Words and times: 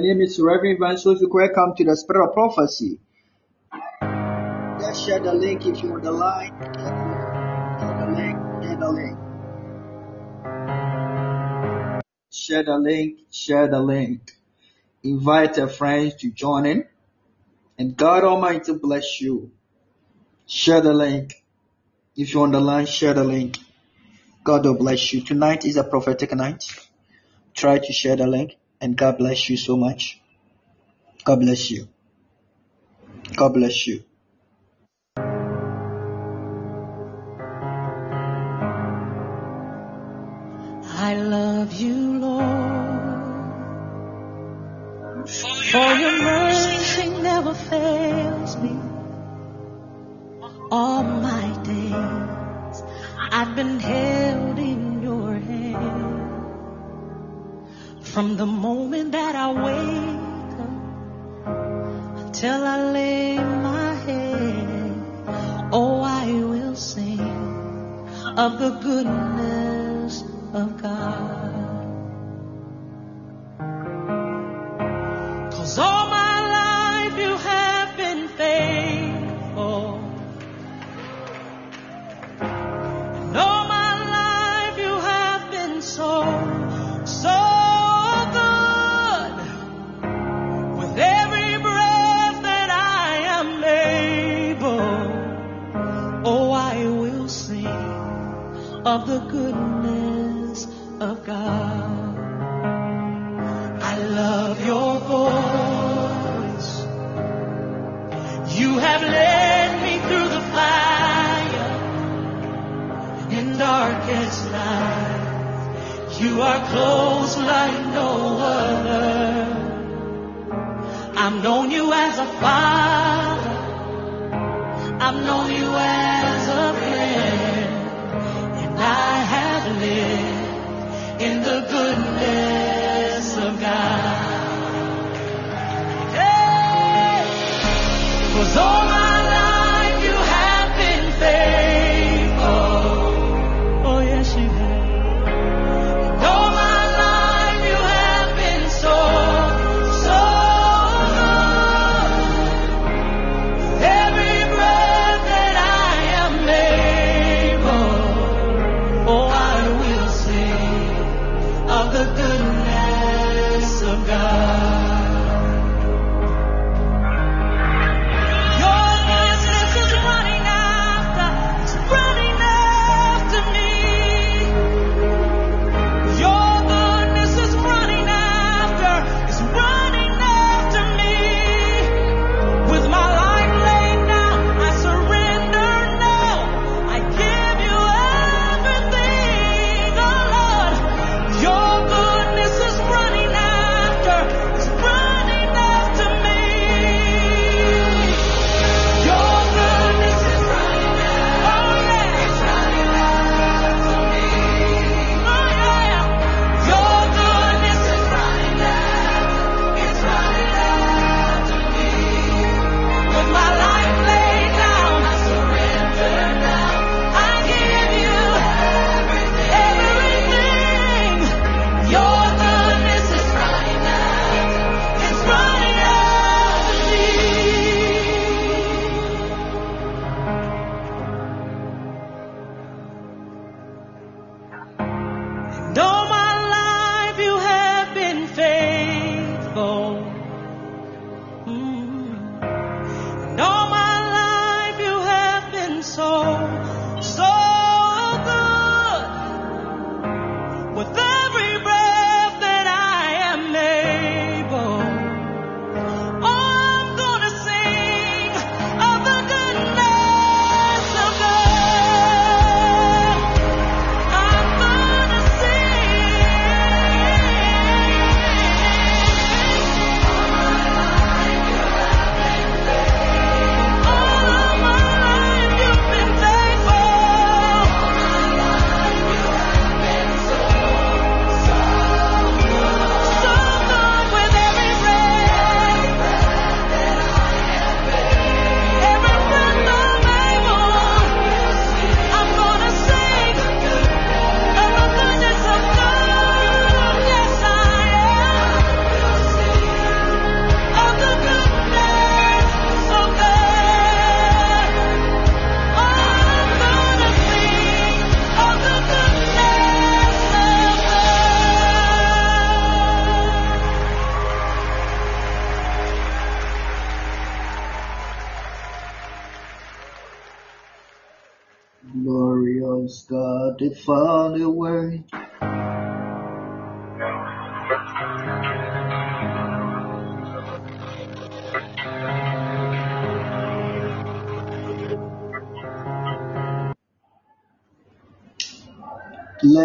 My 0.00 0.06
name 0.06 0.22
is 0.22 0.40
Reverend 0.40 0.78
Evangelist 0.78 1.22
Welcome 1.28 1.74
to 1.76 1.84
the 1.84 1.94
Spirit 1.94 2.28
of 2.28 2.32
Prophecy. 2.32 2.98
Just 4.80 5.04
share 5.04 5.20
the 5.20 5.34
link 5.34 5.66
if 5.66 5.82
you're 5.82 5.92
on 5.92 6.00
the 6.00 6.10
line. 6.10 6.52
Share 7.78 7.98
the 8.00 8.08
link. 8.16 8.38
Share 8.62 8.76
the 8.78 8.88
link. 8.88 9.18
Share 12.30 12.62
the 12.62 12.78
link. 12.78 13.18
Share 13.30 13.68
the 13.68 13.80
link. 13.80 14.32
Invite 15.02 15.58
a 15.58 15.68
friend 15.68 16.14
to 16.18 16.30
join 16.30 16.64
in. 16.64 16.86
And 17.78 17.94
God 17.94 18.24
Almighty 18.24 18.72
bless 18.72 19.20
you. 19.20 19.50
Share 20.46 20.80
the 20.80 20.94
link. 20.94 21.44
If 22.16 22.32
you're 22.32 22.44
on 22.44 22.52
the 22.52 22.60
line, 22.60 22.86
share 22.86 23.12
the 23.12 23.24
link. 23.24 23.58
God 24.44 24.64
will 24.64 24.78
bless 24.78 25.12
you. 25.12 25.20
Tonight 25.20 25.66
is 25.66 25.76
a 25.76 25.84
prophetic 25.84 26.34
night. 26.34 26.64
Try 27.52 27.80
to 27.80 27.92
share 27.92 28.16
the 28.16 28.26
link 28.26 28.56
and 28.80 28.96
God 28.96 29.18
bless 29.18 29.48
you 29.50 29.56
so 29.56 29.76
much. 29.76 30.20
God 31.24 31.40
bless 31.40 31.70
you. 31.70 31.88
God 33.36 33.54
bless 33.54 33.86
you. 33.86 34.02
I 41.02 41.14
love 41.14 41.72
you, 41.74 42.18
Lord, 42.18 42.44
for 45.28 45.92
your 46.02 46.22
mercy 46.22 47.08
never 47.22 47.54
fails 47.54 48.56
me. 48.56 48.78
All 50.70 51.02
my 51.02 51.62
days 51.62 52.82
I've 53.32 53.54
been 53.56 53.80
held 53.80 54.58
in 54.58 54.79
From 58.12 58.36
the 58.36 58.44
moment 58.46 59.12
that 59.12 59.36
I 59.36 59.52
wake 59.52 60.58
up 61.46 62.32
till 62.32 62.64
I 62.64 62.90
lay 62.90 63.38
my 63.38 63.94
head, 63.94 65.70
oh, 65.72 66.00
I 66.02 66.26
will 66.26 66.74
sing 66.74 67.20
of 68.36 68.58
the 68.58 68.70
goodness 68.82 70.24
of 70.52 70.82
God. 70.82 71.52
Cause 75.52 75.78
all 75.78 76.09
of 98.84 99.06
the 99.06 99.18
goodness 99.18 100.66
of 101.00 101.24
God. 101.26 102.18
I 103.82 103.98
love 103.98 104.64
your 104.64 104.98
voice. 105.00 106.80
You 108.58 108.78
have 108.78 109.02
led 109.02 109.82
me 109.82 109.98
through 110.08 110.28
the 110.28 110.40
fire 110.56 111.70
in 113.38 113.58
darkest 113.58 114.50
night. 114.50 116.16
You 116.18 116.40
are 116.40 116.66
close 116.70 117.36
like 117.36 117.86
no 117.94 118.38
other. 118.38 119.56
I've 121.16 121.42
known 121.42 121.70
you 121.70 121.92
as 121.92 122.18
a 122.18 122.26
father. 122.40 123.56
I've 125.00 125.22
known 125.22 125.50
you 125.52 125.74
as 125.74 126.09
in 131.20 131.42
the 131.42 131.60
goodness 131.68 133.36
of 133.36 133.60
God. 133.60 134.38
Hey! 136.14 137.22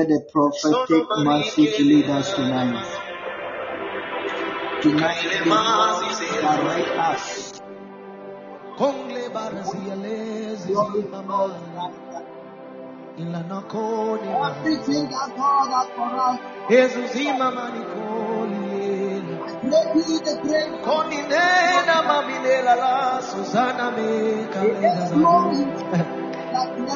the 0.05 0.19
prophetic 0.31 1.05
message 1.25 1.79
lead 1.79 2.09
us 2.09 2.33
tonight. 2.33 2.85
Tonight, 4.81 5.23
direct 6.41 6.89
us. 6.97 7.51
Everything 14.21 15.05
that 15.09 15.29
God 15.37 15.67
has 15.71 15.87
for 15.95 16.11
us. 16.19 16.39
Jesus, 17.13 17.15
Maybe 19.63 20.19
the 20.25 20.35
great 20.43 20.73
Susana 23.21 23.91
I 26.87 26.91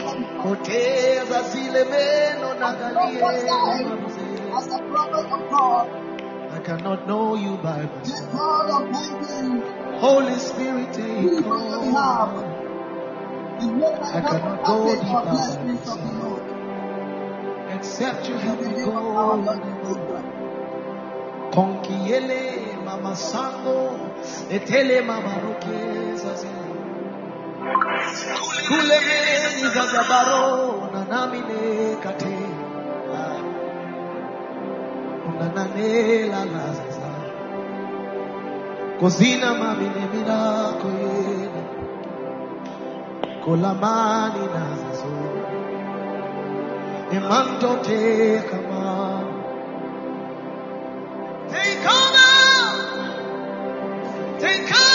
cannot 6.63 7.07
know 7.07 7.35
you 7.35 7.57
by 7.57 7.85
myself. 7.85 8.31
Holy 9.99 10.37
Spirit, 10.37 10.93
take 10.93 11.45
over. 11.45 12.55
I 13.59 13.61
cannot 14.21 14.63
go 14.65 14.93
deep 14.93 15.01
by 15.01 15.63
myself. 15.63 16.41
Except 17.75 18.29
you 18.29 18.35
help 18.35 18.61
me 18.61 18.83
go. 18.83 18.91
Conquiele, 21.51 22.75
mama 22.85 23.15
sango, 23.15 23.97
etele 24.49 25.01
mama 25.05 25.41
roque, 25.43 26.17
kule 28.67 28.99
meza 29.07 29.85
za 29.93 30.03
barona 30.09 31.01
nami 31.09 31.39
nekate 31.49 32.37
kozina 38.99 39.53
mamine 39.53 40.03
mirako 40.13 40.87
yena 41.01 41.63
kolamani 43.45 44.43
nazazo 44.53 45.13
emantote 47.17 47.99
teikona 51.51 52.25
teikona 54.41 54.88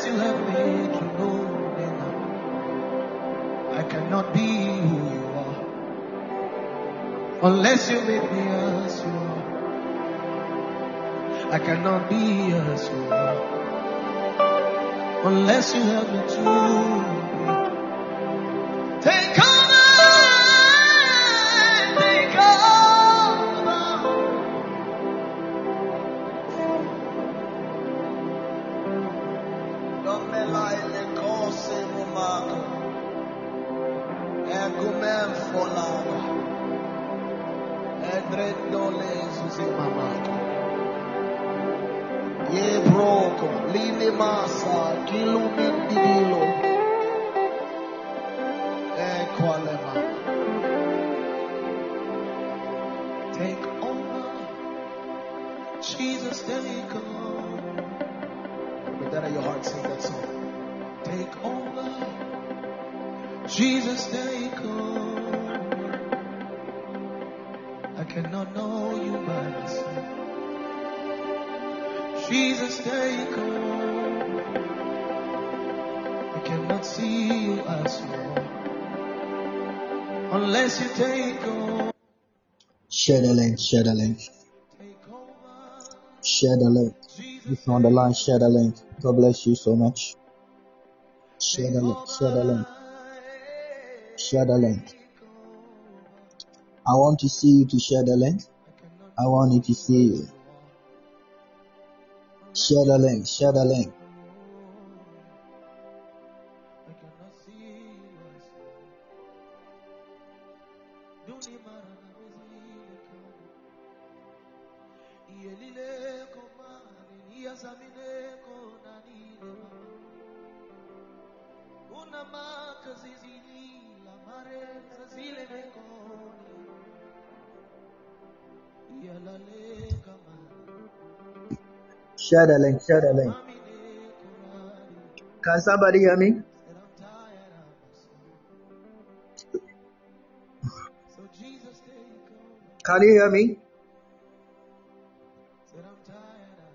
Yes, 0.00 0.08
you 0.08 0.16
have 0.18 0.40
made 0.48 0.92
me 0.92 1.00
know 1.18 1.40
I 3.76 3.82
cannot 3.82 4.32
be 4.32 4.46
who 4.46 4.96
you 5.12 5.24
are 5.40 5.56
unless 7.42 7.90
you 7.90 8.00
make 8.00 8.32
me 8.32 8.40
as 8.40 9.00
you 9.02 9.10
are. 9.10 9.44
I 11.52 11.58
cannot 11.58 12.08
be 12.08 12.52
as 12.52 12.88
you 12.88 13.12
are 13.12 13.38
unless 15.26 15.74
you 15.74 15.82
have 15.82 16.08
me 16.14 16.20
true. 16.34 17.19
Share 83.70 83.84
the 83.84 83.94
link. 83.94 84.18
Share 86.24 86.56
the 86.56 86.68
link. 86.68 86.92
If 87.48 87.64
you're 87.64 87.76
on 87.76 87.82
the 87.82 87.90
line, 87.90 88.12
share 88.14 88.40
the 88.40 88.48
link. 88.48 88.74
God 89.00 89.12
bless 89.12 89.46
you 89.46 89.54
so 89.54 89.76
much. 89.76 90.16
Share 91.40 91.70
the 91.70 91.80
link. 91.80 92.08
Share 92.08 92.30
the 92.32 92.44
link. 92.44 92.66
Share 94.18 94.44
the 94.44 94.54
link. 94.54 94.98
I 96.84 96.94
want 96.94 97.20
to 97.20 97.28
see 97.28 97.58
you 97.58 97.64
to 97.66 97.78
share 97.78 98.02
the 98.02 98.16
link. 98.16 98.42
I 99.16 99.28
want 99.28 99.52
you 99.52 99.60
to 99.60 99.74
see 99.74 100.02
you. 100.02 100.28
Share 102.52 102.84
the 102.84 102.98
link. 102.98 103.24
Share 103.24 103.52
the 103.52 103.64
link. 103.64 103.94
Of 137.60 137.82
myself. 137.82 138.46
So 141.16 141.22
Jesus 141.38 141.80
take 141.86 142.32
over. 142.32 142.82
Can 142.84 143.02
you 143.02 143.10
hear 143.14 143.30
me? 143.30 143.58
Said 145.66 145.84
I'm 145.84 145.98
tired 146.06 146.60
of 146.60 146.72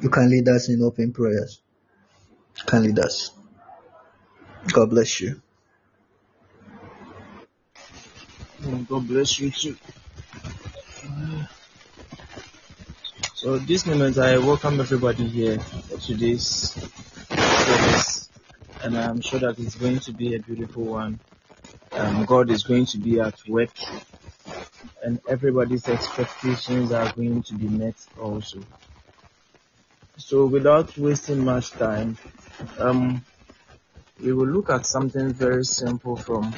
You 0.00 0.10
can 0.10 0.30
lead 0.30 0.48
us 0.48 0.68
in 0.68 0.82
open 0.82 1.12
prayers. 1.12 1.60
You 2.58 2.64
can 2.66 2.82
lead 2.84 2.98
us. 3.00 3.32
God 4.72 4.90
bless 4.90 5.20
you. 5.20 5.40
Mm, 8.62 8.88
God 8.88 9.08
bless 9.08 9.40
you 9.40 9.50
too. 9.50 9.76
So 13.34 13.58
this 13.58 13.86
moment 13.86 14.18
I 14.18 14.38
welcome 14.38 14.80
everybody 14.80 15.26
here 15.26 15.58
for 15.58 15.96
today's 15.98 16.76
service 17.28 18.28
and 18.82 18.96
I'm 18.96 19.20
sure 19.20 19.40
that 19.40 19.58
it's 19.58 19.74
going 19.74 20.00
to 20.00 20.12
be 20.12 20.34
a 20.34 20.40
beautiful 20.40 20.84
one. 20.84 21.18
Um, 21.92 22.24
God 22.24 22.50
is 22.50 22.62
going 22.62 22.86
to 22.86 22.98
be 22.98 23.20
at 23.20 23.34
work 23.48 23.70
and 25.02 25.20
everybody's 25.28 25.88
expectations 25.88 26.92
are 26.92 27.12
going 27.12 27.42
to 27.44 27.54
be 27.54 27.68
met 27.68 27.96
also. 28.20 28.60
So 30.28 30.44
without 30.44 30.94
wasting 30.98 31.42
much 31.42 31.70
time, 31.70 32.18
um, 32.78 33.24
we 34.22 34.34
will 34.34 34.46
look 34.46 34.68
at 34.68 34.84
something 34.84 35.32
very 35.32 35.64
simple 35.64 36.16
from 36.16 36.54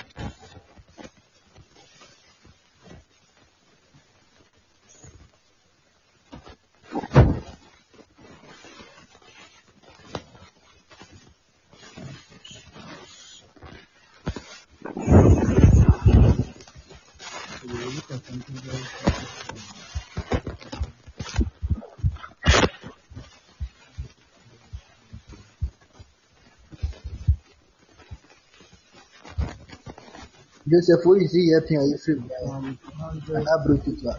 Joseph, 30.91 31.05
who 31.05 31.15
is 31.15 31.33
he 31.33 31.53
helping? 31.53 31.79
Are 31.79 31.85
you 31.85 31.99
free? 31.99 32.17
Psalm 32.45 32.67
And 32.67 32.79
100. 32.99 33.47
I 33.47 33.67
brought 33.67 33.87
it 33.87 34.01
to 34.01 34.11
her. 34.11 34.19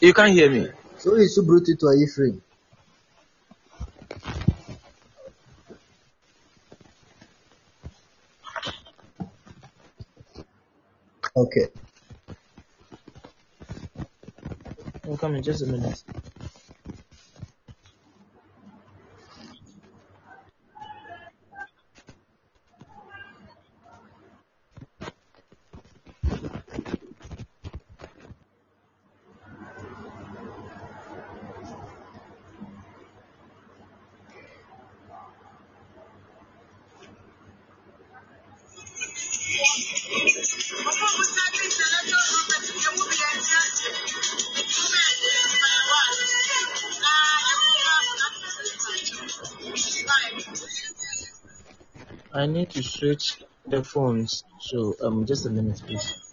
You 0.00 0.14
can't 0.14 0.32
hear 0.32 0.50
me. 0.50 0.68
So 0.98 1.10
who 1.10 1.16
is 1.16 1.36
who 1.36 1.42
brought 1.44 1.68
it 1.68 1.78
to 1.80 1.86
are 1.86 1.94
you 1.94 2.08
free? 2.08 2.40
Okay. 11.36 11.68
I'm 15.04 15.16
coming, 15.18 15.42
just 15.42 15.62
a 15.62 15.66
minute. 15.66 16.02
to 52.74 52.82
switch 52.82 53.42
the 53.66 53.82
phones. 53.84 54.44
So 54.60 54.96
um, 55.02 55.26
just 55.26 55.46
a 55.46 55.50
minute, 55.50 55.82
please. 55.86 56.23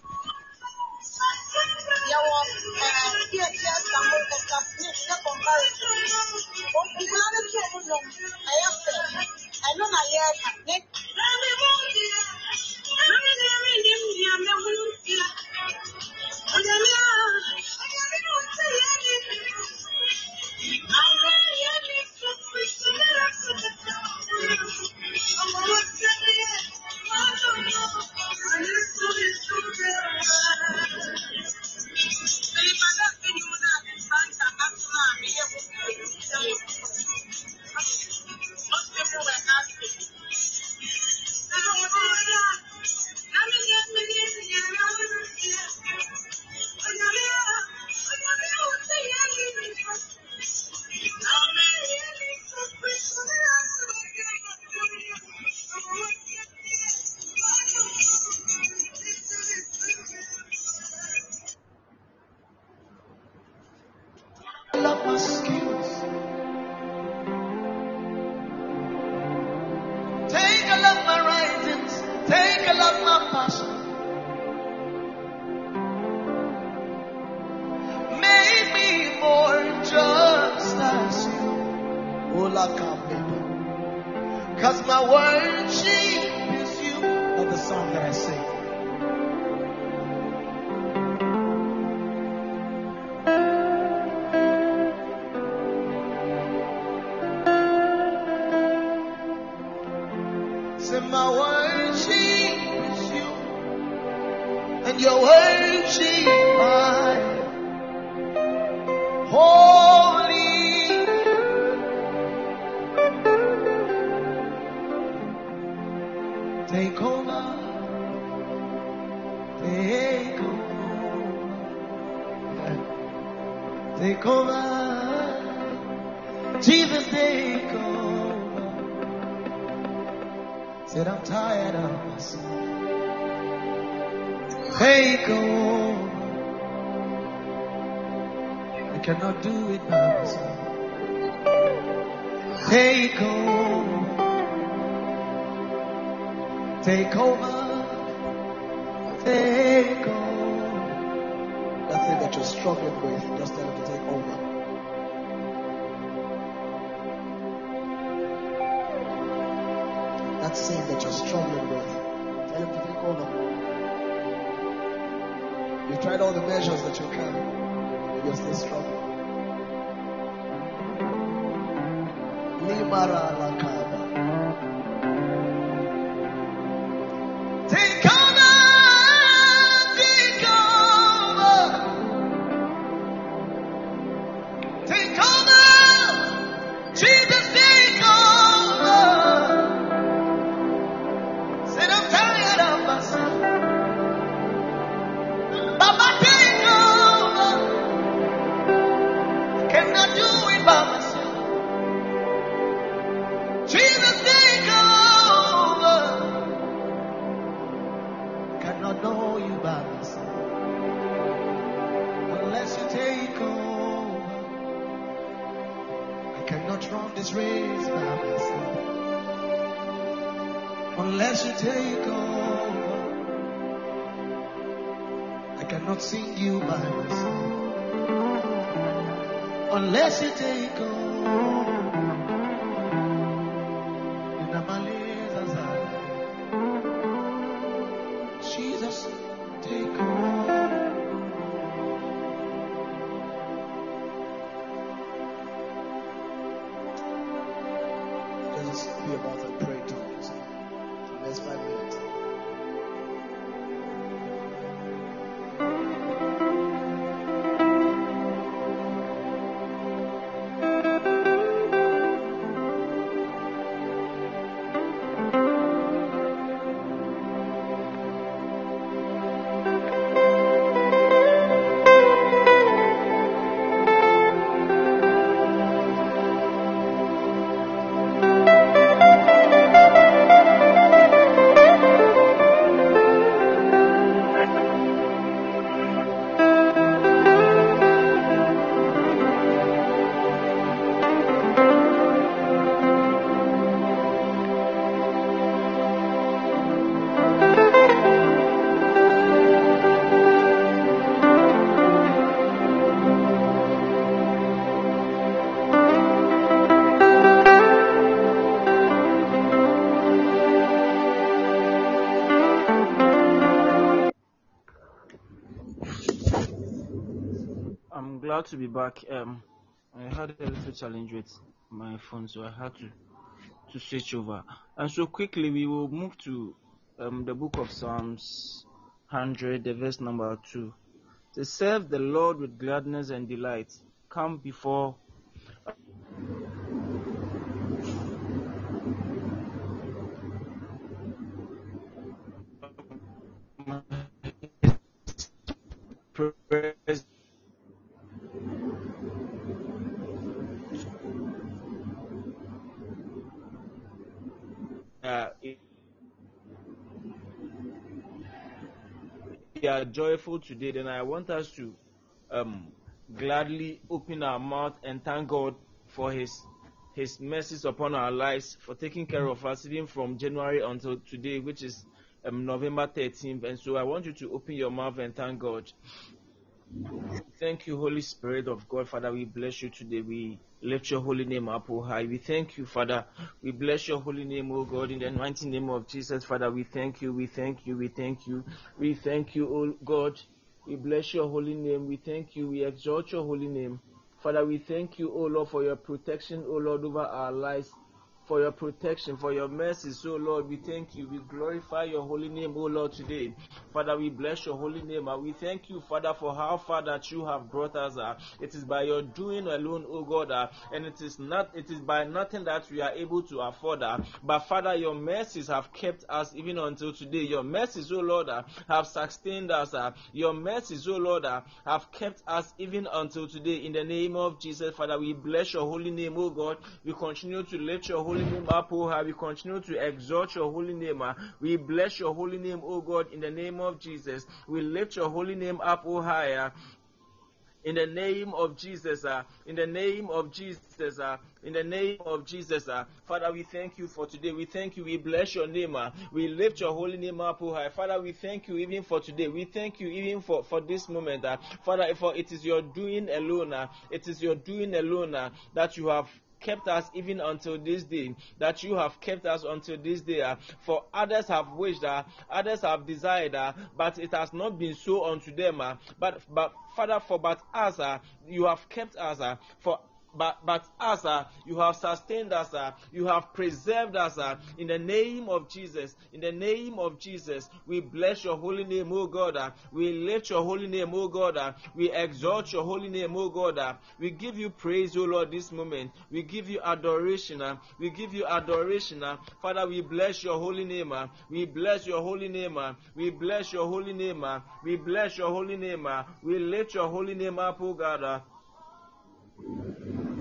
do 139.41 139.71
it 139.71 139.89
by 139.89 140.19
myself. 140.19 140.57
Take 142.69 143.21
over. 143.21 144.01
Take 146.83 147.15
over. 147.15 147.51
Take 149.23 150.07
over. 150.07 150.61
That 151.89 151.99
thing 152.07 152.19
that 152.19 152.35
you're 152.35 152.43
struggling 152.43 153.01
with, 153.01 153.23
just 153.39 153.53
tell 153.55 153.67
him 153.67 153.81
to 153.81 153.87
take 153.87 154.01
over. 154.01 154.35
That 160.41 160.55
thing 160.57 160.87
that 160.87 161.01
you're 161.01 161.11
struggling 161.11 161.67
with, 161.69 161.89
tell 162.51 162.61
him 162.61 162.69
to 162.69 162.79
take 162.85 163.03
over. 163.03 163.27
You 165.89 165.95
tried 165.97 166.21
all 166.21 166.31
the 166.31 166.41
measures 166.41 166.81
that 166.83 166.99
you 166.99 167.09
can, 167.09 167.33
you're 168.23 168.35
still 168.35 168.53
struggling. 168.53 169.00
Barala. 172.91 173.50
Glad 318.41 318.49
to 318.49 318.57
be 318.57 318.65
back. 318.65 319.03
Um, 319.11 319.43
I 319.95 320.03
had 320.15 320.35
a 320.39 320.45
little 320.45 320.71
challenge 320.71 321.13
with 321.13 321.31
my 321.69 321.97
phone, 322.09 322.27
so 322.27 322.43
I 322.43 322.49
had 322.49 322.73
to 322.75 322.89
to 323.71 323.79
switch 323.79 324.15
over. 324.15 324.43
And 324.77 324.89
so 324.89 325.05
quickly, 325.05 325.51
we 325.51 325.67
will 325.67 325.87
move 325.87 326.17
to 326.19 326.55
um, 326.97 327.23
the 327.23 327.35
book 327.35 327.57
of 327.57 327.71
Psalms 327.71 328.65
100, 329.11 329.63
the 329.63 329.75
verse 329.75 330.01
number 330.01 330.39
two. 330.51 330.73
To 331.35 331.45
serve 331.45 331.89
the 331.89 331.99
Lord 331.99 332.39
with 332.39 332.57
gladness 332.57 333.11
and 333.11 333.29
delight, 333.29 333.71
come 334.09 334.37
before 334.37 334.95
presence 346.49 347.05
uh, 355.03 355.29
we 355.43 355.57
are 359.71 359.85
joyful 359.85 360.39
today, 360.39 360.71
then 360.71 360.87
I 360.87 361.01
want 361.01 361.29
us 361.29 361.49
to 361.53 361.73
um, 362.29 362.67
gladly 363.17 363.81
open 363.89 364.21
our 364.23 364.39
mouth 364.39 364.73
and 364.83 365.03
thank 365.03 365.27
God 365.27 365.55
for 365.87 366.11
His 366.11 366.41
His 366.93 367.19
mercies 367.19 367.65
upon 367.65 367.95
our 367.95 368.11
lives, 368.11 368.57
for 368.59 368.75
taking 368.75 369.05
care 369.05 369.25
of 369.27 369.45
us 369.45 369.65
even 369.65 369.87
from 369.87 370.17
January 370.17 370.61
until 370.61 370.97
today, 371.09 371.39
which 371.39 371.63
is 371.63 371.85
um, 372.25 372.45
November 372.45 372.87
13th. 372.87 373.43
And 373.43 373.57
so 373.59 373.77
I 373.77 373.83
want 373.83 374.05
you 374.05 374.13
to 374.13 374.33
open 374.33 374.55
your 374.55 374.71
mouth 374.71 374.97
and 374.99 375.15
thank 375.15 375.39
God. 375.39 375.71
Thank 377.39 377.65
you, 377.67 377.77
Holy 377.77 378.01
Spirit 378.01 378.47
of 378.47 378.67
God, 378.69 378.87
Father. 378.87 379.11
We 379.11 379.25
bless 379.25 379.61
you 379.61 379.69
today. 379.69 380.01
We 380.01 380.39
lift 380.61 380.91
your 380.91 381.01
holy 381.01 381.25
name 381.25 381.49
up, 381.49 381.69
oh 381.69 381.81
high. 381.81 382.03
We 382.03 382.17
thank 382.17 382.57
you, 382.57 382.65
Father. 382.65 383.05
We 383.41 383.51
bless 383.51 383.87
your 383.87 383.99
holy 383.99 384.25
name, 384.25 384.51
oh 384.51 384.63
God, 384.63 384.91
in 384.91 384.99
the 384.99 385.09
mighty 385.11 385.49
name 385.49 385.69
of 385.69 385.87
Jesus, 385.87 386.23
Father. 386.23 386.51
We 386.51 386.63
thank 386.63 387.01
you, 387.01 387.13
we 387.13 387.25
thank 387.27 387.65
you, 387.65 387.77
we 387.77 387.87
thank 387.87 388.27
you, 388.27 388.43
we 388.77 388.93
thank 388.93 389.35
you, 389.35 389.47
oh 389.47 389.75
God. 389.83 390.19
We 390.67 390.75
bless 390.75 391.13
your 391.13 391.27
holy 391.27 391.55
name. 391.55 391.87
We 391.87 391.97
thank 391.97 392.35
you. 392.35 392.47
We 392.47 392.63
exalt 392.63 393.11
your 393.11 393.23
holy 393.23 393.47
name. 393.47 393.79
Father, 394.21 394.45
we 394.45 394.59
thank 394.59 394.99
you, 394.99 395.11
oh 395.11 395.25
Lord, 395.25 395.49
for 395.49 395.63
your 395.63 395.75
protection, 395.75 396.43
oh 396.47 396.57
Lord, 396.57 396.85
over 396.85 396.99
our 397.01 397.31
lives 397.31 397.71
for 398.31 398.39
your 398.39 398.53
protection, 398.53 399.17
for 399.17 399.33
your 399.33 399.49
mercy. 399.49 399.91
So, 399.91 400.15
Lord, 400.15 400.47
we 400.47 400.55
thank 400.55 400.95
you. 400.95 401.05
We 401.05 401.17
glorify 401.17 401.83
your 401.83 402.03
holy 402.03 402.29
name, 402.29 402.53
O 402.55 402.61
Lord, 402.61 402.93
today. 402.93 403.33
Father, 403.73 403.97
we 403.97 404.09
bless 404.09 404.45
your 404.45 404.55
holy 404.55 404.81
name. 404.81 405.09
And 405.09 405.21
we 405.21 405.33
thank 405.33 405.69
you, 405.69 405.81
Father, 405.81 406.13
for 406.17 406.33
how 406.33 406.55
far 406.55 406.81
that 406.85 407.11
you 407.11 407.25
have 407.25 407.51
brought 407.51 407.75
us. 407.75 407.97
Uh, 407.97 408.15
it 408.39 408.55
is 408.55 408.63
by 408.63 408.83
your 408.83 409.01
doing 409.01 409.47
alone, 409.47 409.83
O 409.85 410.05
God, 410.05 410.31
uh, 410.31 410.47
and 410.73 410.85
it 410.85 411.01
is 411.01 411.19
not 411.19 411.49
it 411.53 411.69
is 411.69 411.81
by 411.81 412.05
nothing 412.05 412.45
that 412.45 412.71
we 412.71 412.79
are 412.79 412.93
able 412.93 413.21
to 413.23 413.41
afford. 413.41 413.83
Uh, 413.83 413.97
but 414.23 414.39
Father, 414.39 414.75
your 414.75 414.95
mercies 414.95 415.47
have 415.47 415.73
kept 415.73 416.05
us 416.07 416.33
even 416.33 416.57
until 416.57 416.93
today. 416.93 417.23
Your 417.23 417.43
mercies, 417.43 417.91
O 417.91 417.99
Lord, 417.99 418.29
uh, 418.29 418.43
have 418.69 418.87
sustained 418.87 419.51
us. 419.51 419.73
Uh, 419.73 419.91
your 420.13 420.33
mercies, 420.33 420.87
O 420.87 420.95
Lord, 420.95 421.25
uh, 421.25 421.41
have 421.65 421.91
kept 421.91 422.23
us 422.27 422.53
even 422.57 422.87
until 422.93 423.27
today. 423.27 423.55
In 423.55 423.73
the 423.73 423.83
name 423.83 424.15
of 424.15 424.39
Jesus, 424.39 424.73
Father, 424.73 424.97
we 424.97 425.11
bless 425.11 425.53
your 425.53 425.63
holy 425.63 425.91
name, 425.91 426.17
O 426.17 426.29
God. 426.29 426.55
We 426.85 426.93
continue 426.93 427.43
to 427.43 427.57
lift 427.57 427.89
your 427.89 428.01
holy 428.01 428.20
name 428.25 428.49
up, 428.49 428.71
O. 428.71 429.03
We 429.03 429.13
continue 429.13 429.59
to 429.59 429.87
exalt 429.87 430.35
your 430.35 430.51
holy 430.51 430.73
name. 430.73 431.01
uh. 431.01 431.13
We 431.39 431.57
bless 431.57 431.99
your 431.99 432.13
holy 432.13 432.37
name, 432.37 432.61
O 432.63 432.81
God, 432.81 433.11
in 433.13 433.19
the 433.19 433.31
name 433.31 433.59
of 433.59 433.79
Jesus. 433.79 434.25
We 434.47 434.61
lift 434.61 434.95
your 434.95 435.09
holy 435.09 435.35
name 435.35 435.59
up, 435.61 435.83
O 435.85 436.01
high. 436.01 436.33
uh, 436.33 436.49
in 437.63 437.75
the 437.75 437.85
name 437.85 438.33
of 438.33 438.57
Jesus, 438.57 439.05
uh, 439.05 439.23
in 439.45 439.55
the 439.55 439.67
name 439.67 440.09
of 440.09 440.31
Jesus, 440.31 440.99
uh, 440.99 441.17
in 441.43 441.53
the 441.53 441.63
name 441.63 441.97
of 442.05 442.25
Jesus, 442.25 442.67
uh, 442.67 442.85
Father, 443.07 443.31
we 443.31 443.43
thank 443.43 443.77
you 443.77 443.87
for 443.87 444.07
today. 444.07 444.31
We 444.31 444.45
thank 444.45 444.77
you. 444.77 444.83
We 444.83 444.97
bless 444.97 445.35
your 445.35 445.47
name. 445.47 445.75
Uh, 445.75 445.91
we 446.11 446.27
lift 446.27 446.59
your 446.59 446.73
holy 446.73 446.97
name 446.97 447.21
up, 447.21 447.39
oh 447.41 447.53
high. 447.53 447.69
Father, 447.69 448.01
we 448.01 448.13
thank 448.13 448.47
you 448.47 448.57
even 448.57 448.83
for 448.83 448.99
today. 448.99 449.27
We 449.27 449.45
thank 449.45 449.79
you 449.79 449.89
even 449.89 450.21
for, 450.21 450.43
for 450.43 450.59
this 450.59 450.89
moment. 450.89 451.23
Uh, 451.23 451.37
Father, 451.63 451.93
for 451.95 452.15
it 452.15 452.31
is 452.31 452.43
your 452.43 452.63
doing 452.63 453.09
alone. 453.09 453.53
Uh, 453.53 453.67
it 453.91 454.07
is 454.07 454.21
your 454.23 454.35
doing 454.35 454.73
alone 454.73 455.13
uh, 455.13 455.29
that 455.53 455.77
you 455.77 455.87
have 455.87 456.07
kept 456.41 456.67
us 456.67 456.89
even 456.93 457.21
until 457.21 457.57
this 457.57 457.83
day, 457.83 458.15
that 458.39 458.63
you 458.63 458.75
have 458.75 458.99
kept 458.99 459.25
us 459.25 459.43
until 459.43 459.77
this 459.77 460.01
day. 460.01 460.21
uh, 460.21 460.35
for 460.59 460.83
others 460.93 461.27
have 461.27 461.53
wished, 461.53 461.83
uh, 461.83 462.03
others 462.29 462.61
have 462.61 462.85
desired, 462.85 463.35
uh, 463.35 463.53
but 463.77 463.97
it 463.99 464.11
has 464.13 464.33
not 464.33 464.57
been 464.59 464.73
so 464.73 465.05
unto 465.05 465.33
them. 465.33 465.61
But 465.99 466.21
but 466.33 466.53
Father, 466.75 466.99
for 466.99 467.19
but 467.19 467.41
us, 467.53 467.79
you 468.27 468.45
have 468.45 468.67
kept 468.69 468.95
us. 468.95 469.37
For 469.59 469.79
but 470.15 470.45
but 470.45 470.65
us, 470.79 471.05
uh, 471.05 471.25
you 471.45 471.59
have 471.59 471.75
sustained 471.75 472.33
us, 472.33 472.53
uh, 472.53 472.71
you 472.91 473.07
have 473.07 473.33
preserved 473.33 473.95
us 473.95 474.17
uh, 474.17 474.35
in 474.57 474.67
the 474.67 474.79
name 474.79 475.29
of 475.29 475.49
Jesus. 475.49 475.95
In 476.13 476.21
the 476.21 476.31
name 476.31 476.79
of 476.79 476.99
Jesus, 476.99 477.49
we 477.65 477.79
bless 477.79 478.23
your 478.23 478.37
holy 478.37 478.63
name, 478.63 478.91
O 478.91 479.07
God. 479.07 479.37
Uh, 479.37 479.51
we 479.71 479.91
lift 479.91 480.29
your 480.29 480.43
holy 480.43 480.67
name, 480.67 480.93
O 480.93 481.07
God. 481.07 481.37
Uh, 481.37 481.53
we 481.75 481.91
exalt 481.91 482.51
your 482.51 482.63
holy 482.63 482.89
name, 482.89 483.15
O 483.15 483.29
God. 483.29 483.57
Uh, 483.57 483.73
we 483.99 484.11
give 484.11 484.37
you 484.37 484.49
praise, 484.49 484.95
O 484.97 485.03
Lord, 485.03 485.31
this 485.31 485.51
moment. 485.51 485.91
We 486.09 486.23
give 486.23 486.49
you 486.49 486.59
adoration. 486.63 487.41
Uh, 487.41 487.57
we 487.79 487.89
give 487.89 488.13
you 488.13 488.25
adoration. 488.25 489.03
Uh, 489.03 489.17
Father, 489.41 489.67
we 489.67 489.81
bless 489.81 490.23
your 490.23 490.37
holy 490.37 490.65
name. 490.65 490.91
Uh, 490.91 491.07
we 491.29 491.45
bless 491.45 491.85
your 491.87 492.01
holy 492.01 492.27
name. 492.27 492.57
Uh, 492.57 492.73
we 492.95 493.09
bless 493.09 493.53
your 493.53 493.67
holy 493.67 493.93
name. 493.93 494.23
Uh, 494.23 494.39
we 494.63 494.75
bless 494.75 495.17
your 495.17 495.29
holy 495.29 495.57
name. 495.57 495.85
Uh, 495.85 496.03
we 496.23 496.39
lift 496.39 496.73
your 496.73 496.87
holy 496.89 497.15
name 497.15 497.39
up, 497.39 497.61
O 497.61 497.73
God. 497.73 498.03
Uh, 498.03 498.19
あ! 499.43 500.20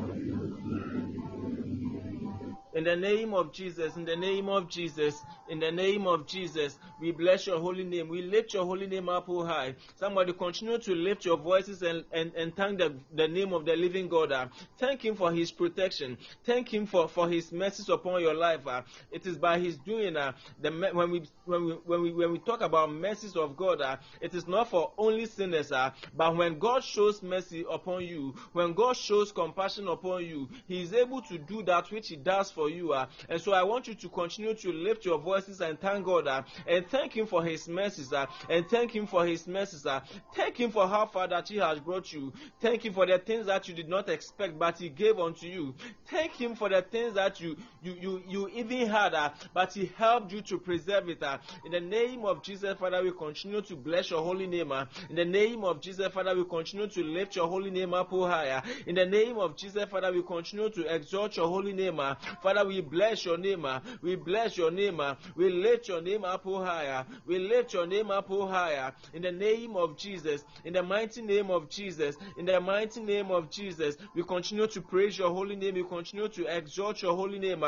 In 2.72 2.84
the 2.84 2.94
name 2.96 3.34
of 3.34 3.52
Jesus, 3.52 3.96
in 3.96 4.04
the 4.04 4.14
name 4.16 4.48
of 4.48 4.68
Jesus, 4.68 5.24
in 5.48 5.58
the 5.58 5.72
name 5.72 6.06
of 6.06 6.26
Jesus, 6.26 6.78
we 7.00 7.10
bless 7.10 7.46
your 7.46 7.58
holy 7.58 7.82
name. 7.82 8.08
We 8.08 8.22
lift 8.22 8.54
your 8.54 8.64
holy 8.64 8.86
name 8.86 9.08
up, 9.08 9.24
oh 9.28 9.44
high. 9.44 9.74
Somebody 9.96 10.32
continue 10.34 10.78
to 10.78 10.94
lift 10.94 11.24
your 11.24 11.36
voices 11.36 11.82
and, 11.82 12.04
and, 12.12 12.32
and 12.36 12.54
thank 12.54 12.78
the, 12.78 12.94
the 13.12 13.26
name 13.26 13.52
of 13.52 13.64
the 13.64 13.74
living 13.74 14.08
God. 14.08 14.30
uh. 14.30 14.46
Thank 14.78 15.04
him 15.04 15.16
for 15.16 15.32
his 15.32 15.50
protection. 15.50 16.16
Thank 16.44 16.72
him 16.72 16.86
for, 16.86 17.08
for 17.08 17.28
his 17.28 17.50
mercies 17.50 17.88
upon 17.88 18.20
your 18.20 18.34
life. 18.34 18.64
uh. 18.66 18.82
It 19.10 19.26
is 19.26 19.36
by 19.36 19.58
his 19.58 19.76
doing 19.78 20.16
uh, 20.16 20.32
the 20.60 20.70
when 20.92 21.10
we 21.10 21.22
when 21.44 21.64
we 21.64 21.72
when 21.84 22.02
we 22.02 22.12
when 22.12 22.32
we 22.32 22.38
talk 22.38 22.60
about 22.60 22.92
mercies 22.92 23.34
of 23.34 23.56
God, 23.56 23.80
uh, 23.80 23.96
it 24.20 24.34
is 24.34 24.46
not 24.46 24.70
for 24.70 24.92
only 24.96 25.26
sinners, 25.26 25.72
uh, 25.72 25.90
but 26.16 26.36
when 26.36 26.58
God 26.58 26.84
shows 26.84 27.22
mercy 27.22 27.64
upon 27.68 28.04
you, 28.04 28.34
when 28.52 28.74
God 28.74 28.96
shows 28.96 29.32
compassion 29.32 29.88
upon 29.88 30.24
you, 30.24 30.48
He 30.68 30.82
is 30.82 30.92
able 30.92 31.22
to 31.22 31.38
do 31.38 31.62
that 31.64 31.90
which 31.90 32.08
He 32.08 32.16
does 32.16 32.50
for 32.50 32.59
you. 32.68 32.92
Uh, 32.92 33.06
and 33.28 33.40
so 33.40 33.52
I 33.52 33.62
want 33.62 33.88
you 33.88 33.94
to 33.94 34.08
continue 34.08 34.54
to 34.54 34.72
lift 34.72 35.04
your 35.04 35.18
voices 35.18 35.60
and 35.60 35.80
thank 35.80 36.04
God 36.04 36.26
uh, 36.26 36.42
and 36.66 36.86
thank 36.88 37.16
Him 37.16 37.26
for 37.26 37.42
His 37.44 37.68
mercies 37.68 38.12
uh, 38.12 38.26
and 38.48 38.66
thank 38.68 38.94
Him 38.94 39.06
for 39.06 39.24
His 39.24 39.46
mercies. 39.46 39.86
Uh, 39.86 40.00
thank 40.34 40.58
Him 40.58 40.70
for 40.70 40.86
how 40.88 41.06
far 41.06 41.28
that 41.28 41.48
He 41.48 41.56
has 41.58 41.78
brought 41.80 42.12
you. 42.12 42.32
Thank 42.60 42.84
Him 42.84 42.92
for 42.92 43.06
the 43.06 43.18
things 43.18 43.46
that 43.46 43.68
you 43.68 43.74
did 43.74 43.88
not 43.88 44.08
expect, 44.08 44.58
but 44.58 44.78
He 44.78 44.88
gave 44.88 45.18
unto 45.18 45.46
you. 45.46 45.74
Thank 46.10 46.32
Him 46.32 46.54
for 46.54 46.68
the 46.68 46.82
things 46.82 47.14
that 47.14 47.40
you 47.40 47.56
you 47.82 47.94
you, 48.00 48.22
you 48.28 48.48
even 48.48 48.88
had, 48.88 49.14
uh, 49.14 49.30
but 49.54 49.72
He 49.72 49.90
helped 49.96 50.32
you 50.32 50.40
to 50.42 50.58
preserve 50.58 51.08
it. 51.08 51.22
Uh. 51.22 51.38
In 51.64 51.72
the 51.72 51.80
name 51.80 52.24
of 52.24 52.42
Jesus, 52.42 52.76
Father, 52.78 53.02
we 53.02 53.12
continue 53.12 53.62
to 53.62 53.76
bless 53.76 54.10
your 54.10 54.22
holy 54.22 54.46
name. 54.46 54.72
Uh. 54.72 54.86
In 55.08 55.16
the 55.16 55.24
name 55.24 55.64
of 55.64 55.80
Jesus, 55.80 56.12
Father, 56.12 56.34
we 56.36 56.44
continue 56.44 56.88
to 56.88 57.02
lift 57.04 57.36
your 57.36 57.46
holy 57.48 57.70
name 57.70 57.94
up 57.94 58.10
higher. 58.10 58.62
In 58.86 58.94
the 58.96 59.06
name 59.06 59.38
of 59.38 59.56
Jesus, 59.56 59.84
Father, 59.88 60.12
we 60.12 60.22
continue 60.22 60.68
to 60.70 60.94
exalt 60.94 61.36
your 61.36 61.46
holy 61.48 61.72
name. 61.72 62.00
uh. 62.00 62.14
Father, 62.42 62.49
we 62.66 62.80
bless 62.80 63.24
your 63.24 63.38
name. 63.38 63.64
uh. 63.64 63.80
We 64.02 64.16
bless 64.16 64.56
your 64.56 64.70
name. 64.70 65.00
uh. 65.00 65.14
We 65.36 65.50
lift 65.50 65.88
your 65.88 66.00
name 66.00 66.24
up 66.24 66.42
oh, 66.46 66.62
higher. 66.62 67.04
We 67.26 67.38
lift 67.38 67.72
your 67.72 67.86
name 67.86 68.10
up 68.10 68.26
oh, 68.30 68.46
higher. 68.46 68.92
In 69.14 69.22
the 69.22 69.32
name 69.32 69.76
of 69.76 69.96
Jesus, 69.96 70.44
in 70.64 70.72
the 70.72 70.82
mighty 70.82 71.22
name 71.22 71.50
of 71.50 71.68
Jesus, 71.68 72.16
in 72.38 72.46
the 72.46 72.60
mighty 72.60 73.00
name 73.00 73.30
of 73.30 73.50
Jesus, 73.50 73.96
we 74.14 74.22
continue 74.22 74.66
to 74.66 74.80
praise 74.80 75.18
your 75.18 75.30
holy 75.30 75.56
name. 75.56 75.74
We 75.74 75.84
continue 75.84 76.28
to 76.28 76.46
exalt 76.56 77.02
your 77.02 77.16
holy 77.16 77.38
name. 77.38 77.64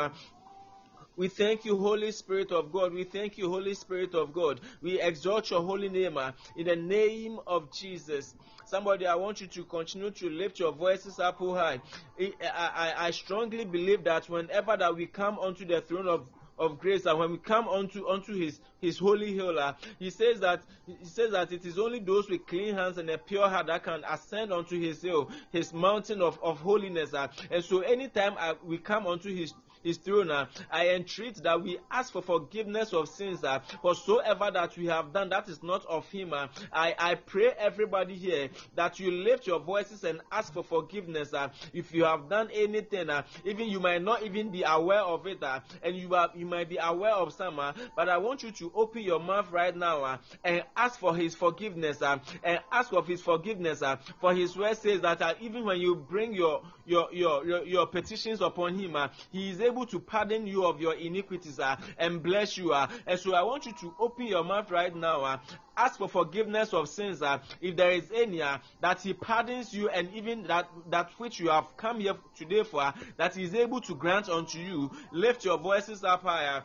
We 1.15 1.27
thank 1.27 1.63
you, 1.63 1.77
Holy 1.77 2.11
Spirit 2.11 2.51
of 2.51 2.71
God. 2.71 2.93
We 2.93 3.03
thank 3.03 3.37
you, 3.37 3.49
Holy 3.49 3.75
Spirit 3.75 4.15
of 4.15 4.33
God. 4.33 4.61
We 4.81 4.99
exalt 4.99 5.51
your 5.51 5.61
holy 5.61 5.89
name 5.89 6.17
uh, 6.17 6.31
in 6.55 6.65
the 6.65 6.75
name 6.75 7.39
of 7.45 7.71
Jesus. 7.71 8.33
Somebody, 8.65 9.05
I 9.05 9.15
want 9.15 9.39
you 9.39 9.47
to 9.47 9.63
continue 9.65 10.09
to 10.09 10.29
lift 10.29 10.59
your 10.59 10.71
voices 10.71 11.19
up 11.19 11.37
high. 11.37 11.81
I, 12.19 12.33
I, 12.41 12.93
I 13.07 13.11
strongly 13.11 13.65
believe 13.65 14.03
that 14.05 14.27
whenever 14.27 14.75
that 14.75 14.95
we 14.95 15.05
come 15.05 15.37
onto 15.37 15.65
the 15.65 15.81
throne 15.81 16.07
of 16.07 16.27
of 16.57 16.79
grace 16.79 17.05
and 17.05 17.17
when 17.17 17.31
we 17.31 17.37
come 17.37 17.67
onto 17.67 18.07
onto 18.07 18.33
his 18.35 18.59
his 18.79 18.99
holy 18.99 19.33
hill 19.33 19.57
uh, 19.57 19.73
he 19.97 20.09
says 20.09 20.39
that 20.39 20.61
he 20.85 21.03
says 21.03 21.31
that 21.31 21.51
it 21.51 21.65
is 21.65 21.79
only 21.79 21.99
those 21.99 22.29
with 22.29 22.45
clean 22.45 22.75
hands 22.75 22.97
and 22.99 23.09
a 23.09 23.17
pure 23.17 23.49
heart 23.49 23.67
that 23.67 23.83
can 23.83 24.03
ascend 24.07 24.53
onto 24.53 24.79
his 24.79 25.01
hill 25.01 25.31
his 25.51 25.73
mountain 25.73 26.21
of, 26.21 26.39
of 26.43 26.59
holiness 26.59 27.13
uh, 27.13 27.27
and 27.49 27.63
so 27.63 27.79
anytime 27.79 28.35
uh, 28.37 28.53
we 28.63 28.77
come 28.77 29.07
onto 29.07 29.33
his 29.33 29.53
his 29.83 29.97
throne, 29.97 30.31
I 30.71 30.89
entreat 30.89 31.35
that 31.43 31.61
we 31.61 31.79
ask 31.91 32.11
for 32.13 32.21
forgiveness 32.21 32.93
of 32.93 33.09
sins, 33.09 33.43
uh, 33.43 33.59
whatsoever 33.81 34.49
that 34.53 34.77
we 34.77 34.85
have 34.87 35.13
done 35.13 35.29
that 35.29 35.49
is 35.49 35.61
not 35.63 35.85
of 35.85 36.09
him. 36.09 36.33
Uh, 36.33 36.47
I, 36.71 36.95
I 36.97 37.15
pray 37.15 37.51
everybody 37.57 38.15
here 38.15 38.49
that 38.75 38.99
you 38.99 39.11
lift 39.11 39.47
your 39.47 39.59
voices 39.59 40.03
and 40.03 40.21
ask 40.31 40.53
for 40.53 40.63
forgiveness. 40.63 41.33
Uh, 41.33 41.49
if 41.73 41.93
you 41.93 42.05
have 42.05 42.29
done 42.29 42.49
anything, 42.53 43.09
uh, 43.09 43.23
even 43.45 43.67
you 43.67 43.79
might 43.79 44.01
not 44.01 44.23
even 44.23 44.51
be 44.51 44.63
aware 44.63 45.01
of 45.01 45.25
it, 45.27 45.41
uh, 45.43 45.59
and 45.81 45.95
you 45.95 46.13
are 46.15 46.29
you 46.35 46.45
might 46.45 46.69
be 46.69 46.77
aware 46.77 47.13
of 47.13 47.33
some, 47.33 47.59
uh, 47.59 47.73
but 47.95 48.09
I 48.09 48.17
want 48.17 48.43
you 48.43 48.51
to 48.51 48.71
open 48.75 49.01
your 49.01 49.19
mouth 49.19 49.51
right 49.51 49.75
now 49.75 50.19
and 50.43 50.63
ask 50.75 50.99
for 50.99 51.15
his 51.15 51.35
forgiveness 51.35 52.01
and 52.01 52.59
ask 52.71 52.93
of 52.93 53.07
his 53.07 53.21
forgiveness. 53.21 53.81
For 54.19 54.33
his 54.33 54.55
word 54.55 54.77
says 54.77 55.01
that 55.01 55.37
even 55.41 55.65
when 55.65 55.79
you 55.79 55.95
bring 55.95 56.33
your 56.33 56.61
your 56.85 57.09
your 57.11 57.45
your, 57.45 57.65
your 57.65 57.87
petitions 57.87 58.41
upon 58.41 58.77
him, 58.77 58.95
he 59.31 59.49
is 59.49 59.59
able 59.59 59.72
to 59.81 59.99
pardon 59.99 60.45
you 60.45 60.65
of 60.65 60.79
your 60.79 60.93
iniquities 60.93 61.59
uh, 61.59 61.75
and 61.97 62.21
bless 62.21 62.57
you. 62.57 62.71
Uh, 62.73 62.87
and 63.07 63.19
so 63.19 63.33
I 63.33 63.41
want 63.41 63.65
you 63.65 63.73
to 63.81 63.93
open 63.99 64.27
your 64.27 64.43
mouth 64.43 64.69
right 64.71 64.95
now. 64.95 65.21
Uh, 65.21 65.37
ask 65.75 65.97
for 65.97 66.07
forgiveness 66.07 66.73
of 66.73 66.87
sins 66.87 67.21
uh, 67.21 67.39
if 67.61 67.75
there 67.75 67.91
is 67.91 68.11
any 68.13 68.41
uh, 68.41 68.57
that 68.81 69.01
he 69.01 69.13
pardons 69.13 69.73
you 69.73 69.89
and 69.89 70.07
even 70.13 70.43
that 70.43 70.69
that 70.89 71.09
which 71.17 71.39
you 71.39 71.49
have 71.49 71.75
come 71.77 71.99
here 71.99 72.15
today 72.37 72.63
for 72.63 72.81
uh, 72.81 72.91
that 73.17 73.35
he 73.35 73.43
is 73.43 73.55
able 73.55 73.81
to 73.81 73.95
grant 73.95 74.29
unto 74.29 74.59
you 74.59 74.91
lift 75.11 75.43
your 75.43 75.57
voices 75.57 76.03
up 76.03 76.21
higher 76.23 76.63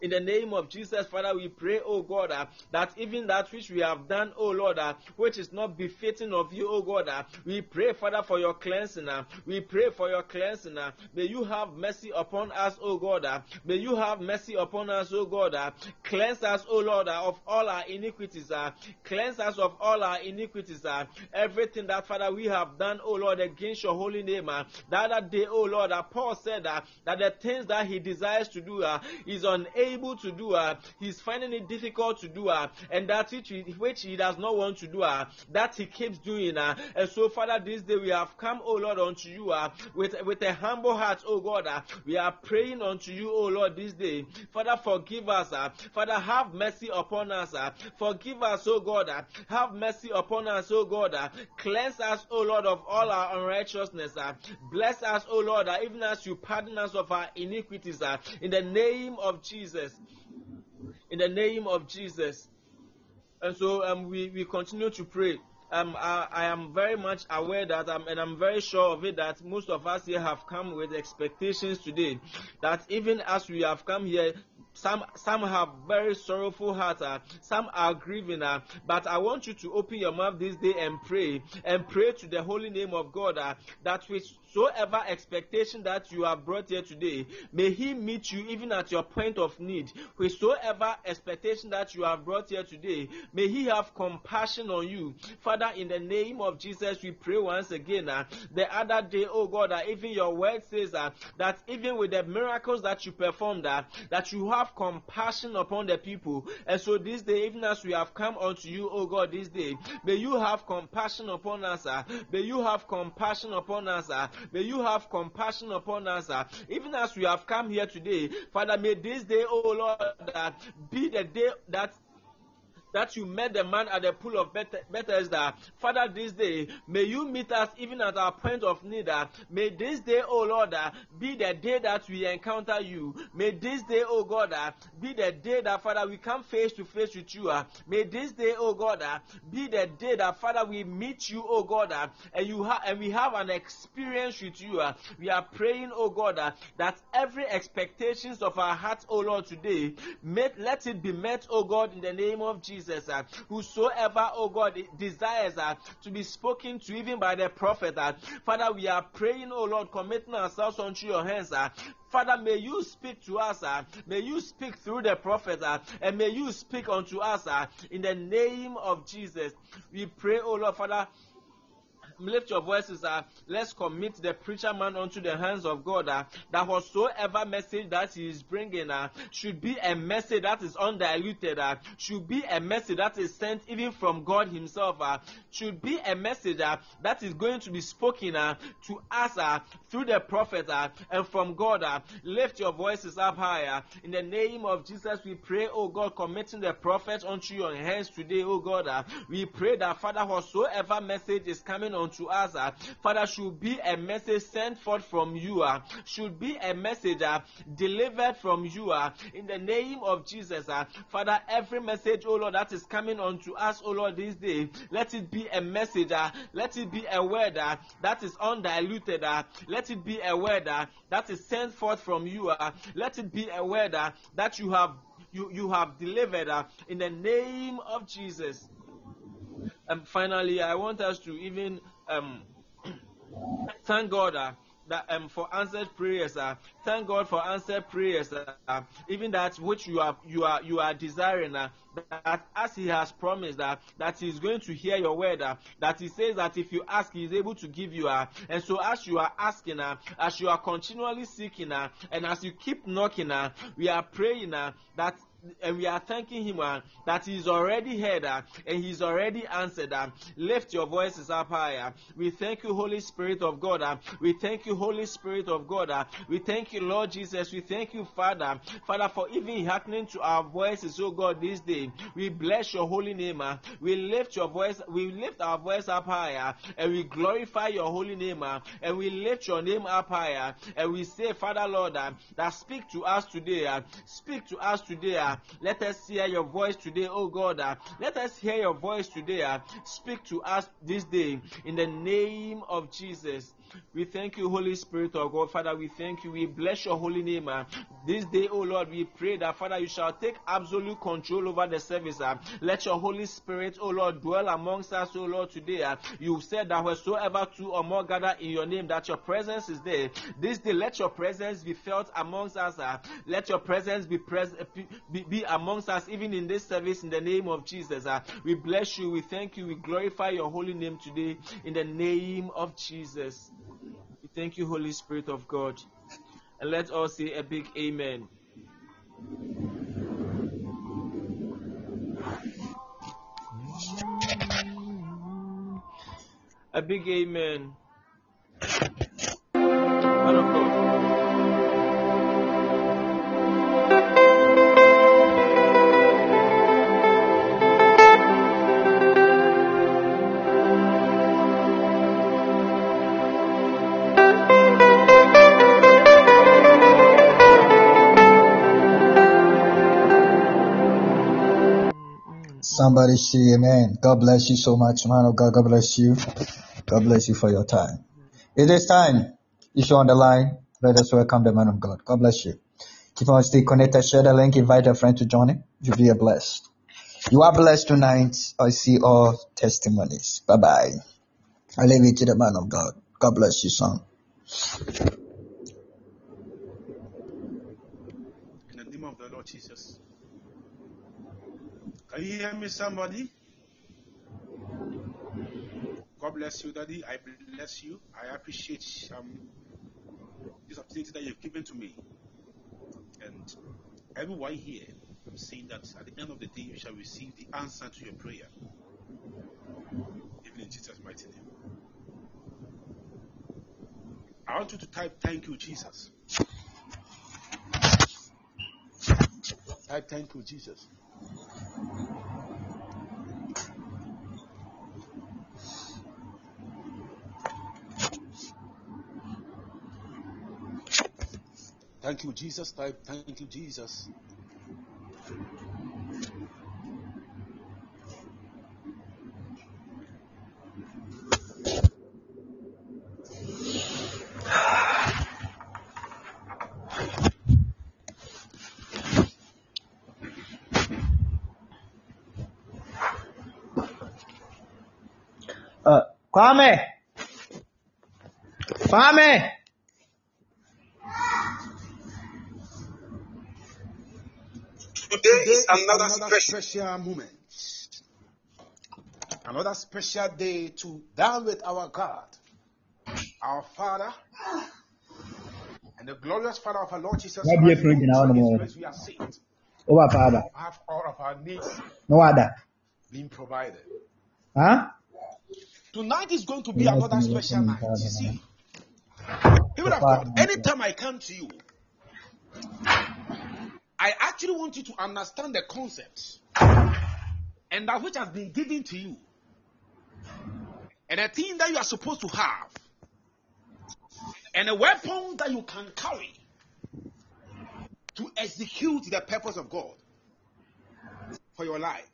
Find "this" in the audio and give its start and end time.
37.64-37.82, 43.76-43.92, 80.38-80.54, 106.98-107.22, 109.32-109.48, 118.94-119.24, 126.12-126.32, 129.68-130.00, 133.50-133.82, 138.04-138.32, 214.16-214.36, 271.40-271.60, 290.82-291.04, 298.06-298.24, 310.40-310.58, 316.46-316.66, 400.66-400.78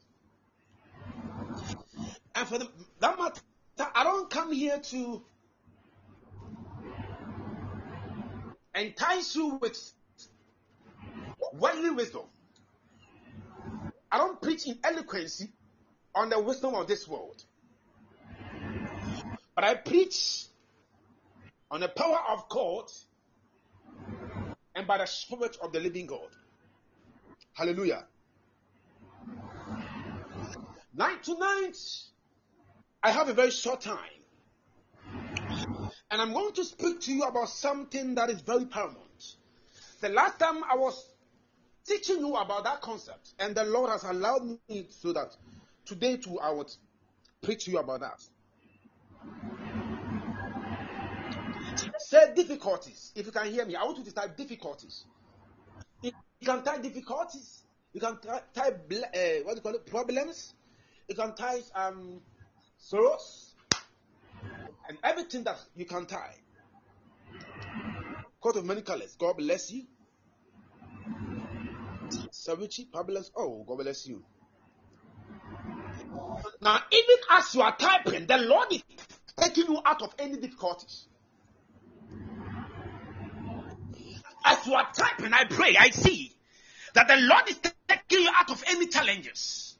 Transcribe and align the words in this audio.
And 2.37 2.47
for 2.47 2.59
the, 2.59 2.69
that 3.01 3.19
matter, 3.19 3.41
I 3.95 4.05
don't 4.05 4.31
come 4.31 4.53
here 4.53 4.79
to 4.79 5.23
entice 8.75 9.37
you 9.37 9.59
with 9.61 9.93
worldly 11.55 11.91
wisdom. 11.91 12.23
I 14.11 14.19
don't 14.19 14.41
preach 14.41 14.67
in 14.67 14.79
eloquence 14.85 15.45
on 16.15 16.29
the 16.29 16.41
wisdom 16.41 16.75
of 16.75 16.87
this 16.87 17.09
world. 17.09 17.43
But 19.55 19.65
I 19.65 19.75
preach 19.75 20.47
on 21.71 21.81
the 21.81 21.89
power 21.89 22.19
of 22.31 22.49
God 22.49 22.85
and 24.75 24.87
by 24.87 24.99
the 24.99 25.07
Spirit 25.07 25.57
of 25.63 25.73
the 25.73 25.81
living 25.81 26.07
God. 26.07 26.29
Hallelujah. 27.55 28.05
Night 30.95 31.23
tonight, 31.23 31.77
I 33.03 33.11
have 33.11 33.29
a 33.29 33.33
very 33.33 33.51
short 33.51 33.81
time. 33.81 33.99
And 36.11 36.21
I'm 36.21 36.33
going 36.33 36.53
to 36.55 36.65
speak 36.65 37.01
to 37.03 37.13
you 37.13 37.23
about 37.23 37.49
something 37.49 38.15
that 38.15 38.31
is 38.31 38.41
very 38.43 38.67
paramount. 38.67 39.37
The 40.01 40.11
last 40.11 40.39
time 40.39 40.63
I 40.71 40.77
was 40.77 41.11
teaching 41.85 42.19
you 42.19 42.35
about 42.35 42.65
that 42.65 42.81
concept, 42.81 43.35
and 43.39 43.55
the 43.55 43.65
Lord 43.65 43.91
has 43.91 44.05
allowed 44.05 44.59
me 44.69 44.87
so 44.91 45.13
that 45.15 45.37
today 45.85 46.17
too 46.17 46.39
I 46.39 46.51
would 46.51 46.71
preach 47.41 47.65
to 47.65 47.73
you 47.73 47.79
about 47.79 48.01
that. 48.01 48.21
Say 51.99 52.35
difficulties. 52.35 53.13
If 53.17 53.27
you 53.27 53.33
can 53.33 53.51
hear 53.51 53.65
me, 53.65 53.75
I 53.75 53.85
want 53.85 53.99
you 53.99 54.05
to 54.05 54.13
type 54.13 54.37
difficulties. 54.37 55.05
You 56.03 56.13
can 56.45 56.63
type 56.63 56.83
difficulties. 56.83 57.63
You 57.93 58.01
can 58.01 58.19
type 58.55 58.93
uh, 58.93 59.43
what 59.45 59.53
do 59.53 59.57
you 59.57 59.61
call 59.63 59.75
it? 59.75 59.87
Problems. 59.87 60.55
You 61.09 61.15
can 61.15 61.35
type 61.35 61.65
um, 61.75 62.21
sorrows 62.83 63.55
and 64.89 64.99
everything 65.05 65.45
that 65.45 65.57
you 65.75 65.87
can 65.87 66.05
type. 66.07 66.21
Coat 68.43 68.57
of 68.57 68.65
many 68.65 68.83
colors. 68.83 69.15
God 69.19 69.37
bless 69.37 69.71
you. 69.71 69.85
Savichi, 72.33 72.91
Pablos. 72.91 73.31
Oh, 73.37 73.65
God 73.67 73.79
bless 73.79 74.07
you. 74.07 74.23
Now, 76.61 76.81
even 76.91 77.17
as 77.31 77.55
you 77.55 77.63
are 77.63 77.77
typing, 77.77 78.27
the 78.27 78.39
Lord 78.39 78.73
is 78.73 78.83
taking 79.37 79.67
you 79.73 79.81
out 79.85 80.03
of 80.03 80.15
any 80.19 80.37
difficulties. 80.37 81.07
As 84.45 84.67
you 84.67 84.75
are 84.75 84.89
typing, 84.93 85.33
I 85.33 85.45
pray, 85.45 85.77
I 85.79 85.91
see 85.91 86.33
that 86.95 87.07
the 87.07 87.17
Lord 87.17 87.49
is 87.49 87.61
taking 87.89 88.25
you 88.25 88.31
out 88.35 88.51
of 88.51 88.63
any 88.69 88.89
challenges. 88.89 89.72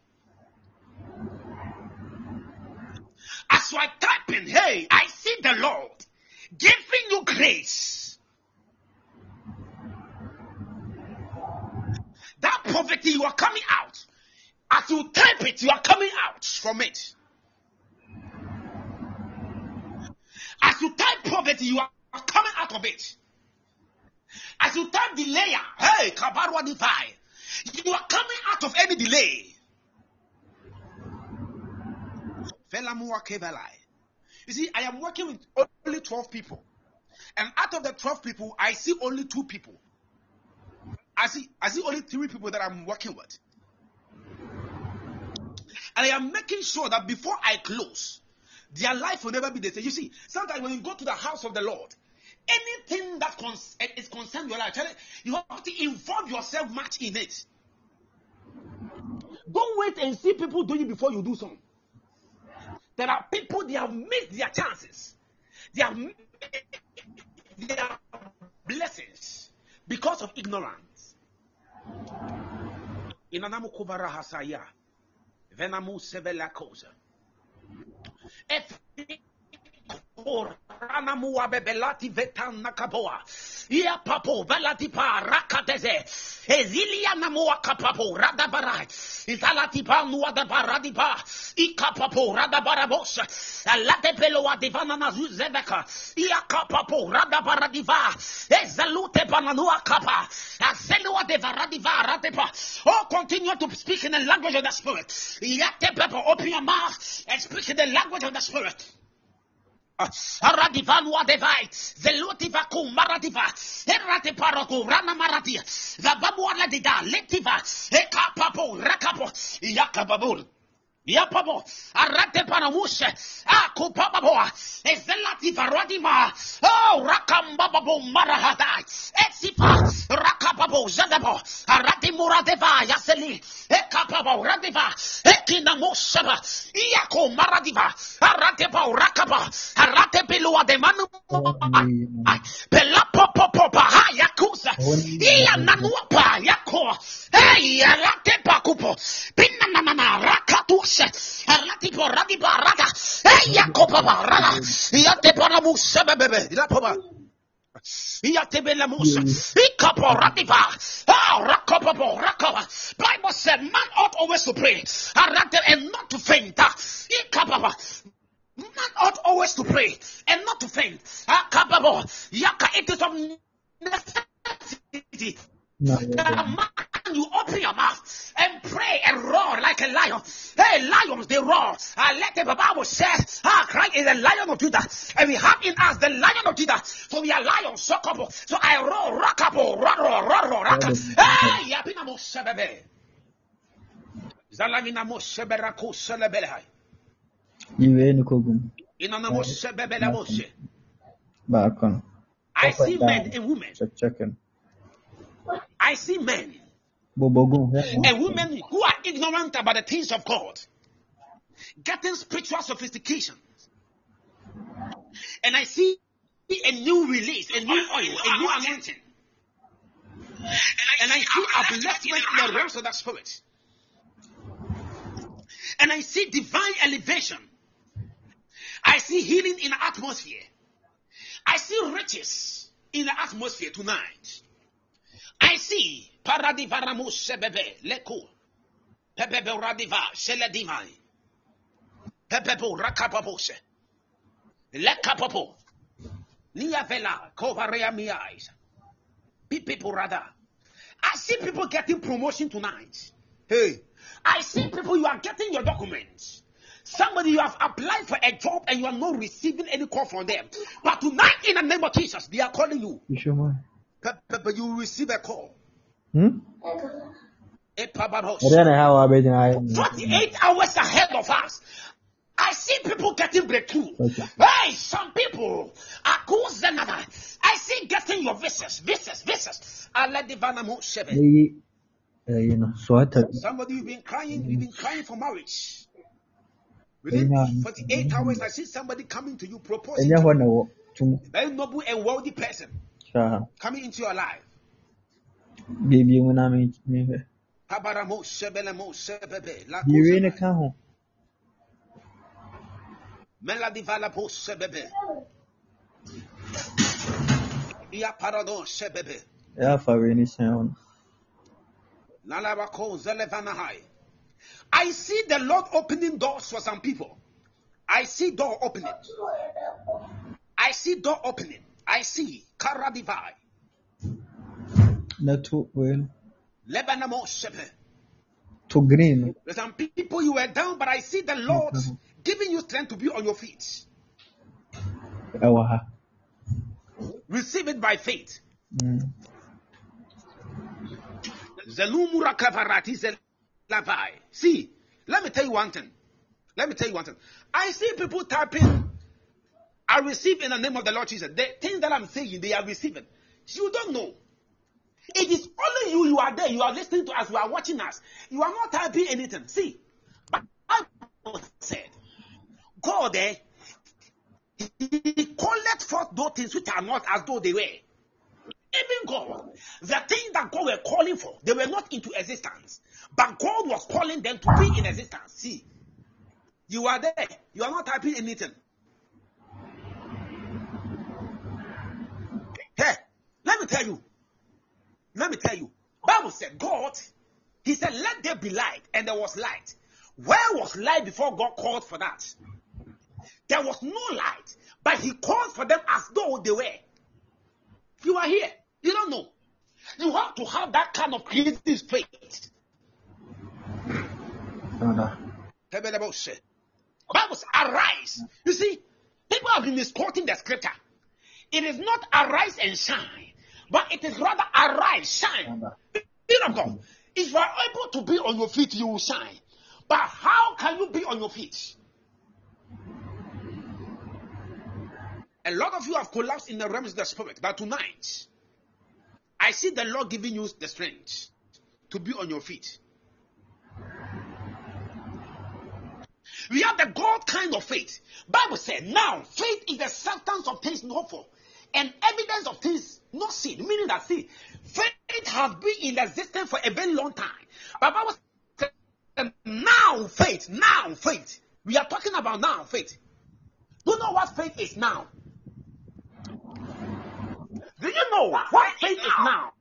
As 3.53 3.71
you 3.71 3.79
are 3.79 3.93
typing, 4.01 4.47
hey, 4.47 4.87
I 4.91 5.07
see 5.09 5.37
the 5.43 5.53
Lord 5.59 5.91
giving 6.57 7.11
you 7.11 7.23
grace. 7.25 8.19
That 12.41 12.61
poverty, 12.65 13.11
you 13.11 13.23
are 13.25 13.35
coming 13.35 13.63
out. 13.71 14.05
As 14.71 14.89
you 14.89 15.11
type 15.11 15.43
it, 15.43 15.63
you 15.63 15.69
are 15.69 15.81
coming 15.83 16.11
out 16.25 16.45
from 16.45 16.81
it. 16.81 17.15
As 20.63 20.81
you 20.81 20.95
type 20.97 21.25
poverty, 21.25 21.67
you 21.67 21.79
are 21.79 21.91
coming 22.27 22.53
out 22.57 22.75
of 22.75 22.85
it. 22.87 23.17
As 24.61 24.75
you 24.75 24.91
type 24.91 25.15
delay, 25.15 25.55
hey, 25.79 26.11
Kabarwa 26.13 26.65
Divine, 26.65 27.13
you 27.85 27.93
are 27.93 28.07
coming 28.09 28.39
out 28.51 28.65
of 28.65 28.75
any 28.79 28.97
delay. 28.97 29.52
You 34.47 34.55
see, 34.55 34.71
I 34.75 34.83
am 34.83 35.01
working 35.01 35.27
with 35.29 35.39
only 35.87 36.01
12 36.01 36.31
people. 36.31 36.65
And 37.37 37.51
out 37.57 37.75
of 37.75 37.83
the 37.83 37.93
12 37.93 38.23
people, 38.23 38.55
I 38.59 38.73
see 38.73 38.95
only 39.01 39.25
two 39.25 39.45
people. 39.45 39.75
I 41.17 41.27
see, 41.27 41.49
I 41.61 41.69
see 41.69 41.83
only 41.83 42.01
three 42.01 42.29
people 42.29 42.51
that 42.51 42.63
I'm 42.63 42.87
working 42.87 43.15
with. 43.15 43.39
And 45.97 46.07
I 46.07 46.09
am 46.09 46.33
making 46.33 46.63
sure 46.63 46.89
that 46.89 47.07
before 47.07 47.37
I 47.43 47.59
close, 47.59 48.21
their 48.75 48.95
life 48.95 49.25
will 49.25 49.33
never 49.33 49.51
be 49.51 49.61
the 49.61 49.71
same. 49.71 49.85
You 49.85 49.91
see, 49.91 50.11
sometimes 50.29 50.63
when 50.63 50.73
you 50.73 50.81
go 50.81 50.95
to 50.95 51.05
the 51.05 51.13
house 51.13 51.45
of 51.45 51.55
the 51.55 51.63
Lord, 51.63 51.95
anything 52.49 53.19
that 53.19 53.37
cons- 53.39 53.77
eh, 53.81 53.89
is 53.97 54.09
concerned 54.09 54.49
your 54.49 54.59
life, 54.59 54.77
you 55.25 55.35
have 55.35 55.63
to 55.63 55.83
involve 55.83 56.31
yourself 56.31 56.71
much 56.71 57.01
in 57.01 57.17
it. 57.17 57.45
Don't 59.51 59.79
wait 59.79 59.99
and 59.99 60.17
see 60.17 60.33
people 60.35 60.63
doing 60.65 60.83
it 60.83 60.89
before 60.89 61.13
you 61.13 61.23
do 61.23 61.35
something. 61.35 61.62
There 62.97 63.11
are 63.11 63.27
people 63.31 63.67
they 63.67 63.75
have 63.75 63.93
missed 63.93 64.33
their 64.33 64.49
chances. 64.49 65.15
They 65.75 65.83
have 65.83 65.97
missed 65.97 66.17
their 67.59 67.99
blessings 68.67 69.51
because 69.89 70.23
of 70.23 70.33
ignorance. 70.37 71.15
Venamu 75.57 75.99
sevela. 76.01 76.51
Rana 80.83 81.15
mua 81.17 81.49
bebelati 81.49 82.09
vetan 82.11 82.63
nakaboa. 82.63 83.23
Ia 83.71 83.99
papo 84.05 84.45
velati 84.45 84.89
pa 84.89 85.21
rakateze. 85.21 86.05
Ezilia 86.49 87.15
namua 87.15 87.61
kapapo 87.63 88.17
radabarai. 88.17 88.87
Izalati 89.27 89.85
pa 89.85 90.05
nua 90.05 90.33
da 90.35 90.45
baradi 90.45 90.93
pa. 90.93 91.17
Ika 91.57 91.93
papo 91.93 92.35
radabarabos. 92.35 93.19
Alate 93.67 94.17
pelo 94.17 94.43
adivana 94.49 94.97
nazu 94.97 95.29
zebeka. 95.29 95.85
Ia 96.17 96.43
kapapo 96.49 97.11
radabaradiva. 97.11 98.15
Ezalute 98.51 99.27
pananua 99.29 99.85
kapa. 99.85 100.29
Azelua 100.61 101.25
de 101.27 101.39
varadiva 101.39 102.03
radepa. 102.03 102.51
Oh, 102.87 103.07
continue 103.09 103.55
to 103.57 103.71
speak 103.77 104.05
in 104.05 104.13
the 104.13 104.21
language 104.21 104.55
of 104.57 104.65
the 104.65 104.71
spirit. 104.71 105.09
Yate 105.41 105.95
pepo, 105.95 106.23
open 106.27 106.49
your 106.49 106.63
mouth 106.63 107.25
and 107.29 107.41
speak 107.41 107.71
in 107.71 107.77
the 107.77 107.87
language 107.87 108.25
of 108.25 108.33
the 108.35 108.41
spirit. 108.41 108.85
Aradivanua 110.43 111.25
devai, 111.25 111.69
zelutiva 111.73 112.65
kum 112.71 112.93
maradiva, 112.95 113.45
erate 113.87 114.33
paraku 114.35 114.85
rana 114.89 115.15
maradia, 115.15 115.63
vababuala 115.99 116.67
dida, 116.67 117.03
letiva, 117.03 117.57
eka 117.91 118.33
papo, 118.37 118.79
rakapo, 118.79 119.31
yakababur. 119.61 120.45
Yapabo, 121.05 121.65
arate 121.95 122.45
panamushe, 122.47 123.07
aku 123.45 123.91
papaboa, 123.91 124.47
ezelati 124.85 125.51
varadima, 125.51 126.31
oh, 126.63 127.03
rakambababo 127.03 127.99
marahadai, 128.15 128.85
etsifa, 129.19 129.83
rakapabo, 130.15 130.87
zadabo, 130.89 131.43
arate 131.67 132.13
muradeva, 132.13 132.87
yaseli, 132.87 133.35
ekapabo, 133.69 134.45
radeva, 134.45 134.95
ekina 135.27 135.75
musaba, 135.75 136.39
iyako 136.71 137.35
maradiva, 137.35 137.93
arate 138.21 138.71
pa 138.71 138.87
rakaba, 138.87 139.51
arate 139.75 140.23
pelua 140.29 140.63
de 140.65 140.79
manu, 140.79 141.05
pela 142.71 143.03
popo 143.13 143.71
yakuza, 144.53 144.77
iya 145.21 145.57
nanuapa, 145.57 146.39
yako, 146.43 146.97
hey, 147.33 147.83
arate 147.85 148.43
pakupo, 148.45 148.97
pinanana, 149.35 150.19
rakatushe, 150.19 151.05
arati 151.47 151.91
porati 151.91 152.37
barata, 152.37 152.87
hey, 153.25 153.55
yakopa 153.55 154.03
barata, 154.03 154.61
yate 154.93 155.33
paramu 155.33 155.77
sebebebe, 155.77 156.49
ilapoba. 156.51 156.97
Yatebele 158.23 158.87
Musa, 158.87 159.21
Ikapo 159.59 160.15
Radiva, 160.15 160.79
Ah, 161.09 161.41
Rakopapo, 161.43 162.17
Rakova. 162.21 162.63
Bible 162.97 163.33
said, 163.33 163.61
man 163.61 163.89
ought 163.99 164.15
always 164.21 164.45
to 164.45 164.55
pray, 164.55 164.85
and 165.17 165.91
not 165.91 166.09
to 166.11 166.19
faint. 166.19 166.57
Man 168.57 168.69
ought 169.01 169.19
always 169.25 169.55
to 169.55 169.65
pray 169.65 169.97
and 170.29 170.45
not 170.45 170.61
to 170.61 170.69
faint. 170.69 171.01
It 172.75 172.91
is 172.91 173.03
of 173.03 173.15
necessity. 173.83 175.39
Man, 176.17 176.57
you 177.15 177.27
open 177.41 177.61
your 177.61 177.75
mouth 177.75 178.33
and 178.39 178.63
pray 178.63 179.01
and 179.07 179.23
roar 179.23 179.61
like 179.61 179.81
a 179.83 179.89
lion. 179.93 180.23
Hey, 180.57 180.89
lions, 180.89 181.27
they 181.27 181.39
roar. 181.39 181.77
Uh, 181.97 182.15
let 182.21 182.35
the 182.35 182.45
Bible 182.55 182.85
says, 182.85 183.41
ah, 183.45 183.67
Christ 183.69 183.97
is 183.97 184.05
the 184.07 184.15
lion 184.15 184.49
of 184.51 184.59
Judah. 184.59 184.83
And 185.19 185.29
we 185.29 185.35
have 185.37 185.59
in 185.65 185.75
us 185.79 185.99
the 185.99 186.09
lion 186.11 186.47
of 186.47 186.57
Judah. 186.57 186.81
So 186.85 187.21
we 187.21 187.33
are 187.33 187.43
lions, 187.43 187.83
so 187.83 187.99
couple. 187.99 188.31
So 188.31 188.57
I 188.61 188.81
roar, 188.83 189.19
rock 189.19 189.41
up, 189.43 189.55
roar, 189.55 189.77
roar, 189.79 190.29
roar, 190.29 190.51
roar, 190.51 190.65
rock 190.65 190.85
up. 190.85 190.95
Hey, 191.17 191.73
yapina 191.73 192.05
mo 192.05 192.17
sebebe. 192.17 192.85
Zalamina 194.53 195.05
mo 195.07 195.19
sebera 195.19 195.77
ko 195.77 195.93
selebelehai. 195.93 196.63
Iwe 197.81 198.13
ni 198.13 198.23
kogum. 198.23 198.71
Inana 199.01 199.33
mo 199.33 199.43
sebebe 199.43 199.99
se. 200.27 200.53
Back 201.49 201.83
on. 201.83 202.03
I 202.55 202.71
see 202.73 202.99
men 202.99 203.31
and 203.33 203.47
women. 203.47 203.75
Check 203.75 203.97
checking. 203.97 204.37
I 205.79 205.95
see 205.95 206.19
men 206.19 206.55
and 208.05 208.23
women 208.23 208.61
who 208.71 208.83
are 208.83 208.95
ignorant 209.05 209.57
about 209.57 209.77
the 209.77 209.83
things 209.83 210.13
of 210.13 210.25
God, 210.25 210.61
getting 211.83 212.15
spiritual 212.15 212.63
sophistication. 212.63 213.35
And 215.45 215.57
I 215.57 215.65
see 215.65 215.97
a 216.51 216.73
new 216.73 217.11
release, 217.11 217.51
a 217.51 217.65
new 217.65 217.89
oil, 217.95 218.17
a 218.25 218.39
new 218.39 218.51
anointing. 218.51 218.95
And 221.03 221.13
I 221.13 221.19
see 221.19 221.45
upliftment 221.55 222.41
in 222.41 222.47
the 222.47 222.53
realms 222.57 222.77
of 222.77 222.85
the 222.85 222.93
spirit. 222.93 223.41
And 225.81 225.93
I 225.93 226.01
see 226.01 226.27
divine 226.27 226.73
elevation. 226.85 227.39
I 228.85 228.99
see 228.99 229.23
healing 229.23 229.59
in 229.63 229.71
the 229.71 229.85
atmosphere. 229.85 230.43
I 231.47 231.57
see 231.57 231.93
riches 231.95 232.71
in 232.93 233.07
the 233.07 233.13
atmosphere 233.21 233.71
tonight. 233.71 234.43
I 235.41 235.57
see 235.57 236.11
paradivaramu 236.25 237.11
sebebe 237.11 237.83
leko 237.85 238.29
pebebe 239.17 239.61
radiva 239.61 240.01
seledimai 240.15 240.89
pebebo 242.29 242.77
rakapapose 242.77 243.55
lekapapo 244.73 245.55
niavela 246.55 247.33
kovarea 247.35 247.91
miais 247.93 248.51
people 249.61 249.93
rather. 249.93 250.23
I 251.03 251.17
see 251.17 251.37
people 251.37 251.67
getting 251.67 252.01
promotion 252.01 252.49
tonight. 252.49 253.13
Hey, 253.49 253.81
I 254.25 254.41
see 254.41 254.69
people 254.69 254.97
you 254.97 255.07
are 255.07 255.19
getting 255.19 255.53
your 255.53 255.63
documents. 255.63 256.42
Somebody 256.95 257.31
you 257.31 257.39
have 257.39 257.57
applied 257.59 258.07
for 258.07 258.19
a 258.23 258.33
job 258.33 258.65
and 258.69 258.79
you 258.79 258.87
are 258.87 258.93
not 258.93 259.19
receiving 259.19 259.67
any 259.69 259.87
call 259.87 260.05
from 260.05 260.27
them. 260.27 260.45
But 260.85 261.01
tonight, 261.01 261.37
in 261.49 261.55
the 261.55 261.63
name 261.63 261.83
of 261.83 261.93
Jesus, 261.95 262.27
they 262.27 262.41
are 262.41 262.51
calling 262.51 262.81
you. 262.81 263.01
You 263.09 263.19
sure, 263.19 263.35
man? 263.35 263.65
But, 264.03 264.57
you 264.57 264.67
will 264.67 264.77
receive 264.77 265.09
a 265.09 265.19
call. 265.19 265.55
Hmm? 266.13 266.41
Epababos. 267.79 268.45
I 268.45 268.65
don't 268.65 268.75
how 268.75 268.97
I 268.97 269.07
bet 269.07 269.27
I. 269.27 269.53
48 269.55 270.45
hours 270.45 270.77
ahead 270.77 271.13
of 271.15 271.31
us. 271.31 271.63
I 272.37 272.53
see 272.53 272.79
people 272.85 273.15
getting 273.15 273.47
breakthrough. 273.47 273.89
Okay. 273.99 274.25
Hey, 274.39 274.73
some 274.73 275.13
people 275.13 275.73
are 276.05 276.19
another. 276.65 277.07
I 277.43 277.57
see 277.57 277.87
getting 277.87 278.25
your 278.25 278.35
visas, 278.35 278.81
visas, 278.81 279.23
visas. 279.23 279.89
Hey, 279.95 281.55
uh, 282.29 282.39
you 282.39 282.57
know, 282.57 282.73
sweater. 282.77 283.29
Somebody 283.33 283.75
you've 283.75 283.87
been 283.87 284.03
crying, 284.03 284.45
you've 284.45 284.61
been 284.61 284.73
crying 284.73 285.05
for 285.05 285.17
marriage. 285.17 285.87
Amen. 287.05 287.31
Within 287.33 287.63
48 287.63 288.13
hours, 288.13 288.41
I 288.41 288.49
see 288.49 288.65
somebody 288.65 289.05
coming 289.05 289.37
to 289.39 289.47
you 289.49 289.59
proposing. 289.59 290.11
Enya 290.11 290.23
to 290.23 290.29
you. 290.29 290.35
na 290.35 290.45
wɔ 290.45 290.69
tum 290.95 291.19
Very 291.33 291.51
noble 291.51 291.83
and 291.89 292.05
wealthy 292.05 292.31
person 292.31 292.71
coming 293.59 293.85
into 293.85 294.03
your 294.03 294.15
life. 294.15 294.45
biribi 295.69 296.23
mu 296.23 296.33
na 296.33 296.49
me 296.49 296.73
me 296.87 297.07
hwɛ. 297.07 297.25
Tabaramo 297.69 298.23
shebelemo 298.23 298.93
shebebe. 298.93 299.69
La 299.69 299.83
Biribi 299.83 300.21
ne 300.23 300.31
kozamai. 300.31 300.39
ka 300.39 300.53
ho. 300.53 300.75
Melody 303.43 303.83
valapo 303.83 304.29
shebebe. 304.29 304.89
Ia 307.93 308.15
parado 308.21 308.63
shebebe. 308.65 309.21
Ɛyɛ 309.59 309.75
afa 309.75 309.99
wei 309.99 310.15
ne 310.15 310.23
hyɛn 310.23 310.53
ho. 310.53 310.75
Nalabako 312.29 312.99
zelevanahai. 312.99 313.79
I 314.73 314.91
see 314.91 315.23
the 315.29 315.39
Lord 315.39 315.67
opening 315.73 316.19
doors 316.19 316.51
for 316.51 316.61
some 316.61 316.81
people. 316.81 317.19
I 317.89 318.05
see 318.05 318.31
door 318.31 318.59
opening. 318.63 318.93
I 320.57 320.73
see 320.73 320.97
door 320.97 321.21
opening. 321.25 321.63
I 321.87 322.03
see 322.03 322.45
karadivai. 322.59 323.33
Na 325.21 325.37
to 325.37 325.69
wei 325.75 325.97
no. 325.97 326.09
Lebanamo 326.69 327.27
shepe. 327.27 327.71
To 328.69 328.83
green. 328.83 329.35
There's 329.45 329.57
some 329.57 329.75
people 329.75 330.23
you 330.23 330.33
were 330.35 330.47
down, 330.47 330.79
but 330.79 330.89
I 330.89 331.01
see 331.01 331.21
the 331.21 331.35
Lord 331.35 331.75
giving 332.25 332.51
you 332.51 332.61
strength 332.61 332.89
to 332.91 332.97
be 332.97 333.09
on 333.11 333.25
your 333.25 333.35
feet. 333.35 333.85
Ha. 335.41 335.81
Receive 337.29 337.69
it 337.69 337.81
by 337.81 337.97
faith. 337.97 338.41
Mm. 338.75 339.13
Zelumura. 343.71 344.09
See, 344.31 344.71
let 345.07 345.23
me 345.23 345.31
tell 345.31 345.45
you 345.45 345.53
one 345.53 345.71
thing. 345.71 345.91
Let 346.57 346.69
me 346.69 346.75
tell 346.75 346.89
you 346.89 346.95
one 346.95 347.05
thing. 347.05 347.17
I 347.53 347.71
see 347.71 347.93
people 347.97 348.25
typing, 348.25 348.91
I 349.89 350.01
receive 350.01 350.43
in 350.43 350.51
the 350.51 350.59
name 350.59 350.77
of 350.77 350.85
the 350.85 350.93
Lord 350.93 351.09
Jesus. 351.09 351.29
The 351.35 351.47
things 351.61 351.81
that 351.81 351.93
I'm 351.93 352.07
saying, 352.09 352.41
they 352.41 352.53
are 352.53 352.65
receiving. 352.65 353.07
You 353.47 353.71
don't 353.71 353.93
know. 353.93 354.15
It 355.15 355.31
is 355.31 355.49
only 355.59 355.93
you, 355.93 356.07
you 356.07 356.19
are 356.19 356.35
there, 356.35 356.49
you 356.49 356.63
are 356.63 356.73
listening 356.73 357.07
to 357.07 357.13
us, 357.13 357.31
you 357.31 357.37
are 357.37 357.49
watching 357.49 357.81
us. 357.81 358.01
You 358.31 358.43
are 358.43 358.51
not 358.51 358.73
typing 358.73 359.07
anything. 359.09 359.49
See, 359.49 359.81
but 360.31 360.43
Bible 360.69 361.41
said, 361.61 361.89
God, 362.81 363.15
eh, 363.17 363.35
He 364.79 365.27
calleth 365.27 365.83
forth 365.83 366.09
those 366.13 366.31
things 366.35 366.55
which 366.55 366.69
are 366.75 366.83
not 366.83 367.05
as 367.11 367.25
though 367.25 367.41
they 367.41 367.53
were. 367.53 367.61
Even 368.75 369.07
God, 369.09 369.43
the 369.83 370.05
things 370.09 370.33
that 370.35 370.51
God 370.53 370.65
were 370.67 370.79
calling 370.87 371.17
for, 371.17 371.39
they 371.45 371.53
were 371.55 371.67
not 371.67 371.93
into 371.93 372.13
existence. 372.17 372.81
But 373.17 373.39
God 373.39 373.69
was 373.69 373.87
calling 373.91 374.23
them 374.23 374.39
to 374.41 374.51
be 374.51 374.79
in 374.79 374.87
existence. 374.87 375.33
See, 375.35 375.67
you 376.69 376.87
are 376.87 377.01
there. 377.01 377.29
You 377.53 377.65
are 377.65 377.71
not 377.71 377.87
typing 377.87 378.17
anything. 378.17 378.53
Hey, 382.77 382.95
let 383.45 383.61
me 383.61 383.67
tell 383.67 383.87
you. 383.87 384.05
Let 385.17 385.31
me 385.31 385.37
tell 385.39 385.57
you. 385.57 385.73
Bible 386.07 386.31
said 386.31 386.59
God, 386.59 386.93
He 387.65 387.75
said, 387.75 387.95
"Let 387.95 388.23
there 388.25 388.37
be 388.37 388.51
light," 388.51 388.83
and 388.95 389.09
there 389.09 389.19
was 389.19 389.37
light. 389.37 389.77
Where 390.17 390.55
was 390.55 390.77
light 390.77 391.05
before 391.05 391.37
God 391.37 391.57
called 391.57 391.85
for 391.87 391.99
that? 391.99 392.35
There 393.49 393.63
was 393.65 393.83
no 393.83 394.17
light, 394.17 394.57
but 394.85 395.01
He 395.01 395.15
called 395.15 395.53
for 395.55 395.65
them 395.67 395.81
as 395.89 396.09
though 396.15 396.39
they 396.45 396.53
were. 396.53 396.79
You 398.05 398.17
are 398.19 398.27
here. 398.29 398.53
You 398.83 398.93
don't 398.93 399.11
know. 399.11 399.29
You 399.99 400.13
have 400.13 400.35
to 400.37 400.45
have 400.45 400.73
that 400.73 400.93
kind 400.95 401.15
of 401.15 401.25
creative 401.25 401.83
faith. 401.83 402.51
Ada. 404.81 405.19
Bible 405.71 406.13
says, 406.13 406.41
arise. 407.55 408.23
You 408.45 408.53
see, 408.53 408.79
people 409.31 409.51
have 409.51 409.65
been 409.65 409.75
misquoting 409.75 410.27
the 410.27 410.35
scripture. 410.35 410.71
It 411.51 411.65
is 411.65 411.79
not 411.79 412.07
arise 412.13 412.59
and 412.63 412.77
shine, 412.77 413.33
but 413.71 413.93
it 413.93 414.05
is 414.05 414.19
rather 414.19 414.45
arise, 414.55 415.11
shine. 415.11 415.63
Ada. 415.63 415.77
Of 416.47 416.55
God, 416.55 416.79
if 417.15 417.31
you 417.31 417.37
are 417.37 417.51
able 417.71 417.89
to 417.93 418.11
be 418.11 418.19
on 418.19 418.37
your 418.39 418.49
feet, 418.49 418.75
you 418.75 418.87
will 418.87 418.99
shine. 418.99 419.37
But 419.87 420.01
how 420.01 420.57
can 420.57 420.79
you 420.79 420.89
be 420.89 421.05
on 421.05 421.19
your 421.19 421.29
feet? 421.29 421.77
A 425.45 425.51
lot 425.51 425.75
of 425.75 425.87
you 425.87 425.95
have 425.95 426.11
collapsed 426.11 426.49
in 426.49 426.59
the 426.59 426.69
realms 426.69 426.91
of 426.91 426.97
the 426.97 427.05
spirit, 427.05 427.39
but 427.43 427.59
tonight, 427.59 428.27
I 429.43 429.51
see 429.51 429.71
the 429.71 429.85
Lord 429.85 430.09
giving 430.09 430.35
you 430.35 430.49
the 430.61 430.69
strength 430.69 431.29
to 431.91 431.99
be 431.99 432.13
on 432.13 432.31
your 432.31 432.41
feet. 432.41 432.79
We 436.49 436.63
have 436.63 436.79
the 436.79 436.87
God 436.87 437.27
kind 437.27 437.55
of 437.57 437.65
faith. 437.65 437.99
Bible 438.29 438.57
said, 438.57 438.87
now 438.87 439.23
faith 439.23 439.65
is 439.69 439.79
the 439.79 439.89
substance 439.89 440.47
of 440.47 440.63
things 440.63 440.85
not 440.85 441.11
for, 441.11 441.27
and 441.75 441.93
evidence 442.03 442.47
of 442.47 442.59
things 442.59 443.01
not 443.13 443.33
seen. 443.33 443.67
Meaning 443.67 443.89
that 443.89 444.05
see, 444.05 444.29
faith 444.63 445.27
has 445.27 445.55
been 445.57 445.75
in 445.83 445.99
existence 445.99 446.49
for 446.49 446.61
a 446.65 446.71
very 446.71 446.95
long 446.95 447.13
time. 447.13 447.29
But 447.81 447.95
Bible 447.95 448.13
said, 448.59 449.33
now 449.45 450.07
faith, 450.07 450.49
now 450.51 450.95
faith. 450.95 451.41
We 451.65 451.77
are 451.77 451.87
talking 451.87 452.15
about 452.15 452.41
now 452.41 452.63
faith. 452.63 452.97
Do 453.85 453.93
you 453.93 453.99
know 453.99 454.13
what 454.13 454.37
faith 454.37 454.59
is 454.61 454.77
now? 454.77 455.09
Do 457.83 457.89
you 457.89 458.11
know 458.13 458.29
what 458.29 458.47
faith 458.79 458.99
is 458.99 459.13
now? 459.19 459.53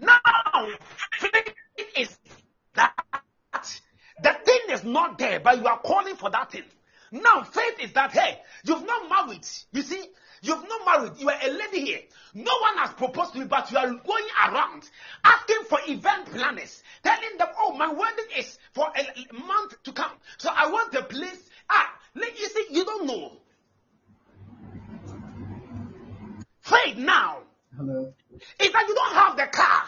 Now 0.00 0.20
faith 1.18 1.54
is 1.96 2.18
that 2.74 2.94
the 4.22 4.32
thing 4.44 4.60
is 4.70 4.84
not 4.84 5.18
there, 5.18 5.40
but 5.40 5.58
you 5.58 5.66
are 5.66 5.80
calling 5.80 6.14
for 6.14 6.30
that 6.30 6.52
thing. 6.52 6.62
Now, 7.10 7.42
faith 7.42 7.80
is 7.80 7.92
that 7.92 8.12
hey, 8.12 8.40
you've 8.64 8.86
not 8.86 9.10
married. 9.10 9.46
You 9.72 9.82
see, 9.82 10.02
you've 10.42 10.64
not 10.68 10.86
married. 10.86 11.18
You 11.18 11.28
are 11.28 11.38
a 11.42 11.50
lady 11.50 11.84
here. 11.84 12.00
No 12.34 12.52
one 12.60 12.78
has 12.78 12.92
proposed 12.94 13.32
to 13.32 13.40
you, 13.40 13.46
but 13.46 13.70
you 13.72 13.78
are 13.78 13.88
going 13.88 14.28
around 14.48 14.88
asking 15.24 15.64
for 15.68 15.78
event 15.88 16.26
planners, 16.26 16.82
telling 17.02 17.36
them, 17.36 17.48
"Oh, 17.58 17.74
my 17.74 17.88
wedding 17.88 18.30
is 18.38 18.58
for 18.72 18.90
a 18.96 19.34
month 19.34 19.82
to 19.82 19.92
come, 19.92 20.12
so 20.38 20.50
I 20.54 20.68
want 20.70 20.92
the 20.92 21.02
place." 21.02 21.50
Ah, 21.68 21.92
let- 22.14 22.38
you 22.38 22.46
see, 22.48 22.66
you 22.70 22.84
don't 22.84 23.06
know. 23.06 23.42
Faith 26.62 26.96
now 26.96 27.38
Hello. 27.76 28.14
is 28.60 28.72
that 28.72 28.84
you 28.88 28.94
don't 28.94 29.14
have 29.14 29.36
the 29.36 29.46
car. 29.48 29.84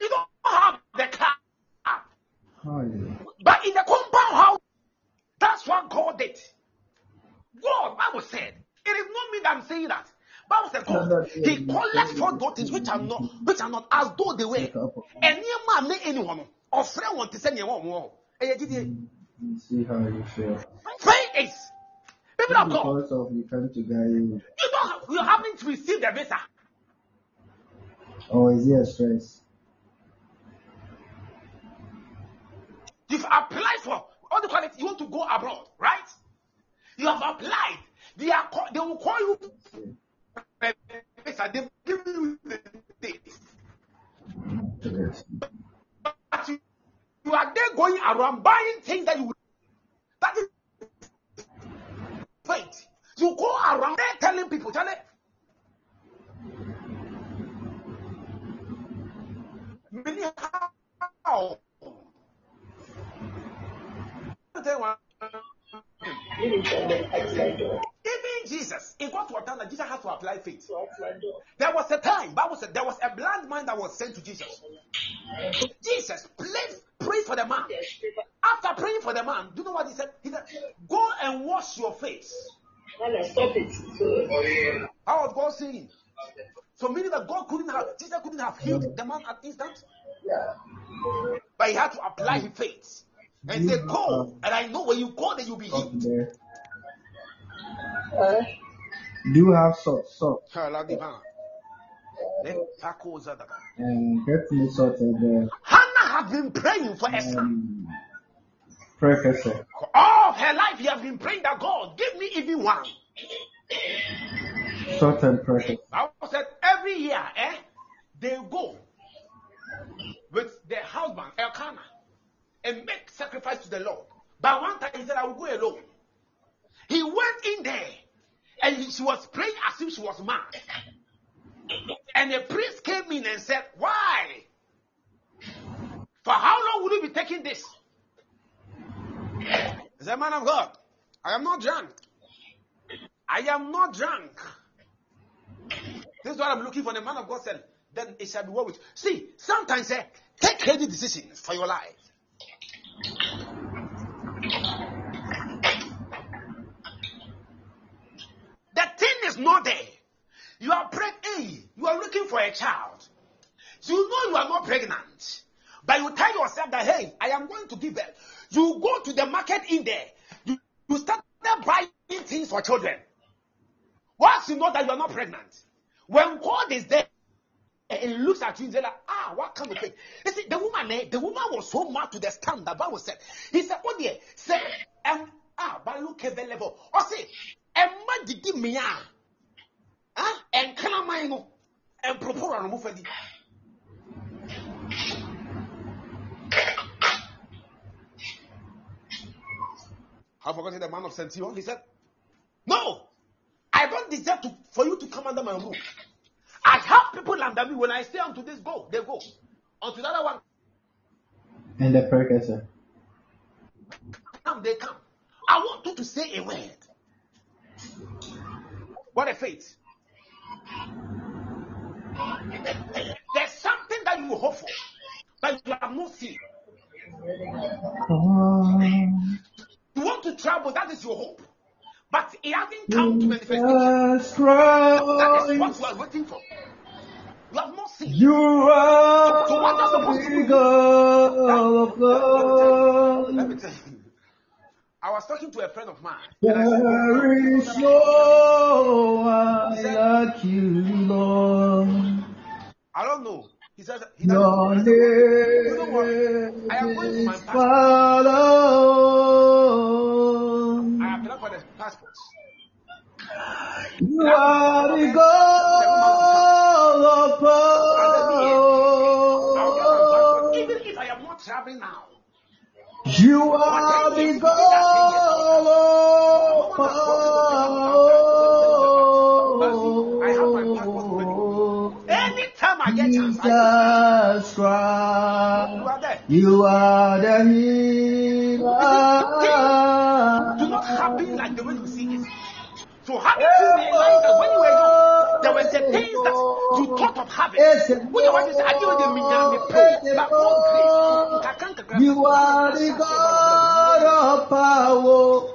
you 0.00 0.08
don't 0.08 0.28
have 0.44 0.80
the 0.96 1.16
car. 1.16 1.36
How 2.64 2.78
are 2.78 2.84
you? 2.84 3.16
But 3.42 3.64
in 3.66 3.74
the 3.74 3.84
compound 3.86 4.34
house, 4.34 4.58
that's 5.38 5.66
what 5.66 5.88
God 5.88 6.18
did. 6.18 6.38
God, 7.62 7.96
Bible 7.96 8.20
said, 8.20 8.54
it 8.84 8.90
is 8.90 9.06
not 9.06 9.32
me 9.32 9.38
that 9.42 9.56
I'm 9.56 9.62
saying 9.62 9.88
that. 9.88 10.08
Bible 10.48 10.70
said, 10.72 10.84
God, 10.86 11.28
He 11.32 11.64
collects 11.64 12.18
for 12.18 12.31
those 12.42 12.56
things 12.56 12.72
which 12.72 12.88
are 12.88 12.98
not, 12.98 13.22
which 13.44 13.60
are 13.60 13.70
not 13.70 13.86
as 13.90 14.10
though 14.18 14.34
they 14.34 14.44
were. 14.44 14.58
Near 14.58 15.42
man, 15.68 15.88
may 15.88 15.98
anyone, 16.04 16.40
or 16.72 16.84
friend 16.84 17.16
want 17.16 17.32
to 17.32 17.38
send 17.38 17.58
you 17.58 17.66
one 17.66 17.84
more. 17.84 18.12
Eh, 18.40 18.46
yeah, 18.48 18.56
did 18.56 18.70
you- 18.70 19.08
see 19.58 19.84
how 19.84 19.98
you 19.98 20.24
feel. 20.24 20.58
Faith 21.00 21.30
is. 21.38 21.70
People 22.38 22.56
of 22.56 22.70
God, 22.70 22.82
Because 22.82 23.12
of 23.12 23.32
you 23.32 23.44
come 23.48 23.68
to 23.72 23.82
Gary, 23.82 24.22
you 24.24 24.40
don't, 24.70 25.10
you 25.10 25.18
haven't 25.22 25.62
received 25.62 26.02
the 26.02 26.10
visa. 26.12 26.38
or 28.30 28.52
is 28.52 28.66
it 28.66 28.74
a 28.74 28.86
stress? 28.86 29.42
You've 33.08 33.24
applied 33.24 33.78
for 33.82 34.06
all 34.30 34.40
the 34.40 34.48
it? 34.64 34.72
You 34.78 34.86
want 34.86 34.98
to 34.98 35.06
go 35.06 35.22
abroad, 35.24 35.68
right? 35.78 36.08
You 36.96 37.06
have 37.08 37.22
applied. 37.22 37.78
They 38.16 38.30
are 38.30 38.48
they 38.72 38.80
will 38.80 38.96
call 38.96 39.18
you. 39.20 39.38
Date. 43.00 43.20
Yes. 44.82 45.24
But 46.02 46.48
you, 46.48 46.60
you 47.24 47.32
are 47.32 47.52
there 47.54 47.74
going 47.76 47.98
around 47.98 48.42
buying 48.42 48.80
things 48.82 49.06
that 49.06 49.18
you. 49.18 49.32
That 50.20 50.36
is 50.38 50.48
faith. 52.46 52.86
You 53.18 53.36
go 53.36 53.56
around 53.66 53.96
there 53.98 54.16
telling 54.20 54.48
people, 54.48 54.72
it. 54.88 54.98
Many 59.92 60.22
how. 61.24 61.58
Tell 64.64 64.80
one 64.80 64.96
Even 66.40 66.62
Jesus, 68.46 68.96
in 68.98 69.10
what 69.10 69.30
was 69.30 69.44
done, 69.46 69.58
that 69.58 69.70
Jesus 69.70 69.86
had 69.86 70.00
to 70.02 70.08
apply 70.08 70.38
faith. 70.38 70.68
There 71.58 71.72
was 71.72 71.90
a 71.90 71.98
time, 71.98 72.34
Bible 72.34 72.56
said, 72.56 72.74
there 72.74 72.84
was 72.84 72.96
a 73.02 73.14
blind 73.14 73.48
man 73.48 73.66
that 73.66 73.78
was 73.78 73.96
sent 73.96 74.14
to 74.16 74.22
Jesus. 74.22 74.62
Jesus 75.84 76.28
prayed, 76.36 76.76
prayed 76.98 77.24
for 77.24 77.36
the 77.36 77.46
man. 77.46 77.64
After 78.44 78.80
praying 78.80 79.00
for 79.02 79.14
the 79.14 79.22
man, 79.22 79.50
do 79.54 79.62
you 79.62 79.64
know 79.64 79.72
what 79.72 79.88
he 79.88 79.94
said? 79.94 80.10
He 80.22 80.30
said, 80.30 80.44
Go 80.88 81.08
and 81.22 81.44
wash 81.44 81.78
your 81.78 81.92
face. 81.92 82.34
Stop 83.30 83.52
it. 83.56 84.88
How 85.06 85.26
was 85.26 85.32
God 85.34 85.50
saying? 85.50 85.88
So 86.74 86.88
meaning 86.88 87.10
that 87.10 87.28
God 87.28 87.44
couldn't 87.44 87.68
have, 87.68 87.96
Jesus 87.98 88.18
couldn't 88.22 88.40
have 88.40 88.58
healed 88.58 88.96
the 88.96 89.04
man 89.04 89.20
at 89.28 89.38
instant, 89.44 89.84
Yeah. 90.24 90.54
but 91.56 91.68
he 91.68 91.74
had 91.74 91.92
to 91.92 92.04
apply 92.04 92.40
his 92.40 92.50
faith 92.54 93.04
and 93.48 93.68
say, 93.68 93.78
Go, 93.86 94.36
and 94.42 94.54
I 94.54 94.66
know 94.66 94.84
when 94.84 94.98
you 94.98 95.10
go, 95.10 95.34
then 95.36 95.46
you'll 95.46 95.56
be 95.56 95.68
Salt 95.68 95.92
healed. 95.92 96.28
Uh, 98.16 98.34
Do 99.32 99.38
you 99.38 99.52
have 99.52 99.76
salt? 99.76 100.06
Salt. 100.08 100.44
And 103.78 104.26
get 104.26 104.50
me 104.50 104.68
salt 104.70 104.96
there. 104.98 105.48
Hannah 105.62 106.06
has 106.06 106.30
been 106.30 106.50
praying 106.52 106.96
for 106.96 107.08
Esther. 107.14 107.40
Um, 107.40 107.86
Professor. 108.98 109.66
All 109.94 110.30
of 110.30 110.36
her 110.36 110.54
life, 110.54 110.78
he 110.78 110.86
has 110.86 111.00
been 111.00 111.18
praying 111.18 111.42
that 111.42 111.58
God 111.58 111.98
give 111.98 112.16
me 112.18 112.30
even 112.36 112.62
one. 112.62 112.84
Salt 114.98 115.22
and 115.24 115.42
precious. 115.42 115.78
Bible 115.90 116.12
said 116.30 116.44
every 116.62 116.94
year, 116.94 117.22
eh, 117.36 117.56
they 118.20 118.38
go 118.50 118.76
with 120.30 120.52
their 120.68 120.84
husband 120.84 121.32
Elkanah 121.38 121.80
and 122.64 122.84
make 122.84 123.10
sacrifice 123.10 123.58
to 123.64 123.70
the 123.70 123.80
Lord. 123.80 124.06
But 124.40 124.60
one 124.60 124.78
time 124.78 124.90
he 124.96 125.02
said, 125.04 125.16
I 125.16 125.26
will 125.26 125.34
go 125.34 125.46
alone. 125.46 125.82
He 126.88 127.02
went 127.02 127.46
in 127.58 127.62
there 127.64 127.90
and 128.62 128.76
he- 128.76 128.90
she 128.90 129.02
was 129.02 129.26
praying 129.28 129.52
as 129.68 129.80
if 129.80 129.94
she 129.94 130.00
was 130.00 130.20
mad. 130.22 130.40
And 132.14 132.32
the 132.32 132.40
priest 132.40 132.84
came 132.84 133.10
in 133.12 133.26
and 133.26 133.40
said, 133.40 133.64
Why? 133.76 134.44
For 136.24 136.32
how 136.32 136.58
long 136.58 136.84
will 136.84 136.96
you 136.96 137.02
be 137.02 137.08
taking 137.08 137.42
this? 137.42 137.64
He 139.98 140.04
said, 140.04 140.16
Man 140.16 140.32
of 140.32 140.44
God, 140.44 140.70
I 141.24 141.34
am 141.34 141.44
not 141.44 141.60
drunk. 141.60 141.90
I 143.28 143.40
am 143.40 143.72
not 143.72 143.94
drunk. 143.94 144.40
This 146.22 146.34
is 146.34 146.38
what 146.38 146.50
I'm 146.50 146.62
looking 146.64 146.82
for. 146.82 146.92
The 146.92 147.00
man 147.00 147.16
of 147.16 147.28
God 147.28 147.42
said, 147.42 147.64
then 147.94 148.14
it 148.18 148.28
shall 148.28 148.44
be 148.44 148.50
well 148.50 148.66
with 148.66 148.76
you. 148.76 148.82
See, 148.94 149.28
sometimes 149.36 149.90
eh, 149.90 150.02
take 150.40 150.66
any 150.68 150.86
decisions 150.86 151.40
for 151.40 151.54
your 151.54 151.66
life. 151.66 151.96
The 158.74 158.82
thing 158.96 159.14
is 159.32 159.38
not 159.38 159.64
there. 159.64 159.74
You 160.60 160.72
are 160.72 160.88
pregnant. 160.88 161.64
You 161.76 161.86
are 161.86 161.98
looking 161.98 162.26
for 162.26 162.38
a 162.38 162.50
child. 162.52 163.06
You 163.84 164.08
know 164.08 164.30
you 164.30 164.36
are 164.36 164.48
not 164.48 164.64
pregnant. 164.64 165.42
But 165.84 166.00
you 166.00 166.14
tell 166.14 166.38
yourself 166.38 166.70
that, 166.70 166.86
hey, 166.86 167.12
I 167.20 167.30
am 167.30 167.48
going 167.48 167.66
to 167.68 167.76
give 167.76 167.94
birth. 167.94 168.46
You 168.50 168.78
go 168.80 169.00
to 169.00 169.12
the 169.12 169.26
market 169.26 169.62
in 169.68 169.82
there. 169.84 170.06
You, 170.44 170.58
you 170.88 170.98
start 170.98 171.24
buying 171.66 171.88
things 172.08 172.48
for 172.48 172.62
children. 172.62 172.98
Once 174.18 174.48
you 174.48 174.56
know 174.56 174.72
that 174.72 174.84
you 174.84 174.90
are 174.90 174.96
not 174.96 175.10
pregnant, 175.10 175.62
when 176.06 176.38
God 176.40 176.70
is 176.70 176.84
there 176.86 177.06
and 177.90 178.24
looks 178.24 178.40
at 178.42 178.58
you 178.60 178.66
and 178.66 178.74
says, 178.74 178.82
like, 178.84 178.92
ah, 179.08 179.32
what 179.34 179.54
kind 179.56 179.72
of 179.72 179.78
thing? 179.78 179.92
You 180.24 180.32
see, 180.32 180.44
the 180.48 180.58
woman, 180.58 180.92
eh, 180.92 181.04
the 181.10 181.18
woman 181.18 181.42
was 181.50 181.70
so 181.70 181.90
mad 181.90 182.12
to 182.12 182.20
the 182.20 182.30
stand 182.30 182.64
that 182.66 182.78
Bible 182.78 182.98
said, 182.98 183.16
he 183.50 183.62
said, 183.62 183.78
oh 183.84 183.94
dear, 183.98 184.12
say, 184.36 184.60
um, 185.04 185.28
ah, 185.58 185.80
but 185.84 186.00
look 186.00 186.24
at 186.24 186.36
the 186.36 186.44
level. 186.44 186.78
Or 186.94 187.00
say, 187.02 187.26
Emma 187.74 188.26
did 188.26 188.54
me, 188.54 188.78
and 190.16 190.76
can 190.76 190.92
I 190.94 191.04
mind, 191.04 191.32
and 192.04 192.20
propose 192.20 192.52
on 192.52 192.70
move 192.70 192.82
for 192.82 192.92
the. 192.92 193.02
Have 200.40 200.56
forgotten 200.56 200.80
the 200.80 200.88
man 200.90 201.04
of 201.04 201.12
Centurion? 201.12 201.54
He 201.56 201.62
said, 201.62 201.80
No, 202.66 203.08
I 203.72 203.88
don't 203.88 204.10
deserve 204.10 204.40
to, 204.42 204.52
for 204.72 204.84
you 204.84 204.98
to 204.98 205.06
come 205.06 205.26
under 205.26 205.42
my 205.42 205.52
roof. 205.56 205.76
I 206.64 206.78
have 206.78 207.12
people 207.14 207.40
under 207.42 207.66
me. 207.66 207.74
When 207.74 207.90
I 207.90 208.02
say 208.02 208.18
unto 208.18 208.42
this, 208.42 208.58
go, 208.58 208.88
they 208.90 208.98
go. 209.02 209.20
Unto 209.80 210.02
the 210.02 210.08
other 210.08 210.24
one, 210.24 210.40
And 211.78 211.94
the 211.94 212.02
precursor. 212.02 212.66
come, 214.44 214.62
they 214.62 214.74
come. 214.76 214.96
I 215.48 215.58
want 215.58 215.86
you 215.86 215.94
to 215.96 216.04
say 216.04 216.36
a 216.36 216.42
word. 216.42 216.70
What 219.14 219.28
a 219.28 219.34
faith. 219.34 219.76
There's 223.34 223.52
something 223.52 223.98
that 224.04 224.18
you 224.18 224.34
hope 224.36 224.56
for, 224.56 224.66
but 225.40 225.60
you 225.66 225.74
have 225.80 225.94
not 225.94 226.14
seen. 226.14 226.38
Oh. 228.10 228.80
You 229.94 230.02
want 230.02 230.22
to 230.24 230.36
travel, 230.36 230.72
that 230.72 230.90
is 230.90 231.04
your 231.04 231.16
hope. 231.16 231.42
But 232.10 232.34
it 232.42 232.52
hasn't 232.52 232.90
come 232.90 233.20
to 233.20 233.26
manifestation. 233.26 233.64
That 233.64 235.46
is 235.48 235.58
what 235.58 235.78
you 235.78 235.84
are 235.86 235.94
waiting 235.94 236.24
for. 236.26 236.38
You 237.52 237.58
have 237.58 237.74
not 237.76 237.90
seen. 237.90 238.12
you 238.12 238.34
are 238.34 239.48
So 239.48 239.62
what 239.62 239.80
are 239.80 239.90
supposed 239.90 240.28
to 240.28 240.42
the 240.42 240.48
do? 241.96 243.32
Let 243.32 243.48
me 243.48 243.56
tell 243.56 243.70
you. 243.70 243.81
I 245.04 245.10
was 245.10 245.26
talking 245.26 245.50
to 245.50 245.60
a 245.64 245.68
friend 245.68 245.90
of 245.90 246.00
mine. 246.00 246.14
There 246.42 246.62
is 247.56 247.76
no 247.76 249.14
one 249.24 249.82
like 249.82 250.44
you, 250.44 250.70
Lord. 251.08 251.88
I 252.94 253.04
don't 253.04 253.24
know. 253.24 253.48
He 253.76 253.82
says 253.82 254.04
he 254.16 254.28
Your 254.28 254.74
said, 254.76 254.86
You 254.86 255.74
know 255.76 255.86
what? 255.86 256.06
name 256.06 256.68
I 256.70 256.76
am 256.76 256.94
going 256.94 257.12
to 257.14 257.24
my 257.24 257.32
passport. 257.32 257.56
I 261.02 261.16
applied 261.18 261.40
for 261.40 261.50
the 261.50 261.64
passport. 261.78 262.12
You 264.00 264.22
are 264.26 264.98
the 264.98 265.12
God 265.12 265.84
You 273.22 273.52
are 273.52 274.10
the 274.16 274.38
God 274.40 275.66
of 275.68 276.76
power. 276.76 277.12
Anytime 282.08 282.78
I 282.80 282.92
get 282.96 283.06
Jesus 283.12 283.38
Christ, 284.54 284.58
you 286.28 286.64
are 286.64 287.20
the 287.20 287.44
Do 290.58 290.68
not 290.68 290.84
healer. 290.84 290.96
happen 290.96 291.36
like 291.36 291.54
the 291.56 291.62
way 291.62 291.74
you 291.74 291.86
see 291.86 292.14
it. 292.16 292.26
So 293.04 293.18
happen 293.18 293.42
to 293.42 293.74
realize 293.76 294.22
that 294.22 294.36
when 294.40 294.50
you 294.50 294.58
were 294.58 294.66
young, 294.66 295.11
there 295.42 295.52
were 295.54 295.64
the 295.64 295.80
things 295.92 296.22
that 296.22 296.36
you 296.70 296.86
thought 296.96 297.18
of 297.18 297.28
having. 297.30 297.66
When 298.10 298.24
you 298.24 298.32
want 298.32 298.46
to 298.48 298.54
say, 298.54 298.62
I 298.64 298.74
give 298.78 298.96
them 298.98 299.14
me 299.14 299.58
pray, 299.68 299.96
but 300.14 300.36
God 300.36 300.64
grace. 300.64 300.98
You 302.00 302.26
are 302.26 302.72
the 302.72 302.92
God 302.98 304.02
of 304.02 304.48
power. 304.48 305.54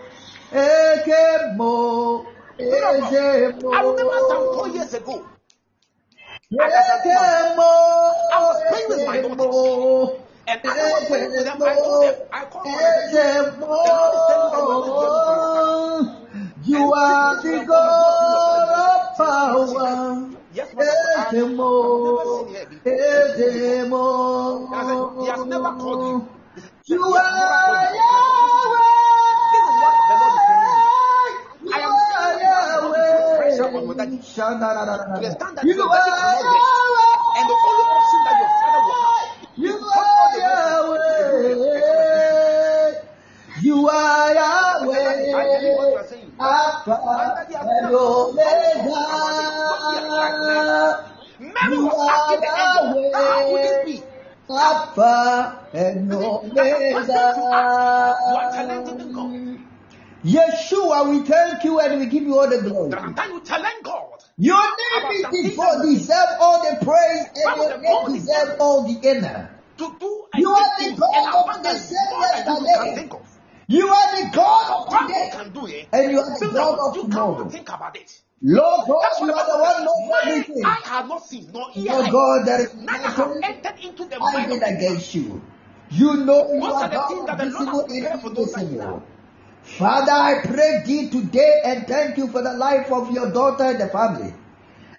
Ekemo, 0.51 2.25
Ezemo, 2.59 3.69
I 3.73 3.81
remember 3.81 4.19
some 4.27 4.49
four 4.49 4.69
years 4.69 4.93
ago, 4.93 5.25
Ekemo, 6.59 8.15
I 8.31 8.39
was 8.39 8.63
praying 8.67 8.89
with 8.89 9.03
my 9.05 9.17
Ezemo, 9.19 10.21
and 10.47 10.61
as 10.65 10.79
I 10.79 10.88
was 10.88 11.05
praying 11.09 11.31
with 11.31 11.45
them, 11.45 11.57
I 11.63 11.75
called 11.75 12.01
them. 12.01 12.15
I 12.31 12.45
called 12.45 12.65
them. 12.65 12.93
The 13.83 13.91
Lord 13.95 14.13
is 14.15 14.23
telling 14.25 14.51
them, 14.51 14.77
"You 16.63 16.93
are 16.93 17.35
the 17.43 17.65
God 17.65 18.36
power. 19.28 19.67
You. 26.88 27.03
Are 31.07 31.59
Yahweh. 31.67 31.67
I 31.67 31.69
am 31.80 31.93
saying 32.07 32.39
the 35.21 35.32
standard 35.32 35.65
you 35.65 35.82
are 35.82 36.07
Yahweh. 36.07 37.38
And 37.38 37.45
the 37.49 37.55
only 37.67 37.86
option 37.97 38.21
that 38.23 38.38
are. 46.39 46.83
Alpha 46.88 47.45
and 47.61 47.95
Omega. 47.95 48.77
Was 51.69 51.99
asking 52.09 52.41
the 52.41 53.81
be? 53.85 54.03
Alpha 54.49 55.69
and 55.73 56.13
Omega. 56.13 57.33
Yeshua, 60.25 61.09
we 61.09 61.19
thank 61.25 61.63
you 61.63 61.79
and 61.79 61.99
we 61.99 62.05
give 62.07 62.23
you 62.23 62.39
all 62.39 62.49
the 62.49 62.61
glory. 62.61 62.91
Your 64.38 64.57
name 64.57 65.11
is 65.11 65.49
before 65.49 65.83
deserve 65.85 66.29
all 66.41 66.61
the 66.63 66.85
praise 66.85 67.27
and 67.35 67.57
your 67.57 67.77
name 67.79 68.13
deserve 68.13 68.57
all 68.59 68.83
the 68.83 69.09
honor. 69.09 69.49
You 70.38 70.49
are 70.51 70.71
the 70.79 70.95
God 70.97 71.55
of 71.57 71.63
the 71.63 71.77
same 71.77 72.19
yesterday. 72.19 73.09
Can 73.70 73.80
think 73.80 73.82
of. 73.82 73.86
You 73.86 73.88
are 73.88 74.22
the 74.22 74.36
God 74.36 74.72
of 74.72 75.07
today 75.07 75.30
can 75.32 75.53
do 75.53 75.65
it, 75.68 75.88
and 75.93 76.11
you 76.11 76.20
are 76.20 76.39
the 76.39 76.47
God 76.47 76.80
of 76.89 76.95
you 76.95 77.01
tomorrow. 77.03 77.36
cannot 77.36 77.51
think 77.51 77.70
about 77.70 77.95
it. 77.97 78.22
Lord 78.41 78.88
God, 78.88 79.01
That's 79.01 79.20
you 79.22 79.34
are 79.34 79.45
the 79.45 79.63
one 79.63 79.86
knows 79.86 80.15
everything. 80.24 80.65
I 80.65 80.80
have 80.84 81.07
not 81.07 81.26
seen, 81.26 81.49
nor 81.51 81.70
ear 81.76 81.91
Lord 81.91 82.11
God, 82.11 82.45
there 82.45 82.61
is 82.61 82.76
nothing 82.76 83.41
entered 83.43 83.80
into 83.84 84.05
the 84.05 84.18
I 84.22 84.47
mind 84.47 84.63
against 84.63 85.15
you. 85.15 85.41
You 85.89 86.18
know 86.18 86.53
you 86.53 86.59
Those 86.61 86.74
are 86.74 86.84
are 86.84 86.89
the 86.89 87.01
things 87.07 87.28
God 87.28 87.41
of 87.41 87.47
visible 87.47 87.86
and 87.89 88.22
for 88.22 88.30
those 88.30 88.51
that 88.53 88.61
invisible. 88.61 89.03
Father, 89.63 90.11
I 90.11 90.41
pray 90.45 90.84
thee 90.86 91.09
today 91.09 91.61
and 91.65 91.88
thank 91.88 92.18
you 92.18 92.28
for 92.28 92.41
the 92.41 92.53
life 92.53 92.91
of 92.91 93.11
your 93.11 93.32
daughter 93.32 93.63
and 93.63 93.80
the 93.80 93.88
family. 93.88 94.34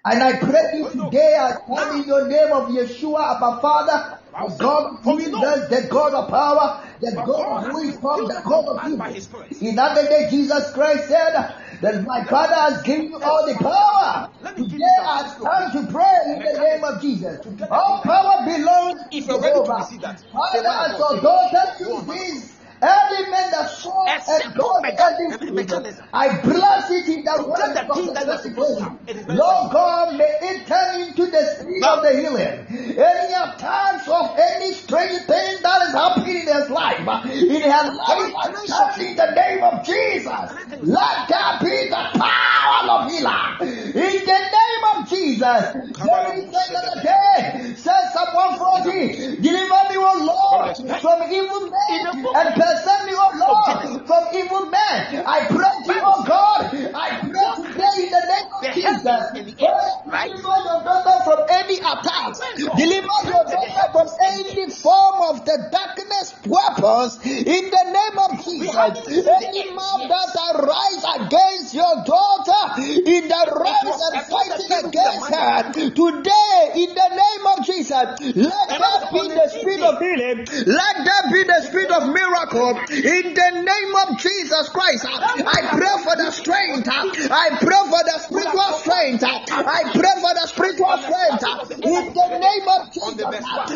And 0.05 0.23
I 0.23 0.39
pray 0.39 0.71
thee 0.73 0.85
oh, 0.85 1.05
today, 1.07 1.37
I 1.39 1.57
call 1.57 2.01
in 2.01 2.07
your 2.07 2.29
name 2.29 2.53
of 2.53 2.69
Yeshua, 2.69 3.41
our 3.41 3.61
Father, 3.61 4.18
the 4.18 4.18
God 4.33 4.99
of 5.07 5.18
Jesus, 5.18 5.68
the 5.68 5.89
God 5.91 6.14
of 6.14 6.29
power, 6.31 6.85
the 7.01 7.12
God 7.26 7.64
of 7.66 7.74
wisdom, 7.74 8.01
the 8.29 8.43
God 8.45 8.64
of 8.68 8.89
evil. 8.89 9.68
In 9.68 9.79
other 9.79 10.03
day, 10.09 10.29
Jesus 10.31 10.72
Christ 10.72 11.09
said 11.09 11.33
that 11.81 12.05
my 12.07 12.24
Father 12.24 12.55
has 12.55 12.83
given 12.83 13.09
you 13.09 13.20
all 13.22 13.47
the 13.47 13.55
power. 13.55 14.31
Today 14.57 14.85
I 15.03 15.29
stand 15.29 15.72
to 15.72 15.93
pray 15.93 16.18
in 16.26 16.39
the 16.41 16.61
name 16.61 16.85
of 16.85 17.01
Jesus. 17.01 17.47
All 17.70 18.01
power 18.03 18.45
belongs 18.45 19.01
to 19.11 19.16
If 19.16 19.26
you're 19.26 19.39
to 19.39 19.43
Jehovah. 19.43 19.89
Father, 20.33 20.62
"Man 20.62 20.91
as 20.91 20.93
of 20.93 20.99
your 20.99 21.20
daughter 21.22 21.64
sees 21.79 22.58
this, 22.81 22.91
element 22.91 23.51
that 23.53 23.70
saw 23.70 24.05
A 24.07 24.11
and 24.11 24.22
simple 24.22 24.70
God 24.83 24.85
every 25.31 25.51
mechanism. 25.53 26.05
I 26.12 26.41
bless 26.43 26.91
it 26.91 27.09
in 27.09 27.24
the 27.24 27.33
To 27.33 27.55
get 27.57 27.74
the 27.74 27.91
of 27.91 27.97
thing 27.97 28.07
the 28.07 28.12
that 28.12 28.26
you're 28.26 28.39
supposed 28.39 28.79
to 28.79 28.85
have. 28.85 28.99
It 29.07 29.16
is 29.16 29.26
very 29.26 29.39
Lord 29.39 29.72
God, 29.72 30.16
may 30.16 30.33
it 30.43 30.66
turn 30.66 31.01
into 31.03 31.26
the 31.26 31.43
spirit 31.55 31.81
Now- 31.81 31.97
of 31.97 32.03
the 32.03 32.12
healing. 32.20 32.66
Any 32.99 33.35
attacks 33.35 34.09
of 34.09 34.37
any 34.39 34.72
strange 34.72 35.22
thing 35.26 35.57
that 35.62 35.83
is 35.89 35.93
happening 35.95 36.37
in 36.37 36.47
his 36.47 36.70
life, 36.70 36.99
in 36.99 37.62
her 37.62 37.93
life, 37.93 38.35
I 38.35 38.66
stand 38.66 39.03
in 39.03 39.16
the 39.16 39.31
name 39.35 39.62
of 39.62 39.85
Jesus. 39.85 40.51
Let 40.83 41.29
there 41.29 41.59
be 41.61 41.89
the 41.89 42.05
power 42.18 42.91
of 42.91 43.11
healer. 43.11 43.57
In 43.61 44.24
the 44.24 44.41
name 44.59 44.85
of 44.95 45.09
Jesus. 45.09 45.39
There 45.39 46.35
is 46.39 46.45
another 46.45 47.03
day. 47.03 47.74
Says 47.76 48.12
Psalm 48.12 48.35
140. 48.35 49.37
Deliver 49.43 49.81
me, 49.91 49.97
O 49.97 50.12
Lord, 50.24 50.76
from 51.01 51.22
evil 51.33 51.61
men 51.70 52.26
and 52.35 52.55
preserve 52.69 53.05
me, 53.07 53.14
O 53.16 53.29
Lord, 53.41 54.07
from 54.07 54.23
evil 54.35 54.66
men. 54.66 55.25
I 55.25 55.47
pray 55.49 55.73
to 55.85 55.93
you, 55.95 56.03
O 56.05 56.25
God. 56.25 56.69
I 56.95 57.09
pray 57.21 57.49
today 57.64 57.97
in 58.05 58.11
the 58.12 58.25
name 58.29 58.49
of 58.53 58.64
Jesus. 58.75 59.23
Deliver 59.33 60.57
your 60.69 60.81
daughter 60.85 61.16
from 61.25 61.41
any 61.49 61.79
attack. 61.79 62.37
Deliver 62.77 63.19
your 63.25 63.45
daughter 63.49 63.87
from 63.93 64.09
any 64.25 64.71
form 64.71 65.16
of 65.31 65.45
the 65.45 65.57
darkness 65.73 66.35
weapons 66.45 67.19
in 67.25 67.71
the 67.71 67.85
name 67.89 68.16
of 68.19 68.45
Jesus. 68.45 69.27
Any 69.29 69.73
mouth 69.75 70.05
that 70.09 70.29
arise 70.55 71.05
against 71.21 71.75
your 71.75 72.05
daughter 72.05 72.83
in 72.83 73.29
the 73.29 73.43
realms 73.57 74.01
and 74.12 74.27
fighting 74.27 74.73
against 74.89 75.29
her 75.33 75.73
today 75.73 76.61
in 76.75 76.91
the 76.95 77.09
name 77.12 77.45
of 77.47 77.64
Jesus. 77.64 78.37
Let 78.37 78.69
that 78.69 79.09
be 79.12 79.29
the 79.29 79.49
spirit 79.49 79.83
of 79.83 79.99
healing. 79.99 80.39
Let 80.66 80.97
that 81.05 81.25
be 81.33 81.45
the 81.45 81.61
spirit 81.62 81.91
of 81.91 82.09
miracle 82.12 82.58
in 82.59 83.35
the 83.35 83.51
name 83.63 83.93
of 84.03 84.19
Jesus 84.19 84.69
Christ. 84.71 85.07
I 85.07 85.69
pray 85.71 85.95
for 86.05 86.17
the 86.17 86.31
strength. 86.33 86.89
I 86.91 87.57
pray 87.61 87.83
for 87.87 88.03
the 88.05 88.19
spiritual 88.27 88.73
strength. 88.83 89.23
I 89.25 89.83
pray 89.95 90.15
for 90.19 90.33
the 90.35 90.47
spiritual 90.49 90.97
strength 90.99 91.43
in 91.85 92.13
the 92.15 92.29
name 92.39 92.69
of 92.69 92.93
Jesus. 92.93 93.19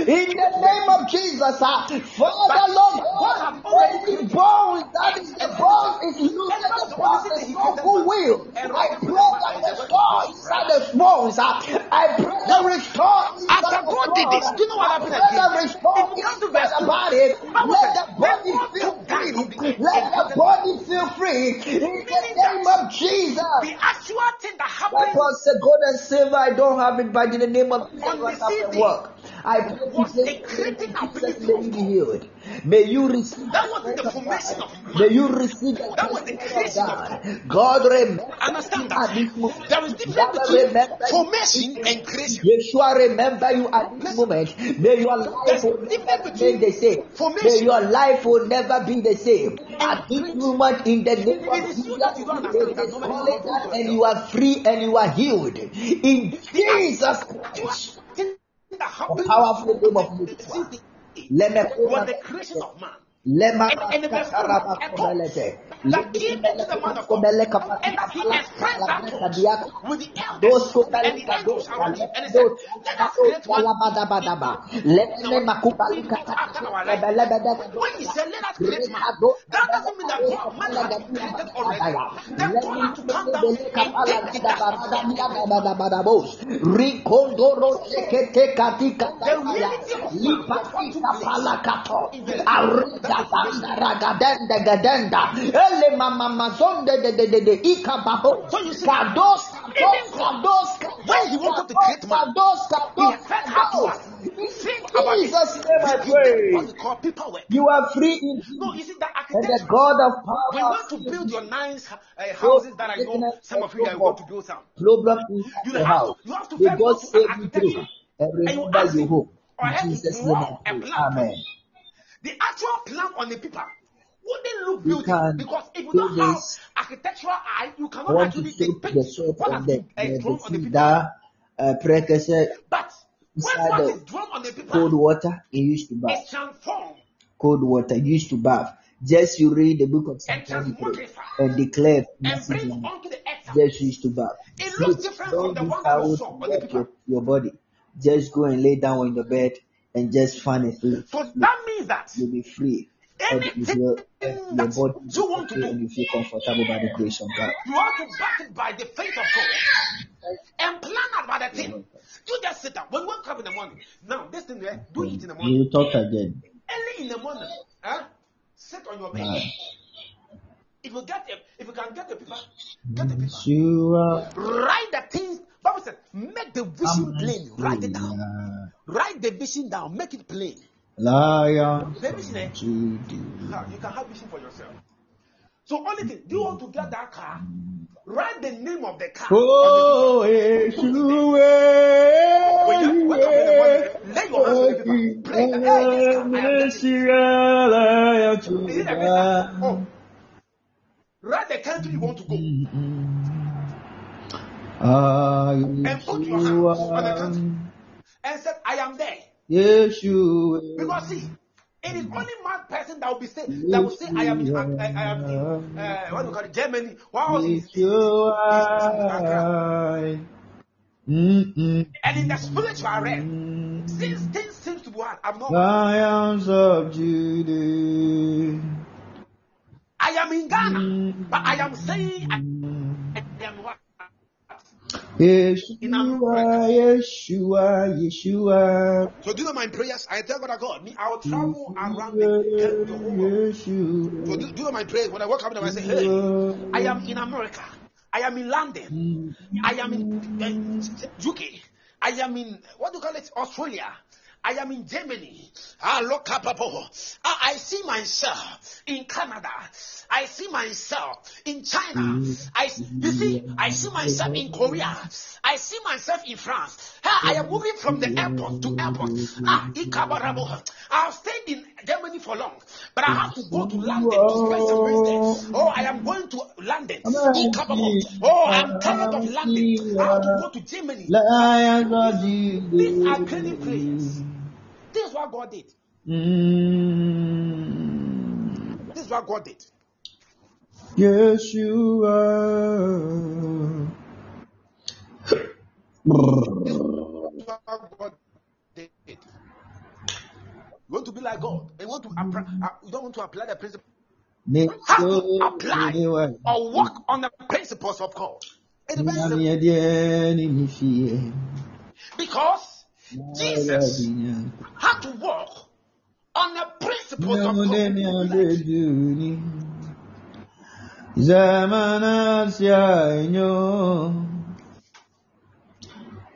In 0.03 0.29
the 0.35 0.51
name 0.61 0.89
of 0.91 1.09
Jesus. 1.11 1.59
Father 1.59 2.67
Lord 2.73 2.99
God, 3.19 3.63
any 3.93 4.27
bones 4.27 4.85
that 4.93 5.19
is 5.19 5.33
the 5.35 5.49
bones 5.59 5.97
is 6.11 6.21
loosened, 6.33 6.75
the 6.83 6.95
bones 6.97 7.27
is 7.43 7.51
no 7.55 7.75
good 7.77 8.07
will. 8.07 8.49
I 8.57 8.97
pray 8.99 9.15
that 9.15 9.79
restore 9.79 10.23
inside 10.29 10.67
the 10.69 10.99
bones. 10.99 11.39
I 11.39 12.15
pray 12.17 12.41
that 12.49 12.63
restore 12.65 13.23
After 13.49 13.81
God 13.87 14.15
did 14.15 14.29
this, 14.33 14.51
do 14.57 14.63
you 14.63 14.69
know 14.69 14.77
what 14.77 14.91
happened 14.93 15.15
I 15.15 15.21
pray 15.21 15.37
that 15.37 15.51
again? 15.53 15.63
restore 15.65 15.95
If 15.97 16.17
you 16.17 16.23
come 16.23 16.41
to 16.41 16.49
verse 16.53 16.73
inside 16.73 16.79
two, 16.79 16.85
the 16.85 16.89
body. 16.89 17.17
Let 17.73 17.89
the 17.95 18.05
body 18.19 18.23
"When 18.23 18.39
God 18.53 18.72
feel 18.73 19.05
free. 19.05 19.33
the 19.33 19.77
Let 19.79 20.05
the 20.13 20.35
body 20.37 20.85
feel 20.87 21.09
free. 21.11 21.49
In 21.73 21.81
the 21.81 22.23
name 22.37 22.67
of 22.67 22.93
Jesus. 22.93 23.37
The 23.37 23.75
actual 23.81 24.31
thing 24.41 24.57
that 24.59 24.69
happened 24.69 24.99
Weapons 24.99 25.43
say 25.45 25.51
gold 25.61 25.81
and 25.87 25.99
silver, 26.01 26.37
I 26.37 26.51
don't 26.51 26.79
have 26.79 26.99
it, 27.01 27.13
but 27.13 27.33
in 27.35 27.41
the 27.41 27.47
name 27.47 27.73
of 27.73 27.91
Jesus, 27.91 28.05
I 28.05 28.31
have 28.31 28.39
same 28.39 28.73
to 28.73 28.79
work. 28.79 29.19
I 29.45 29.59
was 29.93 30.13
the 30.13 30.41
creating 30.45 30.95
ability 30.97 31.47
name, 31.47 31.63
you 31.63 31.71
be 31.71 31.83
healed. 31.83 32.29
May 32.65 32.85
you 32.85 33.09
receive 33.09 33.51
That 33.53 33.71
was 33.71 33.97
the 33.97 34.11
formation 34.11 34.59
God. 34.59 34.71
of 34.87 35.01
May 35.01 35.09
you 35.09 35.29
receive 35.29 35.79
That 35.79 36.13
was 36.13 36.23
the 36.23 36.37
creation 36.37 36.83
of 36.83 37.49
God. 37.49 37.49
God 37.49 37.85
remember 37.85 38.23
Understand 38.41 38.91
that 38.91 39.11
at 39.11 39.15
there 39.69 39.85
is 39.87 39.97
difference 39.97 40.39
between 40.39 40.73
formation 41.09 41.87
and 41.87 42.07
creation. 42.07 42.45
Yeshua 42.45 42.97
remember 42.97 43.53
you 43.53 43.69
at 43.69 44.01
this 44.01 44.17
moment. 44.17 44.59
May 44.79 45.01
your 45.01 45.17
life 45.17 45.65
will 45.65 45.79
never 45.83 46.31
remain 46.31 46.61
the 46.61 46.73
same. 46.73 47.03
Formation. 47.15 47.51
May 47.51 47.65
your 47.65 47.81
life 47.81 48.25
will 48.25 48.47
never 48.47 48.85
be 48.85 49.01
the 49.01 49.17
same. 49.17 49.59
At 49.81 50.09
this 50.09 50.35
moment, 50.35 50.87
in 50.87 51.05
the 51.05 51.17
name 51.17 51.49
of 51.49 51.75
Jesus, 51.75 51.99
that 51.99 52.19
you 52.19 52.25
don't 52.25 52.45
understand 52.45 52.71
it 52.71 52.77
that 52.77 52.87
is 52.87 52.93
normally 52.93 53.33
you 53.33 53.39
calling 53.41 53.43
confuse 53.43 53.73
that 53.73 53.75
and 53.75 53.93
you 53.93 54.05
are 54.05 54.27
free 54.29 54.63
and 54.67 54.83
you 54.83 54.97
are 54.97 55.11
healed. 55.11 55.59
In 55.59 56.31
Jesus 56.53 57.25
Christ, 57.25 58.02
the 59.17 59.17
powerful 59.27 59.81
name 59.81 59.97
of 59.97 60.09
on 60.09 60.27
the 60.27 60.37
Yeshua. 60.37 60.55
same 60.55 60.69
day 61.15 61.31
Let 61.31 61.53
me 61.53 61.63
was 61.85 62.07
the 62.07 62.15
creation 62.15 62.59
of 62.63 62.81
man. 62.81 62.91
Lema 63.27 63.71
And, 63.71 63.79
and 63.95 64.03
the 64.05 64.09
verse 64.09 64.31
two, 64.31 64.35
kataraba 64.35 64.75
a 64.83 64.89
thought 64.91 65.15
komelete. 65.15 65.47
that 65.95 66.13
the 66.13 66.79
man 66.83 66.99
of 66.99 67.07
God, 67.07 67.23
and 67.87 67.99
he 68.11 68.21
expressed 68.21 68.87
that 68.87 69.03
breka 69.03 69.89
with 69.89 70.01
the 70.03 70.11
elders 70.27 70.75
and 70.75 71.19
the 71.19 71.25
angels 71.31 71.69
around 71.71 71.95
him, 71.99 72.09
and 72.17 72.27
he 72.27 72.31
said, 72.33 72.51
"Let 72.83 72.99
us 72.99 73.15
kados 73.15 73.23
create 73.23 73.47
one 73.47 73.63
kalabada 73.63 74.05
badaba. 74.11 74.51
Lemene 74.83 75.39
makubali 75.47 76.03
image 76.03 76.11
kata 76.11 76.35
after 76.35 76.67
our 76.67 76.85
life." 76.85 76.99
lebele 76.99 77.25
bede 77.31 77.53
When 77.79 77.93
he 77.99 78.05
said, 78.11 78.27
"Let 78.27 78.43
us 78.43 78.57
create 78.59 78.91
man," 78.91 79.03
that 79.55 79.67
doesn't 79.71 79.97
mean 79.99 80.09
that 80.11 80.19
kados 80.19 80.43
God, 80.43 80.59
man 80.59 80.71
has 80.75 80.89
been 80.91 81.07
created 81.15 81.49
already. 81.55 81.95
Then 82.35 82.51
God 82.59 82.75
had 82.83 82.95
to 82.99 83.03
come 83.07 83.27
down 83.31 83.45
and 83.47 83.55
take 83.63 84.43
the 84.43 84.51
of 84.51 84.67
bada 84.67 84.99
earth 84.99 85.15
dia 85.15 85.27
upon 85.27 85.39
him. 85.39 85.51
bada 85.53 85.73
bada 85.79 86.01
bos. 86.03 86.27
Rikondoro 86.75 87.71
sekete 87.87 88.45
katika 88.59 89.07
The 89.07 89.31
takaya. 89.31 89.55
reality 89.55 89.95
of 89.95 90.11
man 90.11 90.43
was 90.43 90.67
Lipati 90.67 90.73
what 90.75 90.93
took 90.93 91.03
kapala 91.03 91.55
place 91.63 91.65
kato. 91.65 92.01
in 92.13 92.25
the 92.25 92.37
living. 93.13 93.25
Arida 93.25 93.29
That's 93.31 93.31
the 93.31 93.31
formation. 93.31 93.61
banda 93.63 93.81
ragadenda 93.81 94.59
gadenda. 94.65 95.33
Ele 95.37 95.97
mama 95.97 96.29
mazonde 96.29 97.03
de 97.03 97.13
de 97.17 97.27
de 97.27 97.41
de 97.41 97.53
ika. 97.63 98.03
So 98.51 98.59
you 98.61 98.73
see, 98.75 98.87
Kados 98.87 99.43
kados 100.13 100.79
when 101.07 101.29
He 101.29 101.37
wanted 101.37 101.69
to 101.69 101.75
create 101.75 102.09
man, 102.09 102.35
kados 102.35 102.61
kados 102.71 103.17
first 103.27 103.49
had 103.49 103.71
to 103.73 103.79
kados. 103.79 103.85
what? 103.85 104.01
In 104.23 104.47
think 104.49 104.91
about 104.91 105.19
it. 105.19 105.21
Jesus' 105.21 105.57
name 105.57 105.85
I 105.85 105.97
He, 106.05 106.11
he 106.11 106.13
did 106.13 106.13
what 106.53 106.65
pray. 106.65 107.43
we. 107.49 107.57
You 107.57 107.69
are 107.69 107.91
free 107.95 108.15
in 108.23 108.43
No, 108.59 108.73
you 108.75 108.85
see 108.85 108.95
that 109.01 109.13
And 109.31 109.45
the. 109.45 109.67
God 109.69 110.01
of 110.01 110.13
When 110.53 110.61
you 110.63 110.71
want 110.71 110.89
to 110.91 110.99
build 111.11 111.31
your 111.31 111.43
nice 111.43 111.91
uh, 111.93 111.97
houses 112.35 112.75
that 112.77 112.91
I 112.91 112.97
know 112.97 113.35
some 113.43 113.63
of 113.63 113.75
you 113.75 113.87
are 113.87 113.97
going 113.97 114.17
to 114.17 114.25
build 114.25 114.45
some, 114.45 114.59
Problem 114.77 115.19
is 115.31 115.47
you 115.67 115.73
the 115.73 115.85
have 115.85 116.05
to 116.07 116.13
house. 116.13 116.17
you 116.25 116.33
have 116.33 116.49
to 116.49 116.59
May 116.59 116.69
first 116.71 116.79
God 116.79 116.95
go 116.95 116.99
save 116.99 117.37
you 117.39 117.49
through 117.49 117.85
and 118.19 118.31
remember 118.35 118.79
ask 118.79 118.95
you 118.95 119.07
hope. 119.07 119.35
In 119.63 119.91
Jesus' 119.91 120.23
name 120.23 120.37
I 120.37 120.55
pray. 120.65 120.91
Amen. 120.97 121.35
The 122.23 122.33
actual 122.41 122.79
plan 122.87 123.11
on 123.17 123.29
the 123.29 123.39
paper 123.39 123.65
wouldn't 124.25 124.67
look 124.67 124.85
beautiful 124.85 125.33
because 125.37 125.65
if 125.75 125.85
you 125.85 125.93
do 125.93 125.99
don't 125.99 126.19
have 126.19 126.39
architectural 126.77 127.33
eye, 127.33 127.73
you 127.77 127.89
cannot 127.89 128.15
want 128.15 128.29
actually 128.29 128.53
to 128.53 128.67
the 128.81 129.35
what 129.37 129.53
has 129.53 129.67
been 129.67 129.89
uh, 129.97 130.05
drawn 130.21 130.39
on 130.45 130.53
the 130.53 130.59
paper. 130.59 130.71
that 130.71 131.11
uh, 131.59 131.75
But 132.71 132.93
when 133.35 133.55
inside 133.59 133.81
the 133.81 133.89
is 133.89 134.03
drawn 134.03 134.29
on 134.33 134.43
the 134.43 134.53
paper 134.53 134.71
cold 134.71 134.93
water 134.93 135.45
he 135.51 135.61
used 135.61 135.89
to 135.89 135.95
bath. 135.97 136.23
is 136.23 136.31
transformed 136.31 136.97
Cold 137.39 137.63
water 137.65 137.97
used 137.97 138.31
to 138.31 138.37
bath. 138.37 138.77
Just 139.05 139.41
you 139.41 139.53
read 139.53 139.81
the 139.81 139.87
book 139.87 140.07
of 140.07 140.23
Psalm 140.23 140.39
and 140.39 140.47
23 140.47 140.95
transmogrify 140.95 141.39
and 141.41 141.57
declare 141.57 142.05
and 142.23 142.47
bring 142.47 142.71
in 142.71 142.85
onto 142.85 143.09
the 143.09 143.17
earth 143.17 143.55
Just 143.57 143.81
use 143.81 144.01
to 144.03 144.09
bath. 144.11 144.37
It 144.61 144.79
looks 144.79 145.03
different 145.03 145.33
from 145.33 145.55
the 145.55 145.65
one 145.65 145.83
that 145.83 146.05
you 146.05 146.17
saw 146.17 146.27
on 146.27 146.41
the 146.41 146.61
paper. 146.61 146.73
your, 146.73 146.89
your 147.09 147.23
body. 147.23 147.53
Just 148.01 148.33
go 148.33 148.45
and 148.45 148.63
lay 148.63 148.77
down 148.77 148.99
on 148.99 149.15
your 149.17 149.25
bed 149.25 149.55
and 149.95 150.13
just 150.13 150.43
fan 150.43 150.73
sleep. 150.73 151.09
So 151.09 151.31
that 151.37 151.59
means 151.67 151.87
that 151.89 152.13
You'll 152.17 152.31
be 152.31 152.43
free. 152.43 152.89
Anything 153.21 153.79
your 153.79 153.97
that 154.21 154.75
body 154.75 154.95
you 155.15 155.31
want 155.31 155.49
to 155.51 155.55
okay 155.55 155.69
and 155.69 155.79
do, 155.79 155.83
you 155.83 155.89
feel 155.89 156.07
comfortable 156.13 156.67
by 156.67 156.79
the 156.79 156.91
grace 156.97 157.21
of 157.21 157.29
God. 157.37 157.53
you 157.67 157.73
have 157.73 157.97
to 157.97 158.19
back 158.19 158.41
it 158.41 158.55
by 158.55 158.73
the 158.73 158.85
faith 158.85 159.17
of 159.17 159.25
God 159.35 160.37
and 160.59 160.83
plan 160.83 160.95
out 161.17 161.27
by 161.29 161.39
the 161.39 161.57
thing. 161.57 161.85
You 162.29 162.41
just 162.43 162.63
sit 162.63 162.75
down. 162.75 162.87
When 162.91 163.07
wake 163.07 163.27
up 163.29 163.39
in 163.39 163.45
the 163.45 163.51
morning, 163.53 163.79
now 164.07 164.27
this 164.31 164.45
thing 164.45 164.61
there, 164.61 164.85
do 164.93 165.05
it 165.05 165.23
in 165.23 165.29
the 165.29 165.35
morning. 165.35 165.55
You 165.55 165.71
talk 165.71 165.95
again. 165.95 166.43
Early 166.71 167.05
in 167.05 167.09
the 167.09 167.19
morning, 167.19 167.49
huh? 167.83 168.05
sit 168.57 168.87
on 168.91 168.99
your 168.99 169.13
bed. 169.13 169.23
Ah. 169.27 169.41
If 170.83 170.93
you 170.93 171.03
get 171.03 171.29
a, 171.31 171.63
if 171.63 171.67
you 171.67 171.73
can 171.73 171.95
get 171.95 172.09
the 172.09 172.17
paper, 172.17 172.35
get 172.95 173.09
the 173.09 173.15
paper. 173.15 173.27
Yeshua, 173.27 174.37
Write 174.37 174.91
the 174.91 175.03
things. 175.19 175.41
Bible 175.63 175.83
said, 175.85 175.97
make 176.13 176.53
the 176.55 176.65
vision 176.65 177.15
plain. 177.19 177.51
Write 177.57 177.85
it 177.85 177.93
down. 177.93 178.73
Write 178.87 179.23
the 179.23 179.31
vision 179.31 179.69
down. 179.69 179.97
Make 179.97 180.15
it 180.15 180.27
plain. 180.27 180.57
Lion 180.99 181.95
The 182.01 182.13
vision, 182.13 182.37
eh? 182.37 182.49
Now, 183.49 183.65
you 183.71 183.79
can 183.79 183.93
have 183.93 184.07
vision 184.09 184.29
for 184.29 184.41
yourself. 184.41 184.75
So 185.65 185.79
only 185.87 186.05
thing, 186.05 186.23
do 186.27 186.37
you 186.37 186.43
want 186.43 186.61
to 186.61 186.69
get 186.69 186.91
that 186.91 187.13
car? 187.13 187.41
Write 188.05 188.43
the 188.43 188.51
name 188.51 188.85
of 188.85 188.99
the 188.99 189.09
car. 189.11 189.29
Oh? 189.31 190.25
Oh. 199.63 199.87
Write 201.23 201.49
the 201.49 201.59
country 201.59 201.93
you 201.93 202.01
want 202.01 202.19
to 202.19 202.25
go. 202.25 203.32
And 204.83 206.03
put 206.05 206.23
your 206.23 206.39
hands 206.39 206.81
on 206.81 207.05
the 207.05 207.15
country. 207.15 207.53
And 208.25 208.41
said, 208.41 208.55
I 208.65 208.77
am 208.77 208.97
there. 208.97 209.19
Yeshua. 209.51 210.79
Because 210.79 211.09
see, 211.09 211.29
it 211.83 211.97
is 211.97 212.07
only 212.07 212.33
mad 212.45 212.69
person 212.69 213.01
that 213.01 213.13
will 213.13 213.19
be 213.19 213.27
say 213.27 213.45
that 213.47 213.83
will 213.83 213.91
say 213.91 214.07
I 214.15 214.25
am 214.25 214.41
in, 214.41 214.57
I, 214.57 214.87
I 214.87 215.03
am 215.11 215.25
in 215.25 215.79
uh, 215.79 216.09
what 216.11 216.23
do 216.23 216.29
you 216.29 216.35
call 216.35 216.45
it, 216.45 216.53
Germany. 216.55 216.97
Wow, 217.11 217.37
Accra. 217.37 217.51
Yeshua. 218.53 220.27
Mm-mm. 221.09 221.87
And 222.05 222.17
in 222.17 222.29
the 222.29 222.37
spiritual 222.37 223.01
realm, 223.01 223.89
since 223.89 224.21
things 224.27 224.55
seems 224.55 224.83
to 224.83 224.91
be 224.91 224.99
one 224.99 225.17
abnormal, 225.25 225.59
Lions 225.59 226.49
of 226.49 226.93
Judah. 226.95 228.63
I 229.99 230.11
am 230.11 230.33
in 230.33 230.49
Ghana, 230.49 231.15
but 231.29 231.41
I 231.45 231.57
am 231.57 231.75
saying 231.75 232.29
I, 232.31 232.37
I 233.19 233.45
am 233.45 233.63
what? 233.65 233.79
Yeshua, 235.23 236.71
Yeshua, 236.71 237.99
Yeshua. 238.01 239.15
So 239.23 239.33
do 239.33 239.43
you 239.43 239.49
know 239.49 239.55
my 239.55 239.69
prayers? 239.69 240.07
I 240.11 240.23
tell 240.23 240.41
God, 240.41 240.61
God, 240.61 240.85
me, 240.85 240.95
I 240.99 241.11
will 241.11 241.19
travel 241.19 241.75
around 241.77 242.19
the, 242.19 242.77
the 242.87 242.97
whole 242.97 243.17
world. 243.17 243.41
So 244.25 244.37
Yeshua. 244.37 244.41
do, 244.41 244.53
do 244.53 244.63
you 244.63 244.65
know 244.65 244.73
my 244.73 244.85
prayers? 244.85 245.11
When 245.11 245.23
I 245.23 245.27
wake 245.27 245.45
up, 245.45 245.57
I 245.57 245.71
say, 245.71 245.83
Hey, 245.83 246.09
I 246.73 246.81
am 246.83 247.03
in 247.07 247.19
America. 247.19 247.63
I 248.13 248.21
am 248.21 248.37
in 248.39 248.49
London. 248.49 248.89
I 249.65 249.75
am 249.75 249.93
in 249.93 250.07
uh, 250.43 250.49
UK. 251.29 251.43
I 252.03 252.11
am 252.11 252.37
in 252.37 252.59
what 252.79 252.93
do 252.93 252.99
you 252.99 253.03
call 253.03 253.15
it? 253.17 253.31
Australia. 253.37 253.87
I 254.45 254.53
am 254.55 254.73
in 254.73 254.87
Germany. 254.89 255.53
Ah, 255.83 256.01
look 256.03 256.29
up. 256.31 256.45
Ah, 257.25 257.39
I 257.45 257.55
see 257.55 257.83
myself 257.85 258.83
in 258.87 259.05
Canada. 259.05 259.51
I 260.13 260.27
see 260.27 260.49
myself 260.49 261.31
in 261.47 261.65
China. 261.65 262.21
I, 262.55 262.71
you 263.01 263.13
see, 263.13 263.43
I 263.59 263.71
see 263.71 263.89
myself 263.91 264.33
in 264.35 264.51
Korea. 264.51 264.95
I 265.43 265.57
see 265.57 265.79
myself 265.85 266.21
in 266.27 266.37
France. 266.37 266.99
Ah, 267.05 267.31
I 267.31 267.35
am 267.41 267.51
moving 267.51 267.73
from 267.79 267.99
the 267.99 268.17
airport 268.19 268.61
to 268.63 268.75
airport. 268.79 269.11
Ah, 269.47 269.71
Ikabarabo. 269.75 270.71
I've 270.91 271.15
stayed 271.15 271.49
in 271.49 271.65
Germany 271.87 272.19
for 272.19 272.37
long, 272.37 272.53
but 272.95 273.05
I 273.05 273.15
have 273.15 273.35
to 273.35 273.43
go 273.51 273.67
to 273.67 273.77
London 273.77 274.27
to 274.29 274.37
spend 274.37 274.65
some 274.65 274.83
there. 275.03 275.21
Oh, 275.55 275.73
I 275.75 275.85
am 275.85 276.05
going 276.05 276.29
to 276.29 276.41
London. 276.59 277.03
Ikababo. 277.35 277.99
Oh, 278.23 278.51
I'm 278.53 278.79
tired 278.79 279.15
of 279.15 279.29
London. 279.29 279.75
I 279.99 280.05
have 280.05 280.21
to 280.23 280.31
go 280.31 280.51
to 280.51 280.61
Germany. 280.61 281.05
Judah. 281.05 281.19
These 282.77 282.99
are 283.07 283.21
training 283.21 283.59
places. 283.59 284.25
This 284.93 285.09
is 285.09 285.15
what 285.15 285.33
God 285.33 285.51
did. 285.51 285.65
Mm. 286.07 286.23
This 288.95 289.05
is 289.07 289.11
what 289.11 289.27
God 289.27 289.45
did. 289.45 289.65
Yeshua. 290.97 292.13
you 296.05 297.47
are. 297.49 297.61
what 297.65 297.99
God 297.99 298.13
did. 298.75 298.91
You 299.07 299.17
want 300.89 301.07
to 301.07 301.13
be 301.13 301.21
like 301.21 301.41
God. 301.41 301.71
You 301.81 301.89
want 301.89 302.03
to 302.03 302.11
apply, 302.11 302.41
uh, 302.63 302.69
you 302.85 302.91
don't 302.91 303.03
want 303.05 303.15
to 303.15 303.23
apply 303.23 303.47
the 303.47 303.57
principle. 303.57 303.87
You 304.47 304.71
have 304.87 304.99
to 304.99 305.39
apply 305.43 305.93
or 306.45 306.73
work 306.73 306.93
on 307.09 307.21
the 307.23 307.31
principles 307.49 308.01
of 308.01 308.15
God. 308.15 308.45
It 308.91 308.99
is 308.99 309.05
very 309.05 309.17
simple. 309.19 309.39
Because 312.19 312.85
Jesus 313.39 314.09
had 314.77 315.01
to 315.01 315.11
work 315.13 315.49
on 316.35 316.55
the 316.55 316.67
principles 316.81 317.39
of 317.39 317.57
God. 317.57 317.93
Zamana 321.17 322.47
siainyo. 322.51 324.29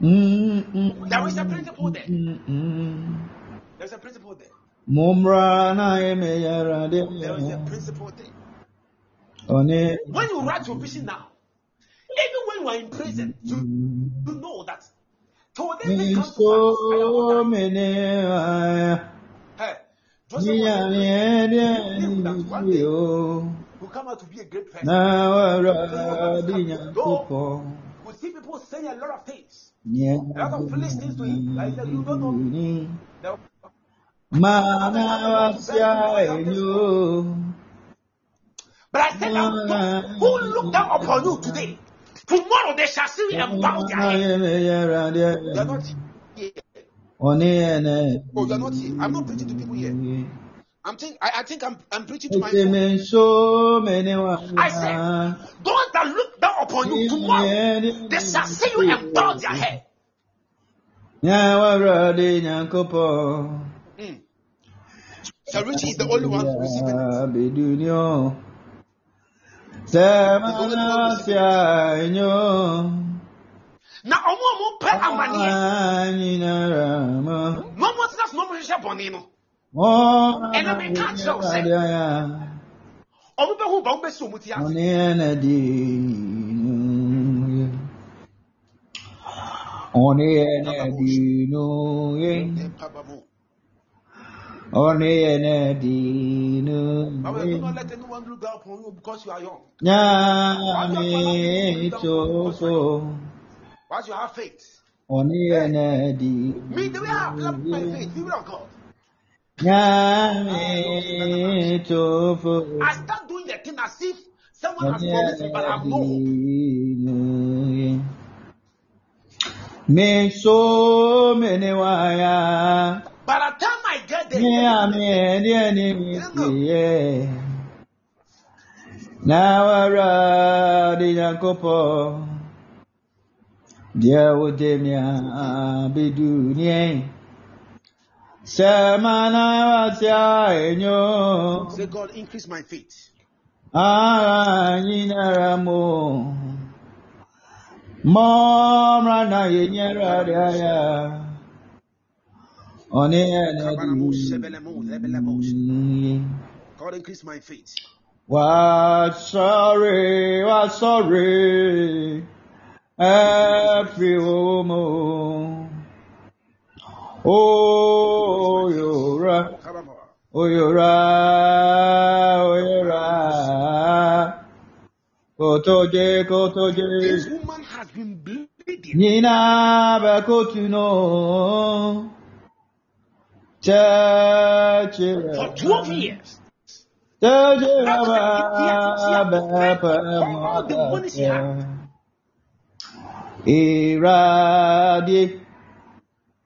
There 0.00 1.26
is 1.28 1.38
a 1.38 1.44
principle 1.44 1.90
there. 1.90 2.04
Mm-mm. 2.04 3.28
There's 3.78 3.92
a 3.92 3.98
principle 3.98 4.34
there. 4.34 4.48
Mumra 4.88 5.74
na 5.74 5.96
emeyara 5.98 6.90
There 6.90 7.38
is 7.38 7.48
a 7.48 7.56
de. 7.56 7.64
principle 7.66 8.12
there. 8.16 8.26
One. 9.46 9.68
When 9.68 10.28
you 10.28 10.42
write 10.42 10.66
your 10.66 10.76
vision 10.76 11.06
now, 11.06 11.28
even 12.10 12.42
when 12.46 12.60
you 12.60 12.68
are 12.68 12.76
in 12.76 12.90
prison, 12.90 13.34
you, 13.42 13.56
you 13.56 14.34
know 14.40 14.64
that 14.64 14.84
thing 15.54 16.14
comes 16.14 16.34
to. 16.36 16.42
Hey, 19.58 19.76
Joseph 20.28 20.46
was 20.46 20.46
niya 20.46 21.48
niya 21.48 21.76
will 23.80 23.88
come 23.88 24.08
out 24.08 24.18
to 24.20 24.26
be 24.26 24.40
a 24.40 24.44
great 24.44 24.70
person. 24.72 24.88
We 28.06 28.12
see 28.12 28.30
people 28.30 28.58
saying 28.60 28.86
a 28.86 28.94
lot 28.94 29.10
of 29.10 29.26
things. 29.26 29.72
Nyɛ 29.86 30.36
A 30.36 30.38
lot 30.38 30.52
of 30.52 30.70
foolish 30.70 30.94
things 30.94 31.16
to 31.16 31.24
him. 31.24 31.54
Like 31.56 31.76
you 31.76 32.02
don't 32.02 32.20
know. 32.20 32.32
The-. 33.22 33.38
But 38.92 39.00
I 39.00 39.10
said 39.18 39.32
who 40.18 40.38
look 40.54 40.72
down 40.72 40.90
upon 40.90 41.24
you 41.24 41.40
today, 41.40 41.78
tomorrow 42.26 42.74
they 42.76 42.86
shall 42.86 43.08
see 43.08 43.28
you 43.30 43.38
and 43.38 43.60
bow 43.60 43.82
their 43.86 43.96
head. 43.96 44.40
They 44.40 44.70
are 44.70 45.64
not 45.64 45.82
here. 46.34 46.50
Oh, 47.18 48.46
you 48.46 48.52
are 48.52 48.58
not 48.58 48.74
here. 48.74 48.96
I'm 49.00 49.12
not 49.12 49.26
preaching 49.26 49.48
to 49.48 49.54
people 49.54 49.74
here. 49.74 49.92
I'm 50.86 50.96
think 50.96 51.18
I, 51.20 51.30
I 51.38 51.42
think 51.42 51.64
I'm 51.64 51.76
I'm 51.90 52.06
preaching 52.06 52.30
to 52.30 52.38
myself. 52.38 52.64
Mene 53.84 54.16
wa. 54.22 54.38
I 54.56 54.68
said, 54.70 55.34
those 55.64 55.90
that 55.92 56.06
look 56.06 56.40
down 56.40 56.54
upon 56.62 56.94
you 56.94 57.08
tomorrow, 57.08 57.80
they 58.08 58.20
shall 58.20 58.46
see 58.46 58.70
you 58.70 58.88
and 58.88 59.12
bow 59.12 59.34
their 59.34 59.50
head. 59.50 59.82
Mm. 63.98 64.20
So 65.48 65.64
Richie 65.64 65.88
is 65.90 65.96
the 65.96 66.08
only 66.08 66.26
one 66.26 66.46
receiving 66.60 66.98
it. 66.98 67.54
Enyo. 72.04 73.02
Now, 74.04 74.20
ọmọ 74.30 74.46
ọmọ 74.54 74.68
pẹ 74.80 74.90
amaneɛ 75.06 75.50
na 76.38 77.86
ọmọ 77.90 78.02
tena 78.10 78.24
so 78.30 78.34
na 78.36 78.42
ọmọ 78.44 78.52
hyehyɛ 78.54 78.76
bɔnne 78.84 79.06
no 79.12 79.20
Ɛna 79.76 80.72
meka 80.78 81.04
kyerɛ 81.16 81.32
wo 81.36 81.42
sɛ, 81.42 81.58
ọmọ 83.40 83.52
bɛ 83.58 83.64
hu 83.70 83.76
ba 83.84 83.90
ọmọ 83.94 84.02
bɛ 84.02 84.10
si 84.10 84.24
ọmọ 84.24 84.36
ti 84.42 84.48
ase. 84.52 84.60
Ɔne 84.64 84.84
ɛna 85.08 85.28
di 85.42 85.56
no. 86.62 86.72
Ɔne 89.94 90.26
ɛna 90.52 90.72
di 90.98 91.46
no. 91.52 91.64
Ɔne 94.72 95.10
ɛna 95.32 95.80
di 95.80 95.96
Bible 97.22 97.40
says, 97.40 97.44
do 97.44 97.58
no. 97.58 97.66
not 97.66 97.74
let 97.76 97.92
anyone 97.92 98.24
look 98.28 98.40
down 98.40 98.56
upon 98.56 98.78
you 98.82 98.92
because 98.92 99.24
you 99.26 99.30
are 99.32 99.40
young. 99.42 99.60
Nyame 99.82 101.00
tofo. 101.90 103.18
Once 103.90 104.08
you 104.08 104.14
have 104.14 104.32
faith. 104.32 104.80
Ɔne 105.10 105.50
ɛna 105.52 106.16
di 106.18 106.54
Me, 106.74 106.88
the 106.88 107.00
way 107.00 107.08
I 107.08 107.12
have 107.42 107.64
my 107.64 107.80
faith, 107.80 108.14
people 108.14 108.32
of 108.32 108.44
God. 108.46 108.68
Nyame 109.58 110.58
tofo. 111.88 112.78
I 112.82 112.92
start 112.92 113.26
doing 113.26 113.46
the 113.46 113.56
thing 113.64 113.78
as 113.82 113.96
if 114.02 114.16
some 114.52 114.74
Someone 114.76 114.92
has 114.92 115.02
promised 115.02 115.40
me, 115.40 115.50
but 115.50 115.64
I 115.64 115.70
have 115.78 115.86
no 115.86 115.96
hope. 115.96 116.20
Me 119.88 120.28
so 120.30 121.34
many 121.36 121.72
waya. 121.72 123.02
By 123.24 123.38
the 123.38 123.64
time 123.64 123.82
I 123.88 123.98
get 124.06 124.28
there, 124.28 124.40
Me 124.42 124.66
a 124.66 124.86
me 124.90 125.40
di 125.42 125.54
ani 125.54 125.94
mi 125.94 126.20
siye. 126.20 127.28
Na 129.24 129.64
wara 129.64 130.96
di 130.98 131.14
yankopo. 131.16 132.28
Dia 133.98 134.34
wo 134.36 134.50
de 134.50 134.76
mi 134.76 134.92
a 134.94 135.88
bidu 135.88 136.54
ni. 136.54 136.62
Semana 136.62 136.64
wa 136.64 136.64
sia 136.64 136.76
enyo. 136.92 137.15
Say, 138.46 138.96
God, 141.86 142.10
increase 142.14 142.46
my 142.46 142.62
faith. 142.62 143.10
Nyinara 143.74 145.62
mo. 145.62 146.34
Mọmra 148.04 149.24
na 149.28 149.46
yenyera 149.46 150.24
ya. 150.56 151.26
Oni 152.90 153.16
ene 153.16 153.76
God, 156.78 156.94
increase 156.94 157.24
my 157.24 157.40
faith. 157.40 157.74
Wa 158.28 159.10
sorry, 159.10 160.44
wa 160.44 160.68
sorry. 160.68 162.24
Every 162.98 164.18
woman. 164.20 165.85
Oh, 167.26 168.70
Come 169.62 169.88
on. 169.90 169.96
oh, 170.34 170.48
yora, 170.48 170.86
oh, 172.42 172.56
yora. 172.64 174.44
Kotoje, 175.38 176.24
This 176.98 177.26
kotoje. 177.26 177.28
woman 177.28 177.62
has 177.64 177.88
been 177.90 178.16
bleeding 178.22 178.94
Nina 178.94 179.98
bakotuno. 180.02 182.10
For 185.34 185.48
12 185.56 185.92
years. 185.92 186.40
Chachi 187.22 187.84
She 188.54 188.68
has, 188.68 189.04
she 189.04 189.12
has 189.12 189.30
baba 189.30 190.04
spent 190.08 190.44
all 190.44 190.62
the 190.64 190.78
money 190.78 191.10
she 191.10 191.22
had. 191.24 191.66
Iradi. 193.46 193.46
Now, 193.46 193.46
Iradi. 193.46 193.46
Oh, 193.46 193.48
you. 195.06 195.14
Went 196.36 196.45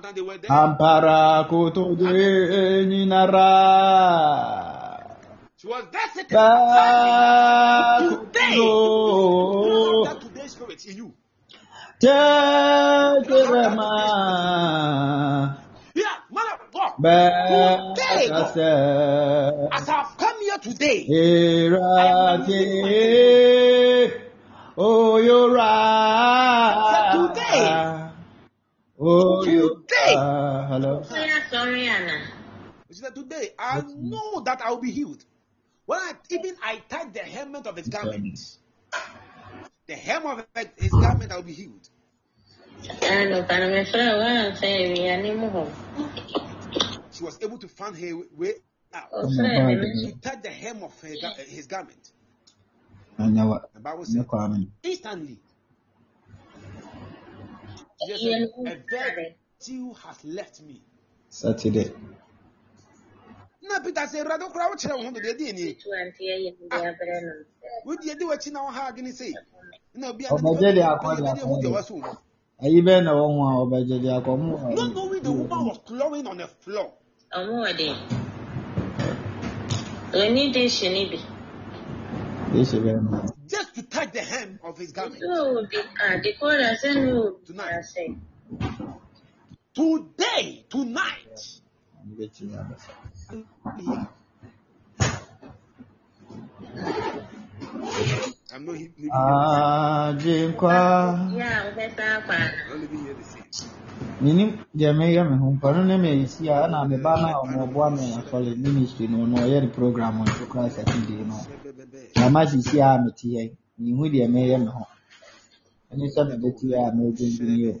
long 0.00 0.14
time 0.14 0.14
they 0.14 0.22
were 0.22 0.38
there. 0.38 0.50
Ampara. 0.50 1.46
She 5.56 5.66
was 5.66 5.84
that 5.92 6.10
second. 6.14 6.38
Today, 8.32 8.54
you 8.56 10.04
have 10.06 10.14
that 10.14 10.26
today 10.26 10.46
spirit 10.48 10.86
in 10.86 10.96
you. 10.96 11.14
Tekerema. 12.02 12.78
Yeah, 15.94 16.04
man 16.32 16.46
of 16.54 16.60
God. 16.72 16.92
Today, 17.94 18.28
God. 18.28 18.56
As 19.72 19.88
I've 19.88 20.16
come 20.16 20.40
here 20.40 20.58
today, 20.58 21.06
I 21.76 22.06
am 22.06 22.46
Oh, 24.82 25.18
you're 25.18 25.50
right. 25.52 27.10
Today. 27.12 28.00
Oh, 29.02 29.44
you 29.44 29.79
Today. 30.04 30.16
are. 30.16 30.66
Hello. 30.68 31.04
She 32.90 32.98
said, 32.98 33.14
today 33.14 33.50
I 33.58 33.82
know 33.82 34.40
that 34.42 34.62
I'll 34.62 34.80
be 34.80 34.90
healed. 34.90 35.24
When 35.86 35.98
I 36.00 36.14
even 36.30 36.56
I 36.62 36.78
touch 36.88 37.12
the 37.12 37.20
hem 37.20 37.54
of 37.56 37.76
his 37.76 37.88
garment, 37.88 38.38
the 39.86 39.94
hem 39.94 40.26
of 40.26 40.46
his 40.76 40.96
garment, 40.96 41.32
I'll 41.32 41.42
be 41.42 41.52
healed. 41.52 41.88
Ano, 43.02 43.44
para 43.46 43.68
me 43.68 43.84
fura 43.84 44.18
wa 44.18 44.54
fe 44.56 44.92
mi 44.92 45.08
ani 45.08 45.34
mo 45.34 45.50
ho. 45.50 45.72
She 47.10 47.24
was 47.24 47.38
able 47.42 47.58
to 47.58 47.68
find 47.68 47.96
her 47.96 48.22
way 48.36 48.54
out. 48.94 49.10
O 49.12 49.28
fura 49.28 49.66
me 49.66 49.76
She 49.94 50.12
me. 50.12 50.14
touched 50.14 50.44
the 50.44 50.50
hem 50.50 50.82
of 50.84 51.00
her, 51.02 51.16
his 51.48 51.66
garment. 51.66 52.12
Anyawa. 53.18 53.62
The 53.74 53.80
Bible 53.80 54.06
Ne 54.08 54.22
said, 54.22 54.24
kwame. 54.24 54.70
instantly, 54.82 55.40
Jesus 58.04 58.22
Iye 58.22 58.48
said, 58.66 58.84
ni 59.68 59.76
a 59.76 59.82
virtue 59.82 59.94
has 60.06 60.24
left 60.24 60.62
me. 60.62 60.80
Saturday. 61.28 61.92
Na 63.62 63.80
Peter 63.80 64.06
said, 64.06 64.26
Rado 64.26 64.50
kura 64.50 64.68
wo 64.68 64.74
kyerɛ 64.74 64.96
wo 64.96 65.04
ho 65.04 65.10
de 65.10 65.34
deɛ 65.34 65.52
ni. 65.52 65.74
tu 65.74 65.90
anti 65.92 66.24
ye 66.24 66.38
ni 66.38 66.68
dia 66.70 66.94
bre 66.98 67.20
no. 67.22 67.32
Wo 67.84 67.94
deɛ 67.94 68.18
di 68.18 68.24
w'akyi 68.24 68.52
na 68.52 68.62
wo 68.64 68.70
ha 68.70 68.90
adwene 68.90 69.12
sei. 69.12 69.34
Na 69.94 70.08
obi 70.10 70.24
Ọbẹjẹ 70.24 70.74
di 70.74 70.80
akọ 70.80 71.16
di 71.16 71.22
de 71.22 71.46
hu 71.46 71.56
deɛ 71.60 71.66
akọ. 71.66 71.72
waso 71.72 71.96
mu. 71.96 72.16
Ayi 72.62 72.82
bẹ́ẹ̀ 72.82 73.04
na 73.04 73.12
wọ́n 73.12 73.34
hu 73.36 73.40
a 73.42 73.52
ọbẹjẹ 73.64 74.00
di 74.00 74.08
akọ 74.08 74.36
mu. 74.38 74.74
Not 74.74 74.94
knowing 74.94 75.22
the 75.22 75.30
woman 75.30 75.66
was 75.66 75.78
clawing 75.84 76.26
on 76.26 76.38
the 76.38 76.46
floor. 76.48 76.92
Omo 77.32 77.60
wa 77.60 77.72
de. 77.72 77.94
Oni 80.14 80.52
de 80.52 80.68
shi 80.68 80.88
ni 80.88 81.10
bi. 81.10 81.18
Yé 82.54 82.62
ṣe 82.64 82.80
bẹ́ẹ̀ 82.80 83.00
nù. 83.02 83.34
Just 83.46 83.74
to 83.74 83.82
touch 83.82 84.12
the 84.12 84.22
hem 84.22 84.58
of 84.64 84.78
his 84.78 84.92
garment. 84.92 85.20
So 85.20 85.66
di 85.66 85.78
ah 86.00 86.16
di 86.16 86.32
ko 86.32 86.46
ra 86.48 86.74
se 86.76 86.94
no. 86.94 87.36
Tonight. 87.44 87.84
Ah, 89.76 89.82
say. 89.82 89.82
Today, 89.82 90.64
tonight. 90.68 91.60
Ọmọ 92.00 92.12
bẹ́ẹ̀ 92.18 92.30
ti 92.34 92.44
ní 92.44 92.54
abẹ́sà. 92.54 92.92
Yeah. 93.78 94.06
I'm 98.52 98.64
not 98.66 98.76
he- 98.76 98.90
living 98.96 99.10
Ah. 99.12 100.12
here 100.18 100.48
Ajinkwa. 100.50 100.72
Ya, 101.36 101.68
o 101.68 101.74
fe 101.74 101.90
sa 101.96 102.20
kwa. 102.26 102.36
the 102.36 102.40
same. 102.40 102.60
I'm 102.60 102.68
not 102.68 102.80
living 102.80 103.04
here 103.04 103.14
the 103.14 103.24
same. 103.24 103.44
Minim 104.20 104.50
deɛ 104.76 104.92
meyɛ 104.98 105.30
me 105.30 105.36
ho 105.38 105.50
mpano 105.52 105.84
ne 105.86 105.96
meyɛsi 105.96 106.48
a 106.48 106.68
na 106.68 106.84
me 106.84 106.96
ba 106.96 107.16
no 107.20 107.26
a 107.28 107.46
ɔmɔboa 107.46 107.90
me 107.96 108.02
asɔre 108.18 108.56
ministry 108.56 109.06
no 109.08 109.24
no 109.26 109.36
ɔyɛ 109.38 109.62
ne 109.62 109.68
program 109.68 110.18
nso 110.24 110.46
kora 110.48 110.70
saturday 110.70 111.24
no 111.24 111.36
na 112.16 112.28
ma 112.28 112.44
sisi 112.46 112.80
a 112.80 112.98
mete 113.02 113.24
yɛ 113.28 113.56
mehu 113.78 114.08
deɛ 114.12 114.28
meyɛ 114.28 114.58
me 114.60 114.66
ho 114.66 114.86
ɛne 115.92 116.06
sɛ 116.14 116.20
mebɛti 116.28 116.64
yɛ 116.72 116.78
a 116.88 116.92
mɛgyengye 116.92 117.68
o 117.74 117.80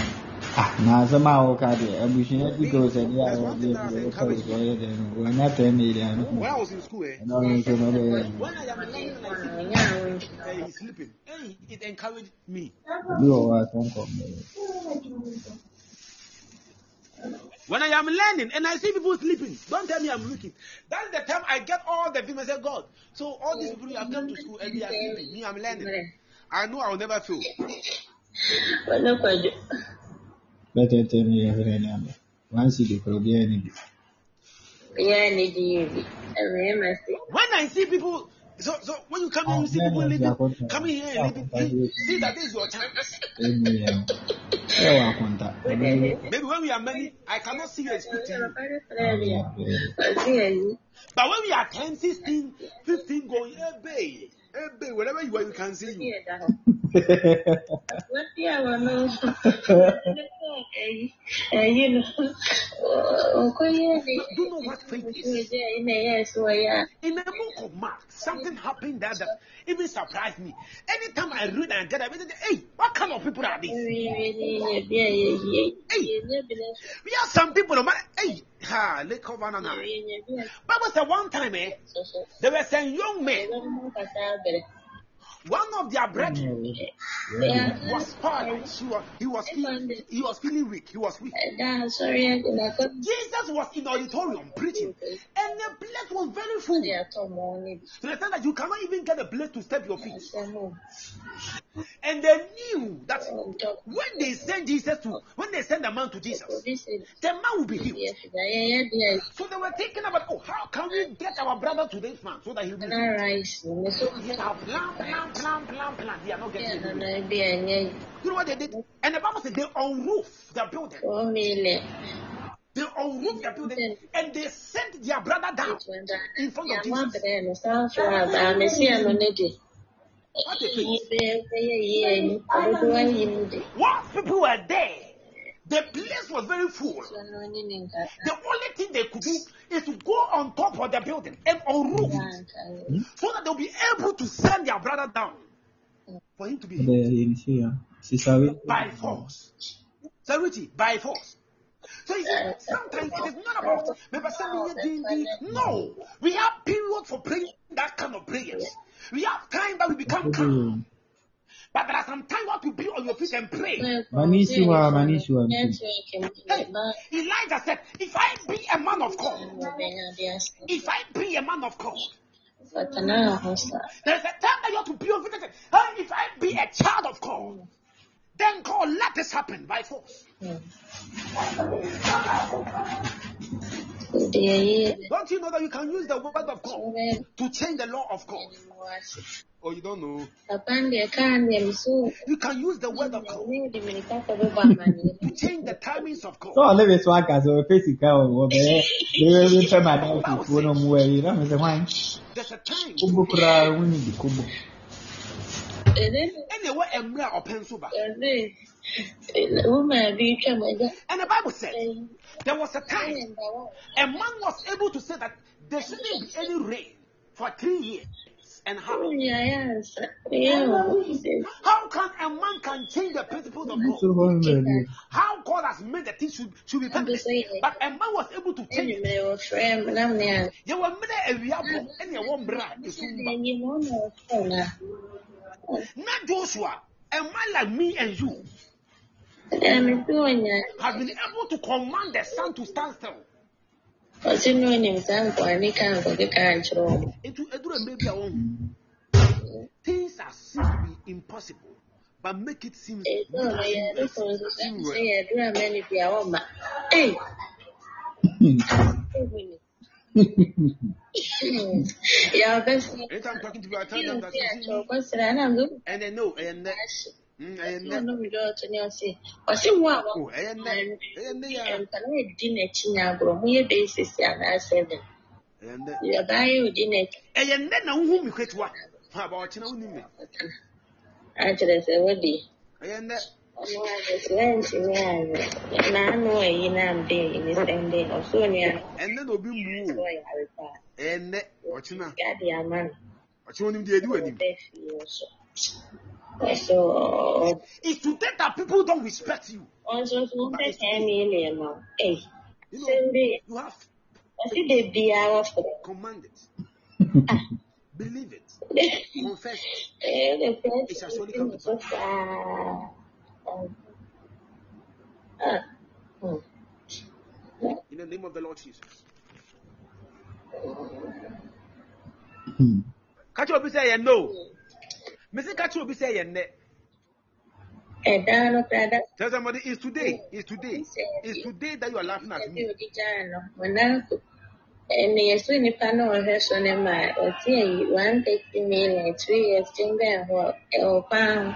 Ah, 0.53 0.75
na 0.85 0.91
asɛm 1.03 1.25
a 1.27 1.33
woka 1.47 1.67
deɛ 1.79 2.03
abusua 2.03 2.51
di 2.57 2.67
ka 2.69 2.77
osɛdeɛ 2.77 3.23
a 3.23 3.35
wɔde 3.39 3.67
abi 3.71 3.95
wɔka 4.03 4.21
ɔyɛ 4.27 4.73
dɛ 4.81 4.87
no 4.99 5.05
wɔanya 5.15 5.47
tɛ 5.55 5.63
media 5.73 6.15
no 6.15 6.23
When 6.25 6.51
I 6.51 6.57
was 6.59 6.71
in 6.71 6.81
school, 6.81 7.05
eh, 7.05 7.17
ɛna 7.23 7.33
ɔno 7.39 7.55
nso 7.55 7.71
no 7.79 7.85
ɔbɛyɛ 7.91 8.37
when 8.37 8.57
I 8.57 8.65
am 8.65 8.79
learning 8.79 9.15
and 9.15 9.25
I 9.25 9.33
see 9.35 9.47
Ono 9.47 9.63
nya 9.71 9.79
wo. 9.87 10.19
people, 10.19 10.43
eh, 10.45 10.53
he's 10.65 10.75
sleeping, 10.75 11.13
eh, 11.27 11.53
it 11.69 11.81
encouraged 11.83 12.31
me. 12.47 12.73
bi 12.85 13.25
wɔ 13.31 13.39
hɔ 13.47 13.61
a 13.61 13.65
sɛnkɔm 13.71 14.09
When 17.67 17.81
I 17.83 17.87
am 17.87 18.05
learning 18.07 18.51
and 18.53 18.67
I 18.67 18.75
see 18.75 18.91
people 18.91 19.17
sleeping, 19.17 19.57
don't 19.69 19.87
tell 19.87 20.01
me 20.01 20.09
I'm 20.09 20.29
looking. 20.29 20.51
That's 20.89 21.11
the 21.11 21.21
time 21.31 21.43
I 21.47 21.59
get 21.59 21.79
all 21.87 22.11
the 22.11 22.21
people 22.23 22.39
and 22.39 22.49
say, 22.49 22.59
God, 22.59 22.83
so 23.13 23.39
all 23.41 23.57
these 23.57 23.69
people 23.69 23.87
who 23.87 23.95
have 23.95 24.11
come 24.11 24.27
to 24.27 24.35
school 24.35 24.59
and 24.59 24.73
they 24.77 24.83
are 24.83 24.89
sleeping. 24.89 25.31
Me, 25.31 25.45
I'm 25.45 25.55
learning. 25.55 26.11
I 26.51 26.65
know 26.67 26.81
I 26.81 26.89
will 26.89 26.97
never 26.97 27.21
fail. 27.21 27.39
Ono 30.75 30.87
kwa 30.87 30.89
jo. 30.89 30.97
bɛtɛtɛ 30.97 31.25
me 31.27 31.35
yɛ 31.35 31.53
hwere 31.53 31.79
ne 31.79 31.93
aba 31.93 32.11
wansi 32.51 32.87
de 32.87 32.99
kora 32.99 33.15
obiara 33.15 33.45
ne 33.49 33.57
bi 33.57 33.71
Ya 34.97 35.29
ni 35.29 35.51
di 35.51 35.61
ye 35.61 35.85
bi. 35.85 36.05
Eme 36.35 36.75
ma 36.79 36.93
se. 36.95 37.13
When 37.29 37.53
I 37.53 37.67
see 37.67 37.85
people, 37.85 38.29
so 38.59 38.73
so 38.81 38.93
when 39.09 39.21
you 39.21 39.29
come 39.29 39.47
here, 39.47 39.57
you 39.61 39.67
see 39.67 39.79
people 39.79 40.05
living, 40.05 40.35
coming 40.69 40.95
here 40.95 41.23
and 41.23 41.35
living. 41.35 41.79
You 41.79 41.89
see 42.07 42.19
that 42.19 42.35
this 42.35 42.45
is 42.45 42.53
your 42.53 42.67
chance. 42.67 43.19
ɛmu 43.39 43.67
yɛ 43.67 43.89
no 43.95 44.05
ɛyɛ 44.67 44.91
wɔ 44.91 45.01
akonta 45.11 45.55
ɛno 45.65 45.83
yɛ 45.83 46.31
Maybe 46.31 46.43
when 46.45 46.61
we 46.61 46.71
are 46.71 46.79
many, 46.79 47.13
I 47.27 47.39
cannot 47.39 47.69
see 47.69 47.83
you 47.83 47.91
and 47.93 48.01
speak 48.03 48.25
to 48.25 48.33
you. 48.33 48.53
Ɔsi 49.97 50.77
But 51.15 51.29
when 51.29 51.41
we 51.45 51.51
are 51.51 51.67
10, 51.71 51.95
16, 51.95 52.53
15 52.85 53.27
going, 53.27 53.53
hey, 53.53 53.71
babe, 53.83 54.31
hey, 54.53 54.67
babe, 54.79 54.93
wherever 54.93 55.23
you 55.23 55.35
are, 55.37 55.43
you 55.43 55.51
can 55.53 55.75
see 55.75 55.91
you. 55.93 56.13
Ɛda 56.93 57.63
hɔ. 57.67 57.81
Wɔsi 58.13 58.41
a 58.47 58.55
wɔn 58.65 58.79
nso 58.83 59.27
ɛyi 60.81 61.13
ɛyi 61.53 61.83
no 61.93 62.01
ɔkɔyɛ 63.41 64.03
ne 64.05 64.15
Do 64.35 64.41
you 64.43 64.49
know 64.49 64.59
what 64.67 64.81
faith 64.83 65.05
is? 65.15 65.49
ɛdi 65.49 65.57
ɛyi 65.57 65.83
na 65.85 65.93
ɛyɛ 65.93 66.13
ɛsɛ 66.21 66.37
wɔyɛ 66.41 66.69
a 66.71 67.07
In 67.07 67.15
the 67.15 67.23
book 67.23 67.65
of 67.65 67.73
Mark, 67.75 68.03
something 68.11 68.55
happened 68.57 68.99
there 69.01 69.13
that 69.13 69.39
even 69.67 69.87
surprised 69.87 70.39
me. 70.39 70.53
Anytime 70.87 71.33
I 71.33 71.45
read 71.45 71.71
and 71.71 71.89
get 71.89 72.01
it, 72.01 72.31
hey, 72.41 72.63
what 72.75 72.93
kind 72.93 73.11
of 73.11 73.23
people 73.23 73.45
are 73.45 73.59
these? 73.61 73.71
ɛwie 73.71 74.37
ne 74.37 74.59
yɛ 74.59 74.89
bi 74.89 74.95
a 74.95 75.09
yɛyie 75.11 75.75
yɛnyɛ 75.89 76.47
bi 76.47 76.55
na 76.55 76.65
We 77.05 77.11
have 77.19 77.29
some 77.29 77.53
people, 77.53 77.75
no 77.75 77.83
matter, 77.83 78.05
hey, 78.19 78.41
ha, 78.63 79.03
let 79.07 79.21
cover 79.23 79.51
now. 79.51 79.59
ɛwie 79.59 80.05
nyɛ 80.05 80.21
bi 80.27 80.43
a 80.43 80.45
Bible 80.67 80.91
said 80.93 81.07
one 81.07 81.29
time, 81.29 81.55
eh, 81.55 81.71
soso 81.85 82.25
there 82.41 82.51
were 82.51 82.63
some 82.63 82.87
young 82.89 83.23
men, 83.23 83.49
ɛbɛn 83.49 83.69
mu 83.71 83.91
kasa 83.91 84.19
abere 84.35 84.63
one 85.47 85.67
of 85.79 85.91
their 85.91 86.07
brethren 86.07 86.63
was 87.89 88.15
paralyzed. 88.21 88.79
He 88.79 88.85
was, 88.85 89.03
he 89.19 89.25
was, 89.27 89.49
feeling, 89.49 89.91
he 90.09 90.21
was 90.21 90.39
feeling 90.39 90.69
weak. 90.69 90.89
He 90.89 90.97
was 90.97 91.19
weak. 91.21 91.33
ɛda 91.33 91.83
asɔre 91.85 92.21
ɛdi 92.33 92.55
na 92.55 92.69
kɔ 92.75 92.83
Jesus 93.01 93.49
was 93.49 93.67
in 93.75 93.83
the 93.83 93.89
auditorium 93.89 94.51
preaching, 94.55 94.93
and 95.35 95.59
the 95.59 95.75
place 95.79 96.11
was 96.11 96.29
very 96.29 96.59
full. 96.61 96.81
ɛdi 96.81 96.93
atɔ 97.01 97.29
mɔ 97.29 97.63
ne 97.63 97.75
bi 97.75 97.85
To 98.01 98.07
the 98.07 98.13
extent 98.13 98.31
that 98.33 98.43
you 98.43 98.53
cannot 98.53 98.81
even 98.83 99.03
get 99.03 99.19
a 99.19 99.25
place 99.25 99.49
to 99.49 99.61
step 99.61 99.87
your 99.87 99.97
feet. 99.97 100.21
And 102.03 102.21
they 102.23 102.37
knew 102.75 103.01
that 103.05 103.23
when 103.85 104.05
they 104.19 104.33
send 104.33 104.67
Jesus 104.67 104.99
to, 104.99 105.19
when 105.35 105.51
they 105.51 105.61
send 105.61 105.83
the 105.85 105.91
man 105.91 106.09
to 106.09 106.19
Jesus, 106.19 106.63
the 107.21 107.27
man 107.27 107.41
will 107.55 107.65
be 107.65 107.77
healed. 107.77 107.97
yɛ 107.97 108.15
fida 108.15 108.43
yɛyɛ 108.53 108.89
bi 108.91 108.97
a 109.15 109.33
So 109.33 109.47
they 109.47 109.55
were 109.55 109.71
thinking 109.77 110.03
about, 110.03 110.23
oh, 110.29 110.39
how 110.39 110.67
can 110.67 110.89
we 110.89 111.15
get 111.15 111.37
our 111.39 111.57
brother 111.59 111.87
to 111.87 111.99
this 111.99 112.21
man 112.23 112.39
so 112.43 112.53
that 112.53 112.65
he 112.65 112.71
will 112.71 112.79
be 112.79 112.85
healed? 112.85 112.97
ɛna 112.97 113.17
rice 113.17 113.63
ne 113.65 113.91
so 113.91 114.09
They 114.19 114.35
have 114.35 114.57
plan, 114.57 114.93
plan, 114.97 115.30
plan, 115.33 115.65
plan, 115.67 115.95
plan. 115.95 116.19
They 116.25 116.31
are 116.31 116.37
not 116.39 116.53
getting 116.53 116.81
nana 116.81 117.21
bi 117.27 117.35
a 117.35 117.93
You 118.23 118.29
know 118.29 118.35
what 118.35 118.47
they 118.47 118.55
did? 118.55 118.75
And 119.03 119.15
the 119.15 119.19
Bible 119.19 119.41
said 119.41 119.55
they 119.55 119.65
unroofed 119.75 120.53
the 120.53 120.67
building. 120.71 120.99
four 121.01 121.31
million 121.31 121.81
They 122.73 122.83
unroofed 122.97 123.43
the 123.43 123.51
building 123.51 123.97
and 124.13 124.33
they 124.33 124.47
sent 124.47 125.03
their 125.03 125.21
brother 125.21 125.55
down 125.55 125.77
in 126.37 126.51
front 126.51 126.71
of 126.71 126.83
Jesus. 126.83 127.21
abẹrẹ 127.21 127.41
no 127.47 127.53
sanfọ 127.53 128.01
aba 128.07 128.57
mesi 128.57 128.87
ano 128.87 129.11
ne 129.13 129.31
de 129.31 129.57
What 130.45 130.61
a 130.61 130.65
yi 130.65 130.75
faith. 130.75 131.09
bɛyɛ 131.11 131.33
bɛyɛ 131.51 131.77
yi 131.83 132.05
ayi 132.05 132.41
ɔdodo 132.49 132.95
ayi 132.95 133.25
no 133.27 133.45
de 133.45 133.65
Once 133.75 134.07
people 134.13 134.41
were 134.41 134.65
there, 134.67 134.95
the 135.67 135.81
place 135.93 136.29
was 136.29 136.45
very 136.45 136.69
full. 136.69 137.03
so 137.03 137.15
no 137.31 137.39
ne 137.47 137.63
ne 137.63 137.85
nkasa 137.85 138.23
The 138.25 138.31
only 138.33 138.69
thing 138.75 138.93
they 138.93 139.03
could 139.05 139.21
do 139.21 139.37
is 139.71 139.83
to 139.83 139.93
go 139.97 140.13
on 140.13 140.53
top 140.55 140.79
of 140.79 140.91
the 140.91 141.01
building 141.01 141.37
and 141.45 141.61
unroof 141.61 142.13
it 142.13 142.45
nka 142.45 143.05
so 143.15 143.31
that 143.33 143.43
they'll 143.43 143.55
be 143.55 143.71
able 143.97 144.13
to 144.13 144.25
send 144.27 144.67
their 144.67 144.79
brother 144.79 145.11
down 145.13 145.33
for 146.37 146.47
him 146.47 146.57
to 146.57 146.67
be 146.67 146.77
sisawe 148.01 148.57
by 148.65 148.89
force. 148.89 149.53
Charity, 150.25 150.69
by 150.75 150.97
force. 150.97 151.37
So 152.05 152.15
you 152.15 152.25
see, 152.25 152.53
sometimes 152.59 153.11
it 153.13 153.25
is 153.27 153.35
not 153.45 153.63
about. 153.63 153.97
No, 155.41 155.95
we 156.19 156.33
have 156.33 156.65
period 156.65 157.03
for 157.05 157.21
praying 157.21 157.47
that 157.71 157.97
kind 157.97 158.15
of 158.15 158.25
prayers. 158.25 158.65
We 159.11 159.23
have 159.23 159.49
time 159.49 159.77
that 159.79 159.89
we 159.89 159.95
become 159.95 160.31
calm. 160.31 160.85
But 161.73 161.87
there 161.87 161.95
are 161.95 162.05
some 162.05 162.23
time 162.23 162.39
you 162.43 162.49
have 162.51 162.61
to 162.61 162.73
be 162.73 162.87
on 162.89 163.05
your 163.05 163.15
feet 163.15 163.33
and 163.33 163.49
pray. 163.49 164.03
Mani 164.11 164.45
si 164.45 164.65
hɔ 164.65 164.87
a 164.87 164.91
mani 164.91 165.19
si 165.19 165.31
hɔ 165.31 165.43
a 165.43 165.47
network 165.47 166.11
mu 166.19 166.29
Hey, 166.49 166.67
Elijah 167.19 167.61
said, 167.63 167.79
If 167.99 168.15
I 168.15 168.35
be 168.47 168.67
a 168.73 168.77
man 168.77 169.01
of 169.01 169.17
God, 169.17 169.39
bɛnya 169.39 170.15
de 170.17 170.27
ase 170.35 170.51
if 170.67 170.89
I 170.89 171.03
be 171.13 171.35
a 171.35 171.41
man 171.41 171.63
of 171.63 171.77
God, 171.77 171.97
fatana 172.73 173.39
ho 173.39 173.55
sa 173.55 173.79
there's 174.05 174.19
a 174.21 174.23
time 174.23 174.59
that 174.63 174.69
you 174.69 174.75
have 174.75 174.85
to 174.85 174.93
be 174.93 175.09
on 175.11 175.23
feet 175.23 175.33
and 175.33 175.43
"Hey, 175.43 176.01
if 176.03 176.11
I 176.11 176.27
be 176.39 176.57
a 176.57 176.67
child 176.73 177.05
of 177.05 177.21
God, 177.21 177.67
then 178.37 178.61
God 178.63 178.89
let 178.89 179.15
this 179.15 179.31
happen 179.31 179.65
by 179.65 179.81
force. 179.83 180.25
De 184.13 184.39
yɛ 184.39 185.09
Don't 185.09 185.31
you 185.31 185.39
know 185.39 185.51
that 185.51 185.61
you 185.61 185.69
can 185.69 185.89
use 185.91 186.07
the 186.07 186.17
word 186.17 186.35
of 186.49 186.61
God 186.63 186.79
ɔbɛ 186.79 187.25
to 187.37 187.49
change 187.49 187.77
the 187.79 187.87
law 187.87 188.05
of 188.11 188.25
God? 188.27 188.51
mu 188.67 188.75
ase 188.97 189.43
Oh, 189.63 189.71
you 189.71 189.81
don't 189.81 190.01
know. 190.01 190.27
papa 190.49 190.71
deɛ 190.71 191.11
kaa 191.11 191.37
deɛ 191.39 191.65
mi 191.65 191.71
so 191.73 192.11
You 192.27 192.37
can 192.37 192.59
use 192.59 192.79
the 192.79 192.89
word 192.89 193.13
of 193.13 193.25
God 193.27 193.47
ne 193.47 193.69
de 193.69 193.79
mirika 193.81 194.25
kɔ 194.27 194.33
bɛbɔ 194.39 194.61
amaneɛ 194.71 195.19
to 195.21 195.29
change 195.35 195.65
the 195.65 195.75
timings 195.75 196.25
of 196.25 196.39
God. 196.39 196.53
sɛ 196.55 196.61
ɔle 196.71 196.87
bi 196.89 196.97
so 197.03 197.13
aka 197.13 197.41
sɛ 197.43 197.49
ɔpɛ 197.61 197.75
sika 197.85 198.07
wɔ 198.17 198.25
wɔ 198.37 198.45
bɛyɛ 198.51 198.77
bɛyɛ 199.21 199.49
bi 199.51 199.59
pɛ 199.71 199.83
ma 199.83 199.97
dan 199.97 200.23
fufuo 200.23 200.61
no 200.63 200.73
mu 200.73 200.95
ayi 200.97 201.21
na 201.21 201.33
mɛ 201.33 201.45
sɛ 201.49 201.57
hwan 201.57 201.85
There's 202.33 202.51
a 202.51 202.57
time. 202.57 202.95
Pensuba. 207.41 207.89
ɛdɛ 209.35 209.69
woman 209.69 210.17
bi 210.17 210.37
twa 210.41 210.55
mu 210.55 210.65
ɛgya 210.65 210.91
And 211.09 211.21
the 211.21 211.25
Bible 211.25 211.51
said 211.51 211.73
there 212.43 212.55
was 212.59 212.75
a 212.75 212.81
time 212.81 213.35
a 213.97 214.07
man 214.07 214.33
was 214.41 214.63
able 214.73 214.89
to 214.89 214.99
say 214.99 215.17
that 215.17 215.33
there 215.69 215.81
shouldn't 215.81 216.03
be 216.03 216.27
any 216.37 216.55
rain 216.55 216.95
for 217.33 217.49
three 217.57 217.77
years 217.77 218.07
and 218.65 218.77
a 218.77 218.81
half. 218.81 218.97
Nyaya 218.99 219.79
nsa 219.79 220.09
yɛ 220.31 220.67
o 220.69 221.43
How 221.63 221.87
can 221.87 222.09
a 222.19 222.29
man 222.29 222.59
can 222.61 222.87
change 222.87 223.13
the 223.15 223.23
principles 223.23 223.69
of 223.69 223.79
God? 223.79 223.99
How 225.09 225.41
God 225.43 225.65
has 225.65 225.81
made 225.81 226.05
the 226.05 226.13
thing 226.13 226.29
should, 226.29 226.53
should 226.65 226.81
be 226.81 226.89
perfect. 226.89 227.27
But 227.61 227.77
a 227.81 227.89
man 227.89 227.99
was 228.13 228.27
able 228.35 228.53
to 228.53 228.65
change 228.67 228.97
it. 228.97 229.01
Ɛnumere 235.67 235.77
wɔfrɛ 235.77 235.95
mu 235.95 236.03
nam 236.03 236.27
ne 236.27 236.35
a 236.35 236.35
You 236.35 236.61
were 236.61 236.75
made 236.75 236.75
a 236.75 236.75
wiabo 236.75 236.75
and 236.75 236.75
you 236.75 236.75
were 236.75 236.75
bra. 236.75 236.75
ɛnyim 236.75 236.75
wɔn 236.75 236.75
na 236.75 236.75
wɔfrɛ 236.75 236.75
na 236.75 236.75
Not 236.75 236.75
Joshua, 236.75 236.81
a 237.11 237.21
man 237.23 237.53
like 237.53 237.69
me 237.71 237.97
and 237.97 238.19
you 238.19 238.45
ɛmi 239.51 240.07
bi 240.07 240.13
wɔnya 240.13 240.61
have 240.79 240.97
been 240.97 241.09
able 241.11 241.45
to 241.49 241.57
command 241.57 242.13
the 242.13 242.23
sun 242.23 242.53
to 242.53 242.65
stand 242.65 242.93
still. 242.95 243.15
ɔsi 244.23 244.55
ne 244.55 244.65
onim 244.77 245.01
saa 245.01 245.29
nkɔani 245.29 245.69
ka 245.75 245.85
nkɔkeka 245.85 246.41
nkyerɛ 246.57 246.83
wɔn 246.87 247.13
Into 247.23 247.43
a 247.43 247.79
maybe 247.85 248.07
a 248.07 248.13
own. 248.13 248.75
Things 249.83 250.19
are 250.19 250.31
seem 250.31 250.63
to 250.63 250.77
be 250.85 251.11
impossible, 251.11 251.75
but 252.21 252.37
make 252.37 252.65
it 252.65 252.75
seem 252.75 253.03
ɛsɛ 253.03 253.31
ɔno 253.33 253.63
yɛ 253.63 253.93
ɛdɔ 253.93 254.03
kɔn 254.03 254.13
so 254.13 254.23
sɛ 254.25 254.49
seem 254.51 254.75
sɛ 254.77 254.83
well. 254.83 254.93
yɛ 254.97 255.13
ɛdura 255.27 255.53
mɛni 255.55 255.81
bi 255.89 255.97
a 255.97 256.07
wɔma 256.11 256.39
ɛy 256.91 257.17
yɛ 262.39 262.45
ɔbɛsi 262.57 263.07
Anytime 263.11 263.35
I'm 263.35 263.41
talking 263.41 263.61
to 263.61 263.69
you, 263.69 263.77
I 263.77 263.85
tell 263.85 264.03
them 264.03 264.19
that 264.21 264.33
you 264.33 264.47
see 264.51 264.59
me, 264.59 264.73
ɔkɔsira 264.83 265.23
ɛna 265.31 265.55
mo 265.55 265.63
and 265.85 266.01
they 266.01 266.11
know, 266.11 266.33
and 266.35 266.65
they, 266.65 266.71
ahye 266.71 267.09
mm, 267.39 267.45
and 267.47 267.59
ɛsɛ 267.59 267.89
they, 267.89 267.97
ɔno 267.97 268.19
mi 268.19 268.29
dɛ 268.29 268.39
ɔtɔ 268.51 268.69
ne 268.69 268.77
ɔsi 268.79 269.17
ɔsi 269.47 269.77
mu 269.79 269.87
a 269.87 270.03
wɔn 270.03 270.15
oh, 270.15 270.29
and 270.29 270.67
and 270.67 271.43
they, 271.43 271.57
are- 271.57 271.79
nkana 271.79 272.07
edi 272.19 272.47
n'akyi 272.55 272.85
nya 272.93 273.03
agorɔ 273.17 273.41
yɛ 273.43 273.61
bɛyɛ 273.69 273.87
sisi 273.89 274.21
anaa 274.23 274.59
seven 274.61 274.99
and 275.61 275.87
yɛ 275.87 276.67
odi 276.67 276.87
n'akyi 276.87 277.19
and 277.35 277.49
then 277.49 277.69
na 277.85 277.93
who 277.95 278.23
me 278.23 278.31
quit 278.31 278.53
what? 278.53 278.73
How 279.13 279.25
about 279.25 279.55
you 279.55 279.61
know 279.61 279.71
me? 279.71 280.03
akyerɛ 281.37 281.85
sɛ 281.85 281.93
wɔdi 282.03 282.47
And 282.81 283.09
they, 283.09 283.15
ɔno 283.15 283.17
adesrɛ 283.17 283.21
ntumi 283.21 283.21
ayɛ 283.21 283.21
n'ano 283.21 283.21
ayi 283.21 283.21
nam 283.21 283.21
de 283.21 283.21
ayi 283.21 283.21
ne 283.21 283.40
sɛm 283.59 284.61
de 287.91 287.99
ɔso 288.09 288.47
nua 288.47 288.81
and 288.97 289.17
then 289.17 289.29
obi 289.29 289.49
no 289.49 289.93
mu, 289.93 290.01
ɔyare 290.01 290.47
paa 290.57 290.73
and 290.97 291.33
they, 291.33 291.43
what 291.63 291.89
you 291.91 291.97
know, 291.97 292.11
gadi 292.17 292.51
ama 292.51 292.83
no 292.83 292.89
what 293.45 293.59
you 293.59 293.65
want 293.65 293.77
him 293.77 293.85
to 293.85 294.01
do? 294.01 294.07
ɔbɛ 294.07 294.57
fie 294.57 295.05
so 295.07 295.25
ɔso 296.39 297.61
It's 297.83 298.01
to 298.01 298.17
that 298.17 298.37
that 298.37 298.55
people 298.55 298.83
don't 298.83 299.03
respect 299.03 299.49
you. 299.51 299.65
ɔnso 299.87 300.29
so 300.29 300.49
mpɛ 300.49 300.77
ten 300.79 301.05
million 301.05 301.57
ma 301.57 301.75
ɛy 302.03 302.21
You 302.71 302.79
know, 302.79 302.87
sɛm 302.87 303.13
de 303.13 303.41
you 303.47 303.55
have 303.57 303.87
ɔsi 304.45 304.67
de 304.67 304.91
biara 304.91 305.43
wɔfrɛ 305.43 305.81
command 305.83 306.25
it, 306.25 306.39
believe 307.97 308.33
it, 308.33 308.57
confess. 309.21 309.59
it. 309.63 309.89
ɛyɛ 310.07 310.39
de 310.39 310.69
fɛ 310.69 310.89
It 310.89 310.97
shall 310.97 311.09
surely 311.09 311.33
come 311.33 311.51
to 311.51 311.59
so 311.59 311.77
pass. 311.77 312.89
Hmm. 316.21 316.35
In 317.91 317.97
the 317.97 318.05
name 318.05 318.25
of 318.25 318.33
the 318.33 318.41
Lord 318.41 318.57
Jesus. 318.57 319.03
Catch 323.35 323.51
up, 323.51 323.67
say 323.69 323.97
no. 323.97 324.33
Missy 325.31 325.53
catch 325.55 325.77
up, 325.77 325.93
say 325.93 326.23
koraa 328.05 328.89
da 328.89 328.97
Tell 329.17 329.29
somebody 329.29 329.59
it's 329.63 329.81
today. 329.81 330.21
It's 330.31 330.47
today. 330.49 330.83
It's 331.23 331.43
today 331.43 331.75
that 331.75 331.91
you 331.91 331.97
are 331.97 332.03
laughing 332.03 332.31
at 332.31 332.51
me. 332.51 332.67
ɛne 334.99 335.21
yɛso 335.29 335.53
nipa 335.61 335.87
no 335.93 336.03
ɔhwɛ 336.15 336.41
so 336.41 336.59
ne 336.59 336.75
ma 336.75 336.95
ɔte 337.23 337.47
ayi 337.47 337.91
one 337.91 338.23
thirty 338.23 338.59
million 338.61 339.15
two 339.15 339.33
years 339.35 339.67
kyɛn 339.75 339.97
bɛn 339.99 340.27
hɔ 340.27 340.55
ɛwɔ 340.73 341.07
ho 341.09 341.53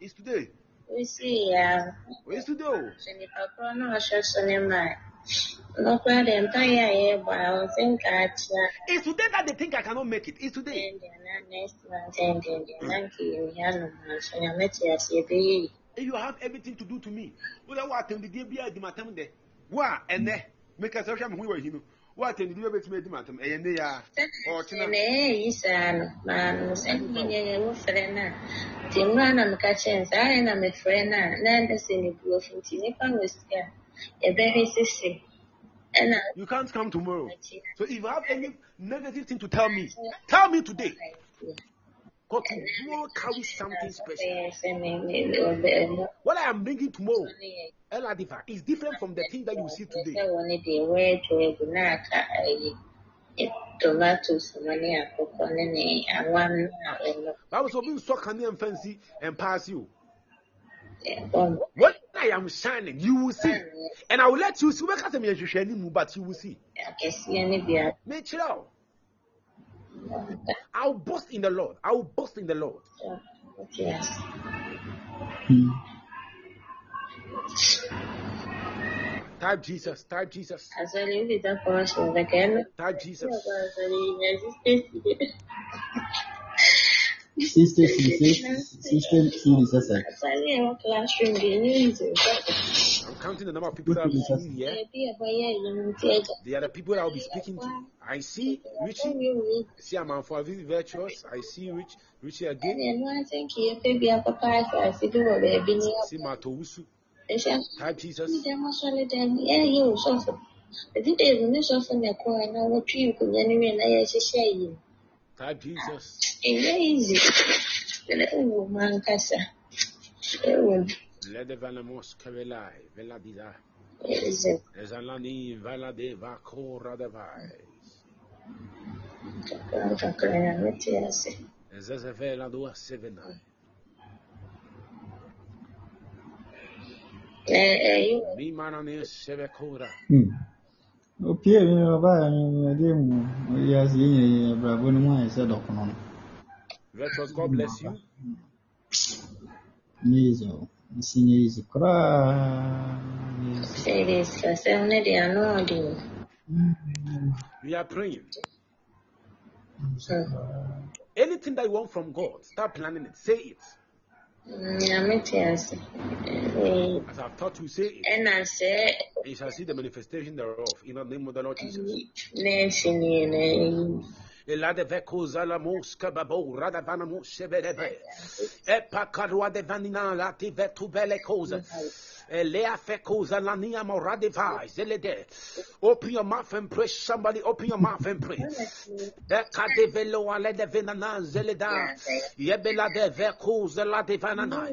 It's 0.00 0.14
today. 0.14 0.48
Wosi 0.92 1.50
ya 1.50 1.92
Where's 2.24 2.44
today? 2.44 2.64
oh? 2.66 2.90
sɛ 2.98 3.18
nipa 3.18 3.48
korɔ 3.58 3.76
no 3.76 3.84
ɔhyɛ 3.96 4.22
so 4.24 4.44
ne 4.46 4.58
ma 4.58 4.94
ɔnokora 5.78 6.24
deɛ 6.26 6.48
mpaeɛ 6.48 6.82
a 6.84 6.92
yɛbɔ 7.16 7.32
a 7.32 7.48
ɔsɛ 7.66 7.82
nka 7.92 8.10
akyea 8.24 8.64
It's 8.88 9.04
today 9.04 9.24
that 9.32 9.46
they 9.46 9.54
think 9.54 9.74
I 9.74 9.82
cannot 9.82 10.06
make 10.06 10.28
it. 10.28 10.36
It's 10.40 10.54
today. 10.54 10.92
ɛndeɛ 10.92 11.10
na 11.24 11.32
next 11.50 11.76
month 11.88 12.16
ɛndeɛ 12.16 12.66
deɛ 12.66 12.82
na 12.82 12.96
nka 13.06 13.22
yɛnhia 13.22 13.80
no 13.80 13.86
ma 14.06 14.14
nso 14.14 14.36
nyame 14.40 14.68
te 14.72 14.88
ase 14.92 15.10
yɛbɛyɛ 15.14 15.60
yi 15.62 15.70
If 15.96 16.04
you 16.04 16.14
have 16.14 16.36
everything 16.40 16.74
to 16.76 16.84
do 16.84 16.98
to 17.00 17.10
me, 17.10 17.34
well, 17.66 17.76
then 17.76 17.86
what 17.88 18.04
attend 18.06 18.22
the 18.24 18.28
day 18.28 18.44
be 18.44 18.56
a 18.56 18.70
dimatam 18.70 19.14
de. 19.14 19.28
Wa 19.70 19.98
and 20.08 20.26
there 20.26 20.46
make 20.78 20.96
us 20.96 21.04
social 21.04 21.28
who 21.28 21.46
were 21.48 21.58
you. 21.58 21.82
What 22.14 22.30
attend 22.30 22.54
the 22.54 22.60
day 22.62 22.68
be 22.68 22.80
to 22.80 23.08
dimatam 23.08 23.38
and 23.42 23.64
they 23.64 23.80
are 23.80 24.04
or 24.48 24.62
na 24.62 24.68
china. 24.68 24.86
ɛyɛyi 24.86 25.52
saa 25.52 25.92
no 25.92 26.04
maa 26.26 26.52
no 26.52 26.72
sɛ 26.72 27.00
nyɛ 27.00 27.58
wofrɛ 27.64 28.12
no 28.14 28.20
a 28.20 28.34
nti 28.86 29.00
mmra 29.04 29.34
na. 29.34 29.44
Meka 29.44 29.70
kyerɛ 29.72 29.98
no 29.98 30.04
saa 30.04 30.24
ayɛ 30.24 30.42
na 30.44 30.52
mefrɛ 30.54 31.08
no 31.08 31.16
a 31.16 31.42
na 31.42 31.50
ɛnɛ 31.60 31.74
sɛ 31.80 32.02
ne 32.02 32.10
buafo 32.12 32.52
nti 32.60 32.78
nnipa 32.78 33.04
wɔ 33.16 33.28
sika 33.30 33.72
yɛbɛhwɛ 34.24 34.66
sese 34.74 35.20
ɛna 35.96 36.18
You 36.36 36.46
can't 36.46 36.70
come 36.72 36.90
tomorrow. 36.90 37.28
So 37.76 37.84
if 37.84 37.90
you 37.90 38.06
have 38.06 38.24
any 38.28 38.56
negative 38.78 39.26
thing 39.26 39.38
to 39.38 39.48
tell 39.48 39.68
me, 39.70 39.88
tell 40.28 40.50
me 40.50 40.60
today. 40.62 40.92
Because 42.32 42.58
tomorrow 42.78 43.08
carries 43.08 43.50
something 43.50 43.92
special. 43.92 44.34
bɛyɛ 44.34 44.50
sɛ 44.60 44.70
me 44.80 44.90
me 45.06 45.26
me 45.30 45.38
ɔbɛ 45.50 45.70
ɛmo 45.82 46.04
What 46.22 46.38
I 46.38 46.50
am 46.50 46.64
bringing 46.64 46.92
tomorrow, 46.92 47.26
ne 47.40 47.48
yɛ 47.58 47.66
Eladiva, 47.92 48.42
is 48.48 48.62
different 48.62 48.98
from 48.98 49.14
the 49.14 49.24
thing 49.24 49.44
that 49.46 49.58
you 49.58 49.68
see 49.68 49.86
sɛ 49.90 49.90
today. 49.92 50.22
wɔ 50.32 50.40
ne 50.48 50.56
deɛ 50.64 50.80
wɔadwa 50.90 51.42
agu 51.48 51.66
na 51.74 51.82
aka 51.94 52.20
ayi 52.40 52.70
ɛ- 53.38 53.80
tomatoes 53.80 54.56
no 54.62 54.74
ne 54.74 54.90
akokɔ 55.02 55.46
ne 55.56 55.64
ne 55.74 56.06
awam 56.18 56.52
no 56.58 56.68
a 56.90 56.92
ɔno 57.08 57.32
That 57.50 57.62
was 57.64 57.72
being 57.72 57.98
so 57.98 58.16
canny 58.16 58.44
and 58.44 58.58
fancy 58.58 59.00
and 59.20 59.38
pass 59.38 59.68
you. 59.68 59.88
ɛbɔ 61.06 61.42
When 61.74 61.92
I 62.16 62.28
am 62.28 62.48
shining, 62.48 63.00
you 63.00 63.16
will 63.16 63.32
see. 63.32 63.64
And 64.10 64.20
I 64.22 64.28
will 64.28 64.38
let 64.38 64.60
you 64.62 64.72
see. 64.72 64.86
Because 64.86 65.14
I'm 65.14 65.24
a 65.24 65.90
but 65.90 66.16
you 66.16 66.22
will 66.22 66.34
see. 66.34 66.58
akɛseɛ 66.88 67.42
ne 67.50 67.58
bi 67.66 67.74
a 67.82 67.86
Nature 68.06 68.64
out. 70.10 70.56
I'll 70.74 70.94
boast 70.94 71.30
in 71.30 71.42
the 71.42 71.50
Lord. 71.50 71.76
I 71.84 71.92
will 71.92 72.04
boast 72.04 72.38
in 72.38 72.46
the 72.46 72.54
Lord. 72.54 72.82
ase 73.60 74.08
Hmm. 75.46 75.70
Type 79.40 79.62
Jesus. 79.62 80.04
Type 80.04 80.30
Jesus. 80.30 80.70
Type 82.78 83.00
Jesus. 83.00 83.28
Sister, 87.38 87.86
sister, 87.88 88.56
sister, 88.56 89.30
series, 89.30 89.70
sir. 89.72 90.02
I'm 93.04 93.16
counting 93.16 93.46
the 93.46 93.52
number 93.52 93.68
of 93.68 93.74
people 93.74 93.94
that 93.94 94.04
I've 94.04 94.12
seen 94.12 94.56
here. 94.56 94.70
The 96.44 96.56
other 96.56 96.68
people 96.68 96.94
that 96.94 97.00
I'll 97.00 97.10
be 97.10 97.20
speaking 97.20 97.58
to. 97.58 97.66
I 98.06 98.20
see 98.20 98.60
Richie. 98.80 99.08
I 99.78 99.80
see 99.80 99.96
Amanfavi 99.96 100.64
Virtuous. 100.66 101.24
I 101.30 101.40
see 101.40 101.70
Rich, 101.70 101.96
Richie 102.22 102.46
again. 102.46 103.04
I 103.04 103.24
see 106.06 106.18
Matowusu. 106.18 106.84
Type 107.78 107.98
Jesus. 107.98 108.30
Type 109.38 109.48
Jesus. 112.86 113.10
Type 115.38 115.60
Jesus. 115.60 116.20
Ledevenemus 121.30 122.16
kevelai 122.16 122.90
veladida. 122.96 123.54
Ezalani 124.74 125.56
velade 125.56 126.14
vakora 126.14 126.96
devai. 126.96 127.50
Ezezeve 131.76 132.36
la 132.36 132.48
dua 132.48 132.74
sevenai. 132.74 133.40
Mi 138.36 138.52
manane 138.52 139.04
sevekura. 139.04 139.88
O 141.24 141.34
pie 141.34 141.60
ni 141.60 141.74
baba 141.74 142.30
ni 142.30 142.74
de 142.74 142.94
mu 142.94 143.18
ya 143.70 143.88
si 143.88 143.98
ni 143.98 144.54
bravo 144.54 144.90
ni 144.90 144.98
mo 144.98 145.24
ese 145.24 145.46
dokono. 145.46 145.94
Let 146.94 147.18
us 147.18 147.32
God 147.32 147.50
bless 147.50 147.82
you. 147.82 147.98
Nizo. 150.04 150.68
Easy 150.98 150.98
o 150.98 150.98
nsi 150.98 151.18
nyɛ 151.24 151.36
easy 151.46 151.62
koraa 151.70 152.98
nyɛ 153.40 153.50
easy. 153.60 153.82
Sɛ 153.82 154.24
sikasɛm 154.24 154.88
no 154.88 154.96
deɛ 155.04 155.20
ano 155.24 155.42
ɔden. 155.58 155.86
We 157.62 157.74
are 157.74 157.84
praying. 157.84 158.26
Hmm. 159.78 159.96
Anything 161.16 161.54
that 161.56 161.66
you 161.66 161.72
want 161.72 161.90
from 161.92 162.12
God, 162.12 162.44
start 162.44 162.74
planning 162.74 163.06
it. 163.06 163.16
Say 163.16 163.36
it. 163.36 163.58
Nyame 164.48 165.24
te 165.24 165.38
ase. 165.38 165.76
Ɛɛ, 166.40 167.08
As 167.08 167.18
I've 167.18 167.36
taught 167.36 167.60
you, 167.60 167.68
say 167.68 167.84
it. 167.84 168.06
Ɛna 168.06 168.42
sɛ 168.42 168.92
And 169.22 169.30
you 169.30 169.36
shall 169.36 169.50
see 169.52 169.64
the 169.64 169.74
manifestation 169.74 170.36
thereof 170.36 170.82
in 170.84 170.96
the 170.96 171.04
name 171.04 171.28
of 171.28 171.34
the 171.34 171.42
Lord 171.42 171.58
Jesus. 171.58 171.92
Nɛɛse 174.46 174.48
nie 174.48 174.56
na 174.56 174.66
ɛyi. 174.66 174.82
Elade 174.82 174.84
veko 174.84 175.26
zala 175.26 175.58
moska 175.58 176.10
babo 176.10 176.56
rada 176.56 176.80
vana 176.80 177.06
mo 177.06 177.20
shebelebe. 177.22 177.98
Epakarua 178.66 179.52
de 179.52 179.62
vanina 179.62 180.14
la 180.14 180.32
ti 180.32 180.50
vetu 180.50 180.88
vele 180.88 181.18
koza. 181.18 181.62
Elea 182.32 182.76
fekoza 182.78 183.40
la 183.40 183.54
nia 183.56 183.84
morade 183.84 184.30
vai 184.30 184.66
zelede. 184.66 185.26
Open 185.82 186.10
your 186.10 186.24
mouth 186.24 186.52
and 186.54 186.70
pray. 186.70 186.86
Somebody 186.86 187.42
open 187.42 187.66
your 187.66 187.78
mouth 187.78 188.06
and 188.06 188.22
pray. 188.22 188.38
Eka 188.38 189.66
de 189.76 189.86
velo 189.92 190.30
ale 190.30 190.54
de 190.54 190.66
venana 190.66 191.20
zeleda. 191.20 191.94
Yebela 192.38 192.88
de 192.94 193.10
veko 193.10 193.68
zela 193.68 194.02
de 194.06 194.16
vanana. 194.16 194.66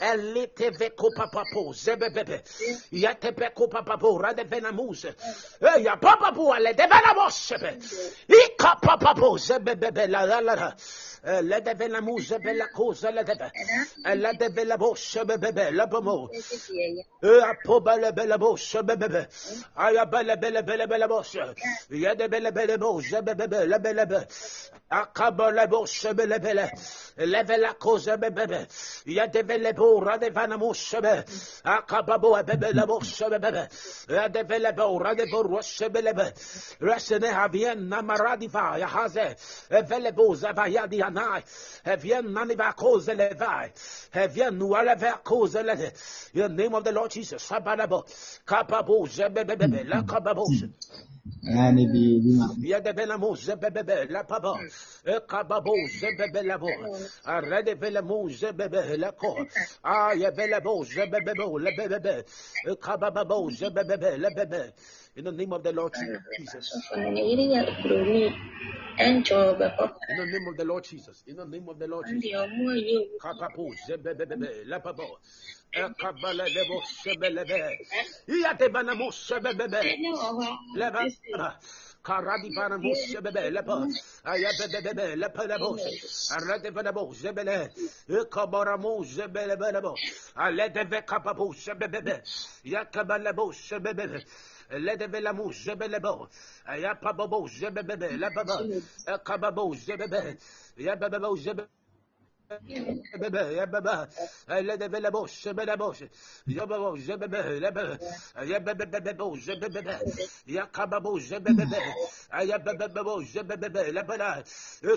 Elite 0.00 0.70
veko 0.70 1.10
papapo 1.14 1.74
zebebebe. 1.74 2.42
Yete 2.90 3.32
veko 3.32 3.68
papapo 3.68 4.18
rade 4.18 4.44
venamuse. 4.44 5.14
Eya 5.60 5.96
papapo 5.96 6.54
ale 6.54 6.72
de 6.72 6.86
venamosebe. 6.86 7.76
Ika 8.28 8.76
papapo 8.80 9.36
zebebebe 9.36 10.08
la 10.08 10.24
la 10.24 10.40
la 10.40 10.74
la. 11.24 11.40
La 11.40 11.60
de 11.60 11.74
venamuse 11.74 12.38
bella 12.38 12.68
cosa 12.68 13.10
la 13.10 13.22
de. 13.22 13.34
La 14.14 14.32
de 14.32 14.48
vela 14.48 14.76
boshe 14.76 15.24
bebebe 15.24 15.70
la 15.72 15.86
pomo. 15.86 16.28
Apobele 17.22 18.12
bele 18.12 18.38
boshe 18.38 18.82
bebebe. 18.82 19.26
Aya 19.76 20.04
bele 20.06 20.36
bele 20.36 20.62
bele 20.62 20.86
bele 20.86 21.06
boshe. 21.08 21.54
Yede 21.90 22.28
bele 22.28 22.50
bele 22.52 22.76
boshe 22.76 23.22
bebebe 23.22 23.66
la 23.66 23.78
bele 23.78 24.06
be. 24.06 24.26
Akabele 24.90 25.66
boshe 25.66 26.14
bele 26.14 26.38
bele. 26.38 26.70
Leve 27.16 27.56
la 27.56 27.74
cosa 27.74 28.16
bebebe. 28.16 28.66
Yede 29.06 29.42
bele 29.46 29.72
bora 29.72 30.18
de 30.18 30.30
vanamoshe 30.30 31.00
be. 31.00 31.24
Akababo 31.64 32.42
bebe 32.44 32.72
la 32.74 32.86
boshe 32.86 33.28
bebebe. 33.30 33.68
Yede 34.08 34.44
bele 34.44 34.72
bora 34.72 35.14
de 35.14 35.24
boroshe 35.26 35.88
bele 35.90 36.12
be. 36.12 36.32
Resene 36.80 37.32
havien 37.32 37.88
namaradi 37.88 38.48
va 38.48 38.76
ya 38.78 38.88
haze. 38.88 39.36
Vele 39.70 40.12
boza 40.12 40.52
va 40.52 40.68
yadi 40.68 41.00
anai. 41.14 41.42
Evien 41.84 42.22
nani 42.22 42.54
va 42.54 42.72
cause 42.72 43.08
le 43.08 43.34
vai. 43.34 43.70
Evien 44.14 44.50
nuale 44.50 44.96
va 44.96 45.20
cause. 45.22 45.56
In 45.56 46.40
the 46.40 46.48
name 46.48 46.74
of 46.74 46.84
the 46.84 46.92
Lord 46.92 47.10
Jesus. 47.10 47.48
Sabalabo. 47.48 48.04
Kapabo 48.46 49.06
zebebebe 49.06 49.66
mm, 49.66 49.82
mm, 49.82 49.88
la 49.88 50.02
kababo. 50.02 50.46
Mm. 50.48 51.92
bi 51.92 52.20
ma 52.36 52.48
Yadebelamo 52.58 53.36
zebebebe 53.36 54.10
la 54.10 54.24
paba. 54.24 54.58
Ekababo 55.04 55.74
zebebe 56.00 56.42
la 56.42 56.58
bo. 56.58 56.68
Aredebelamo 57.24 58.28
zebebe 58.30 58.96
la 58.98 59.12
ko. 59.12 59.46
Ayebelabo 59.84 60.84
zebebebo 60.84 61.58
la 61.58 61.70
bebebe. 61.70 62.24
Ekababo 62.66 63.50
zebebebe 63.50 64.18
la 64.18 64.30
bebe. 64.30 64.72
In 65.16 65.24
the 65.24 65.30
name 65.32 65.52
of 65.52 65.62
the 65.62 65.72
Lord 65.72 65.94
Jesus. 65.94 66.90
Sɔfo 66.90 66.96
no 67.02 67.10
ne 67.10 67.22
yere 67.22 67.44
yɛ 67.54 67.82
buroni. 67.82 68.34
Ɛnkyɛ 68.98 69.36
ɔbɛkɔ. 69.54 69.84
In 70.08 70.16
the 70.16 70.26
name 70.26 70.48
of 70.48 70.56
the 70.56 70.64
Lord 70.64 70.84
Jesus. 70.84 71.22
In 71.28 71.36
the 71.36 71.44
name 71.44 71.68
of 71.68 71.78
the 71.78 71.86
Lord 71.86 72.06
Jesus. 72.06 72.26
Lebo 73.44 73.72
sebelebe. 76.82 77.78
Leba. 80.76 81.56
Karadi 82.02 82.50
lepa. 83.52 83.88
Aya 84.24 84.50
lepa 85.16 85.46
lebo. 85.46 85.76
Arade. 86.30 86.70
Alede 90.36 90.84
ve 90.90 91.00
kapabo. 91.02 91.54
Yakabale. 92.64 94.24
Lede 94.70 95.06
ve 95.06 95.20
la 95.20 95.32
mo 95.32 95.52
zebele 95.52 96.00
bo. 96.00 96.28
Aya 96.66 96.94
pababo 96.94 97.48
zebebe 97.48 98.16
lepa 98.16 98.44
bo. 98.44 98.58
Ekababo 99.06 99.74
zebebe. 99.74 100.38
Ya 100.76 100.96
bebe 100.96 101.18
bo 101.18 101.36
zebebe. 101.36 101.68
bebe, 103.20 103.54
ya 103.54 103.66
baba, 103.66 104.08
le 104.48 104.76
de 104.76 105.00
la 105.00 105.10
bouche, 105.10 105.52
be 105.54 105.64
la 105.64 105.76
bouche, 105.76 106.10
ya 106.46 106.66
baba, 106.66 106.96
je 106.96 107.16
bebe, 107.16 107.60
la 107.60 107.70
bebe, 107.70 107.98
ya 108.46 108.60
bebe, 108.60 108.86
bebe, 108.86 109.14
bo, 109.14 109.36
je 109.36 109.56
bebe, 109.56 109.98
ya 110.46 110.66
kababo, 110.66 111.18
je 111.18 111.38
bebe, 111.38 111.64
ya 112.46 112.58
bebe, 112.58 113.02
bo, 113.02 113.22
je 113.22 113.42
bebe, 113.42 113.92
la 113.92 114.02
bala, 114.02 114.44
e 114.82 114.96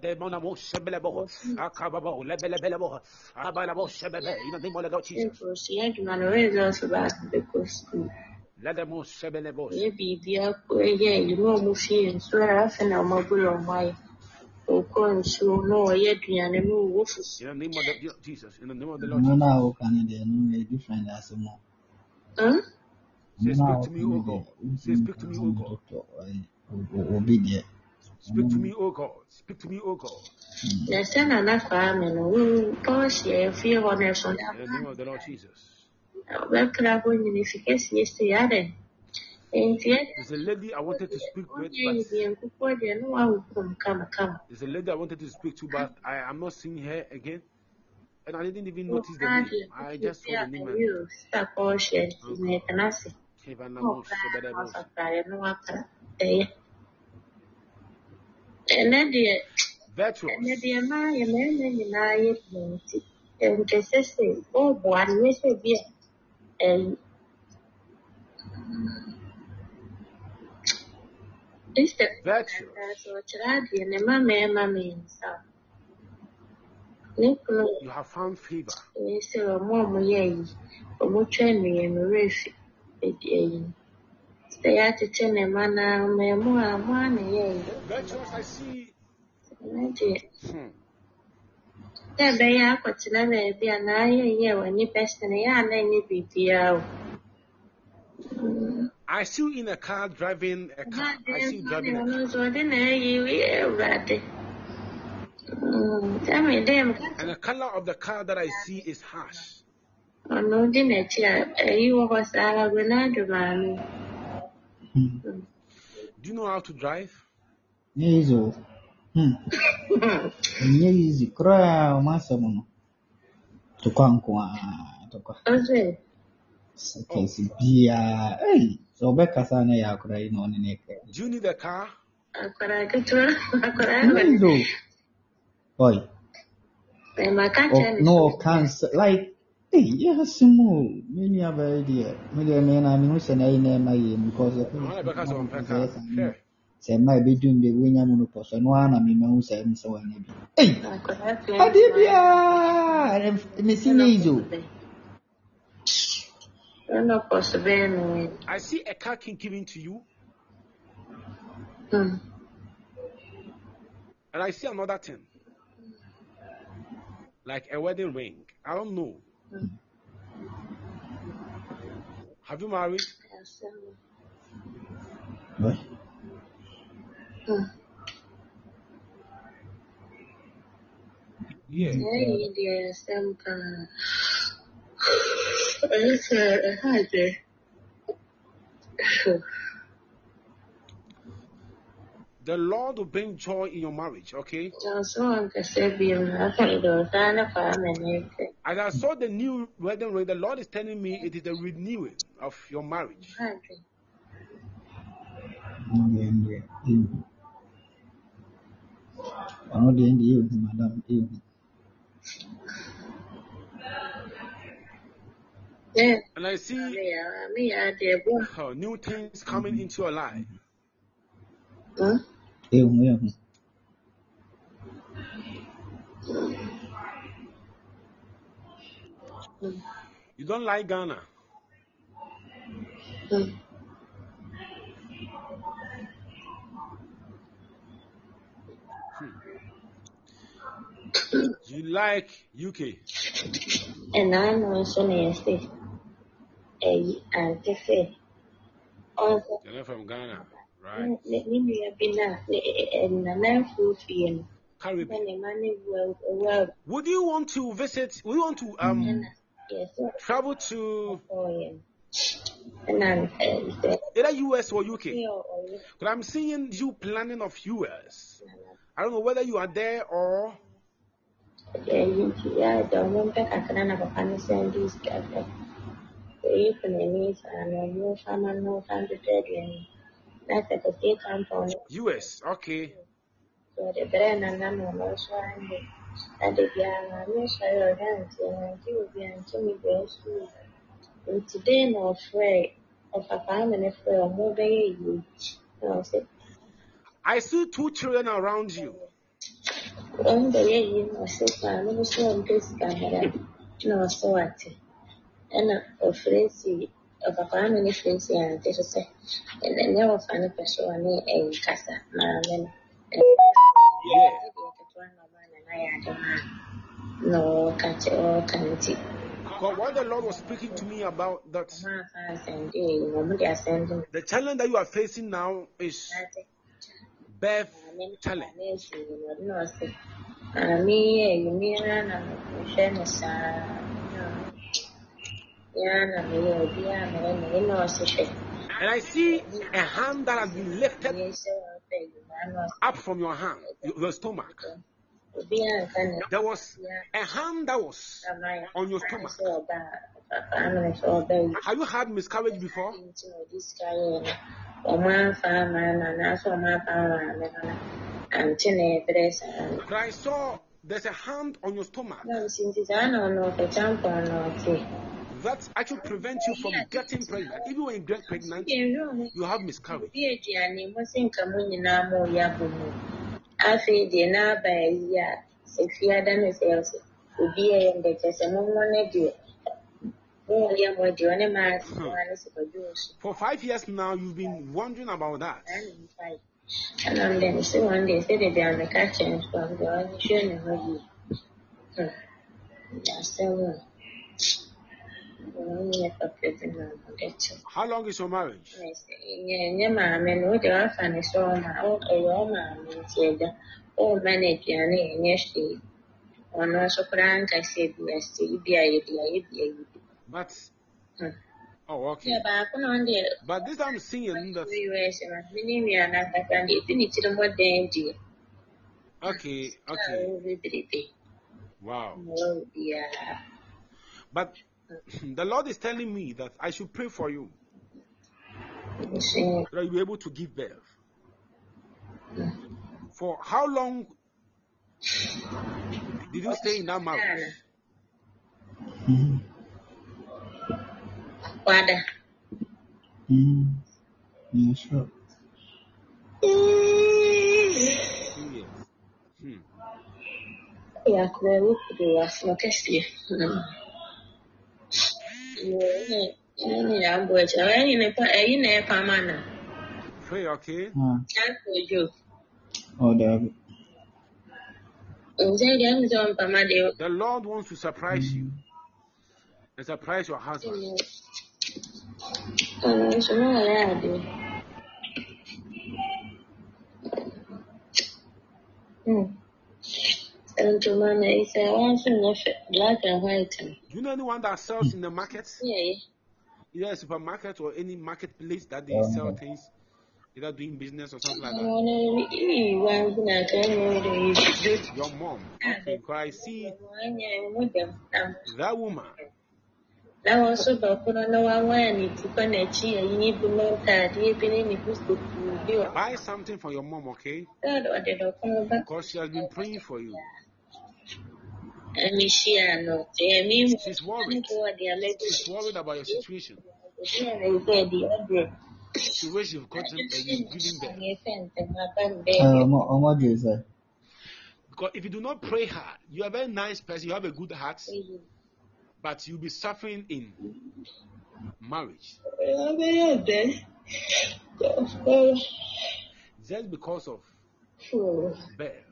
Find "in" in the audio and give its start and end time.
4.46-4.50, 17.42-17.58, 18.58-18.68, 34.52-34.58, 99.60-99.68, 193.66-193.80, 311.26-311.52, 436.78-436.86, 484.94-485.00, 530.08-530.32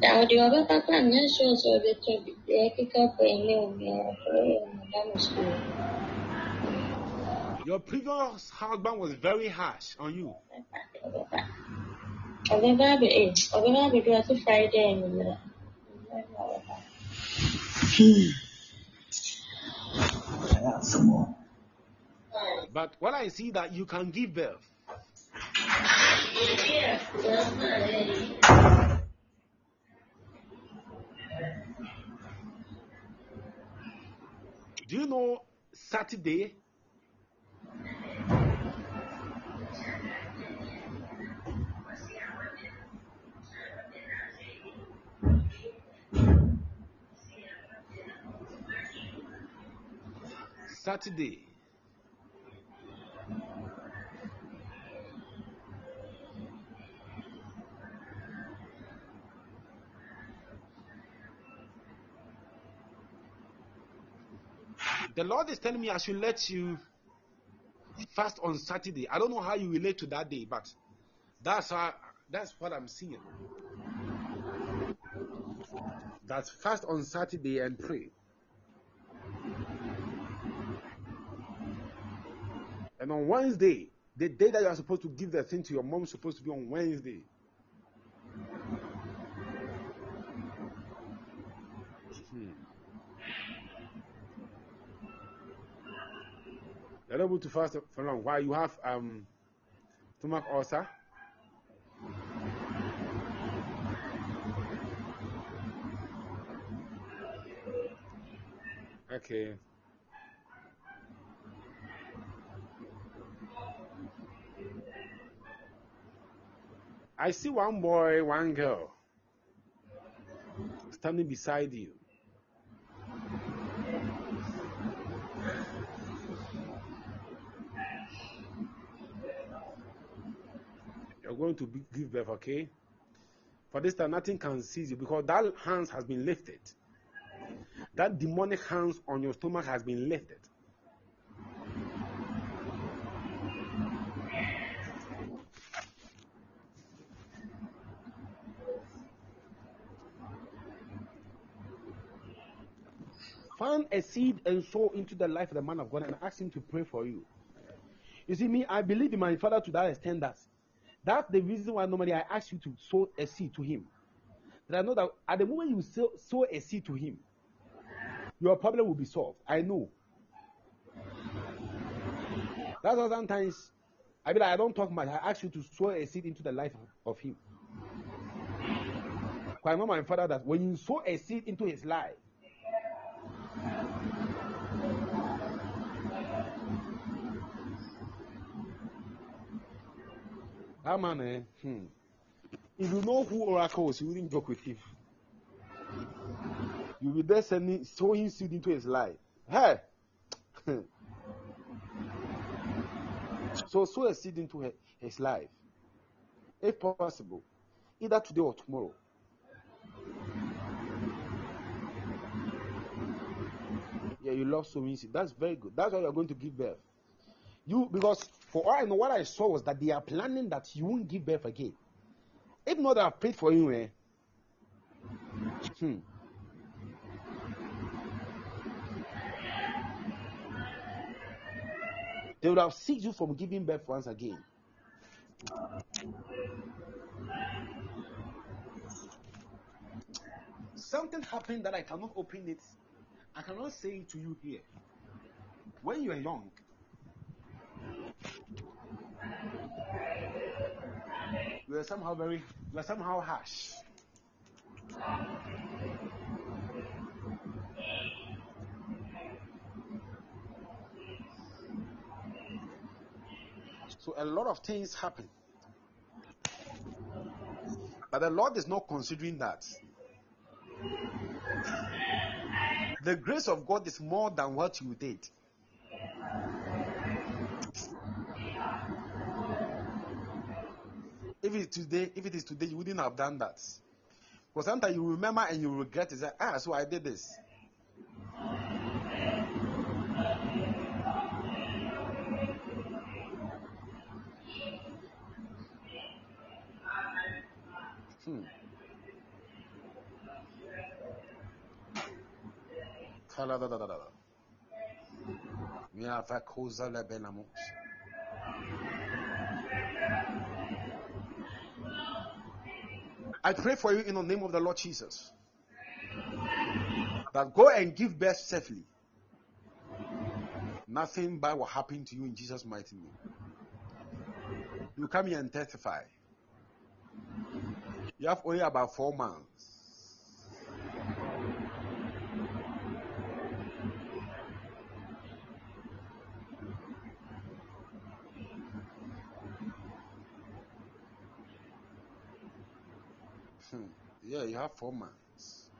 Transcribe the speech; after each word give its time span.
Na 0.00 0.08
ɔde 0.20 0.34
ɔbɛba 0.46 0.74
kora 0.84 1.00
nyɛ 1.10 1.20
sure 1.34 1.54
sɛ 1.60 1.68
ɔbɛtɔ 1.78 2.12
bi 2.24 2.32
deɛ 2.46 2.60
ɛkeka 2.66 3.00
kɔ 3.14 3.22
ɛnyɛ 3.34 3.54
omiara 3.64 4.10
ɔyɛ 4.30 4.54
ɔmada 4.64 5.00
no 5.06 5.14
sukuu 5.24 5.54
Your 7.66 7.80
previous 7.80 8.48
husband 8.48 8.98
was 8.98 9.12
very 9.12 9.48
harsh 9.48 9.96
on 9.98 10.14
you. 10.14 10.34
ɔbɛba 12.54 12.84
abɛ 12.94 13.08
ee 13.20 13.30
ɔbɛba 13.56 13.80
abɛdu 13.86 14.10
ase 14.18 14.34
friday 14.44 14.84
anwummerɛ 14.92 15.36
Yeah, 20.62 20.80
some 20.80 21.06
more. 21.06 21.36
But 22.72 22.94
what 23.00 23.14
I 23.14 23.28
see 23.28 23.50
that 23.52 23.72
you 23.72 23.86
can 23.86 24.10
give 24.10 24.34
birth. 24.34 24.70
Do 34.88 34.96
you 34.96 35.06
know 35.06 35.42
Saturday? 35.74 36.54
Saturday. 50.66 51.47
The 65.18 65.24
Lord 65.24 65.50
is 65.50 65.58
telling 65.58 65.80
me 65.80 65.90
I 65.90 65.98
should 65.98 66.20
let 66.20 66.48
you 66.48 66.78
fast 68.10 68.38
on 68.40 68.56
Saturday. 68.56 69.08
I 69.08 69.18
don't 69.18 69.32
know 69.32 69.40
how 69.40 69.56
you 69.56 69.68
relate 69.68 69.98
to 69.98 70.06
that 70.06 70.30
day, 70.30 70.46
but 70.48 70.72
that's 71.42 71.70
how 71.70 71.92
that's 72.30 72.54
what 72.60 72.72
I'm 72.72 72.86
seeing. 72.86 73.18
That's 76.24 76.50
fast 76.50 76.84
on 76.88 77.02
Saturday 77.02 77.58
and 77.58 77.76
pray. 77.76 78.10
And 83.00 83.10
on 83.10 83.26
Wednesday, 83.26 83.88
the 84.16 84.28
day 84.28 84.52
that 84.52 84.62
you 84.62 84.68
are 84.68 84.76
supposed 84.76 85.02
to 85.02 85.08
give 85.08 85.32
the 85.32 85.42
thing 85.42 85.64
to 85.64 85.74
your 85.74 85.82
mom 85.82 86.04
is 86.04 86.12
supposed 86.12 86.36
to 86.36 86.44
be 86.44 86.50
on 86.50 86.70
Wednesday. 86.70 87.22
You're 97.18 97.26
able 97.26 97.40
to 97.40 97.50
fast 97.50 97.76
for 97.96 98.04
long. 98.04 98.22
Why 98.22 98.38
you 98.38 98.52
have 98.52 98.78
um 98.84 99.26
stomach 100.20 100.44
ulcer? 100.52 100.86
Okay. 109.12 109.54
I 117.18 117.32
see 117.32 117.48
one 117.48 117.80
boy, 117.80 118.22
one 118.22 118.54
girl 118.54 118.92
standing 120.92 121.26
beside 121.26 121.72
you. 121.72 121.97
You're 131.28 131.36
going 131.36 131.54
to 131.56 131.66
be, 131.66 131.84
give 131.92 132.10
birth, 132.10 132.28
okay? 132.30 132.70
For 133.70 133.82
this 133.82 133.92
time, 133.92 134.12
nothing 134.12 134.38
can 134.38 134.62
seize 134.62 134.90
you 134.90 134.96
because 134.96 135.26
that 135.26 135.44
hands 135.62 135.90
has 135.90 136.04
been 136.04 136.24
lifted. 136.24 136.60
That 137.94 138.18
demonic 138.18 138.64
hands 138.64 139.02
on 139.06 139.22
your 139.22 139.34
stomach 139.34 139.66
has 139.66 139.82
been 139.82 140.08
lifted. 140.08 140.38
Find 153.58 153.84
a 153.92 154.00
seed 154.00 154.40
and 154.46 154.64
sow 154.64 154.90
into 154.94 155.14
the 155.14 155.28
life 155.28 155.50
of 155.50 155.56
the 155.56 155.62
man 155.62 155.80
of 155.80 155.90
God 155.90 156.04
and 156.04 156.16
ask 156.22 156.40
him 156.40 156.48
to 156.52 156.60
pray 156.60 156.84
for 156.84 157.06
you. 157.06 157.26
You 158.26 158.34
see, 158.34 158.48
me, 158.48 158.64
I 158.66 158.80
believe 158.80 159.12
in 159.12 159.18
my 159.18 159.36
father 159.36 159.60
to 159.60 159.70
that 159.72 159.90
extent 159.90 160.20
that 160.20 160.38
That's 161.08 161.30
the 161.30 161.40
reason 161.40 161.72
why 161.72 161.86
normally 161.86 162.12
I 162.12 162.22
ask 162.28 162.52
you 162.52 162.58
to 162.58 162.74
sow 162.76 163.08
a 163.16 163.26
seed 163.26 163.54
to 163.54 163.62
him. 163.62 163.86
That 164.68 164.80
I 164.80 164.82
know 164.82 164.92
that 164.92 165.08
at 165.26 165.38
the 165.38 165.46
moment 165.46 165.70
you 165.70 165.80
sow, 165.80 166.10
sow 166.18 166.44
a 166.44 166.60
seed 166.60 166.84
to 166.84 166.92
him, 166.92 167.16
your 168.38 168.56
problem 168.56 168.86
will 168.86 168.94
be 168.94 169.06
solved. 169.06 169.38
I 169.48 169.62
know. 169.62 169.88
That's 172.82 172.98
why 172.98 173.08
sometimes 173.08 173.70
I 174.22 174.34
be 174.34 174.40
like, 174.40 174.50
I 174.50 174.56
don't 174.58 174.76
talk 174.76 174.90
much. 174.90 175.08
I 175.08 175.30
ask 175.30 175.42
you 175.42 175.48
to 175.48 175.62
sow 175.62 175.92
a 175.92 176.04
seed 176.04 176.26
into 176.26 176.42
the 176.42 176.52
life 176.52 176.72
of, 177.06 177.18
him. 177.18 177.36
I 179.64 179.76
know 179.76 179.86
my 179.86 180.02
father 180.02 180.26
that 180.26 180.44
when 180.44 180.68
you 180.68 180.76
sow 180.76 181.02
a 181.06 181.16
seed 181.16 181.44
into 181.46 181.64
his 181.64 181.86
life, 181.86 182.16
that 190.88 190.98
man, 190.98 191.20
eh, 191.20 191.40
hmm, 191.60 191.84
if 192.78 192.90
you 192.90 193.02
know 193.02 193.22
who 193.22 193.44
Oracle 193.44 193.90
is, 193.90 194.00
you 194.00 194.06
wouldn't 194.08 194.30
joke 194.30 194.48
with 194.48 194.60
him. 194.60 194.78
You'll 196.98 197.12
be 197.12 197.20
there 197.20 197.42
sending, 197.42 197.84
sowing 197.84 198.30
seed 198.30 198.54
into 198.54 198.70
his 198.70 198.86
life. 198.86 199.16
Hey! 199.50 199.80
so 203.66 203.84
sow 203.84 204.06
a 204.06 204.14
seed 204.14 204.38
into 204.38 204.72
his 204.98 205.20
life. 205.20 205.48
If 206.62 206.80
possible, 206.80 207.42
either 208.00 208.20
today 208.20 208.40
or 208.40 208.54
tomorrow. 208.54 208.94
Yeah, 214.24 214.32
you 214.32 214.46
love 214.46 214.66
sowing 214.66 214.96
seed. 214.96 215.12
That's 215.12 215.32
very 215.32 215.56
good. 215.56 215.72
That's 215.76 215.92
why 215.92 216.00
you're 216.00 216.12
going 216.12 216.28
to 216.28 216.34
give 216.34 216.56
birth. 216.56 216.78
You 217.66 217.86
because 217.92 218.26
for 218.48 218.64
all 218.64 218.72
I 218.72 218.82
know, 218.82 218.94
what 218.94 219.10
I 219.10 219.24
saw 219.24 219.48
was 219.48 219.62
that 219.64 219.78
they 219.78 219.90
are 219.90 220.00
planning 220.00 220.48
that 220.48 220.74
you 220.74 220.86
won't 220.86 221.06
give 221.06 221.24
birth 221.24 221.44
again. 221.44 221.74
If 222.64 222.78
not, 222.78 222.98
I've 222.98 223.20
prayed 223.20 223.36
for 223.36 223.52
you, 223.52 223.70
eh? 223.72 223.86
Hmm. 225.78 225.96
They 232.40 232.48
would 232.48 232.58
have 232.58 232.72
seized 232.72 233.04
you 233.04 233.12
from 233.12 233.34
giving 233.34 233.64
birth 233.64 233.86
once 233.86 234.06
again. 234.06 234.38
Something 240.74 241.22
happened 241.22 241.64
that 241.64 241.74
I 241.74 241.82
cannot 241.82 242.12
open 242.16 242.48
it. 242.48 242.60
I 243.34 243.42
cannot 243.42 243.72
say 243.72 243.90
it 243.90 244.08
to 244.10 244.18
you 244.18 244.36
here. 244.42 244.60
When 245.82 246.02
you 246.02 246.12
are 246.12 246.16
young, 246.16 246.50
you 251.68 251.76
are 251.76 251.84
somehow 251.84 252.14
very, 252.14 252.42
you 252.72 252.78
are 252.78 252.82
somehow 252.82 253.20
harsh. 253.20 253.72
So 263.98 264.14
a 264.16 264.24
lot 264.24 264.46
of 264.46 264.60
things 264.60 264.94
happen. 264.94 265.28
But 268.10 268.20
the 268.20 268.30
Lord 268.30 268.56
is 268.56 268.66
not 268.66 268.88
considering 268.88 269.38
that. 269.38 269.66
The 273.04 273.16
grace 273.16 273.48
of 273.48 273.66
God 273.66 273.86
is 273.86 274.00
more 274.00 274.30
than 274.30 274.54
what 274.54 274.80
you 274.80 274.94
did. 274.94 275.18
If 281.48 281.54
it 281.54 281.60
is 281.60 281.66
today, 281.68 282.12
if 282.14 282.26
it 282.26 282.34
is 282.34 282.44
today, 282.44 282.66
you 282.66 282.76
wouldn't 282.76 283.00
have 283.00 283.16
done 283.16 283.38
that. 283.38 283.58
Because 284.52 284.66
sometimes 284.66 284.94
you 284.94 285.02
remember 285.02 285.46
and 285.48 285.62
you 285.62 285.74
regret 285.74 286.12
it. 286.12 286.18
Say, 286.18 286.28
ah, 286.38 286.58
so 286.58 286.74
I 286.74 286.84
did 286.84 287.04
this. 287.04 287.32
Hmm. 298.26 298.42
I 313.44 313.52
pray 313.52 313.76
for 313.76 313.92
you 313.92 314.00
in 314.00 314.14
the 314.14 314.22
name 314.22 314.42
of 314.42 314.52
the 314.52 314.60
Lord 314.60 314.76
Jesus 314.76 315.32
that 317.32 317.54
go 317.54 317.68
and 317.68 317.94
give 317.94 318.18
birth 318.18 318.38
safely. 318.38 318.84
Nothing 320.86 321.38
bad 321.38 321.58
will 321.58 321.66
happen 321.66 322.04
to 322.04 322.16
you 322.16 322.24
in 322.24 322.34
Jesus' 322.34 322.64
mighty 322.64 322.96
name. 322.96 323.18
You 324.96 325.06
come 325.08 325.26
here 325.26 325.38
and 325.38 325.52
testify. 325.52 326.00
You 328.18 328.28
have 328.28 328.42
only 328.44 328.60
about 328.60 328.94
four 328.96 329.14
months. 329.14 329.77
Yeah, 344.30 344.42
you 344.42 344.56
have 344.56 344.72
four 344.74 344.92
months. 344.92 345.70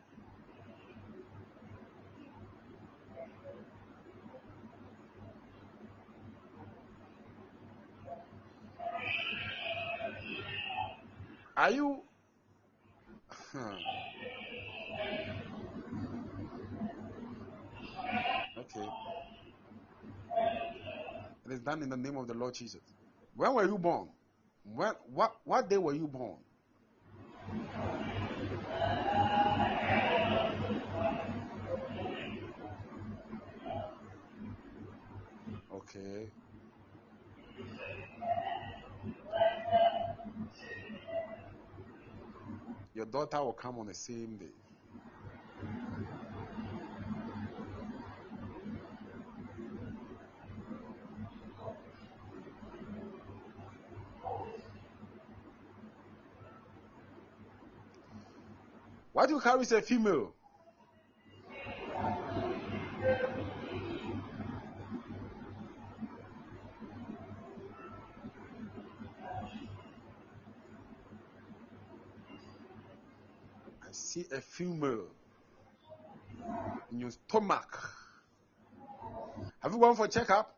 Are 11.54 11.70
you? 11.70 12.00
Okay. 18.56 18.88
It 21.44 21.52
is 21.52 21.60
done 21.60 21.82
in 21.82 21.90
the 21.90 21.98
name 21.98 22.16
of 22.16 22.26
the 22.26 22.32
Lord 22.32 22.54
Jesus. 22.54 22.80
When 23.36 23.52
were 23.52 23.66
you 23.66 23.76
born? 23.76 24.08
When? 24.64 24.94
What? 25.12 25.34
What 25.44 25.68
day 25.68 25.76
were 25.76 25.92
you 25.92 26.06
born? 26.06 26.38
Okay. 35.88 36.30
Your 42.94 43.06
daughter 43.06 43.38
will 43.42 43.52
come 43.54 43.78
on 43.78 43.86
the 43.86 43.94
same 43.94 44.36
day. 44.36 44.52
What 59.12 59.30
you 59.30 59.40
carry 59.40 59.62
is 59.62 59.72
a 59.72 59.82
female. 59.82 60.34
I 73.82 73.92
see 74.18 74.34
a 74.34 74.40
female 74.40 75.06
in 76.90 77.00
your 77.00 77.10
stomach. 77.10 77.94
Have 79.60 79.72
you 79.72 79.78
gone 79.78 79.96
for 79.96 80.08
checkup? 80.08 80.54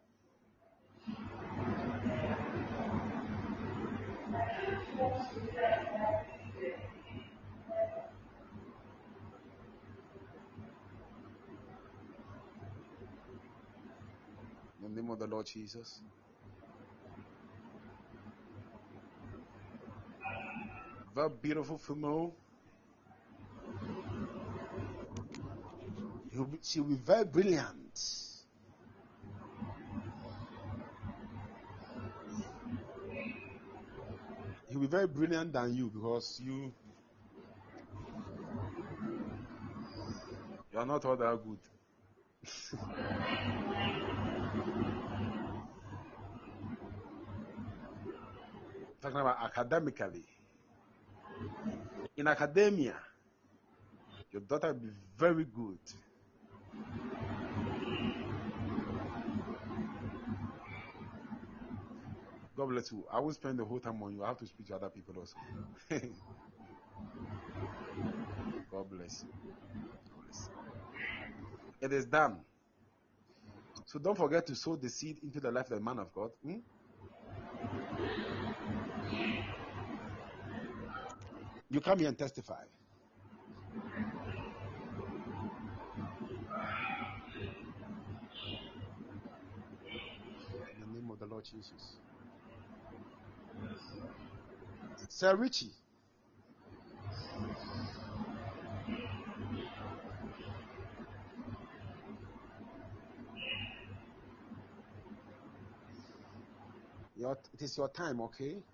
In 14.83 14.95
the 14.95 15.01
name 15.01 15.11
of 15.11 15.19
the 15.19 15.27
Lord 15.27 15.47
Jesus. 15.47 16.01
Very 21.15 21.29
beautiful 21.43 21.79
female. 21.79 22.35
He'll 26.33 26.45
be, 26.45 26.59
she'll 26.63 26.85
be 26.85 26.95
very 26.95 27.25
brilliant. 27.25 27.99
he'll 34.71 34.81
be 34.81 34.87
very 34.87 35.07
brilliant 35.09 35.53
than 35.53 35.75
you 35.75 35.91
because 35.93 36.41
you 36.43 36.73
you 40.73 40.79
are 40.79 40.87
not 40.87 41.05
all 41.05 41.17
that 41.17 41.41
good. 41.45 41.59
Talking 49.03 49.19
about 49.21 49.43
academically. 49.43 50.25
In 52.17 52.29
academia, 52.29 52.95
your 54.31 54.43
daughter 54.43 54.69
will 54.69 54.81
be 54.81 54.91
very 55.19 55.45
good. 55.45 55.79
God 62.61 62.69
bless 62.69 62.93
you. 62.93 63.09
I 63.09 63.21
will 63.21 63.35
spend 63.35 63.59
the 63.61 63.67
whole 63.67 63.81
time 63.81 64.03
on 64.05 64.13
you. 64.13 64.25
I 64.25 64.29
have 64.29 64.39
to 64.39 64.47
speak 64.49 64.69
to 64.69 64.77
other 64.77 64.91
people 64.91 65.19
also. 65.19 65.39
God 68.69 68.91
bless 68.91 69.25
you. 69.25 69.35
It 71.81 71.93
is 71.93 72.07
done. 72.07 72.47
So 73.87 73.99
don't 74.01 74.17
forget 74.17 74.47
to 74.49 74.57
sow 74.57 74.77
the 74.77 74.91
seed 74.91 75.21
into 75.25 75.41
the 75.41 75.53
life 75.53 75.71
of 75.71 75.79
the 75.79 75.85
man 75.85 75.99
of 76.01 76.13
God. 76.13 76.33
hmm? 76.43 76.61
You 81.71 81.81
come 81.81 82.01
here 82.01 82.09
and 82.09 82.19
testify. 82.19 82.67
In 90.73 90.81
the 90.81 90.87
name 90.87 91.11
of 91.11 91.19
the 91.21 91.27
Lord 91.27 91.45
Jesus. 91.45 92.01
Sir 95.09 95.37
Richie. 95.37 95.75
Your, 107.17 107.39
it 107.53 107.63
is 107.63 107.77
your 107.77 107.89
time, 107.89 108.21
okay? 108.23 108.65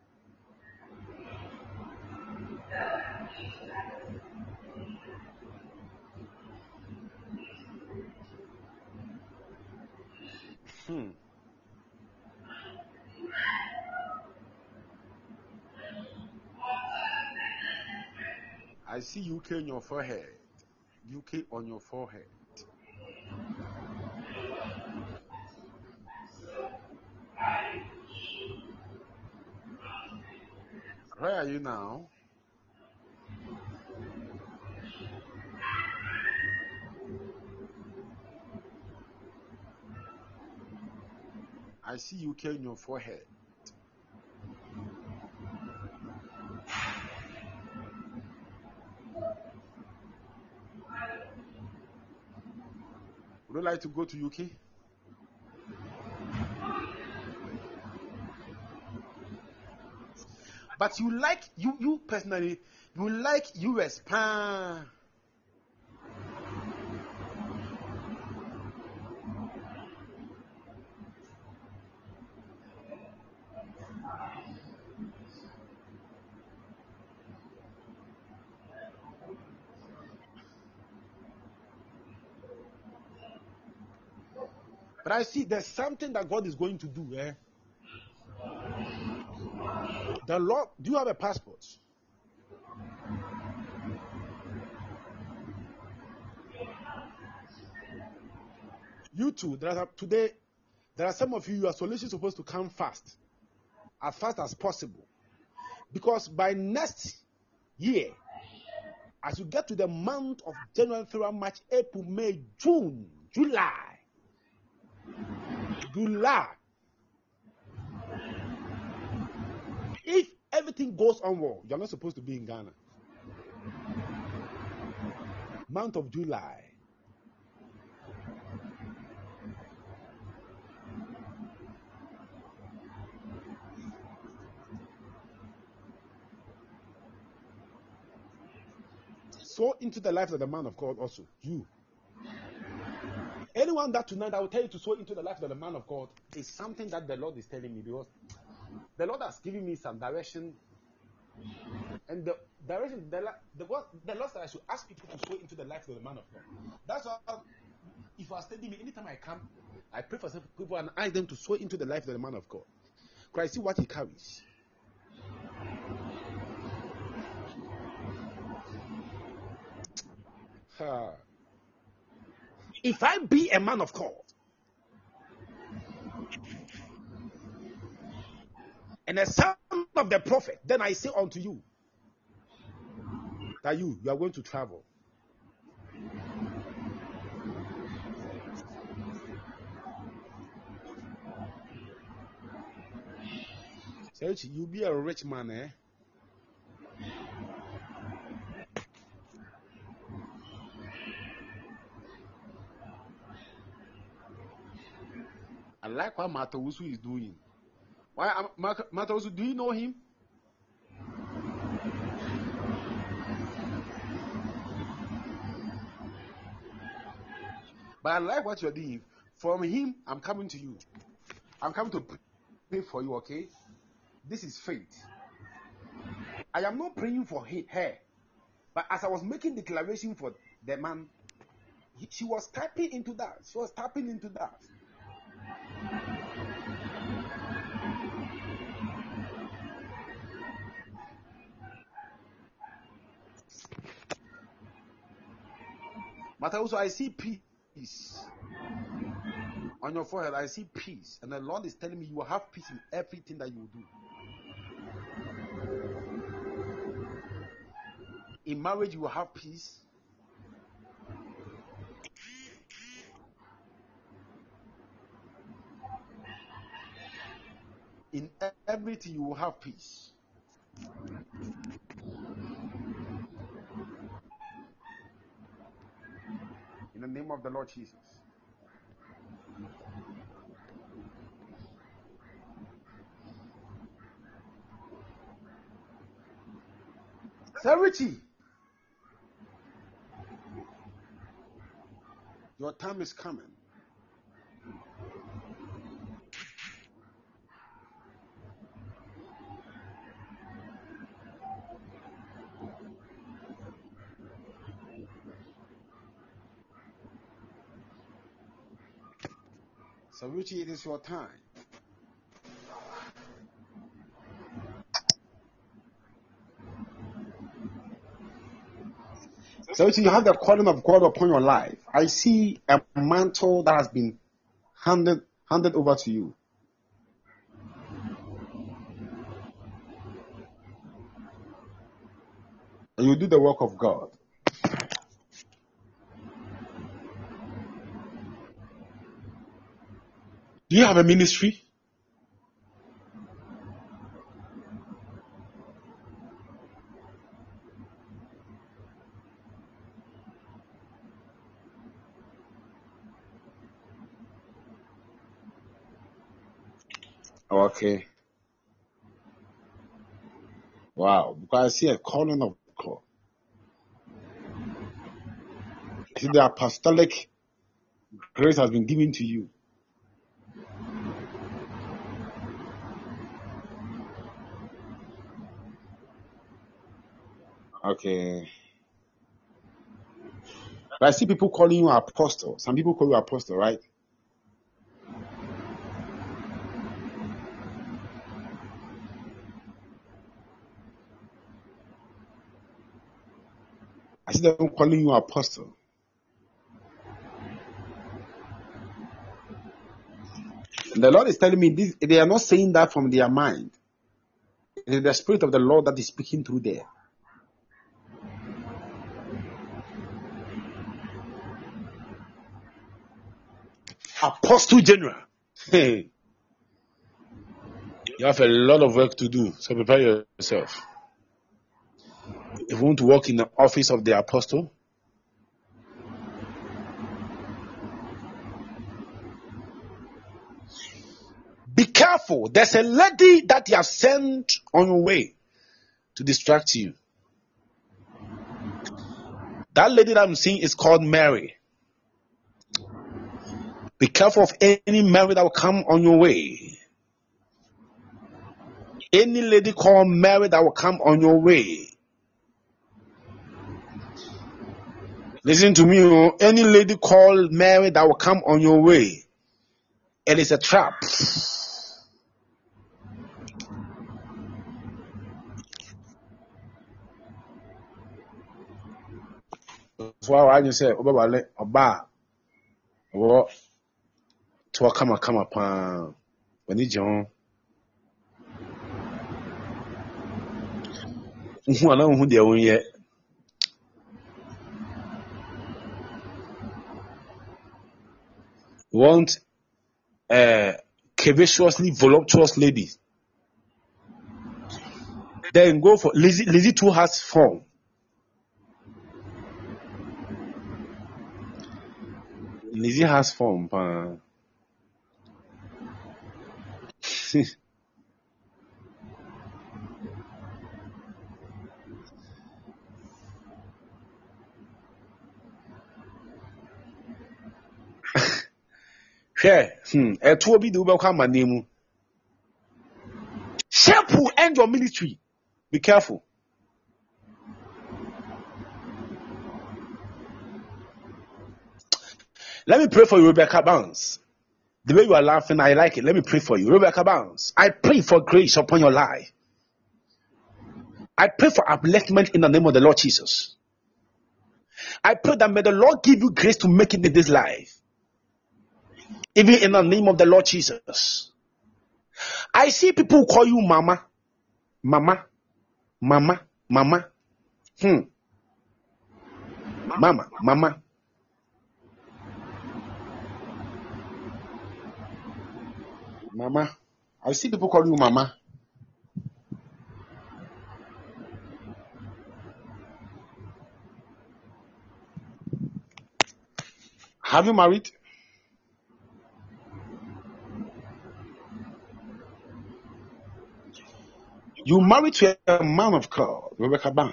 Hmm. 10.86 11.10
I 18.96 19.00
see 19.00 19.30
UK 19.30 19.52
on 19.56 19.66
your 19.66 19.82
forehead. 19.82 20.38
UK 21.14 21.44
on 21.52 21.66
your 21.66 21.80
forehead. 21.80 22.24
Where 31.18 31.34
are 31.34 31.46
you 31.46 31.58
now? 31.60 32.08
I 41.84 41.98
see 41.98 42.26
UK 42.26 42.46
on 42.46 42.62
your 42.62 42.76
forehead. 42.76 43.26
Would 53.56 53.64
you 53.64 53.70
like 53.70 53.80
to 53.80 53.88
go 53.88 54.04
to 54.04 54.26
UK? 54.26 54.50
But 60.78 61.00
you 61.00 61.18
like 61.18 61.44
you 61.56 61.74
you 61.80 62.02
personally 62.06 62.60
you 62.94 63.08
like 63.08 63.46
US 63.54 64.02
pan. 64.04 64.84
I 85.16 85.22
see 85.22 85.44
there's 85.44 85.66
something 85.66 86.12
that 86.12 86.28
God 86.28 86.46
is 86.46 86.54
going 86.54 86.76
to 86.76 86.86
do. 86.86 87.16
Eh? 87.16 87.32
The 90.26 90.38
Lord, 90.38 90.68
do 90.82 90.90
you 90.90 90.98
have 90.98 91.06
a 91.08 91.14
passport? 91.14 91.64
You 99.14 99.32
too. 99.32 99.56
There 99.56 99.70
are 99.70 99.88
today. 99.96 100.32
There 100.96 101.06
are 101.06 101.14
some 101.14 101.32
of 101.32 101.48
you. 101.48 101.62
Your 101.62 101.72
solution 101.72 102.04
is 102.04 102.10
supposed 102.10 102.36
to 102.36 102.42
come 102.42 102.68
fast, 102.68 103.16
as 104.02 104.14
fast 104.16 104.38
as 104.38 104.52
possible, 104.52 105.08
because 105.94 106.28
by 106.28 106.52
next 106.52 107.24
year, 107.78 108.08
as 109.24 109.38
you 109.38 109.46
get 109.46 109.66
to 109.68 109.74
the 109.74 109.88
month 109.88 110.42
of 110.46 110.52
January, 110.74 111.06
February, 111.06 111.32
March, 111.32 111.60
April, 111.72 112.04
May, 112.04 112.38
June, 112.58 113.06
July, 113.32 113.95
July. 115.94 116.48
If 120.04 120.28
everything 120.52 120.96
goes 120.96 121.20
on 121.20 121.40
well, 121.40 121.62
you're 121.68 121.78
not 121.78 121.90
supposed 121.90 122.16
to 122.16 122.22
be 122.22 122.36
in 122.36 122.46
Ghana. 122.46 122.70
Month 125.68 125.96
of 125.96 126.10
July. 126.10 126.62
So 139.42 139.76
into 139.80 140.00
the 140.00 140.12
life 140.12 140.32
of 140.32 140.40
the 140.40 140.46
man 140.46 140.66
of 140.66 140.76
God 140.76 140.98
also. 140.98 141.22
You. 141.42 141.66
Anyone 143.56 143.92
that 143.92 144.08
tonight 144.08 144.34
I 144.34 144.40
will 144.40 144.48
tell 144.50 144.62
you 144.64 144.68
to 144.68 144.80
sow 144.80 144.94
into 144.94 145.14
the 145.14 145.22
life 145.22 145.42
of 145.42 145.50
the 145.50 145.56
man 145.56 145.76
of 145.76 145.86
God 145.88 146.10
is 146.34 146.54
something 146.54 146.90
that 146.90 147.08
the 147.08 147.16
Lord 147.18 147.38
is 147.38 147.48
telling 147.48 147.74
me 147.74 147.82
because 147.82 148.08
the 148.98 149.06
Lord 149.06 149.22
has 149.22 149.40
given 149.40 149.66
me 149.66 149.76
some 149.76 149.98
direction. 149.98 150.60
And 152.08 152.26
the 152.26 152.38
direction, 152.64 153.10
the, 153.10 153.34
the, 153.54 153.66
the 154.04 154.14
Lord 154.16 154.30
said 154.32 154.42
I 154.42 154.46
should 154.46 154.62
ask 154.68 154.88
people 154.88 155.08
to 155.10 155.18
sow 155.18 155.36
into 155.36 155.56
the 155.56 155.64
life 155.64 155.88
of 155.88 155.96
the 155.96 156.02
man 156.02 156.18
of 156.18 156.30
God. 156.32 156.44
That's 156.86 157.06
why, 157.06 157.20
if 158.18 158.28
you 158.30 158.34
are 158.36 158.42
studying 158.42 158.72
me, 158.72 158.80
anytime 158.80 159.06
I 159.08 159.16
come, 159.16 159.48
I 159.92 160.02
pray 160.02 160.18
for 160.18 160.30
some 160.30 160.42
people 160.56 160.76
and 160.76 160.90
ask 160.96 161.14
them 161.14 161.26
to 161.28 161.36
sow 161.36 161.54
into 161.54 161.76
the 161.78 161.86
life 161.86 162.06
of 162.08 162.14
the 162.14 162.20
man 162.20 162.34
of 162.36 162.48
God. 162.48 162.64
I 163.36 163.46
see 163.46 163.60
what 163.60 163.78
he 163.78 163.86
carries. 163.86 164.44
Ha. 170.78 171.25
If 172.86 173.02
I 173.02 173.18
be 173.18 173.50
a 173.50 173.58
man 173.58 173.80
of 173.80 173.92
God, 173.92 174.12
and 179.08 179.18
a 179.18 179.26
son 179.26 179.56
of 179.96 180.08
the 180.08 180.20
prophet, 180.20 180.60
then 180.64 180.80
I 180.80 180.92
say 180.92 181.10
unto 181.16 181.40
you 181.40 181.60
that 183.64 183.76
you 183.76 183.98
you 184.04 184.08
are 184.08 184.16
going 184.16 184.30
to 184.30 184.42
travel. 184.42 184.84
Say, 194.12 194.32
you 194.42 194.68
be 194.68 194.84
a 194.84 194.94
rich 194.94 195.24
man, 195.24 195.50
eh? 195.50 195.68
I 205.86 205.88
like 205.88 206.18
what 206.18 206.28
Matawusu 206.32 206.90
is 206.90 206.98
doing. 206.98 207.36
Why, 208.16 208.26
uh, 208.26 208.48
Mat- 208.56 208.90
Matawusu, 208.92 209.32
do 209.32 209.44
you 209.44 209.54
know 209.54 209.70
him? 209.70 209.94
But 218.02 218.12
I 218.14 218.18
like 218.18 218.44
what 218.44 218.60
you're 218.62 218.72
doing. 218.72 219.00
From 219.36 219.62
him, 219.62 219.94
I'm 220.08 220.18
coming 220.18 220.48
to 220.48 220.58
you. 220.58 220.76
I'm 221.62 221.72
coming 221.72 221.92
to 221.92 222.04
pray 222.68 222.80
for 222.80 223.00
you, 223.00 223.14
okay? 223.18 223.46
This 224.28 224.42
is 224.42 224.58
faith. 224.58 225.04
I 226.52 226.62
am 226.62 226.78
not 226.78 226.96
praying 226.96 227.26
for 227.26 227.46
he- 227.46 227.68
her, 227.70 227.96
but 228.74 228.86
as 228.90 229.04
I 229.04 229.06
was 229.06 229.22
making 229.22 229.54
declaration 229.54 230.16
for 230.16 230.34
the 230.66 230.78
man, 230.78 231.06
he, 231.96 232.08
she 232.10 232.24
was 232.24 232.48
tapping 232.48 232.90
into 232.90 233.14
that. 233.14 233.36
She 233.48 233.56
was 233.56 233.70
tapping 233.70 234.08
into 234.08 234.30
that. 234.30 234.56
But 246.38 246.54
also, 246.54 246.76
I 246.76 246.88
see 246.88 247.10
peace 247.10 247.40
on 249.82 249.94
your 249.94 250.04
forehead. 250.04 250.34
I 250.34 250.46
see 250.46 250.64
peace, 250.74 251.18
and 251.22 251.32
the 251.32 251.40
Lord 251.40 251.66
is 251.66 251.74
telling 251.74 251.98
me 251.98 252.06
you 252.06 252.16
will 252.16 252.24
have 252.24 252.52
peace 252.52 252.70
in 252.70 252.78
everything 252.92 253.38
that 253.38 253.48
you 253.48 253.68
do. 253.72 253.82
In 258.44 258.62
marriage, 258.62 258.94
you 258.94 259.00
will 259.00 259.08
have 259.08 259.34
peace. 259.34 259.80
In 268.16 268.30
everything, 268.68 269.14
you 269.14 269.24
will 269.24 269.34
have 269.34 269.60
peace. 269.60 270.12
In 276.94 277.02
the 277.02 277.08
name 277.08 277.30
of 277.30 277.42
the 277.42 277.50
Lord 277.50 277.68
Jesus. 277.68 277.94
Richie, 287.80 288.20
your 292.58 292.72
time 292.72 293.02
is 293.02 293.12
coming. 293.12 293.55
Sir 310.26 310.32
Richie, 310.32 310.62
it 310.62 310.68
is 310.68 310.84
your 310.84 310.98
time. 310.98 311.28
So 319.72 319.86
you 319.86 320.10
have 320.10 320.24
the 320.24 320.32
calling 320.32 320.66
of 320.66 320.82
God 320.82 321.04
upon 321.04 321.28
your 321.28 321.40
life. 321.40 321.78
I 321.94 322.06
see 322.06 322.60
a 322.68 322.80
mantle 322.96 323.62
that 323.62 323.76
has 323.76 323.86
been 323.86 324.18
handed 324.82 325.22
handed 325.48 325.76
over 325.76 325.94
to 325.94 326.10
you. 326.10 326.34
And 332.98 333.06
you 333.06 333.14
do 333.14 333.28
the 333.28 333.38
work 333.38 333.58
of 333.60 333.78
God. 333.78 334.15
Do 340.68 340.76
you 340.76 340.84
have 340.84 340.96
a 340.96 341.04
ministry? 341.04 341.62
Oh, 357.50 357.62
okay. 357.66 358.06
Wow. 360.94 361.36
Because 361.40 361.74
I 361.74 361.76
see 361.76 361.88
a 361.88 361.98
calling 361.98 362.42
of 362.42 362.56
God. 362.76 362.98
See 366.18 366.28
the 366.32 366.44
apostolic 366.44 367.28
grace 368.34 368.56
has 368.58 368.70
been 368.70 368.86
given 368.86 369.12
to 369.12 369.24
you. 369.24 369.50
Okay. 377.86 378.48
But 381.00 381.08
I 381.08 381.10
see 381.12 381.26
people 381.26 381.50
calling 381.50 381.80
you 381.80 381.90
apostle. 381.90 382.58
Some 382.58 382.74
people 382.76 382.94
call 382.94 383.08
you 383.08 383.14
apostle, 383.14 383.56
right? 383.56 383.80
I 394.26 394.32
see 394.32 394.42
them 394.42 394.70
calling 394.70 395.00
you 395.00 395.12
apostle. 395.12 395.76
And 400.94 401.04
the 401.04 401.10
Lord 401.10 401.28
is 401.28 401.38
telling 401.38 401.60
me 401.60 401.70
this, 401.70 401.96
they 402.00 402.20
are 402.20 402.26
not 402.26 402.40
saying 402.42 402.72
that 402.74 402.92
from 402.92 403.10
their 403.10 403.28
mind. 403.28 403.72
It 404.86 404.94
is 404.94 405.02
the 405.02 405.14
Spirit 405.14 405.42
of 405.44 405.52
the 405.52 405.58
Lord 405.58 405.86
that 405.86 405.98
is 405.98 406.08
speaking 406.08 406.44
through 406.44 406.60
there. 406.60 406.84
Apostle 414.26 414.80
General. 414.80 415.16
You 418.18 418.24
have 418.24 418.40
a 418.40 418.46
lot 418.46 418.82
of 418.82 418.96
work 418.96 419.14
to 419.16 419.28
do, 419.28 419.52
so 419.58 419.74
prepare 419.74 420.24
yourself. 420.38 420.80
If 422.60 422.78
you 422.78 422.84
want 422.84 422.98
to 422.98 423.04
work 423.04 423.28
in 423.28 423.36
the 423.36 423.50
office 423.58 423.90
of 423.90 424.04
the 424.04 424.18
apostle, 424.18 424.72
be 431.74 431.84
careful. 431.84 432.48
There's 432.48 432.74
a 432.74 432.82
lady 432.82 433.42
that 433.42 433.68
you 433.68 433.76
have 433.76 433.84
sent 433.84 434.50
on 434.72 434.86
your 434.86 435.02
way 435.02 435.34
to 436.14 436.24
distract 436.24 436.74
you. 436.74 436.94
That 439.74 439.92
lady 439.92 440.14
that 440.14 440.22
I'm 440.22 440.36
seeing 440.36 440.62
is 440.62 440.74
called 440.74 441.02
Mary. 441.02 441.55
Be 443.98 444.08
careful 444.08 444.44
of 444.44 444.52
any 444.60 445.02
Mary 445.02 445.34
that 445.34 445.42
will 445.42 445.50
come 445.50 445.84
on 445.88 446.02
your 446.02 446.18
way. 446.18 446.78
Any 449.12 449.42
lady 449.42 449.72
called 449.72 450.08
Mary 450.08 450.48
that 450.48 450.62
will 450.62 450.72
come 450.72 451.00
on 451.04 451.20
your 451.20 451.40
way. 451.40 451.88
Listen 455.44 455.74
to 455.74 455.86
me, 455.86 456.02
oh. 456.02 456.36
any 456.40 456.64
lady 456.64 456.96
called 456.96 457.52
Mary 457.52 457.90
that 457.90 458.02
will 458.06 458.14
come 458.16 458.38
on 458.46 458.60
your 458.60 458.82
way. 458.82 459.24
It 460.26 460.38
is 460.38 460.52
a 460.52 460.58
trap. 460.58 460.94
So 470.22 470.34
I 470.34 470.60
you 470.60 470.72
say, 470.72 470.92
Obawale, 474.80 474.82
Oba, 474.82 474.84
Obo, 474.84 474.90
to 474.90 474.90
kama 474.90 475.18
kama 475.18 475.44
pa, 475.44 476.12
when 476.66 476.78
you 476.78 476.88
John, 476.88 477.26
who 481.66 481.90
are 481.90 481.96
not 481.96 482.14
who 482.14 482.26
they 482.26 482.38
own 482.38 482.58
yet. 482.58 482.82
Want 488.92 489.40
a 490.30 490.74
curvaceously 491.16 491.98
voluptuous 491.98 492.56
lady. 492.56 492.90
Then 495.52 495.80
go 495.80 495.96
for 495.96 496.12
Lizzie. 496.14 496.44
Lizzie 496.46 496.72
too 496.72 496.90
has 496.90 497.20
form. 497.20 497.62
Lizzie 502.72 503.04
has 503.04 503.32
form. 503.32 503.68
sí. 507.26 507.56
hwɛ 519.40 519.56
hmm, 519.92 520.12
ɛtoɔ 520.30 520.60
bi 520.60 520.70
de 520.70 520.78
wobɛkɔ 520.78 521.06
amanneɛ 521.10 521.46
mu. 521.46 521.58
Shepu 523.70 524.30
end 524.36 524.56
your 524.56 524.68
military. 524.68 525.18
Be 525.70 525.80
careful. 525.80 526.22
Let 532.66 532.80
me 532.80 532.88
pray 532.88 533.04
for 533.04 533.18
you 533.18 533.26
rebecca 533.26 533.62
bounce 533.62 534.18
The 534.86 534.94
way 534.94 535.02
you 535.02 535.14
are 535.14 535.22
laughing, 535.22 535.58
I 535.58 535.74
like 535.74 535.98
it. 535.98 536.04
Let 536.04 536.14
me 536.14 536.22
pray 536.22 536.38
for 536.38 536.56
you, 536.56 536.70
Rebecca 536.70 537.02
Bounce. 537.02 537.52
I 537.56 537.70
pray 537.70 538.00
for 538.02 538.20
grace 538.20 538.56
upon 538.56 538.78
your 538.80 538.92
life. 538.92 539.32
I 541.18 541.28
pray 541.28 541.50
for 541.50 541.64
upliftment 541.64 542.34
in 542.34 542.42
the 542.42 542.48
name 542.48 542.66
of 542.66 542.74
the 542.74 542.80
Lord 542.80 542.96
Jesus. 542.96 543.56
I 545.02 545.14
pray 545.14 545.36
that 545.36 545.50
may 545.50 545.62
the 545.62 545.72
Lord 545.72 546.02
give 546.04 546.20
you 546.20 546.30
grace 546.30 546.58
to 546.58 546.68
make 546.68 546.94
it 546.94 547.04
in 547.04 547.12
this 547.12 547.28
life. 547.28 547.80
Even 549.34 549.54
in 549.56 549.72
the 549.72 549.82
name 549.82 550.06
of 550.08 550.18
the 550.18 550.26
Lord 550.26 550.46
Jesus. 550.46 551.32
I 552.54 552.68
see 552.68 552.92
people 552.92 553.26
call 553.26 553.44
you 553.44 553.60
mama, 553.60 554.04
mama, 554.82 555.24
mama, 556.00 556.40
mama. 556.68 557.06
Hmm. 557.80 557.98
Mama, 559.86 560.28
mama. 560.42 560.82
Mama. 566.36 566.70
I 567.24 567.32
see 567.32 567.50
people 567.50 567.70
call 567.70 567.86
you 567.86 567.96
mama. 567.96 568.34
Have 577.22 577.46
you 577.46 577.54
married? 577.54 577.90
You 584.64 584.80
married 584.80 585.14
to 585.14 585.38
a 585.46 585.64
man 585.64 585.94
of 585.94 586.10
God, 586.10 586.50
Rebecca 586.58 586.92
Ban. 586.92 587.12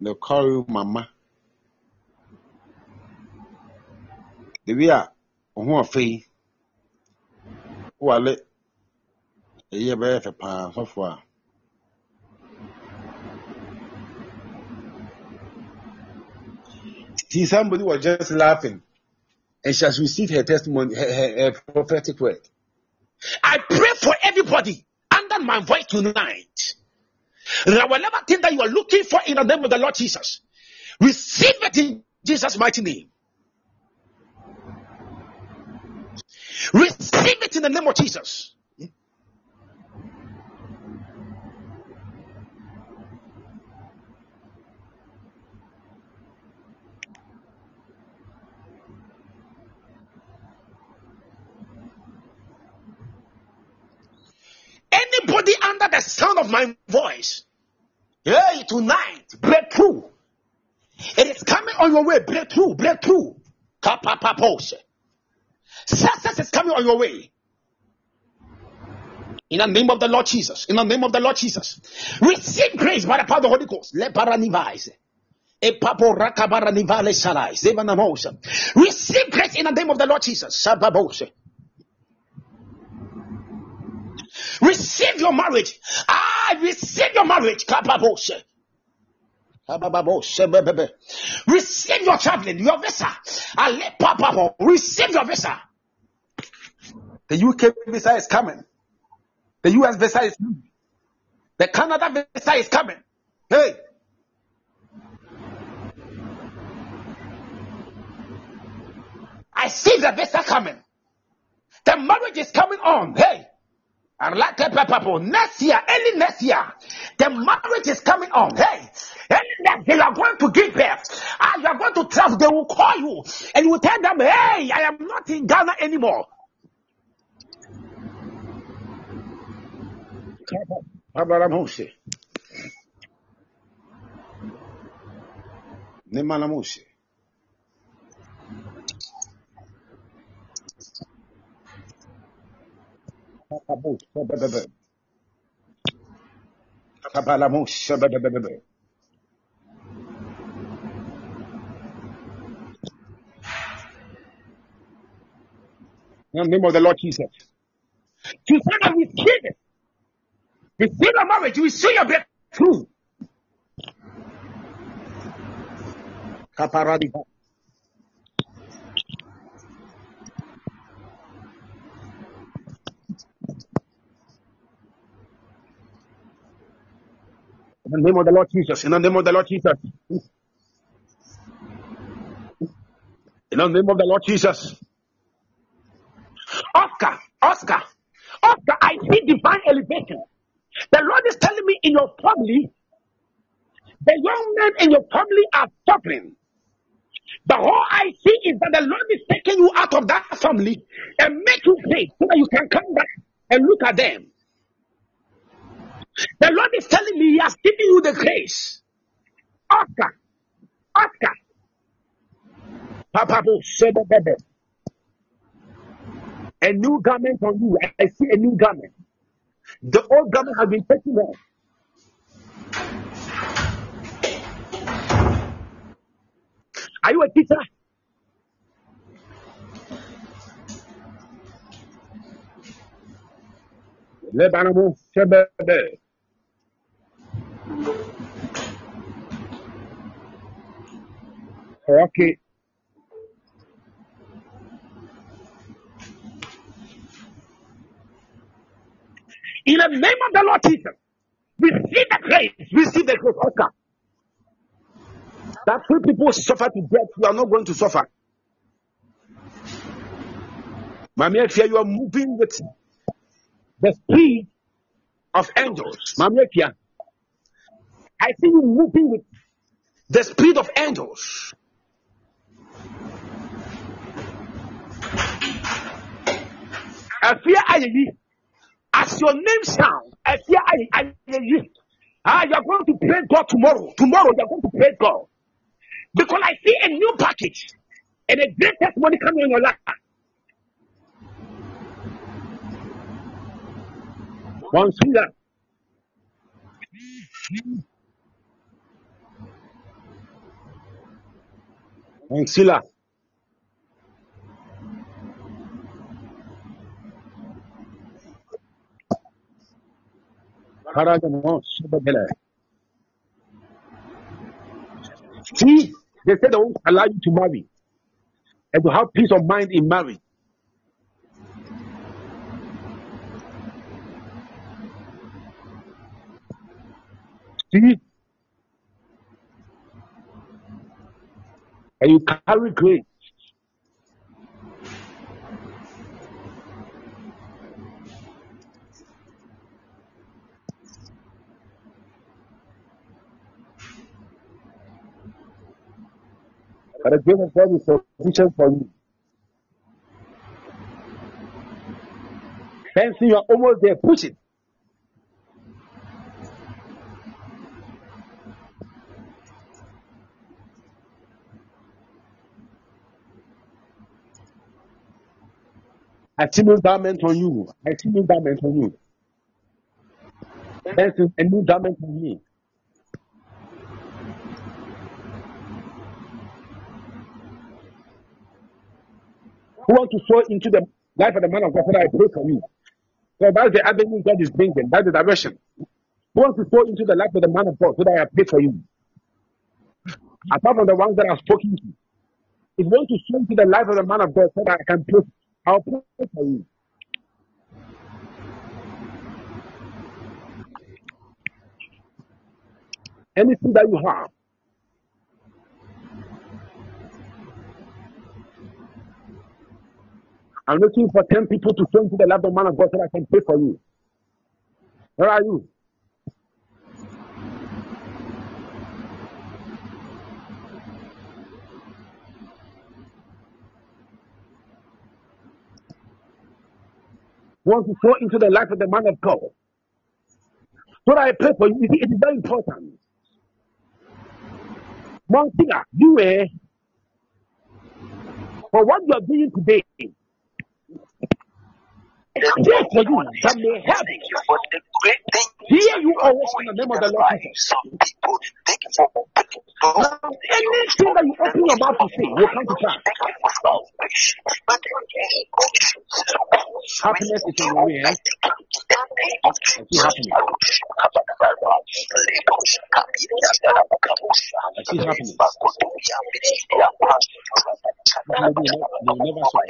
They 0.00 0.14
call 0.14 0.44
you 0.44 0.66
mama. 0.68 1.08
A 4.68 5.08
ɔho 5.56 6.00
yi, 6.00 6.26
wale 7.98 8.36
ɛyɛ 9.72 9.94
bɛyɛ 10.00 10.22
fɛ 10.24 10.38
paa 10.38 10.70
sɔfo 10.74 11.00
a. 11.10 11.22
See, 17.30 17.46
somebody 17.46 17.82
was 17.82 18.02
just 18.02 18.30
laughing 18.30 18.82
and 19.64 19.74
she 19.74 19.84
has 19.84 19.98
received 19.98 20.32
her 20.32 20.42
testimony, 20.42 20.94
her, 20.94 21.12
her, 21.12 21.36
her 21.36 21.52
prophetic 21.72 22.20
word. 22.20 22.40
I 23.42 23.58
pray 23.58 23.90
for 24.00 24.14
everybody 24.22 24.84
under 25.10 25.44
my 25.44 25.60
voice 25.60 25.86
tonight. 25.86 26.74
That 27.66 27.88
whatever 27.88 28.18
thing 28.26 28.40
that 28.42 28.52
you 28.52 28.60
are 28.60 28.68
looking 28.68 29.04
for 29.04 29.20
in 29.26 29.36
the 29.36 29.42
name 29.42 29.64
of 29.64 29.70
the 29.70 29.78
Lord 29.78 29.94
Jesus, 29.94 30.40
receive 31.00 31.62
it 31.62 31.76
in 31.78 32.04
Jesus' 32.24 32.58
mighty 32.58 32.82
name. 32.82 33.08
Receive 36.74 37.42
it 37.42 37.56
in 37.56 37.62
the 37.62 37.70
name 37.70 37.86
of 37.86 37.94
Jesus. 37.96 38.54
Anybody 54.92 55.54
under 55.62 55.88
the 55.90 56.00
sound 56.00 56.38
of 56.38 56.50
my 56.50 56.76
voice, 56.88 57.44
hey, 58.24 58.64
tonight, 58.68 59.26
breakthrough. 59.40 60.04
It 61.18 61.36
is 61.36 61.42
coming 61.44 61.74
on 61.80 61.92
your 61.92 62.04
way. 62.04 62.20
Breakthrough, 62.20 62.74
breakthrough. 62.74 63.34
Kapapapose. 63.82 64.74
Success 65.86 66.38
is 66.38 66.50
coming 66.50 66.72
on 66.72 66.84
your 66.84 66.98
way. 66.98 67.30
In 69.50 69.58
the 69.58 69.66
name 69.66 69.90
of 69.90 69.98
the 70.00 70.08
Lord 70.08 70.26
Jesus. 70.26 70.66
In 70.66 70.76
the 70.76 70.84
name 70.84 71.04
of 71.04 71.12
the 71.12 71.20
Lord 71.20 71.36
Jesus. 71.36 71.80
Receive 72.20 72.76
grace 72.76 73.04
by 73.06 73.18
the 73.18 73.24
power 73.24 73.38
of 73.38 73.42
the 73.44 73.48
Holy 73.48 73.66
Ghost. 73.66 73.94
Receive 78.76 79.30
grace 79.30 79.54
in 79.56 79.64
the 79.64 79.72
name 79.72 79.90
of 79.90 79.98
the 79.98 80.06
Lord 80.06 80.22
Jesus. 80.22 80.66
Receive 84.60 85.20
your 85.20 85.32
marriage. 85.32 85.80
I 86.08 86.58
receive 86.60 87.14
your 87.14 87.24
marriage. 87.24 87.64
Receive 91.46 92.02
your 92.02 92.18
traveling, 92.18 92.58
your 92.58 92.78
visa. 92.80 93.08
Receive 94.60 95.10
your 95.10 95.24
visa. 95.24 95.60
The 97.28 97.46
UK 97.46 97.74
visa 97.86 98.14
is 98.14 98.26
coming. 98.26 98.64
The 99.62 99.70
US 99.72 99.96
visa 99.96 100.22
is 100.22 100.36
coming. 100.36 100.62
The 101.58 101.68
Canada 101.68 102.26
visa 102.34 102.52
is 102.54 102.68
coming. 102.68 102.96
Hey. 103.48 103.76
I 109.52 109.68
see 109.68 109.98
the 109.98 110.12
visa 110.12 110.42
coming. 110.42 110.76
The 111.84 111.96
marriage 111.98 112.38
is 112.38 112.50
coming 112.50 112.78
on. 112.78 113.14
Hey. 113.14 113.46
Arlatepepapo. 114.20 115.22
Next 115.22 115.62
year, 115.62 115.80
early 115.88 116.18
next 116.18 116.42
year, 116.42 116.72
the 117.18 117.30
marriage 117.30 117.86
is 117.86 118.00
coming 118.00 118.30
on. 118.32 118.56
Hey, 118.56 118.90
early 119.30 119.56
next 119.60 119.86
year, 119.86 119.96
you 119.96 120.02
are 120.02 120.12
going 120.12 120.38
to 120.38 120.50
give 120.50 120.74
birth. 120.74 121.36
Ah, 121.38 121.54
you 121.58 121.66
are 121.66 121.78
going 121.78 121.94
to 121.94 122.04
travel. 122.06 122.36
They 122.36 122.48
will 122.48 122.66
call 122.66 122.98
you 122.98 123.22
and 123.54 123.64
you 123.64 123.70
will 123.70 123.78
tell 123.78 124.00
them, 124.00 124.18
hey, 124.18 124.70
I 124.72 124.88
am 124.88 124.98
not 125.00 125.30
in 125.30 125.46
Ghana 125.46 125.74
anymore. 125.80 126.26
Bebebe. 144.14 144.66
Papalamose, 147.14 147.96
bebebebe. 147.98 148.62
In 156.34 156.44
the 156.44 156.48
name 156.48 156.64
of 156.64 156.72
the 156.74 156.80
Lord 156.80 156.96
Jesus. 157.00 157.26
To 158.48 158.60
that 158.64 158.94
we 158.96 159.04
receive 159.04 159.44
it. 159.44 159.58
Receive 160.78 161.12
your 161.14 161.26
marriage. 161.26 161.58
We 161.58 161.70
see 161.70 161.94
your 161.94 162.06
breakthrough. 162.06 162.86
Kaparadiba. 166.58 167.22
In 177.86 177.92
the 177.92 178.00
name 178.02 178.18
of 178.18 178.26
the 178.26 178.32
Lord 178.32 178.48
Jesus. 178.52 178.84
In 178.84 178.92
the 178.92 179.00
name 179.00 179.16
of 179.16 179.24
the 179.24 179.32
Lord 179.32 179.46
Jesus. 179.48 179.74
In 183.52 183.58
the 183.58 183.68
name 183.68 183.88
of 183.90 183.98
the 183.98 184.04
Lord 184.06 184.22
Jesus. 184.26 184.76
Oscar, 186.74 187.18
Oscar, 187.42 187.82
Oscar, 188.42 188.76
I 188.82 188.98
see 189.10 189.20
divine 189.26 189.60
elevation. 189.68 190.22
The 190.92 191.02
Lord 191.02 191.22
is 191.28 191.36
telling 191.36 191.66
me 191.66 191.78
in 191.82 191.92
your 191.92 192.14
family, 192.22 192.70
the 194.06 194.20
young 194.22 194.54
men 194.58 194.72
in 194.86 194.90
your 194.92 195.04
family 195.12 195.44
are 195.54 195.68
suffering. 195.88 196.36
But 197.46 197.60
all 197.60 197.84
I 197.90 198.12
see 198.26 198.38
is 198.50 198.58
that 198.60 198.70
the 198.80 198.86
Lord 198.86 199.06
is 199.10 199.22
taking 199.30 199.58
you 199.58 199.70
out 199.76 199.94
of 199.94 200.08
that 200.08 200.26
family 200.38 200.84
and 201.20 201.42
make 201.44 201.64
you 201.66 201.76
great 201.90 202.10
so 202.18 202.26
that 202.28 202.38
you 202.38 202.46
can 202.54 202.68
come 202.70 202.94
back 202.94 203.08
and 203.50 203.64
look 203.66 203.82
at 203.84 203.96
them. 203.96 204.28
The 206.40 206.52
Lord 206.52 206.70
is 206.76 206.86
telling 206.88 207.18
me 207.18 207.32
He 207.32 207.38
has 207.40 207.56
given 207.56 207.80
you 207.80 208.02
the 208.02 208.12
grace. 208.14 208.82
Oscar, 209.70 210.18
Oscar, 210.96 211.34
Papa, 213.14 213.42
a 216.62 216.72
new 216.72 217.00
garment 217.02 217.42
on 217.42 217.60
you. 217.60 217.78
I 218.00 218.06
see 218.06 218.26
a 218.32 218.36
new 218.36 218.56
garment. 218.56 218.94
The 219.82 220.02
old 220.10 220.32
garment 220.32 220.56
has 220.60 220.68
been 220.68 220.84
taken 220.84 221.16
off. 221.18 221.36
Are 227.04 227.12
you 227.12 227.22
a 227.22 227.28
teacher? 227.30 227.56
Okay. 241.88 242.38
In 249.68 249.76
the 249.76 249.88
name 249.88 250.02
of 250.02 250.32
the 250.32 250.44
Lord 250.46 250.60
Jesus, 250.64 250.94
receive 251.60 252.06
the 252.10 252.18
grace. 252.22 252.68
Receive 252.72 253.06
the 253.06 253.16
grace, 253.16 253.34
Oscar. 253.36 253.68
That 255.66 255.82
when 255.88 256.02
people 256.02 256.32
suffer 256.32 256.70
to 256.70 256.80
death, 256.90 257.08
you 257.18 257.28
are 257.28 257.34
not 257.34 257.50
going 257.50 257.66
to 257.66 257.74
suffer. 257.74 258.08
Mami 261.20 261.44
Efia, 261.46 261.68
you 261.68 261.76
are 261.76 261.84
moving 261.84 262.38
with 262.38 262.58
the 263.80 263.92
speed 263.92 264.46
of 265.34 265.50
angels. 265.54 266.14
Efia, 266.18 266.72
I 268.18 268.26
see 268.40 268.48
you 268.48 268.62
moving 268.64 269.10
with 269.10 269.22
the 270.08 270.24
speed 270.24 270.56
of 270.56 270.70
angels. 270.78 271.52
Efia 277.22 277.60
Ayeyi, 277.68 278.16
as 279.12 279.20
your 279.20 279.34
name 279.34 279.64
sounds, 279.64 280.14
Efia 280.26 280.60
Aye- 280.66 280.88
Ayeyi, 281.28 281.70
ah, 282.26 282.44
you 282.46 282.54
are 282.54 282.62
going 282.64 282.86
to 282.86 282.94
praise 283.06 283.24
God 283.32 283.44
tomorrow. 283.48 283.92
Tomorrow 283.98 284.30
you 284.36 284.44
are 284.44 284.48
going 284.48 284.62
to 284.62 284.70
praise 284.76 284.96
God 285.00 285.26
because 286.14 286.40
I 286.44 286.52
see 286.64 286.76
a 286.82 286.88
new 286.88 287.14
package 287.18 287.68
and 288.28 288.40
a 288.40 288.48
great 288.60 288.74
testimony 288.82 289.18
coming 289.24 289.44
on 289.44 289.50
your 289.50 289.62
life. 289.62 289.76
One 294.72 294.92
finger. 295.02 295.28
One 302.28 302.46
sila. 302.46 302.82
Karagamo, 302.82 302.97
See, 315.56 315.92
they 316.26 316.34
said 316.40 316.52
they 316.52 316.58
won't 316.58 316.76
allow 316.86 317.04
you 317.06 317.20
to 317.24 317.30
marry 317.32 317.66
and 318.74 318.84
to 318.84 318.90
have 318.90 319.12
peace 319.14 319.30
of 319.32 319.44
mind 319.46 319.70
in 319.72 319.88
marriage. 319.88 320.20
See, 327.74 328.00
and 332.00 332.10
you 332.12 332.20
carry 332.46 332.70
grace. 332.72 333.07
And 347.08 347.14
the 347.14 347.24
grace 347.24 347.40
of 347.42 347.54
God 347.54 347.76
is 347.76 347.86
sufficient 347.86 348.56
for 348.56 348.70
you. 348.70 348.90
Fencing, 352.94 353.28
you 353.30 353.36
are 353.36 353.44
almost 353.48 353.80
there. 353.82 353.96
Push 353.96 354.24
it. 354.24 354.36
I 366.38 366.46
see 366.52 366.62
new 366.62 366.78
garment 366.82 367.22
on 367.24 367.36
you. 367.38 367.68
I 367.86 367.92
see 368.00 368.10
new 368.10 368.24
garment 368.24 368.60
on 368.64 368.82
you. 368.82 368.98
Fencing, 370.96 371.34
a 371.38 371.44
new 371.44 371.64
garment 371.64 371.98
on 372.02 372.22
me. 372.22 372.40
Who 379.88 379.94
want 379.94 380.12
to 380.12 380.20
sow 380.28 380.42
into 380.50 380.70
the 380.70 380.86
life 381.18 381.36
of 381.36 381.42
the 381.42 381.48
man 381.50 381.64
of 381.64 381.74
God? 381.74 381.84
Father, 381.86 382.00
I 382.00 382.08
pray 382.10 382.28
for 382.34 382.44
you. 382.48 382.62
So 383.40 383.50
that's 383.54 383.72
the 383.72 383.86
avenue 383.86 384.22
God 384.24 384.40
is 384.40 384.50
bringing. 384.50 384.88
That's 384.90 385.06
the 385.06 385.12
direction. 385.12 385.58
Who 386.34 386.42
wants 386.42 386.58
to 386.58 386.66
sow 386.70 386.82
into 386.88 387.04
the 387.06 387.16
life 387.16 387.34
of 387.34 387.42
the 387.42 387.48
man 387.48 387.68
of 387.68 387.78
God? 387.78 387.94
So 387.98 388.04
that 388.04 388.20
I 388.22 388.26
pray 388.34 388.44
for 388.44 388.60
you. 388.60 388.80
Apart 390.52 390.76
from 390.76 390.86
the 390.86 390.96
ones 390.96 391.16
that 391.16 391.26
I've 391.30 391.40
spoken 391.40 391.76
to. 391.76 391.88
If 392.78 392.86
you 392.86 392.90
want 392.90 393.08
to 393.08 393.18
sow 393.30 393.38
into 393.38 393.54
the 393.56 393.68
life 393.68 393.88
of 393.88 393.96
the 393.96 394.04
man 394.04 394.20
of 394.22 394.34
God, 394.34 394.48
so 394.54 394.62
that 394.66 394.78
I 394.80 394.84
can 394.92 395.04
pray, 395.04 395.22
I'll 395.66 395.80
pray 395.82 396.26
for 396.34 396.44
you. 396.44 396.66
Anything 403.36 403.72
that 403.74 403.86
you 403.90 404.00
have, 404.06 404.30
I'm 410.68 410.78
looking 410.80 411.08
for 411.10 411.24
10 411.32 411.46
people 411.46 411.72
to 411.74 411.86
sow 411.94 412.02
into 412.02 412.16
the 412.18 412.26
life 412.26 412.40
of 412.40 412.42
the 412.42 412.50
man 412.52 412.66
of 412.66 412.76
God 412.76 412.88
so 412.92 412.98
that 412.98 413.08
I 413.12 413.16
can 413.16 413.26
pray 413.26 413.40
for 413.46 413.56
you. 413.58 413.80
Where 415.16 415.30
are 415.30 415.42
you? 415.42 415.66
Want 427.64 427.86
to 427.86 427.94
sow 428.04 428.14
into 428.20 428.38
the 428.38 428.50
life 428.50 428.70
of 428.70 428.78
the 428.78 428.88
man 428.88 429.06
of 429.08 429.18
God? 429.22 429.38
So 431.08 431.14
that 431.14 431.18
I 431.18 431.32
pray 431.32 431.52
for 431.56 431.68
you. 431.68 431.78
It 431.80 432.10
is 432.12 432.18
very 432.22 432.36
important. 432.36 433.00
One 435.28 435.50
thing, 435.52 435.70
you 435.94 436.18
eh, 436.20 436.46
for 438.70 438.84
what 438.84 439.02
you 439.06 439.14
are 439.14 439.20
doing 439.20 439.50
today, 439.56 439.82
there 442.40 442.84
for 442.92 443.02
you 443.04 443.24
that 443.42 443.56
may 443.58 443.82
help. 443.86 444.06
Here 445.04 445.98
you 446.00 446.14
are 446.22 446.32
in 446.32 446.66
the 446.66 446.74
name 446.74 446.90
of 446.90 447.00
the 447.00 447.12
Lord 447.12 447.40
Jesus. 447.42 447.72
Now, 449.82 450.18
anything 450.50 451.14
that 451.14 451.24
you 451.24 451.34
open 451.40 451.62
your 451.66 451.78
mouth 451.78 451.98
to 452.00 452.08
say 452.08 452.26
will 452.28 452.48
come 452.48 452.66
to 452.66 452.76
pass. 452.82 453.02
Happiness 457.02 457.42
is 457.46 457.54
in 457.58 457.68
your 457.74 457.86
way, 457.86 458.02
eh? 458.06 458.14
I 459.44 459.52
see 459.90 459.98
happiness. 459.98 460.34
I 464.78 464.82
see 464.88 464.98
happiness. 464.98 465.36
You 468.28 469.16
never 469.20 469.44
saw. 469.44 469.60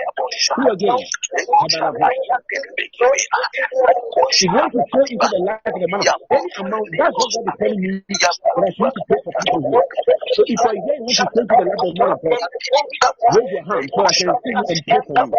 Who 0.56 0.72
again? 0.72 0.98
Kabbalah. 1.70 2.08
If 4.30 4.42
you 4.42 4.52
want 4.52 4.72
to 4.72 4.80
sow 4.92 5.04
the 5.26 5.40
life 5.42 5.60
of 5.66 5.80
the 5.82 5.88
man, 5.90 6.06
any 6.30 6.50
amount, 6.62 6.88
that's 6.98 7.16
what 7.18 7.30
God 7.34 7.46
is 7.50 7.56
telling 7.58 7.82
you. 7.82 8.02
That 8.08 8.36
I 8.62 8.70
should 8.76 8.94
to 8.94 9.02
pray 9.08 9.20
for 9.24 9.32
people 9.34 9.60
here. 9.66 9.84
So 10.38 10.44
if 10.46 10.60
you 10.62 10.70
are 10.70 10.78
here, 10.78 11.00
you 11.02 11.14
to 11.18 11.26
into 11.66 11.86
the 11.88 11.94
man 11.98 12.12
of 12.14 12.20
God, 12.22 12.46
raise 13.34 13.50
your 13.50 13.64
hand 13.66 13.86
so 13.94 14.00
I 14.06 14.14
can 14.14 14.30
see 14.42 14.54
you 14.54 14.64
and 14.68 14.80
pray 14.86 15.00
for 15.06 15.16
you. 15.18 15.38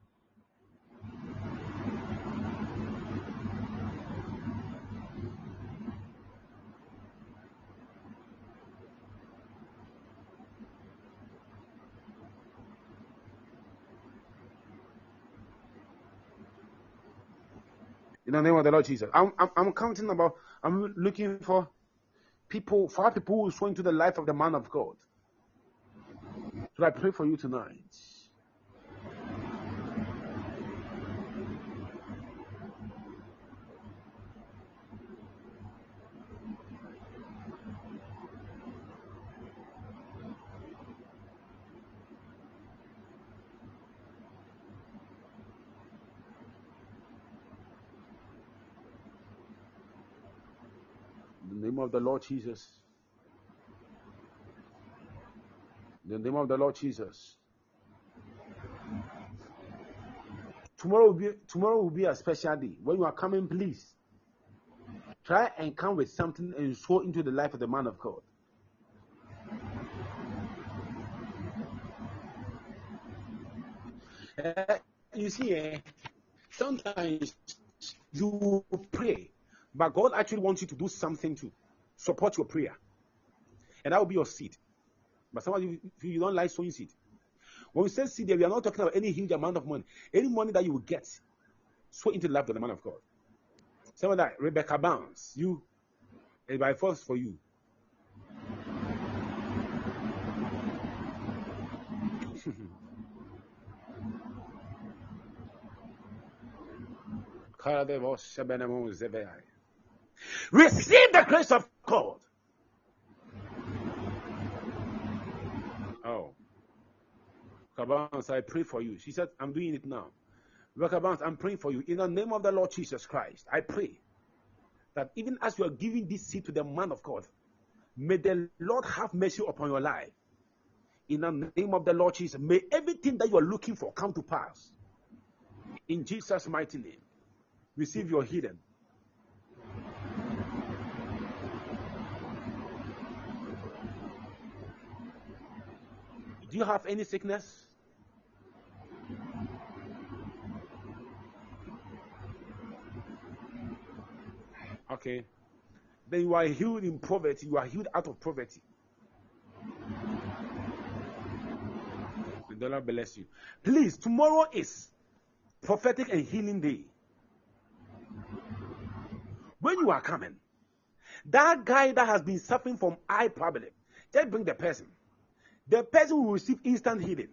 In 18.31 18.37
the 18.37 18.43
name 18.43 18.55
of 18.55 18.63
the 18.63 18.71
Lord 18.71 18.85
Jesus. 18.85 19.09
I'm, 19.13 19.33
I'm, 19.37 19.49
I'm 19.57 19.73
counting 19.73 20.09
about, 20.09 20.35
I'm 20.63 20.93
looking 20.95 21.37
for 21.39 21.67
people, 22.47 22.87
five 22.87 23.13
people 23.13 23.43
who 23.43 23.51
sow 23.51 23.65
into 23.65 23.83
the 23.83 23.91
life 23.91 24.17
of 24.17 24.25
the 24.25 24.33
man 24.33 24.55
of 24.55 24.69
God. 24.69 24.95
So 26.77 26.85
I 26.85 26.91
pray 26.91 27.11
for 27.11 27.25
you 27.25 27.35
tonight. 27.35 27.83
name 51.61 51.70
of 51.81 51.91
the 51.91 51.99
Lord 51.99 52.23
Jesus. 52.23 52.81
In 56.05 56.11
the 56.11 56.19
name 56.19 56.35
of 56.35 56.47
the 56.47 56.57
Lord 56.57 56.75
Jesus. 56.75 57.37
Tomorrow 60.77 61.07
will 61.07 61.13
be 61.13 61.29
tomorrow 61.47 61.77
will 61.81 61.91
be 61.91 62.05
a 62.05 62.15
special 62.15 62.55
day. 62.55 62.75
When 62.83 62.97
you 62.97 63.05
are 63.05 63.11
coming, 63.11 63.47
please 63.47 63.95
try 65.23 65.51
and 65.57 65.75
come 65.75 65.95
with 65.95 66.09
something 66.09 66.53
and 66.57 66.75
sow 66.75 67.01
into 67.01 67.21
the 67.23 67.31
life 67.31 67.53
of 67.53 67.59
the 67.59 67.67
man 67.67 67.87
of 67.87 67.99
God. 67.99 68.21
Eh, 74.37 74.77
you 75.13 75.29
see, 75.29 75.53
eh, 75.53 75.79
sometimes 76.49 77.35
you 78.13 78.65
pray, 78.91 79.29
but 79.75 79.93
God 79.93 80.13
actually 80.15 80.39
wants 80.39 80.61
you 80.61 80.67
to 80.69 80.75
do 80.75 80.87
something 80.87 81.35
to 81.35 81.51
support 82.01 82.35
your 82.37 82.47
prayer, 82.47 82.75
and 83.85 83.93
that 83.93 83.99
will 83.99 84.07
be 84.07 84.15
your 84.15 84.25
seed. 84.25 84.57
But 85.31 85.43
some 85.43 85.53
of 85.53 85.63
you, 85.63 85.79
you 86.01 86.19
don't 86.19 86.33
like 86.33 86.49
sowing 86.49 86.71
seed. 86.71 86.89
When 87.73 87.83
we 87.83 87.89
say 87.89 88.07
seed, 88.07 88.27
we 88.27 88.43
are 88.43 88.49
not 88.49 88.63
talking 88.63 88.81
about 88.81 88.95
any 88.95 89.11
huge 89.11 89.31
amount 89.31 89.57
of 89.57 89.67
money. 89.67 89.83
Any 90.13 90.27
money 90.27 90.51
that 90.51 90.65
you 90.65 90.73
will 90.73 90.79
get, 90.79 91.07
sow 91.91 92.09
into 92.09 92.27
the 92.27 92.33
life 92.33 92.49
of 92.49 92.55
the 92.55 92.59
man 92.59 92.71
of 92.71 92.81
God. 92.81 92.95
Some 93.93 94.11
of 94.11 94.17
that, 94.17 94.33
Rebecca 94.39 94.79
Bounce, 94.79 95.33
you, 95.35 95.61
and 96.49 96.59
by 96.59 96.73
force 96.73 97.03
for 97.03 97.15
you. 97.15 97.37
Receive 110.51 111.11
the 111.13 111.25
grace 111.27 111.51
of 111.51 111.70
God. 111.91 112.19
Oh. 116.05 116.33
Kabans, 117.77 118.29
I 118.29 118.39
pray 118.41 118.63
for 118.63 118.81
you. 118.81 118.97
She 118.97 119.11
said, 119.11 119.27
I'm 119.39 119.51
doing 119.51 119.75
it 119.75 119.85
now. 119.85 120.07
Kabans, 120.79 121.19
I'm 121.21 121.35
praying 121.35 121.57
for 121.57 121.71
you. 121.71 121.83
In 121.87 121.97
the 121.97 122.07
name 122.07 122.31
of 122.31 122.43
the 122.43 122.51
Lord 122.51 122.71
Jesus 122.71 123.05
Christ, 123.05 123.45
I 123.51 123.59
pray 123.59 123.99
that 124.95 125.11
even 125.15 125.37
as 125.41 125.59
you 125.59 125.65
are 125.65 125.69
giving 125.69 126.07
this 126.07 126.25
seed 126.25 126.45
to 126.45 126.53
the 126.53 126.63
man 126.63 126.93
of 126.93 127.03
God, 127.03 127.27
may 127.97 128.15
the 128.15 128.49
Lord 128.59 128.85
have 128.85 129.13
mercy 129.13 129.43
upon 129.45 129.69
your 129.69 129.81
life. 129.81 130.11
In 131.09 131.21
the 131.21 131.51
name 131.57 131.73
of 131.73 131.83
the 131.83 131.93
Lord 131.93 132.13
Jesus, 132.13 132.39
may 132.39 132.61
everything 132.71 133.17
that 133.17 133.29
you 133.29 133.37
are 133.37 133.43
looking 133.43 133.75
for 133.75 133.91
come 133.91 134.13
to 134.13 134.21
pass. 134.21 134.71
In 135.89 136.05
Jesus' 136.05 136.47
mighty 136.47 136.77
name, 136.77 137.01
receive 137.75 138.09
your 138.09 138.23
healing. 138.23 138.59
Do 146.51 146.57
you 146.57 146.65
have 146.65 146.85
any 146.85 147.05
sickness? 147.05 147.65
Okay. 154.91 155.23
Then 156.09 156.19
you 156.19 156.33
are 156.33 156.43
healed 156.43 156.83
in 156.83 156.99
poverty. 156.99 157.47
You 157.47 157.57
are 157.57 157.65
healed 157.65 157.87
out 157.95 158.07
of 158.09 158.19
poverty. 158.19 158.59
The 162.59 162.67
Lord 162.67 162.85
bless 162.85 163.17
you. 163.17 163.25
Please, 163.63 163.97
tomorrow 163.97 164.45
is 164.51 164.89
prophetic 165.61 166.11
and 166.11 166.27
healing 166.27 166.59
day. 166.59 166.81
When 169.61 169.79
you 169.79 169.89
are 169.89 170.01
coming, 170.01 170.35
that 171.27 171.63
guy 171.63 171.93
that 171.93 172.07
has 172.07 172.21
been 172.21 172.39
suffering 172.39 172.75
from 172.75 172.97
eye 173.07 173.29
problem, 173.29 173.67
just 174.11 174.29
bring 174.29 174.43
the 174.43 174.53
person. 174.53 174.87
The 175.67 175.83
person 175.83 176.23
will 176.23 176.33
receive 176.33 176.59
instant 176.63 177.01
healing. 177.03 177.29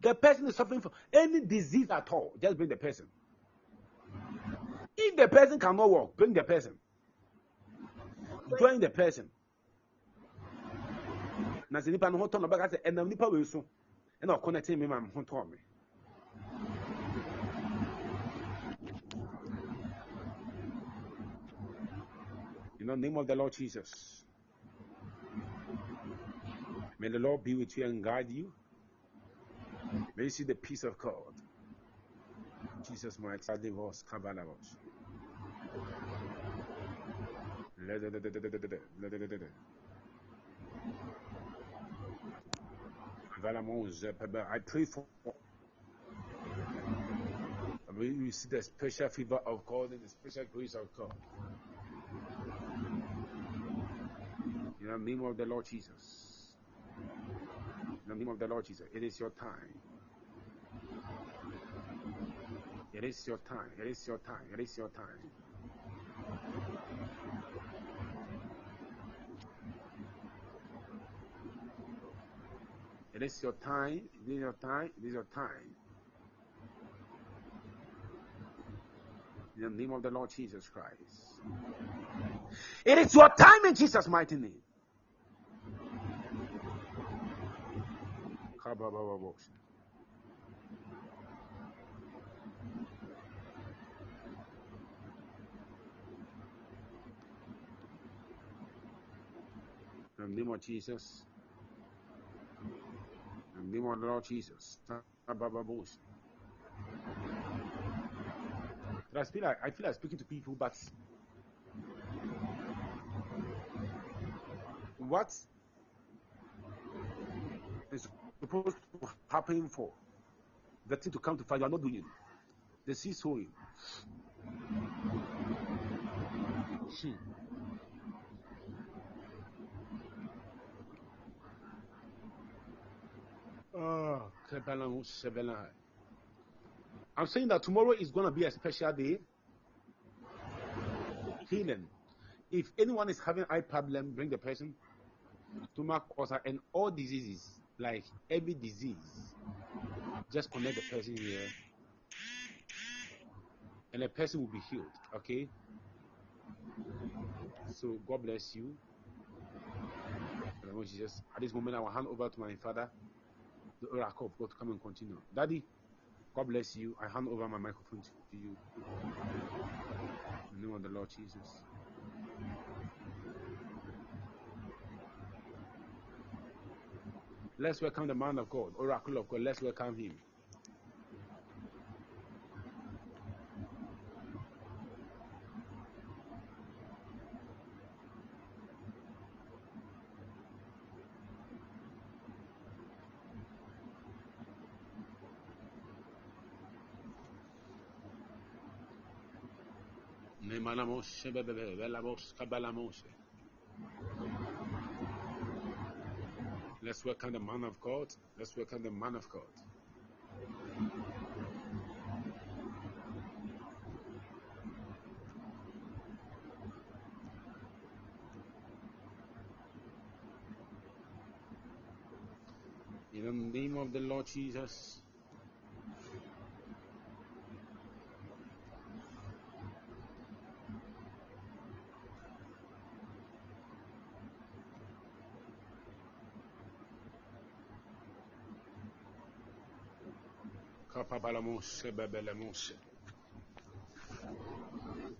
The 0.00 0.14
person 0.14 0.46
is 0.46 0.56
suffering 0.56 0.80
from 0.80 0.92
any 1.12 1.40
disease 1.40 1.90
at 1.90 2.10
all, 2.12 2.34
just 2.40 2.56
bring 2.56 2.68
the 2.68 2.76
person. 2.76 3.06
If 4.96 5.16
the 5.16 5.28
person 5.28 5.58
cannot 5.58 5.90
walk, 5.90 6.16
bring 6.16 6.32
the 6.32 6.42
person. 6.42 6.74
Join 8.58 8.80
the 8.80 8.90
person. 8.90 9.28
Na 11.70 11.80
sɛ 11.80 11.90
nipa 11.90 12.10
no 12.10 12.18
ho 12.18 12.28
tɔ 12.28 12.38
ɔbɛka 12.46 12.70
sɛ 12.72 12.82
ɛnam 12.84 13.08
nipa 13.08 13.26
ɛna 13.26 14.40
ɔkɔnɛte 14.40 14.78
me 14.78 14.86
ma 14.86 15.00
ho 15.00 15.22
tɔ 15.22 15.50
me. 15.50 15.58
In 22.78 22.86
the 22.86 22.96
name 22.96 23.16
of 23.16 23.26
the 23.26 23.34
Lord 23.34 23.52
Jesus. 23.52 24.25
May 26.98 27.08
the 27.08 27.18
Lord 27.18 27.44
be 27.44 27.54
with 27.54 27.76
you 27.76 27.84
and 27.86 28.02
guide 28.02 28.30
you. 28.30 28.52
May 30.16 30.24
you 30.24 30.30
see 30.30 30.44
the 30.44 30.54
peace 30.54 30.84
of 30.84 30.98
God. 30.98 31.34
Jesus 32.88 33.18
might 33.18 33.46
divorce 33.62 34.04
Kabalabos. 34.10 34.76
I 44.50 44.58
pray 44.60 44.84
for 44.86 45.06
you 48.00 48.30
see 48.32 48.48
the 48.48 48.62
special 48.62 49.08
favor 49.08 49.36
of 49.46 49.64
God 49.66 49.92
and 49.92 50.02
the 50.02 50.08
special 50.08 50.44
grace 50.52 50.74
of 50.74 50.92
God. 50.96 51.12
In 54.80 54.88
the 54.88 54.98
name 54.98 55.22
of 55.24 55.36
the 55.36 55.46
Lord 55.46 55.66
Jesus. 55.66 56.25
In 57.90 58.08
the 58.08 58.14
name 58.16 58.28
of 58.28 58.38
the 58.38 58.46
Lord 58.48 58.66
Jesus. 58.66 58.86
It 58.94 59.02
is 59.02 59.20
your 59.20 59.30
time. 59.30 59.74
It 62.92 63.04
is 63.04 63.26
your 63.26 63.38
time. 63.38 63.70
It 63.78 63.86
is 63.88 64.06
your 64.06 64.18
time. 64.18 64.46
It 64.52 64.60
is 64.60 64.76
your 64.76 64.88
time. 64.88 65.06
It 73.14 73.22
is 73.22 73.42
your 73.42 73.52
time. 73.52 74.02
It 74.22 74.30
is 74.30 74.40
your 74.40 74.52
time. 74.52 74.90
It 74.98 75.06
is 75.06 75.12
your 75.14 75.26
time. 75.34 75.76
In 79.56 79.62
the 79.62 79.70
name 79.70 79.92
of 79.92 80.02
the 80.02 80.10
Lord 80.10 80.30
Jesus 80.30 80.68
Christ. 80.68 81.40
It 82.84 82.98
is 82.98 83.14
your 83.14 83.30
time 83.30 83.64
in 83.66 83.74
Jesus' 83.74 84.08
mighty 84.08 84.36
name. 84.36 84.62
Kabababosh. 88.66 89.48
In 100.18 100.34
the 100.34 100.40
name 100.40 100.50
of 100.52 100.60
Jesus. 100.60 101.22
In 103.54 103.70
the 103.70 103.76
name 103.78 103.86
of 103.86 104.00
the 104.00 104.06
Lord 104.06 104.24
Jesus. 104.24 104.78
Kabababosh. 105.28 105.98
I 109.14 109.24
feel 109.24 109.42
like 109.42 109.58
I 109.64 109.70
feel 109.70 109.86
like 109.86 109.94
speaking 109.94 110.18
to 110.18 110.24
people, 110.24 110.56
but 110.58 110.76
what 114.98 115.32
is 117.92 118.08
supposed 118.40 118.76
to 119.00 119.08
happen 119.28 119.68
for 119.68 119.92
the 120.86 120.96
thing 120.96 121.12
to 121.12 121.18
come 121.18 121.36
to 121.36 121.44
fire? 121.44 121.58
You 121.58 121.64
are 121.64 121.70
not 121.70 121.80
doing 121.80 121.96
it. 121.96 122.04
The 122.86 122.94
seed 122.94 123.16
sowing. 123.16 123.48
I'm 137.18 137.26
saying 137.26 137.48
that 137.48 137.62
tomorrow 137.62 137.92
is 137.92 138.10
going 138.10 138.26
to 138.26 138.32
be 138.32 138.44
a 138.44 138.50
special 138.50 138.92
day. 138.92 139.18
Healing. 141.50 141.86
If 142.50 142.66
anyone 142.78 143.08
is 143.08 143.18
having 143.20 143.44
eye 143.50 143.60
problem, 143.60 144.12
bring 144.12 144.30
the 144.30 144.38
person. 144.38 144.74
Stomach 145.72 146.04
ulcer 146.18 146.40
and 146.44 146.58
all 146.72 146.90
diseases, 146.90 147.48
like 147.78 148.04
every 148.30 148.54
disease, 148.54 149.34
just 150.32 150.50
connect 150.50 150.76
the 150.76 150.82
person 150.96 151.16
here, 151.16 151.48
and 153.92 154.02
the 154.02 154.08
person 154.08 154.40
will 154.40 154.48
be 154.48 154.60
healed. 154.70 154.84
Okay. 155.14 155.48
So 157.68 157.98
God 158.06 158.22
bless 158.22 158.54
you. 158.54 158.76
In 160.62 160.68
the 160.68 160.72
name 160.72 160.80
of 160.82 160.88
Jesus. 160.88 161.22
At 161.36 161.42
this 161.42 161.54
moment, 161.54 161.76
I 161.76 161.80
will 161.80 161.90
hand 161.90 162.06
over 162.08 162.28
to 162.28 162.40
my 162.40 162.54
father, 162.56 162.90
the 163.80 163.88
oracle 163.88 164.26
of 164.26 164.38
God, 164.38 164.50
to 164.50 164.56
come 164.58 164.70
and 164.70 164.80
continue. 164.80 165.20
Daddy, 165.34 165.62
God 166.34 166.48
bless 166.48 166.76
you. 166.76 166.96
I 167.02 167.08
hand 167.12 167.28
over 167.28 167.48
my 167.48 167.58
microphone 167.58 168.02
to 168.02 168.36
you. 168.36 168.56
In 170.52 170.60
the 170.60 170.66
name 170.66 170.76
of 170.76 170.82
the 170.82 170.88
Lord 170.88 171.08
Jesus. 171.10 171.62
Let's 177.58 177.80
welcome 177.80 178.06
the 178.06 178.14
man 178.14 178.38
of 178.38 178.50
God, 178.50 178.74
oracle 178.78 179.16
of 179.16 179.28
God. 179.28 179.40
Let's 179.40 179.62
welcome 179.62 179.96
him. 179.96 180.12
Nemanamoshe 200.44 201.32
bebebe, 201.32 201.76
velamos, 201.76 202.34
kabalamoshe. 202.38 203.25
Let's 206.86 207.04
work 207.04 207.24
on 207.24 207.32
the 207.32 207.40
man 207.40 207.64
of 207.64 207.80
God. 207.80 208.14
Let's 208.38 208.56
work 208.56 208.72
on 208.72 208.80
the 208.80 208.92
man 208.92 209.16
of 209.16 209.28
God. 209.28 209.42
In 223.12 223.24
the 223.24 223.32
name 223.32 223.76
of 223.76 223.92
the 223.92 223.98
Lord 223.98 224.26
Jesus. 224.26 225.02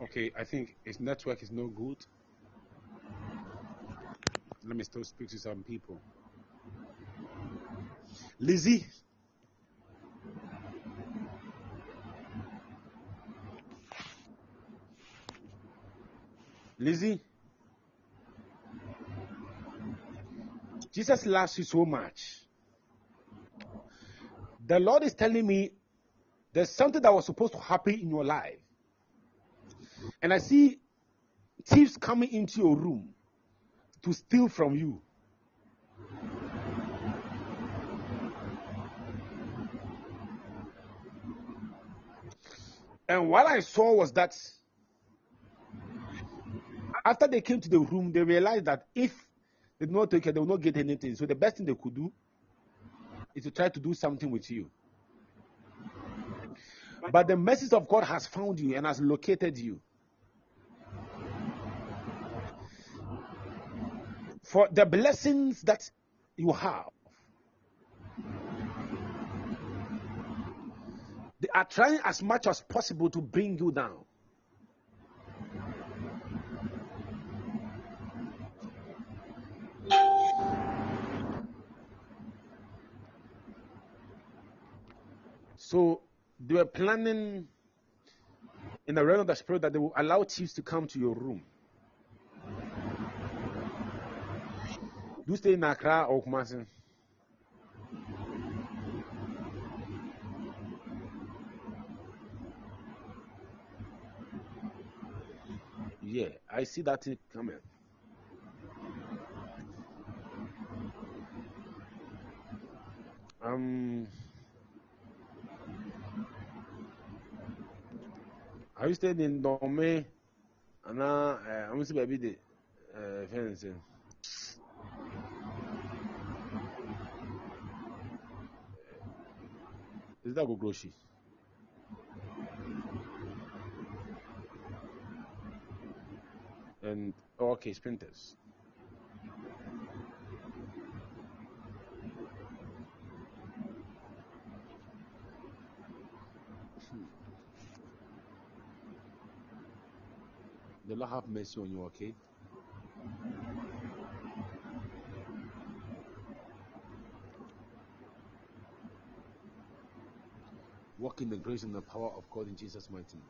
Okay, 0.00 0.30
I 0.36 0.44
think 0.44 0.76
his 0.84 1.00
network 1.00 1.42
is 1.42 1.50
no 1.50 1.68
good. 1.68 1.96
Let 4.64 4.76
me 4.76 4.84
still 4.84 5.04
speak 5.04 5.30
to 5.30 5.38
some 5.38 5.64
people. 5.64 6.00
Lizzie. 8.38 8.86
Lizzie. 16.78 17.20
Jesus 20.92 21.26
loves 21.26 21.58
you 21.58 21.64
so 21.64 21.84
much. 21.84 22.42
The 24.66 24.78
Lord 24.80 25.02
is 25.04 25.14
telling 25.14 25.46
me 25.46 25.72
there's 26.56 26.70
something 26.70 27.02
that 27.02 27.12
was 27.12 27.26
supposed 27.26 27.52
to 27.52 27.58
happen 27.58 27.92
in 27.92 28.08
your 28.08 28.24
life. 28.24 28.56
And 30.22 30.32
I 30.32 30.38
see 30.38 30.80
thieves 31.66 31.98
coming 31.98 32.32
into 32.32 32.62
your 32.62 32.74
room 32.74 33.10
to 34.00 34.14
steal 34.14 34.48
from 34.48 34.74
you. 34.74 35.02
And 43.06 43.28
what 43.28 43.44
I 43.44 43.60
saw 43.60 43.92
was 43.92 44.10
that 44.12 44.34
after 47.04 47.28
they 47.28 47.42
came 47.42 47.60
to 47.60 47.68
the 47.68 47.80
room, 47.80 48.12
they 48.12 48.22
realized 48.22 48.64
that 48.64 48.86
if 48.94 49.26
they 49.78 49.84
do 49.84 49.92
not 49.92 50.10
take 50.10 50.22
care, 50.22 50.32
they 50.32 50.40
will 50.40 50.46
not 50.46 50.62
get 50.62 50.78
anything. 50.78 51.14
So 51.16 51.26
the 51.26 51.34
best 51.34 51.58
thing 51.58 51.66
they 51.66 51.74
could 51.74 51.94
do 51.94 52.10
is 53.34 53.44
to 53.44 53.50
try 53.50 53.68
to 53.68 53.78
do 53.78 53.92
something 53.92 54.30
with 54.30 54.50
you. 54.50 54.70
But 57.12 57.28
the 57.28 57.36
message 57.36 57.72
of 57.72 57.88
God 57.88 58.04
has 58.04 58.26
found 58.26 58.58
you 58.60 58.76
and 58.76 58.86
has 58.86 59.00
located 59.00 59.56
you. 59.58 59.80
For 64.42 64.68
the 64.70 64.86
blessings 64.86 65.62
that 65.62 65.90
you 66.36 66.52
have, 66.52 66.90
they 71.40 71.48
are 71.54 71.64
trying 71.64 71.98
as 72.04 72.22
much 72.22 72.46
as 72.46 72.60
possible 72.62 73.10
to 73.10 73.20
bring 73.20 73.58
you 73.58 73.72
down. 73.72 74.04
So 85.56 86.02
they 86.46 86.54
were 86.54 86.64
planning 86.64 87.48
in 88.86 88.94
the 88.94 89.04
realm 89.04 89.20
of 89.20 89.26
the 89.26 89.34
spirit 89.34 89.62
that 89.62 89.72
they 89.72 89.78
will 89.78 89.92
allow 89.96 90.22
thieves 90.22 90.52
to 90.54 90.62
come 90.62 90.86
to 90.86 90.98
your 90.98 91.14
room. 91.14 91.42
Do 95.26 95.32
you 95.32 95.36
stay 95.36 95.54
in 95.54 95.64
Accra 95.64 96.04
or 96.04 96.22
Kumasi? 96.24 96.64
Yeah, 106.00 106.28
I 106.48 106.62
see 106.62 106.82
that 106.82 107.02
thing 107.02 107.18
coming. 107.32 107.56
Um, 113.42 114.06
are 118.78 118.88
you 118.88 118.94
staying 118.94 119.20
in 119.20 119.42
Dome? 119.42 120.04
And 120.86 121.02
uh, 121.02 121.36
I'm 121.46 121.72
going 121.72 121.84
see 121.84 121.94
baby 121.94 122.16
the 122.16 122.36
fencing. 123.30 123.80
Is 130.24 130.34
that 130.34 130.44
Gogloshi? 130.44 130.90
And 136.82 137.14
oh, 137.38 137.50
okay, 137.52 137.72
sprinters. 137.72 138.36
Lord 150.96 151.12
have 151.12 151.28
mercy 151.28 151.60
on 151.60 151.70
you, 151.70 151.84
okay? 151.86 152.16
Walk 160.98 161.22
in 161.22 161.30
the 161.30 161.38
grace 161.38 161.64
and 161.64 161.74
the 161.74 161.82
power 161.82 162.10
of 162.16 162.30
God 162.30 162.48
in 162.48 162.56
Jesus' 162.56 162.90
mighty 162.90 163.18
name. 163.18 163.26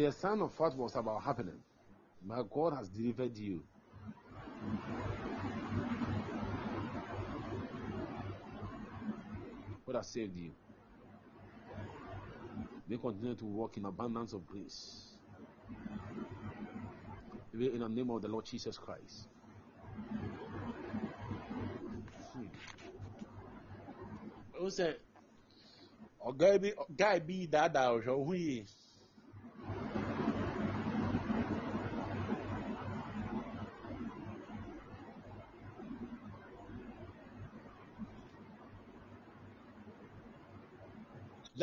It 0.00 0.04
is 0.04 0.14
a 0.16 0.18
sign 0.18 0.40
of 0.40 0.58
what 0.58 0.74
was 0.78 0.96
about 0.96 1.22
happening. 1.22 1.60
But 2.22 2.44
God 2.44 2.72
has 2.74 2.88
delivered 2.88 3.36
you. 3.36 3.62
God 9.86 9.96
has 9.96 10.08
saved 10.08 10.38
you. 10.38 10.52
May 12.88 12.96
continue 12.96 13.34
to 13.34 13.44
walk 13.44 13.76
in 13.76 13.84
abundance 13.84 14.32
of 14.32 14.46
grace. 14.46 15.10
Even 17.52 17.74
in 17.74 17.80
the 17.80 17.88
name 17.90 18.08
of 18.08 18.22
the 18.22 18.28
Lord 18.28 18.46
Jesus 18.46 18.78
Christ. 18.78 19.28
Hmm. 22.32 22.46
Ó 24.60 24.70
sẹ 24.70 24.96
ọ̀gá 26.20 26.58
bi 26.62 26.72
guy 26.96 27.20
bi 27.20 27.46
daadaa 27.46 27.92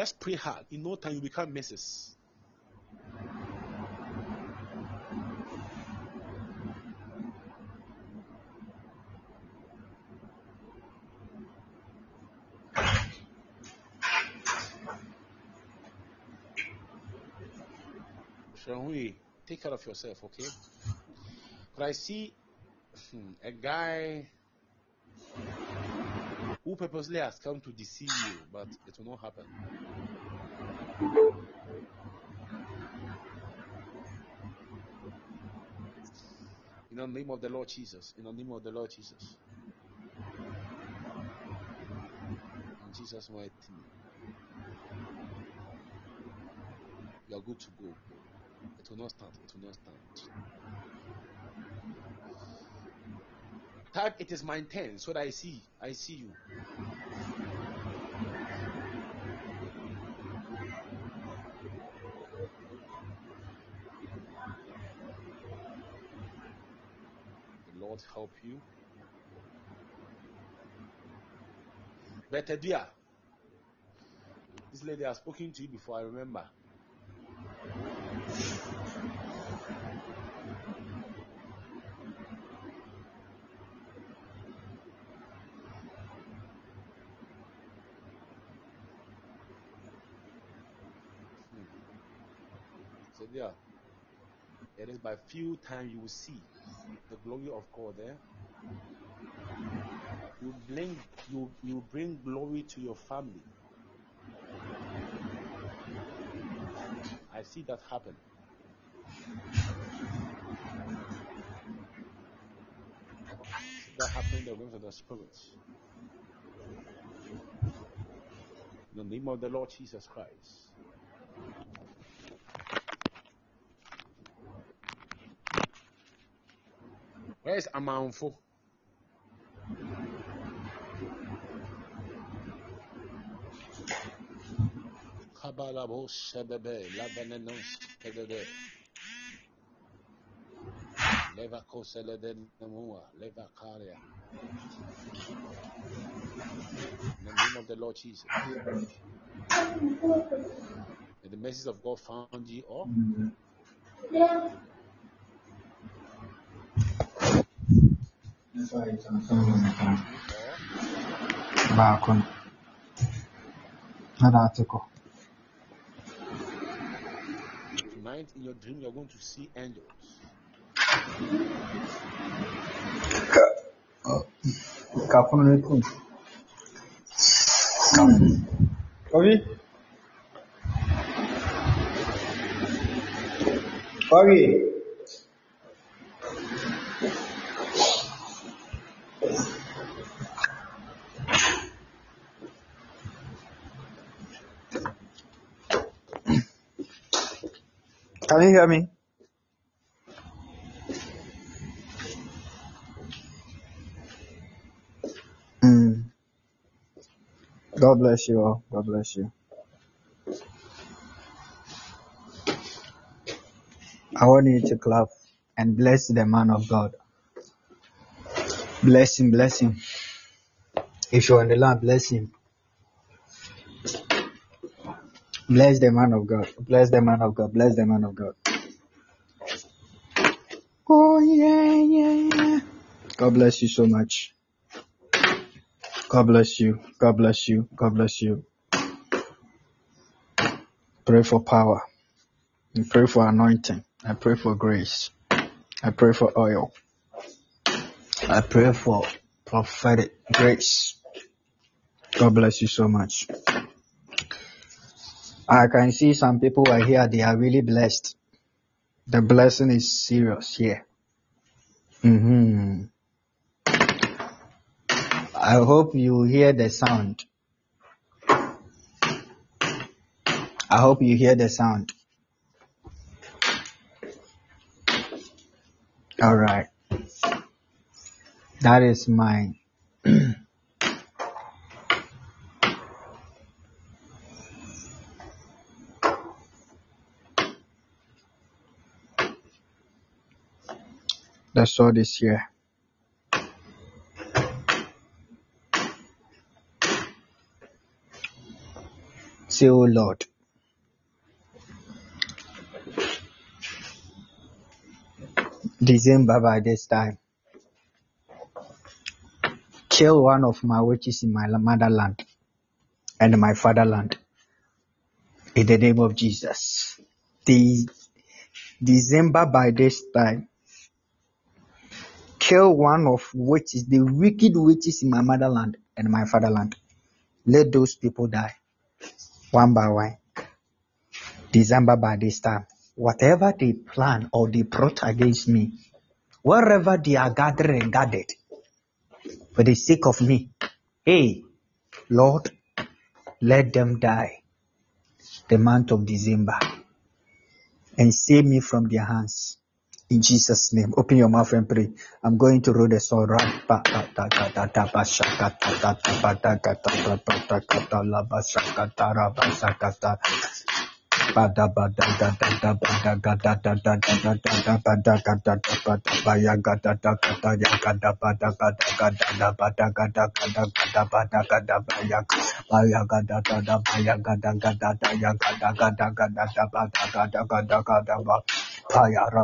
Let's 0.07 0.15
pray 0.23 0.35
hard. 0.35 0.63
In 0.71 0.83
no 0.83 0.95
time, 0.95 1.15
you 1.15 1.19
become 1.19 1.51
Mrs. 1.51 2.11
Shanhui, 18.65 19.15
take 19.45 19.61
care 19.61 19.73
of 19.73 19.85
yourself, 19.85 20.23
okay? 20.23 20.45
But 21.75 21.83
I 21.83 21.91
see 21.91 22.33
hmm, 23.11 23.31
a 23.43 23.51
guy 23.51 24.29
who 26.67 26.75
purposely 26.75 27.19
has 27.19 27.39
come 27.39 27.61
to 27.61 27.71
deceive 27.71 28.17
you, 28.17 28.45
but 28.51 28.67
it 28.85 28.97
will 28.99 29.05
not 29.05 29.21
happen. 29.21 29.45
In 36.91 36.97
the 36.97 37.07
name 37.07 37.31
of 37.31 37.39
the 37.41 37.49
Lord 37.49 37.69
Jesus, 37.69 38.13
in 38.17 38.25
the 38.25 38.33
name 38.33 38.51
of 38.51 38.63
the 38.63 38.71
Lord 38.71 38.89
Jesus. 38.91 39.37
In 42.85 42.91
Jesus' 42.93 43.29
mighty 43.29 43.51
name. 43.69 43.93
You 47.27 47.37
are 47.37 47.41
good 47.41 47.59
to 47.61 47.71
go. 47.71 47.97
It 48.77 48.89
will 48.89 48.97
not 48.97 49.11
stand. 49.11 49.39
It 49.41 49.51
will 49.55 49.67
not 49.67 49.75
stand. 49.75 49.97
Type 53.93 54.15
it 54.19 54.31
is 54.31 54.43
my 54.43 54.61
turn 54.61 54.97
so 54.99 55.13
that 55.13 55.21
I 55.21 55.29
see. 55.31 55.61
I 55.81 55.91
see 55.93 56.13
you. 56.13 56.31
The 67.73 67.85
Lord 67.85 68.01
help 68.13 68.31
you. 68.43 68.61
Better 72.29 72.57
dear. 72.57 72.85
This 74.71 74.83
lady 74.83 75.03
has 75.05 75.17
spoken 75.17 75.51
to 75.53 75.61
you 75.63 75.69
before, 75.69 75.97
I 75.97 76.01
remember. 76.01 76.43
So 93.17 93.25
there, 93.33 93.49
it 94.77 94.89
is 94.89 94.99
by 94.99 95.15
few 95.29 95.57
times 95.57 95.91
you 95.93 96.01
will 96.01 96.09
see 96.09 96.43
the 97.09 97.17
glory 97.17 97.49
of 97.49 97.71
God 97.71 97.97
there. 97.97 98.19
You 100.39 100.53
bring 100.53 101.03
you 101.27 101.55
you 101.61 101.81
bring 101.81 102.21
glory 102.23 102.63
to 102.63 102.81
your 102.81 102.95
family. 102.95 103.43
I 107.31 107.43
see 107.43 107.63
that 107.63 107.81
happen. 107.89 108.17
That 113.97 114.09
happen 114.09 114.39
in 114.39 114.45
the 114.45 114.55
realms 114.55 114.75
of 114.75 114.81
the 114.83 114.91
spirits. 114.91 115.57
In 118.91 118.97
the 118.99 119.03
name 119.05 119.27
of 119.29 119.41
the 119.41 119.49
Lord 119.49 119.69
Jesus 119.71 120.07
Christ. 120.07 120.66
Where 127.57 127.59
is 127.59 127.69
Amanfo? 127.73 128.35
Kabalabo 135.35 136.07
Sebebe, 136.09 136.87
Labaneno 136.97 137.51
Sebebe. 138.03 138.45
Leva 141.35 141.65
Koseleden 141.71 142.47
Namua, 142.61 143.03
Leva 143.19 143.49
Karia. 143.57 143.97
In 147.19 147.25
the 147.27 147.33
name 147.33 147.57
of 147.57 147.67
the 147.67 147.75
Lord 147.75 147.97
Jesus. 147.97 148.25
May 151.23 151.29
the 151.29 151.37
message 151.37 151.67
of 151.67 151.81
God 151.81 151.99
found 152.01 152.47
you 152.47 152.63
all. 152.63 152.93
Baako 161.77 162.09
no 162.13 162.23
na 164.33 164.39
ate 164.45 164.63
kɔ 164.71 164.79
Tonight 167.93 168.29
in 168.35 168.43
your 168.43 168.53
dream, 168.53 168.79
you're 168.81 168.91
going 168.91 169.07
to 169.07 169.19
see 169.19 169.49
angels. 169.55 169.97
kapono 175.11 175.43
no 175.43 175.57
kum 175.65 175.81
obi 179.13 179.33
obi 184.11 184.37
Can 198.37 198.49
you 198.49 198.53
hear 198.53 198.67
me? 198.67 198.87
Mm. 205.63 206.03
God 207.79 207.97
bless 207.97 208.27
you 208.27 208.39
all. 208.41 208.63
God 208.71 208.85
bless 208.85 209.15
you. 209.15 209.31
I 214.15 214.27
want 214.27 214.45
you 214.45 214.61
to 214.67 214.77
clap 214.77 215.07
and 215.57 215.75
bless 215.75 216.09
the 216.09 216.27
man 216.27 216.51
of 216.51 216.69
God. 216.69 216.93
Bless 218.83 219.19
him, 219.19 219.31
bless 219.31 219.57
him. 219.61 219.77
If 221.11 221.27
you're 221.27 221.41
in 221.41 221.47
the 221.47 221.55
land, 221.55 221.81
bless 221.81 222.09
him. 222.11 222.31
Bless 225.49 225.79
the 225.79 225.91
man 225.91 226.13
of 226.13 226.27
God. 226.27 226.47
Bless 226.59 226.89
the 226.89 227.01
man 227.01 227.21
of 227.21 227.33
God. 227.33 227.53
Bless 227.53 227.75
the 227.75 227.85
man 227.85 228.03
of 228.03 228.15
God. 228.15 228.33
Oh, 230.89 231.19
yeah, 231.19 231.73
yeah, 231.73 232.35
yeah. 232.35 232.59
God 233.15 233.33
bless 233.33 233.61
you 233.61 233.67
so 233.67 233.85
much. 233.85 234.33
God 236.09 236.27
bless 236.27 236.59
you. 236.59 236.79
God 236.99 237.17
bless 237.17 237.47
you. 237.47 237.67
God 237.75 237.95
bless 237.95 238.21
you. 238.21 238.45
Pray 241.05 241.23
for 241.23 241.41
power. 241.41 241.81
And 242.75 242.89
pray 242.89 243.05
for 243.07 243.27
anointing. 243.27 243.83
I 244.05 244.13
pray 244.13 244.35
for 244.35 244.55
grace. 244.55 245.09
I 245.81 245.91
pray 245.91 246.13
for 246.13 246.37
oil. 246.37 246.73
I 248.27 248.41
pray 248.41 248.73
for 248.73 249.03
prophetic 249.45 250.13
grace. 250.31 250.95
God 252.17 252.35
bless 252.35 252.61
you 252.61 252.67
so 252.67 252.87
much. 252.87 253.27
I 255.47 255.67
can 255.67 255.91
see 255.91 256.13
some 256.13 256.39
people 256.39 256.69
are 256.69 256.83
here, 256.83 257.07
they 257.07 257.21
are 257.21 257.37
really 257.37 257.61
blessed. 257.61 258.15
The 259.07 259.21
blessing 259.21 259.71
is 259.71 259.91
serious 259.91 260.55
here. 260.57 260.85
hmm 262.01 262.83
I 265.35 265.53
hope 265.55 265.95
you 265.95 266.23
hear 266.23 266.51
the 266.51 266.69
sound. 266.69 267.23
I 270.69 270.79
hope 270.81 271.01
you 271.01 271.15
hear 271.15 271.35
the 271.35 271.47
sound. 271.47 271.93
All 276.21 276.35
right. 276.35 276.67
That 278.61 278.83
is 278.83 279.07
mine. 279.07 279.59
the 291.57 291.65
sword 291.65 291.97
is 291.97 292.15
here. 292.15 292.43
Say, 299.47 299.69
Oh 299.69 299.87
Lord, 299.89 300.23
December 305.81 306.39
by 306.41 306.59
this 306.59 306.85
time, 306.85 307.17
kill 309.89 310.23
one 310.23 310.43
of 310.43 310.63
my 310.63 310.79
witches 310.81 311.23
in 311.23 311.33
my 311.33 311.47
motherland 311.47 312.23
and 313.19 313.35
my 313.41 313.55
fatherland. 313.55 314.15
In 315.55 315.65
the 315.65 315.79
name 315.79 315.97
of 315.97 316.13
Jesus. 316.13 317.01
The 317.45 317.89
December 318.83 319.47
by 319.47 319.71
this 319.71 320.03
time, 320.13 320.49
kill 322.47 322.77
one 322.77 323.05
of 323.07 323.29
witches, 323.33 323.87
the 323.87 323.99
wicked 323.99 324.53
witches 324.55 325.03
in 325.03 325.09
my 325.09 325.21
motherland 325.21 325.75
and 325.97 326.09
my 326.09 326.23
fatherland. 326.23 326.75
Let 327.45 327.73
those 327.73 327.95
people 327.95 328.27
die 328.27 328.55
one 329.51 329.73
by 329.73 329.87
one. 329.89 330.17
December 331.51 331.97
by 331.97 332.15
this 332.15 332.39
time, 332.39 332.65
whatever 332.95 333.53
they 333.57 333.73
plan 333.73 334.29
or 334.31 334.49
they 334.49 334.63
plot 334.63 334.99
against 335.03 335.49
me, 335.49 335.73
wherever 336.41 336.97
they 336.97 337.15
are 337.15 337.33
gathered 337.33 337.69
and 337.69 337.91
gathered, 337.91 338.31
for 339.53 339.63
the 339.63 339.75
sake 339.75 340.05
of 340.05 340.21
me, 340.21 340.49
hey, 341.03 341.43
Lord, 342.09 342.49
let 343.41 343.73
them 343.73 343.99
die 343.99 344.43
the 345.49 345.57
month 345.57 345.91
of 345.91 346.05
December 346.05 346.59
and 347.97 348.13
save 348.13 348.45
me 348.45 348.61
from 348.61 348.87
their 348.87 349.03
hands. 349.03 349.57
In 350.09 350.21
Jesus' 350.21 350.71
name, 350.71 350.93
open 350.95 351.17
your 351.17 351.27
mouth 351.27 351.51
and 351.51 351.67
pray. 351.67 351.91
I'm 352.23 352.37
going 352.37 352.61
to 352.61 352.71
roll 352.71 352.87
the 352.87 352.99
sword. 352.99 353.31
Payada 378.89 379.43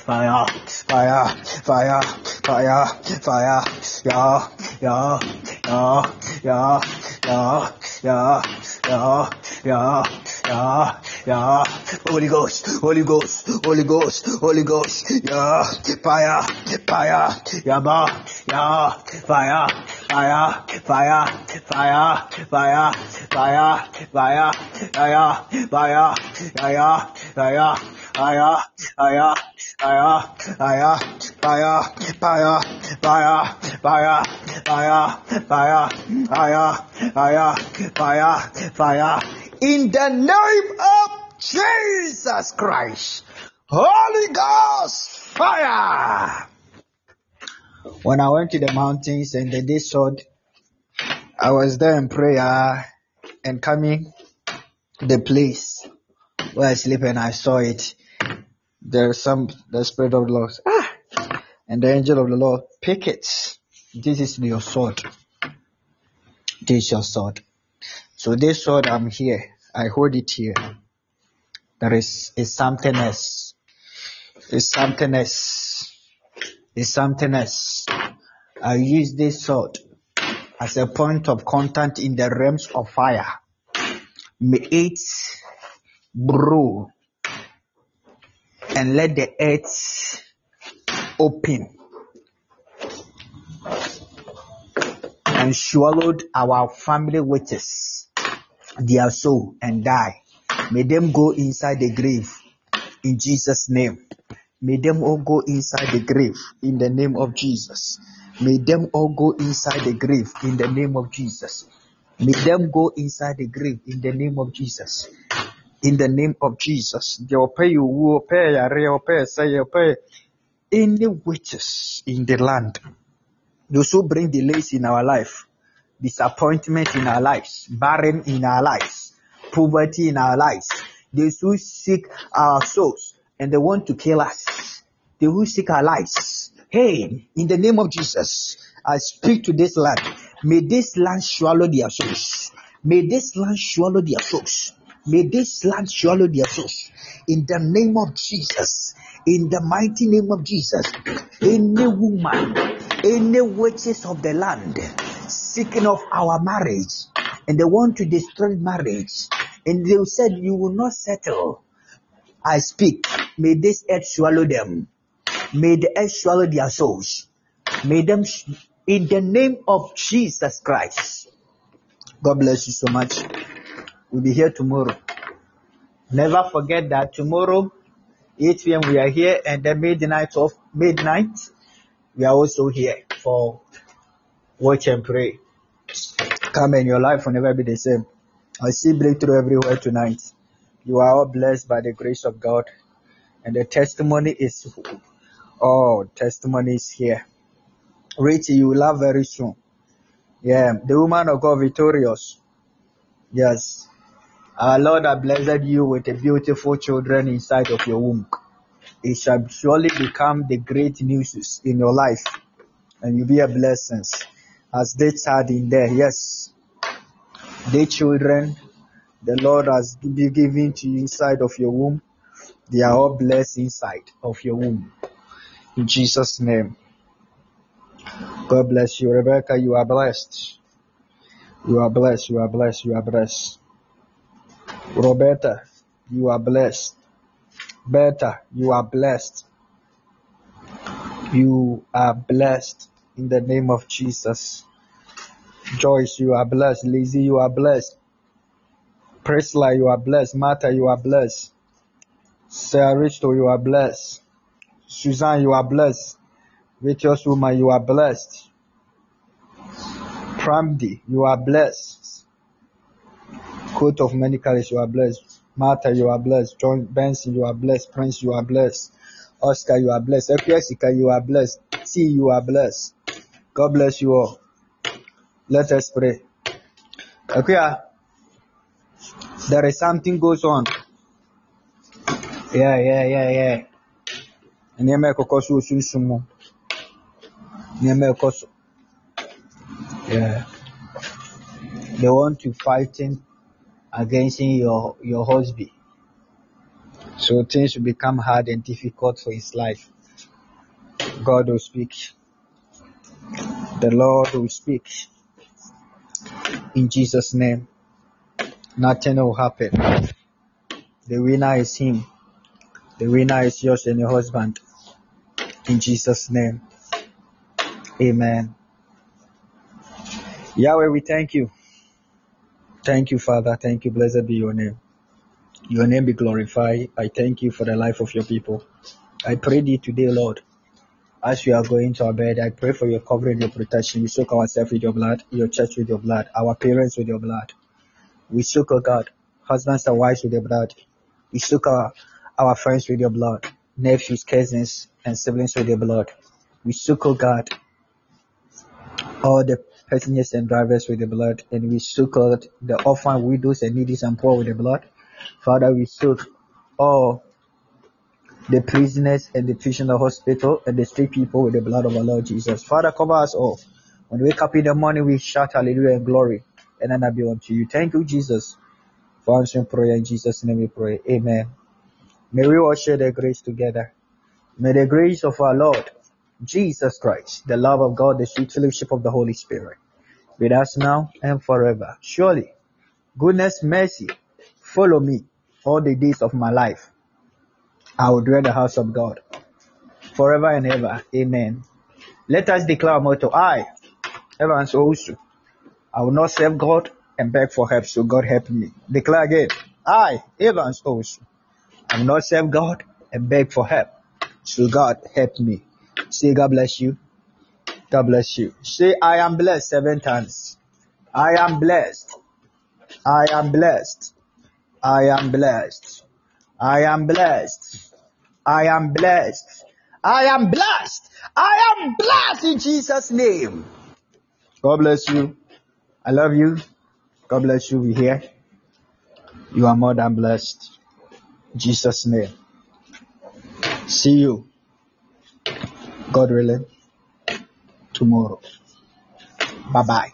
fire 0.11 0.45
fire 0.89 1.25
fire 1.63 2.01
fire 2.43 2.43
fire 2.43 2.85
fire 3.21 3.21
fire 3.21 3.61
yeah 4.01 4.49
yeah 4.81 5.19
yeah 5.71 6.01
yeah 6.43 6.81
yeah 7.23 7.71
yeah 8.03 8.41
yeah 8.85 9.29
yeah 9.63 10.03
yeah 10.47 10.91
yeah 11.25 11.63
Holy 12.09 12.27
Ghost 12.27 12.67
Holy 12.81 13.03
Ghost 13.03 13.47
Holy 13.63 13.83
Ghost 13.85 14.27
Holy 14.41 14.63
Ghost 14.63 15.11
yeah 15.23 15.63
fire 16.03 16.43
fire 16.87 17.31
yeah 17.63 17.79
yeah 18.51 18.89
fire 19.29 19.67
fire 20.09 20.51
fire 20.89 21.23
fire 21.71 22.17
fire 22.51 22.91
fire 23.31 23.79
fire 24.11 24.51
fire 24.91 25.35
fire 25.71 26.15
fire 26.57 27.05
fire 27.33 28.00
fire 28.21 28.57
fire 28.97 29.33
fire 29.79 30.21
fire 30.59 30.99
fire 31.41 31.81
fire 32.21 32.61
fire 33.01 33.45
fire 33.81 34.25
fire 34.61 35.09
fire 35.49 35.89
fire 36.29 36.75
fire 37.15 37.55
fire 37.95 38.69
fire 38.75 39.19
in 39.61 39.89
the 39.89 40.09
name 40.09 40.79
of 40.79 41.39
Jesus 41.39 42.51
Christ 42.51 43.23
Holy 43.67 44.27
Ghost 44.27 45.09
fire 45.09 46.47
when 48.03 48.19
I 48.19 48.29
went 48.29 48.51
to 48.51 48.59
the 48.59 48.71
mountains 48.71 49.33
and 49.33 49.51
the 49.51 49.63
day 49.63 49.79
showed 49.79 50.21
I 51.39 51.53
was 51.53 51.79
there 51.79 51.97
in 51.97 52.07
prayer 52.07 52.85
and 53.43 53.59
coming 53.59 54.13
the 54.99 55.17
place 55.17 55.87
where 56.53 56.69
I 56.69 56.75
sleep 56.75 57.01
and 57.01 57.17
I 57.17 57.31
saw 57.31 57.57
it 57.57 57.95
there's 58.81 59.21
some 59.21 59.49
the 59.69 59.85
spirit 59.85 60.13
of 60.13 60.27
the 60.27 60.33
Lord. 60.33 60.51
Ah! 60.65 61.43
And 61.67 61.81
the 61.81 61.93
angel 61.93 62.19
of 62.19 62.29
the 62.29 62.35
Lord 62.35 62.61
pick 62.81 63.07
it. 63.07 63.25
This 63.93 64.19
is 64.19 64.39
your 64.39 64.61
sword. 64.61 65.01
This 66.61 66.85
is 66.85 66.91
your 66.91 67.03
sword. 67.03 67.41
So 68.15 68.35
this 68.35 68.63
sword 68.63 68.87
I'm 68.87 69.09
here. 69.09 69.45
I 69.73 69.85
hold 69.93 70.15
it 70.15 70.31
here. 70.31 70.55
There 71.79 71.93
is 71.93 72.31
is 72.35 72.53
something 72.53 72.95
else. 72.95 73.53
It's 74.49 74.69
something 74.69 75.13
else. 75.13 75.91
It's 76.75 76.89
something 76.89 77.33
else. 77.33 77.85
I 78.61 78.75
use 78.75 79.15
this 79.15 79.43
sword 79.43 79.77
as 80.59 80.77
a 80.77 80.87
point 80.87 81.29
of 81.29 81.45
contact 81.45 81.99
in 81.99 82.15
the 82.15 82.29
realms 82.29 82.67
of 82.73 82.89
fire. 82.89 83.25
May 84.39 84.59
it 84.59 84.99
brew 86.13 86.91
and 88.75 88.95
let 88.95 89.15
the 89.15 89.29
earth 89.39 90.23
open 91.19 91.77
and 95.25 95.55
swallowed 95.55 96.23
our 96.35 96.69
family 96.69 97.19
witches, 97.19 98.09
their 98.77 99.09
soul, 99.09 99.55
and 99.61 99.83
die. 99.83 100.21
May 100.71 100.83
them 100.83 101.11
go 101.11 101.31
inside 101.31 101.79
the 101.79 101.91
grave 101.91 102.31
in 103.03 103.17
Jesus' 103.19 103.69
name. 103.69 104.05
May 104.61 104.77
them 104.77 105.01
all 105.03 105.17
go 105.17 105.39
inside 105.39 105.91
the 105.91 106.01
grave 106.05 106.37
in 106.61 106.77
the 106.77 106.89
name 106.89 107.17
of 107.17 107.33
Jesus. 107.33 107.99
May 108.39 108.57
them 108.57 108.89
all 108.93 109.09
go 109.09 109.31
inside 109.31 109.83
the 109.83 109.93
grave 109.93 110.31
in 110.43 110.57
the 110.57 110.67
name 110.67 110.95
of 110.95 111.11
Jesus. 111.11 111.67
May 112.19 112.33
them 112.33 112.69
go 112.69 112.93
inside 112.95 113.37
the 113.37 113.47
grave 113.47 113.79
in 113.87 114.01
the 114.01 114.13
name 114.13 114.37
of 114.37 114.53
Jesus. 114.53 115.09
In 115.83 115.97
the 115.97 116.07
name 116.07 116.35
of 116.41 116.59
Jesus. 116.59 117.21
Deɛ 117.27 117.37
ɔpɛ 117.47 117.63
yɛ 117.73 117.79
owuo, 117.79 118.21
ɔpɛ 118.21 118.37
yɛ 118.37 118.51
yareɛ, 118.57 118.89
ɔpɛ 118.99 119.13
yɛ 119.19 119.25
sɛeɛ, 119.35 119.59
ɔpɛ 119.65 119.81
yɛ- 119.87 119.97
any 120.73 121.07
witches 121.07 122.03
in 122.07 122.25
the 122.25 122.37
land 122.37 122.79
those 123.71 123.91
who 123.91 124.03
bring 124.03 124.29
delays 124.29 124.73
in 124.73 124.85
our 124.85 125.03
life, 125.03 125.47
disappointment 126.01 126.93
in 126.95 127.07
our 127.07 127.21
lives, 127.21 127.67
barren 127.69 128.23
in 128.27 128.43
our 128.43 128.61
lives, 128.61 129.13
poverty 129.51 130.09
in 130.09 130.17
our 130.17 130.37
lives, 130.37 130.67
those 131.13 131.39
who 131.39 131.57
seek 131.57 132.05
our 132.35 132.65
souls 132.65 133.13
and 133.39 133.51
they 133.51 133.57
want 133.57 133.87
to 133.87 133.95
kill 133.95 134.21
us, 134.21 134.83
they 135.19 135.25
who 135.27 135.45
seek 135.45 135.69
our 135.69 135.83
lives. 135.83 136.51
Hey, 136.69 137.29
in 137.35 137.47
the 137.47 137.57
name 137.57 137.79
of 137.79 137.89
Jesus, 137.91 138.57
I 138.85 138.97
speak 138.97 139.43
to 139.45 139.53
this 139.53 139.77
land. 139.77 140.01
May 140.43 140.61
this 140.61 140.97
land 140.97 141.23
swallow 141.23 141.67
their 141.67 141.89
souls. 141.89 142.51
May 142.83 143.07
this 143.07 143.35
land 143.35 143.57
swallow 143.59 144.01
their 144.01 144.19
souls. 144.21 144.73
May 145.07 145.27
this 145.27 145.65
land 145.65 145.89
swallow 145.89 146.27
their 146.27 146.45
souls. 146.45 146.91
In 147.27 147.45
the 147.47 147.59
name 147.59 147.97
of 147.97 148.15
Jesus. 148.15 148.93
In 149.27 149.49
the 149.49 149.61
mighty 149.61 150.07
name 150.07 150.31
of 150.31 150.43
Jesus. 150.43 150.91
Any 151.41 151.87
woman, 151.87 152.57
any 153.03 153.41
witches 153.41 154.05
of 154.05 154.21
the 154.21 154.33
land 154.33 154.77
seeking 155.29 155.87
of 155.87 156.01
our 156.13 156.39
marriage 156.41 156.93
and 157.47 157.59
they 157.59 157.63
want 157.63 157.97
to 157.97 158.05
destroy 158.05 158.55
marriage 158.55 159.27
and 159.65 159.85
they 159.85 159.97
said 160.05 160.31
you 160.39 160.55
will 160.55 160.73
not 160.73 160.93
settle. 160.93 161.63
I 162.45 162.59
speak. 162.59 163.05
May 163.37 163.55
this 163.55 163.85
earth 163.89 164.05
swallow 164.07 164.45
them. 164.45 164.87
May 165.53 165.77
the 165.77 165.91
earth 165.97 166.11
swallow 166.11 166.47
their 166.47 166.69
souls. 166.69 167.27
May 167.85 168.03
them, 168.03 168.23
sh- 168.23 168.45
in 168.87 169.07
the 169.07 169.21
name 169.21 169.57
of 169.67 169.95
Jesus 169.95 170.61
Christ. 170.61 171.29
God 172.23 172.39
bless 172.39 172.67
you 172.67 172.73
so 172.73 172.91
much. 172.91 173.23
We'll 174.11 174.21
be 174.21 174.33
here 174.33 174.51
tomorrow. 174.51 174.97
Never 176.11 176.49
forget 176.51 176.89
that 176.89 177.13
tomorrow 177.13 177.71
8 178.37 178.63
p.m. 178.63 178.81
we 178.87 178.97
are 178.97 179.07
here, 179.07 179.39
and 179.45 179.63
then 179.63 179.79
midnight 179.79 180.35
of 180.35 180.51
midnight 180.73 181.29
we 182.15 182.25
are 182.25 182.33
also 182.33 182.67
here 182.67 183.03
for 183.23 183.61
watch 184.59 184.87
and 184.87 185.03
pray. 185.03 185.39
Come 186.51 186.73
and 186.73 186.85
your 186.85 186.99
life 186.99 187.25
will 187.25 187.33
never 187.33 187.53
be 187.53 187.63
the 187.63 187.77
same. 187.77 188.05
I 188.61 188.71
see 188.71 188.93
breakthrough 188.93 189.39
everywhere 189.39 189.77
tonight. 189.77 190.21
You 190.83 190.97
are 190.97 191.15
all 191.15 191.27
blessed 191.27 191.69
by 191.69 191.79
the 191.81 191.93
grace 191.93 192.25
of 192.25 192.39
God, 192.39 192.65
and 193.45 193.55
the 193.55 193.63
testimony 193.63 194.31
is 194.31 194.67
oh 195.61 196.03
testimony 196.15 196.75
is 196.75 196.89
here. 196.89 197.25
Richie, 198.17 198.53
you 198.55 198.67
will 198.69 198.77
laugh 198.77 198.99
very 198.99 199.23
soon. 199.23 199.55
Yeah, 200.43 200.73
the 200.85 200.99
woman 200.99 201.29
of 201.29 201.39
God 201.39 201.59
victorious. 201.59 202.39
Yes. 203.31 203.87
Our 204.57 204.79
Lord 204.79 205.05
has 205.05 205.19
blessed 205.21 205.63
you 205.63 205.85
with 205.85 206.07
a 206.07 206.13
beautiful 206.13 206.77
children 206.77 207.27
inside 207.27 207.71
of 207.71 207.85
your 207.87 207.99
womb. 207.99 208.27
It 209.03 209.17
shall 209.17 209.47
surely 209.47 209.89
become 209.97 210.45
the 210.47 210.57
great 210.57 211.01
news 211.01 211.61
in 211.63 211.79
your 211.79 211.93
life 211.93 212.23
and 213.01 213.17
you'll 213.17 213.27
be 213.27 213.39
a 213.39 213.47
blessing 213.47 214.03
as 214.73 214.93
they 214.93 215.11
child 215.11 215.49
in 215.49 215.69
there. 215.69 215.87
Yes. 215.87 216.53
The 217.71 217.85
children 217.85 218.55
the 219.23 219.35
Lord 219.35 219.67
has 219.67 219.95
been 220.01 220.15
given 220.15 220.73
to 220.73 220.89
you 220.89 220.99
inside 220.99 221.41
of 221.41 221.53
your 221.59 221.71
womb. 221.71 222.01
They 222.71 222.81
are 222.81 222.93
all 222.95 223.17
blessed 223.17 223.59
inside 223.59 224.09
of 224.23 224.43
your 224.43 224.55
womb. 224.55 224.91
In 225.77 225.87
Jesus' 225.87 226.39
name. 226.39 226.75
God 228.47 228.69
bless 228.69 228.99
you. 228.99 229.11
Rebecca, 229.11 229.57
you 229.57 229.75
are 229.75 229.85
blessed. 229.85 230.59
You 231.67 231.79
are 231.79 231.89
blessed. 231.89 232.29
You 232.29 232.39
are 232.39 232.47
blessed. 232.47 232.85
You 232.85 232.95
are 232.95 233.01
blessed. 233.01 233.60
Roberta, 234.95 235.61
you 236.09 236.29
are 236.29 236.39
blessed. 236.39 236.95
Berta, 237.85 238.41
you 238.53 238.71
are 238.71 238.83
blessed. 238.83 239.45
You 241.33 241.85
are 241.93 242.13
blessed 242.13 242.89
in 243.17 243.29
the 243.29 243.41
name 243.41 243.69
of 243.69 243.87
Jesus. 243.87 244.65
Joyce, 245.77 246.19
you 246.19 246.33
are 246.33 246.45
blessed. 246.45 246.85
Lizzie, 246.85 247.23
you 247.23 247.37
are 247.37 247.49
blessed. 247.49 247.97
Priscilla, 249.23 249.73
you 249.73 249.87
are 249.87 249.97
blessed. 249.97 250.35
Martha, 250.35 250.73
you 250.73 250.87
are 250.87 250.97
blessed. 250.97 251.53
Sarah 252.49 252.95
Risto, 252.95 253.33
you 253.33 253.47
are 253.47 253.57
blessed. 253.57 254.21
Suzanne, 254.87 255.41
you 255.41 255.53
are 255.53 255.63
blessed. 255.63 256.17
Virtuous 256.81 257.25
woman, 257.25 257.57
you 257.57 257.69
are 257.69 257.79
blessed. 257.79 258.49
Pramdi, 260.37 261.01
you 261.07 261.23
are 261.23 261.37
blessed. 261.37 262.20
Coat 263.81 263.99
of 264.01 264.13
many 264.13 264.37
colors, 264.37 264.69
you 264.69 264.77
are 264.77 264.85
blessed. 264.85 265.41
Martha, 265.55 265.91
you 265.91 266.07
are 266.07 266.19
blessed. 266.19 266.59
John 266.59 266.83
Benson, 266.85 267.33
you 267.33 267.45
are 267.45 267.53
blessed. 267.55 267.91
Prince, 267.91 268.21
you 268.21 268.31
are 268.31 268.43
blessed. 268.43 268.93
Oscar, 269.41 269.75
you 269.77 269.89
are 269.89 269.99
blessed. 269.99 270.29
Epiasica, 270.29 270.95
you 270.95 271.09
are 271.09 271.19
blessed. 271.19 271.59
T, 271.83 272.03
you 272.03 272.29
are 272.29 272.43
blessed. 272.43 272.93
God 273.55 273.73
bless 273.73 273.99
you 273.99 274.11
all. 274.13 274.39
Let 275.49 275.71
us 275.71 275.89
pray. 275.89 276.21
Akuya, 277.27 277.59
ah. 277.59 277.79
there 279.49 279.65
is 279.65 279.79
something 279.79 280.19
goes 280.19 280.43
on. 280.43 280.65
Yeah, 282.53 282.77
yeah, 282.77 283.03
yeah, 283.05 283.29
yeah. 283.31 283.61
Nneɛma 284.79 285.15
ɛkɔkɔ 285.15 285.41
so 285.41 285.55
wɔ 285.55 285.61
sunsum 285.67 286.03
mu. 286.05 286.19
Nneɛma 287.81 288.13
ɛkɔ 288.13 288.31
so. 288.31 288.47
Yeah. 290.07 290.45
They 291.97 292.09
want 292.09 292.39
to 292.41 292.53
fighting 292.53 293.23
against 293.93 294.39
your 294.39 294.95
your 295.01 295.25
husband. 295.25 295.69
So 297.17 297.43
things 297.43 297.75
will 297.75 297.83
become 297.83 298.17
hard 298.17 298.47
and 298.47 298.63
difficult 298.63 299.19
for 299.19 299.31
his 299.31 299.53
life. 299.53 299.89
God 301.23 301.49
will 301.49 301.59
speak. 301.59 302.11
The 303.79 303.91
Lord 303.91 304.31
will 304.33 304.49
speak. 304.49 304.87
In 306.75 306.89
Jesus' 306.89 307.33
name. 307.33 307.67
Nothing 308.77 309.17
will 309.17 309.33
happen. 309.33 309.71
The 311.07 311.19
winner 311.19 311.57
is 311.57 311.75
him. 311.75 312.05
The 312.97 313.07
winner 313.07 313.41
is 313.43 313.63
yours 313.63 313.85
and 313.87 313.99
your 313.99 314.09
husband. 314.09 314.59
In 315.67 315.79
Jesus' 315.79 316.29
name. 316.29 316.61
Amen. 318.01 318.55
Yahweh, 320.55 320.87
we 320.87 321.01
thank 321.01 321.33
you. 321.33 321.51
Thank 322.83 323.11
you, 323.11 323.19
Father. 323.19 323.57
Thank 323.57 323.85
you. 323.85 323.91
Blessed 323.91 324.25
be 324.25 324.35
your 324.35 324.53
name. 324.53 324.79
Your 325.69 325.87
name 325.87 326.05
be 326.05 326.13
glorified. 326.13 326.89
I 326.97 327.09
thank 327.09 327.41
you 327.41 327.51
for 327.51 327.65
the 327.65 327.75
life 327.75 328.01
of 328.01 328.13
your 328.15 328.23
people. 328.23 328.63
I 329.25 329.35
pray 329.35 329.61
thee 329.61 329.77
today, 329.77 330.09
Lord, 330.09 330.41
as 331.23 331.45
we 331.45 331.53
are 331.53 331.63
going 331.63 331.93
to 331.95 332.05
our 332.05 332.13
bed, 332.13 332.39
I 332.39 332.49
pray 332.49 332.71
for 332.71 332.87
your 332.87 333.01
covering, 333.01 333.41
your 333.41 333.49
protection. 333.49 334.01
We 334.01 334.07
soak 334.07 334.33
ourselves 334.33 334.71
with 334.71 334.83
your 334.83 334.93
blood, 334.93 335.23
your 335.29 335.47
church 335.47 335.77
with 335.77 335.89
your 335.89 335.99
blood, 335.99 336.29
our 336.35 336.55
parents 336.55 336.97
with 336.97 337.07
your 337.07 337.19
blood. 337.19 337.53
We 338.29 338.43
soak, 338.43 338.71
oh 338.71 338.79
God, 338.79 339.11
husbands 339.43 339.87
and 339.87 339.97
wives 339.97 340.23
with 340.23 340.33
your 340.33 340.41
blood. 340.41 340.73
We 341.31 341.39
soak 341.39 341.67
our, 341.67 341.93
our 342.39 342.55
friends 342.55 342.89
with 342.89 342.99
your 342.99 343.11
blood, 343.11 343.47
nephews, 343.77 344.23
cousins, 344.23 344.87
and 345.05 345.17
siblings 345.17 345.55
with 345.55 345.67
your 345.67 345.77
blood. 345.77 346.11
We 346.65 346.73
soak, 346.73 347.05
oh 347.05 347.13
God, 347.13 347.49
all 349.23 349.43
the 349.45 349.63
passengers 349.91 350.33
and 350.33 350.47
drivers 350.47 350.87
with 350.87 350.99
the 350.99 351.07
blood, 351.07 351.43
and 351.51 351.69
we 351.69 351.79
all 352.15 352.37
the 352.61 352.81
orphan, 352.85 353.23
widows, 353.23 353.61
and 353.61 353.75
needy 353.75 353.97
and 354.01 354.17
poor 354.17 354.37
with 354.37 354.47
the 354.47 354.55
blood. 354.55 354.85
Father, 355.43 355.73
we 355.73 355.85
soak 355.85 356.25
all 356.79 357.23
the 358.49 358.61
prisoners 358.61 359.29
and 359.35 359.47
the 359.47 359.53
prisoner 359.53 359.97
hospital 359.97 360.61
and 360.65 360.77
the 360.77 360.85
street 360.85 361.11
people 361.11 361.43
with 361.43 361.53
the 361.53 361.61
blood 361.61 361.85
of 361.85 361.95
our 361.95 362.03
Lord 362.03 362.25
Jesus. 362.25 362.63
Father, 362.63 362.91
cover 362.91 363.13
us 363.13 363.35
all. 363.35 363.59
When 364.07 364.21
we 364.21 364.29
wake 364.29 364.41
up 364.41 364.55
in 364.55 364.63
the 364.63 364.73
morning, 364.73 365.05
we 365.05 365.17
shout 365.17 365.53
hallelujah 365.53 365.95
and 365.97 366.05
glory 366.05 366.43
and 366.79 366.93
honor 366.93 367.11
be 367.11 367.27
unto 367.27 367.53
you. 367.53 367.67
Thank 367.67 367.93
you, 367.93 368.03
Jesus, 368.05 368.55
for 369.25 369.39
answering 369.39 369.65
prayer. 369.65 369.95
In 369.95 370.05
Jesus' 370.05 370.43
name 370.43 370.59
we 370.59 370.67
pray. 370.67 370.99
Amen. 371.09 371.47
May 372.31 372.47
we 372.47 372.57
all 372.57 372.75
share 372.75 372.97
the 372.97 373.11
grace 373.11 373.41
together. 373.41 373.93
May 374.57 374.71
the 374.73 374.85
grace 374.85 375.23
of 375.23 375.39
our 375.41 375.55
Lord 375.55 375.91
Jesus 376.43 376.97
Christ, 376.97 377.47
the 377.47 377.57
love 377.57 377.81
of 377.81 377.95
God, 377.95 378.17
the 378.17 378.25
sweet 378.25 378.51
fellowship 378.51 378.91
of 378.91 379.03
the 379.03 379.11
Holy 379.11 379.33
Spirit, 379.33 379.77
with 380.39 380.51
us 380.51 380.77
now 380.77 381.09
and 381.21 381.43
forever. 381.43 381.97
Surely, 382.01 382.51
goodness, 383.17 383.63
mercy, 383.63 384.07
follow 384.59 384.99
me 384.99 385.25
all 385.63 385.81
the 385.81 385.95
days 385.95 386.21
of 386.21 386.33
my 386.33 386.49
life. 386.49 386.89
I 387.97 388.09
will 388.09 388.21
dwell 388.21 388.39
in 388.39 388.43
the 388.43 388.53
house 388.53 388.77
of 388.77 388.91
God 388.93 389.19
forever 390.15 390.49
and 390.49 390.65
ever. 390.65 391.03
Amen. 391.15 391.63
Let 392.27 392.49
us 392.49 392.65
declare 392.65 392.93
our 392.93 393.01
motto. 393.01 393.29
I, 393.31 393.65
Evans 394.39 394.73
also, 394.73 395.17
I 395.93 396.01
will 396.01 396.11
not 396.11 396.31
serve 396.31 396.57
God 396.57 396.89
and 397.19 397.31
beg 397.31 397.51
for 397.51 397.69
help, 397.69 397.85
so 397.85 398.03
God 398.03 398.25
help 398.25 398.49
me. 398.49 398.71
Declare 398.89 399.23
again. 399.23 399.47
I, 399.85 400.23
Evans 400.39 400.81
also, 400.83 401.21
I 401.89 401.99
will 401.99 402.05
not 402.05 402.23
serve 402.23 402.49
God 402.49 402.83
and 403.11 403.29
beg 403.29 403.51
for 403.51 403.67
help, 403.67 403.89
so 404.43 404.67
God 404.67 404.97
help 405.13 405.39
me. 405.39 405.61
Say, 406.09 406.33
God 406.33 406.51
bless 406.51 406.79
you. 406.79 406.97
God 407.89 408.07
bless 408.07 408.37
you. 408.37 408.53
Say, 408.61 408.95
I 409.01 409.17
am 409.17 409.37
blessed 409.37 409.69
seven 409.69 409.99
times. 409.99 410.57
I 411.13 411.35
am 411.37 411.59
blessed. 411.59 412.15
I 413.05 413.25
am 413.33 413.51
blessed. 413.51 414.13
I 414.83 415.03
am 415.17 415.31
blessed. 415.31 416.03
I 416.59 416.83
am 416.83 417.07
blessed. 417.07 417.93
I 418.45 418.65
am 418.65 418.93
blessed. 418.93 419.65
I 420.03 420.25
am 420.25 420.49
blessed. 420.49 421.09
I 421.35 421.75
am 421.77 421.95
blessed 421.95 422.43
in 422.45 422.59
Jesus' 422.59 423.11
name. 423.11 423.65
God 424.61 424.77
bless 424.77 425.09
you. 425.09 425.37
I 426.05 426.11
love 426.11 426.33
you. 426.33 426.57
God 427.27 427.43
bless 427.43 427.71
you. 427.71 427.81
We 427.81 427.93
here. 427.93 428.23
You 429.53 429.67
are 429.67 429.75
more 429.75 429.93
than 429.93 430.15
blessed. 430.15 430.79
Jesus' 431.55 432.05
name. 432.05 432.29
See 433.87 434.19
you. 434.19 434.50
God 436.13 436.31
willing. 436.31 436.65
Tomorrow. 437.93 438.41
Bye 439.73 439.83
bye. 439.87 440.11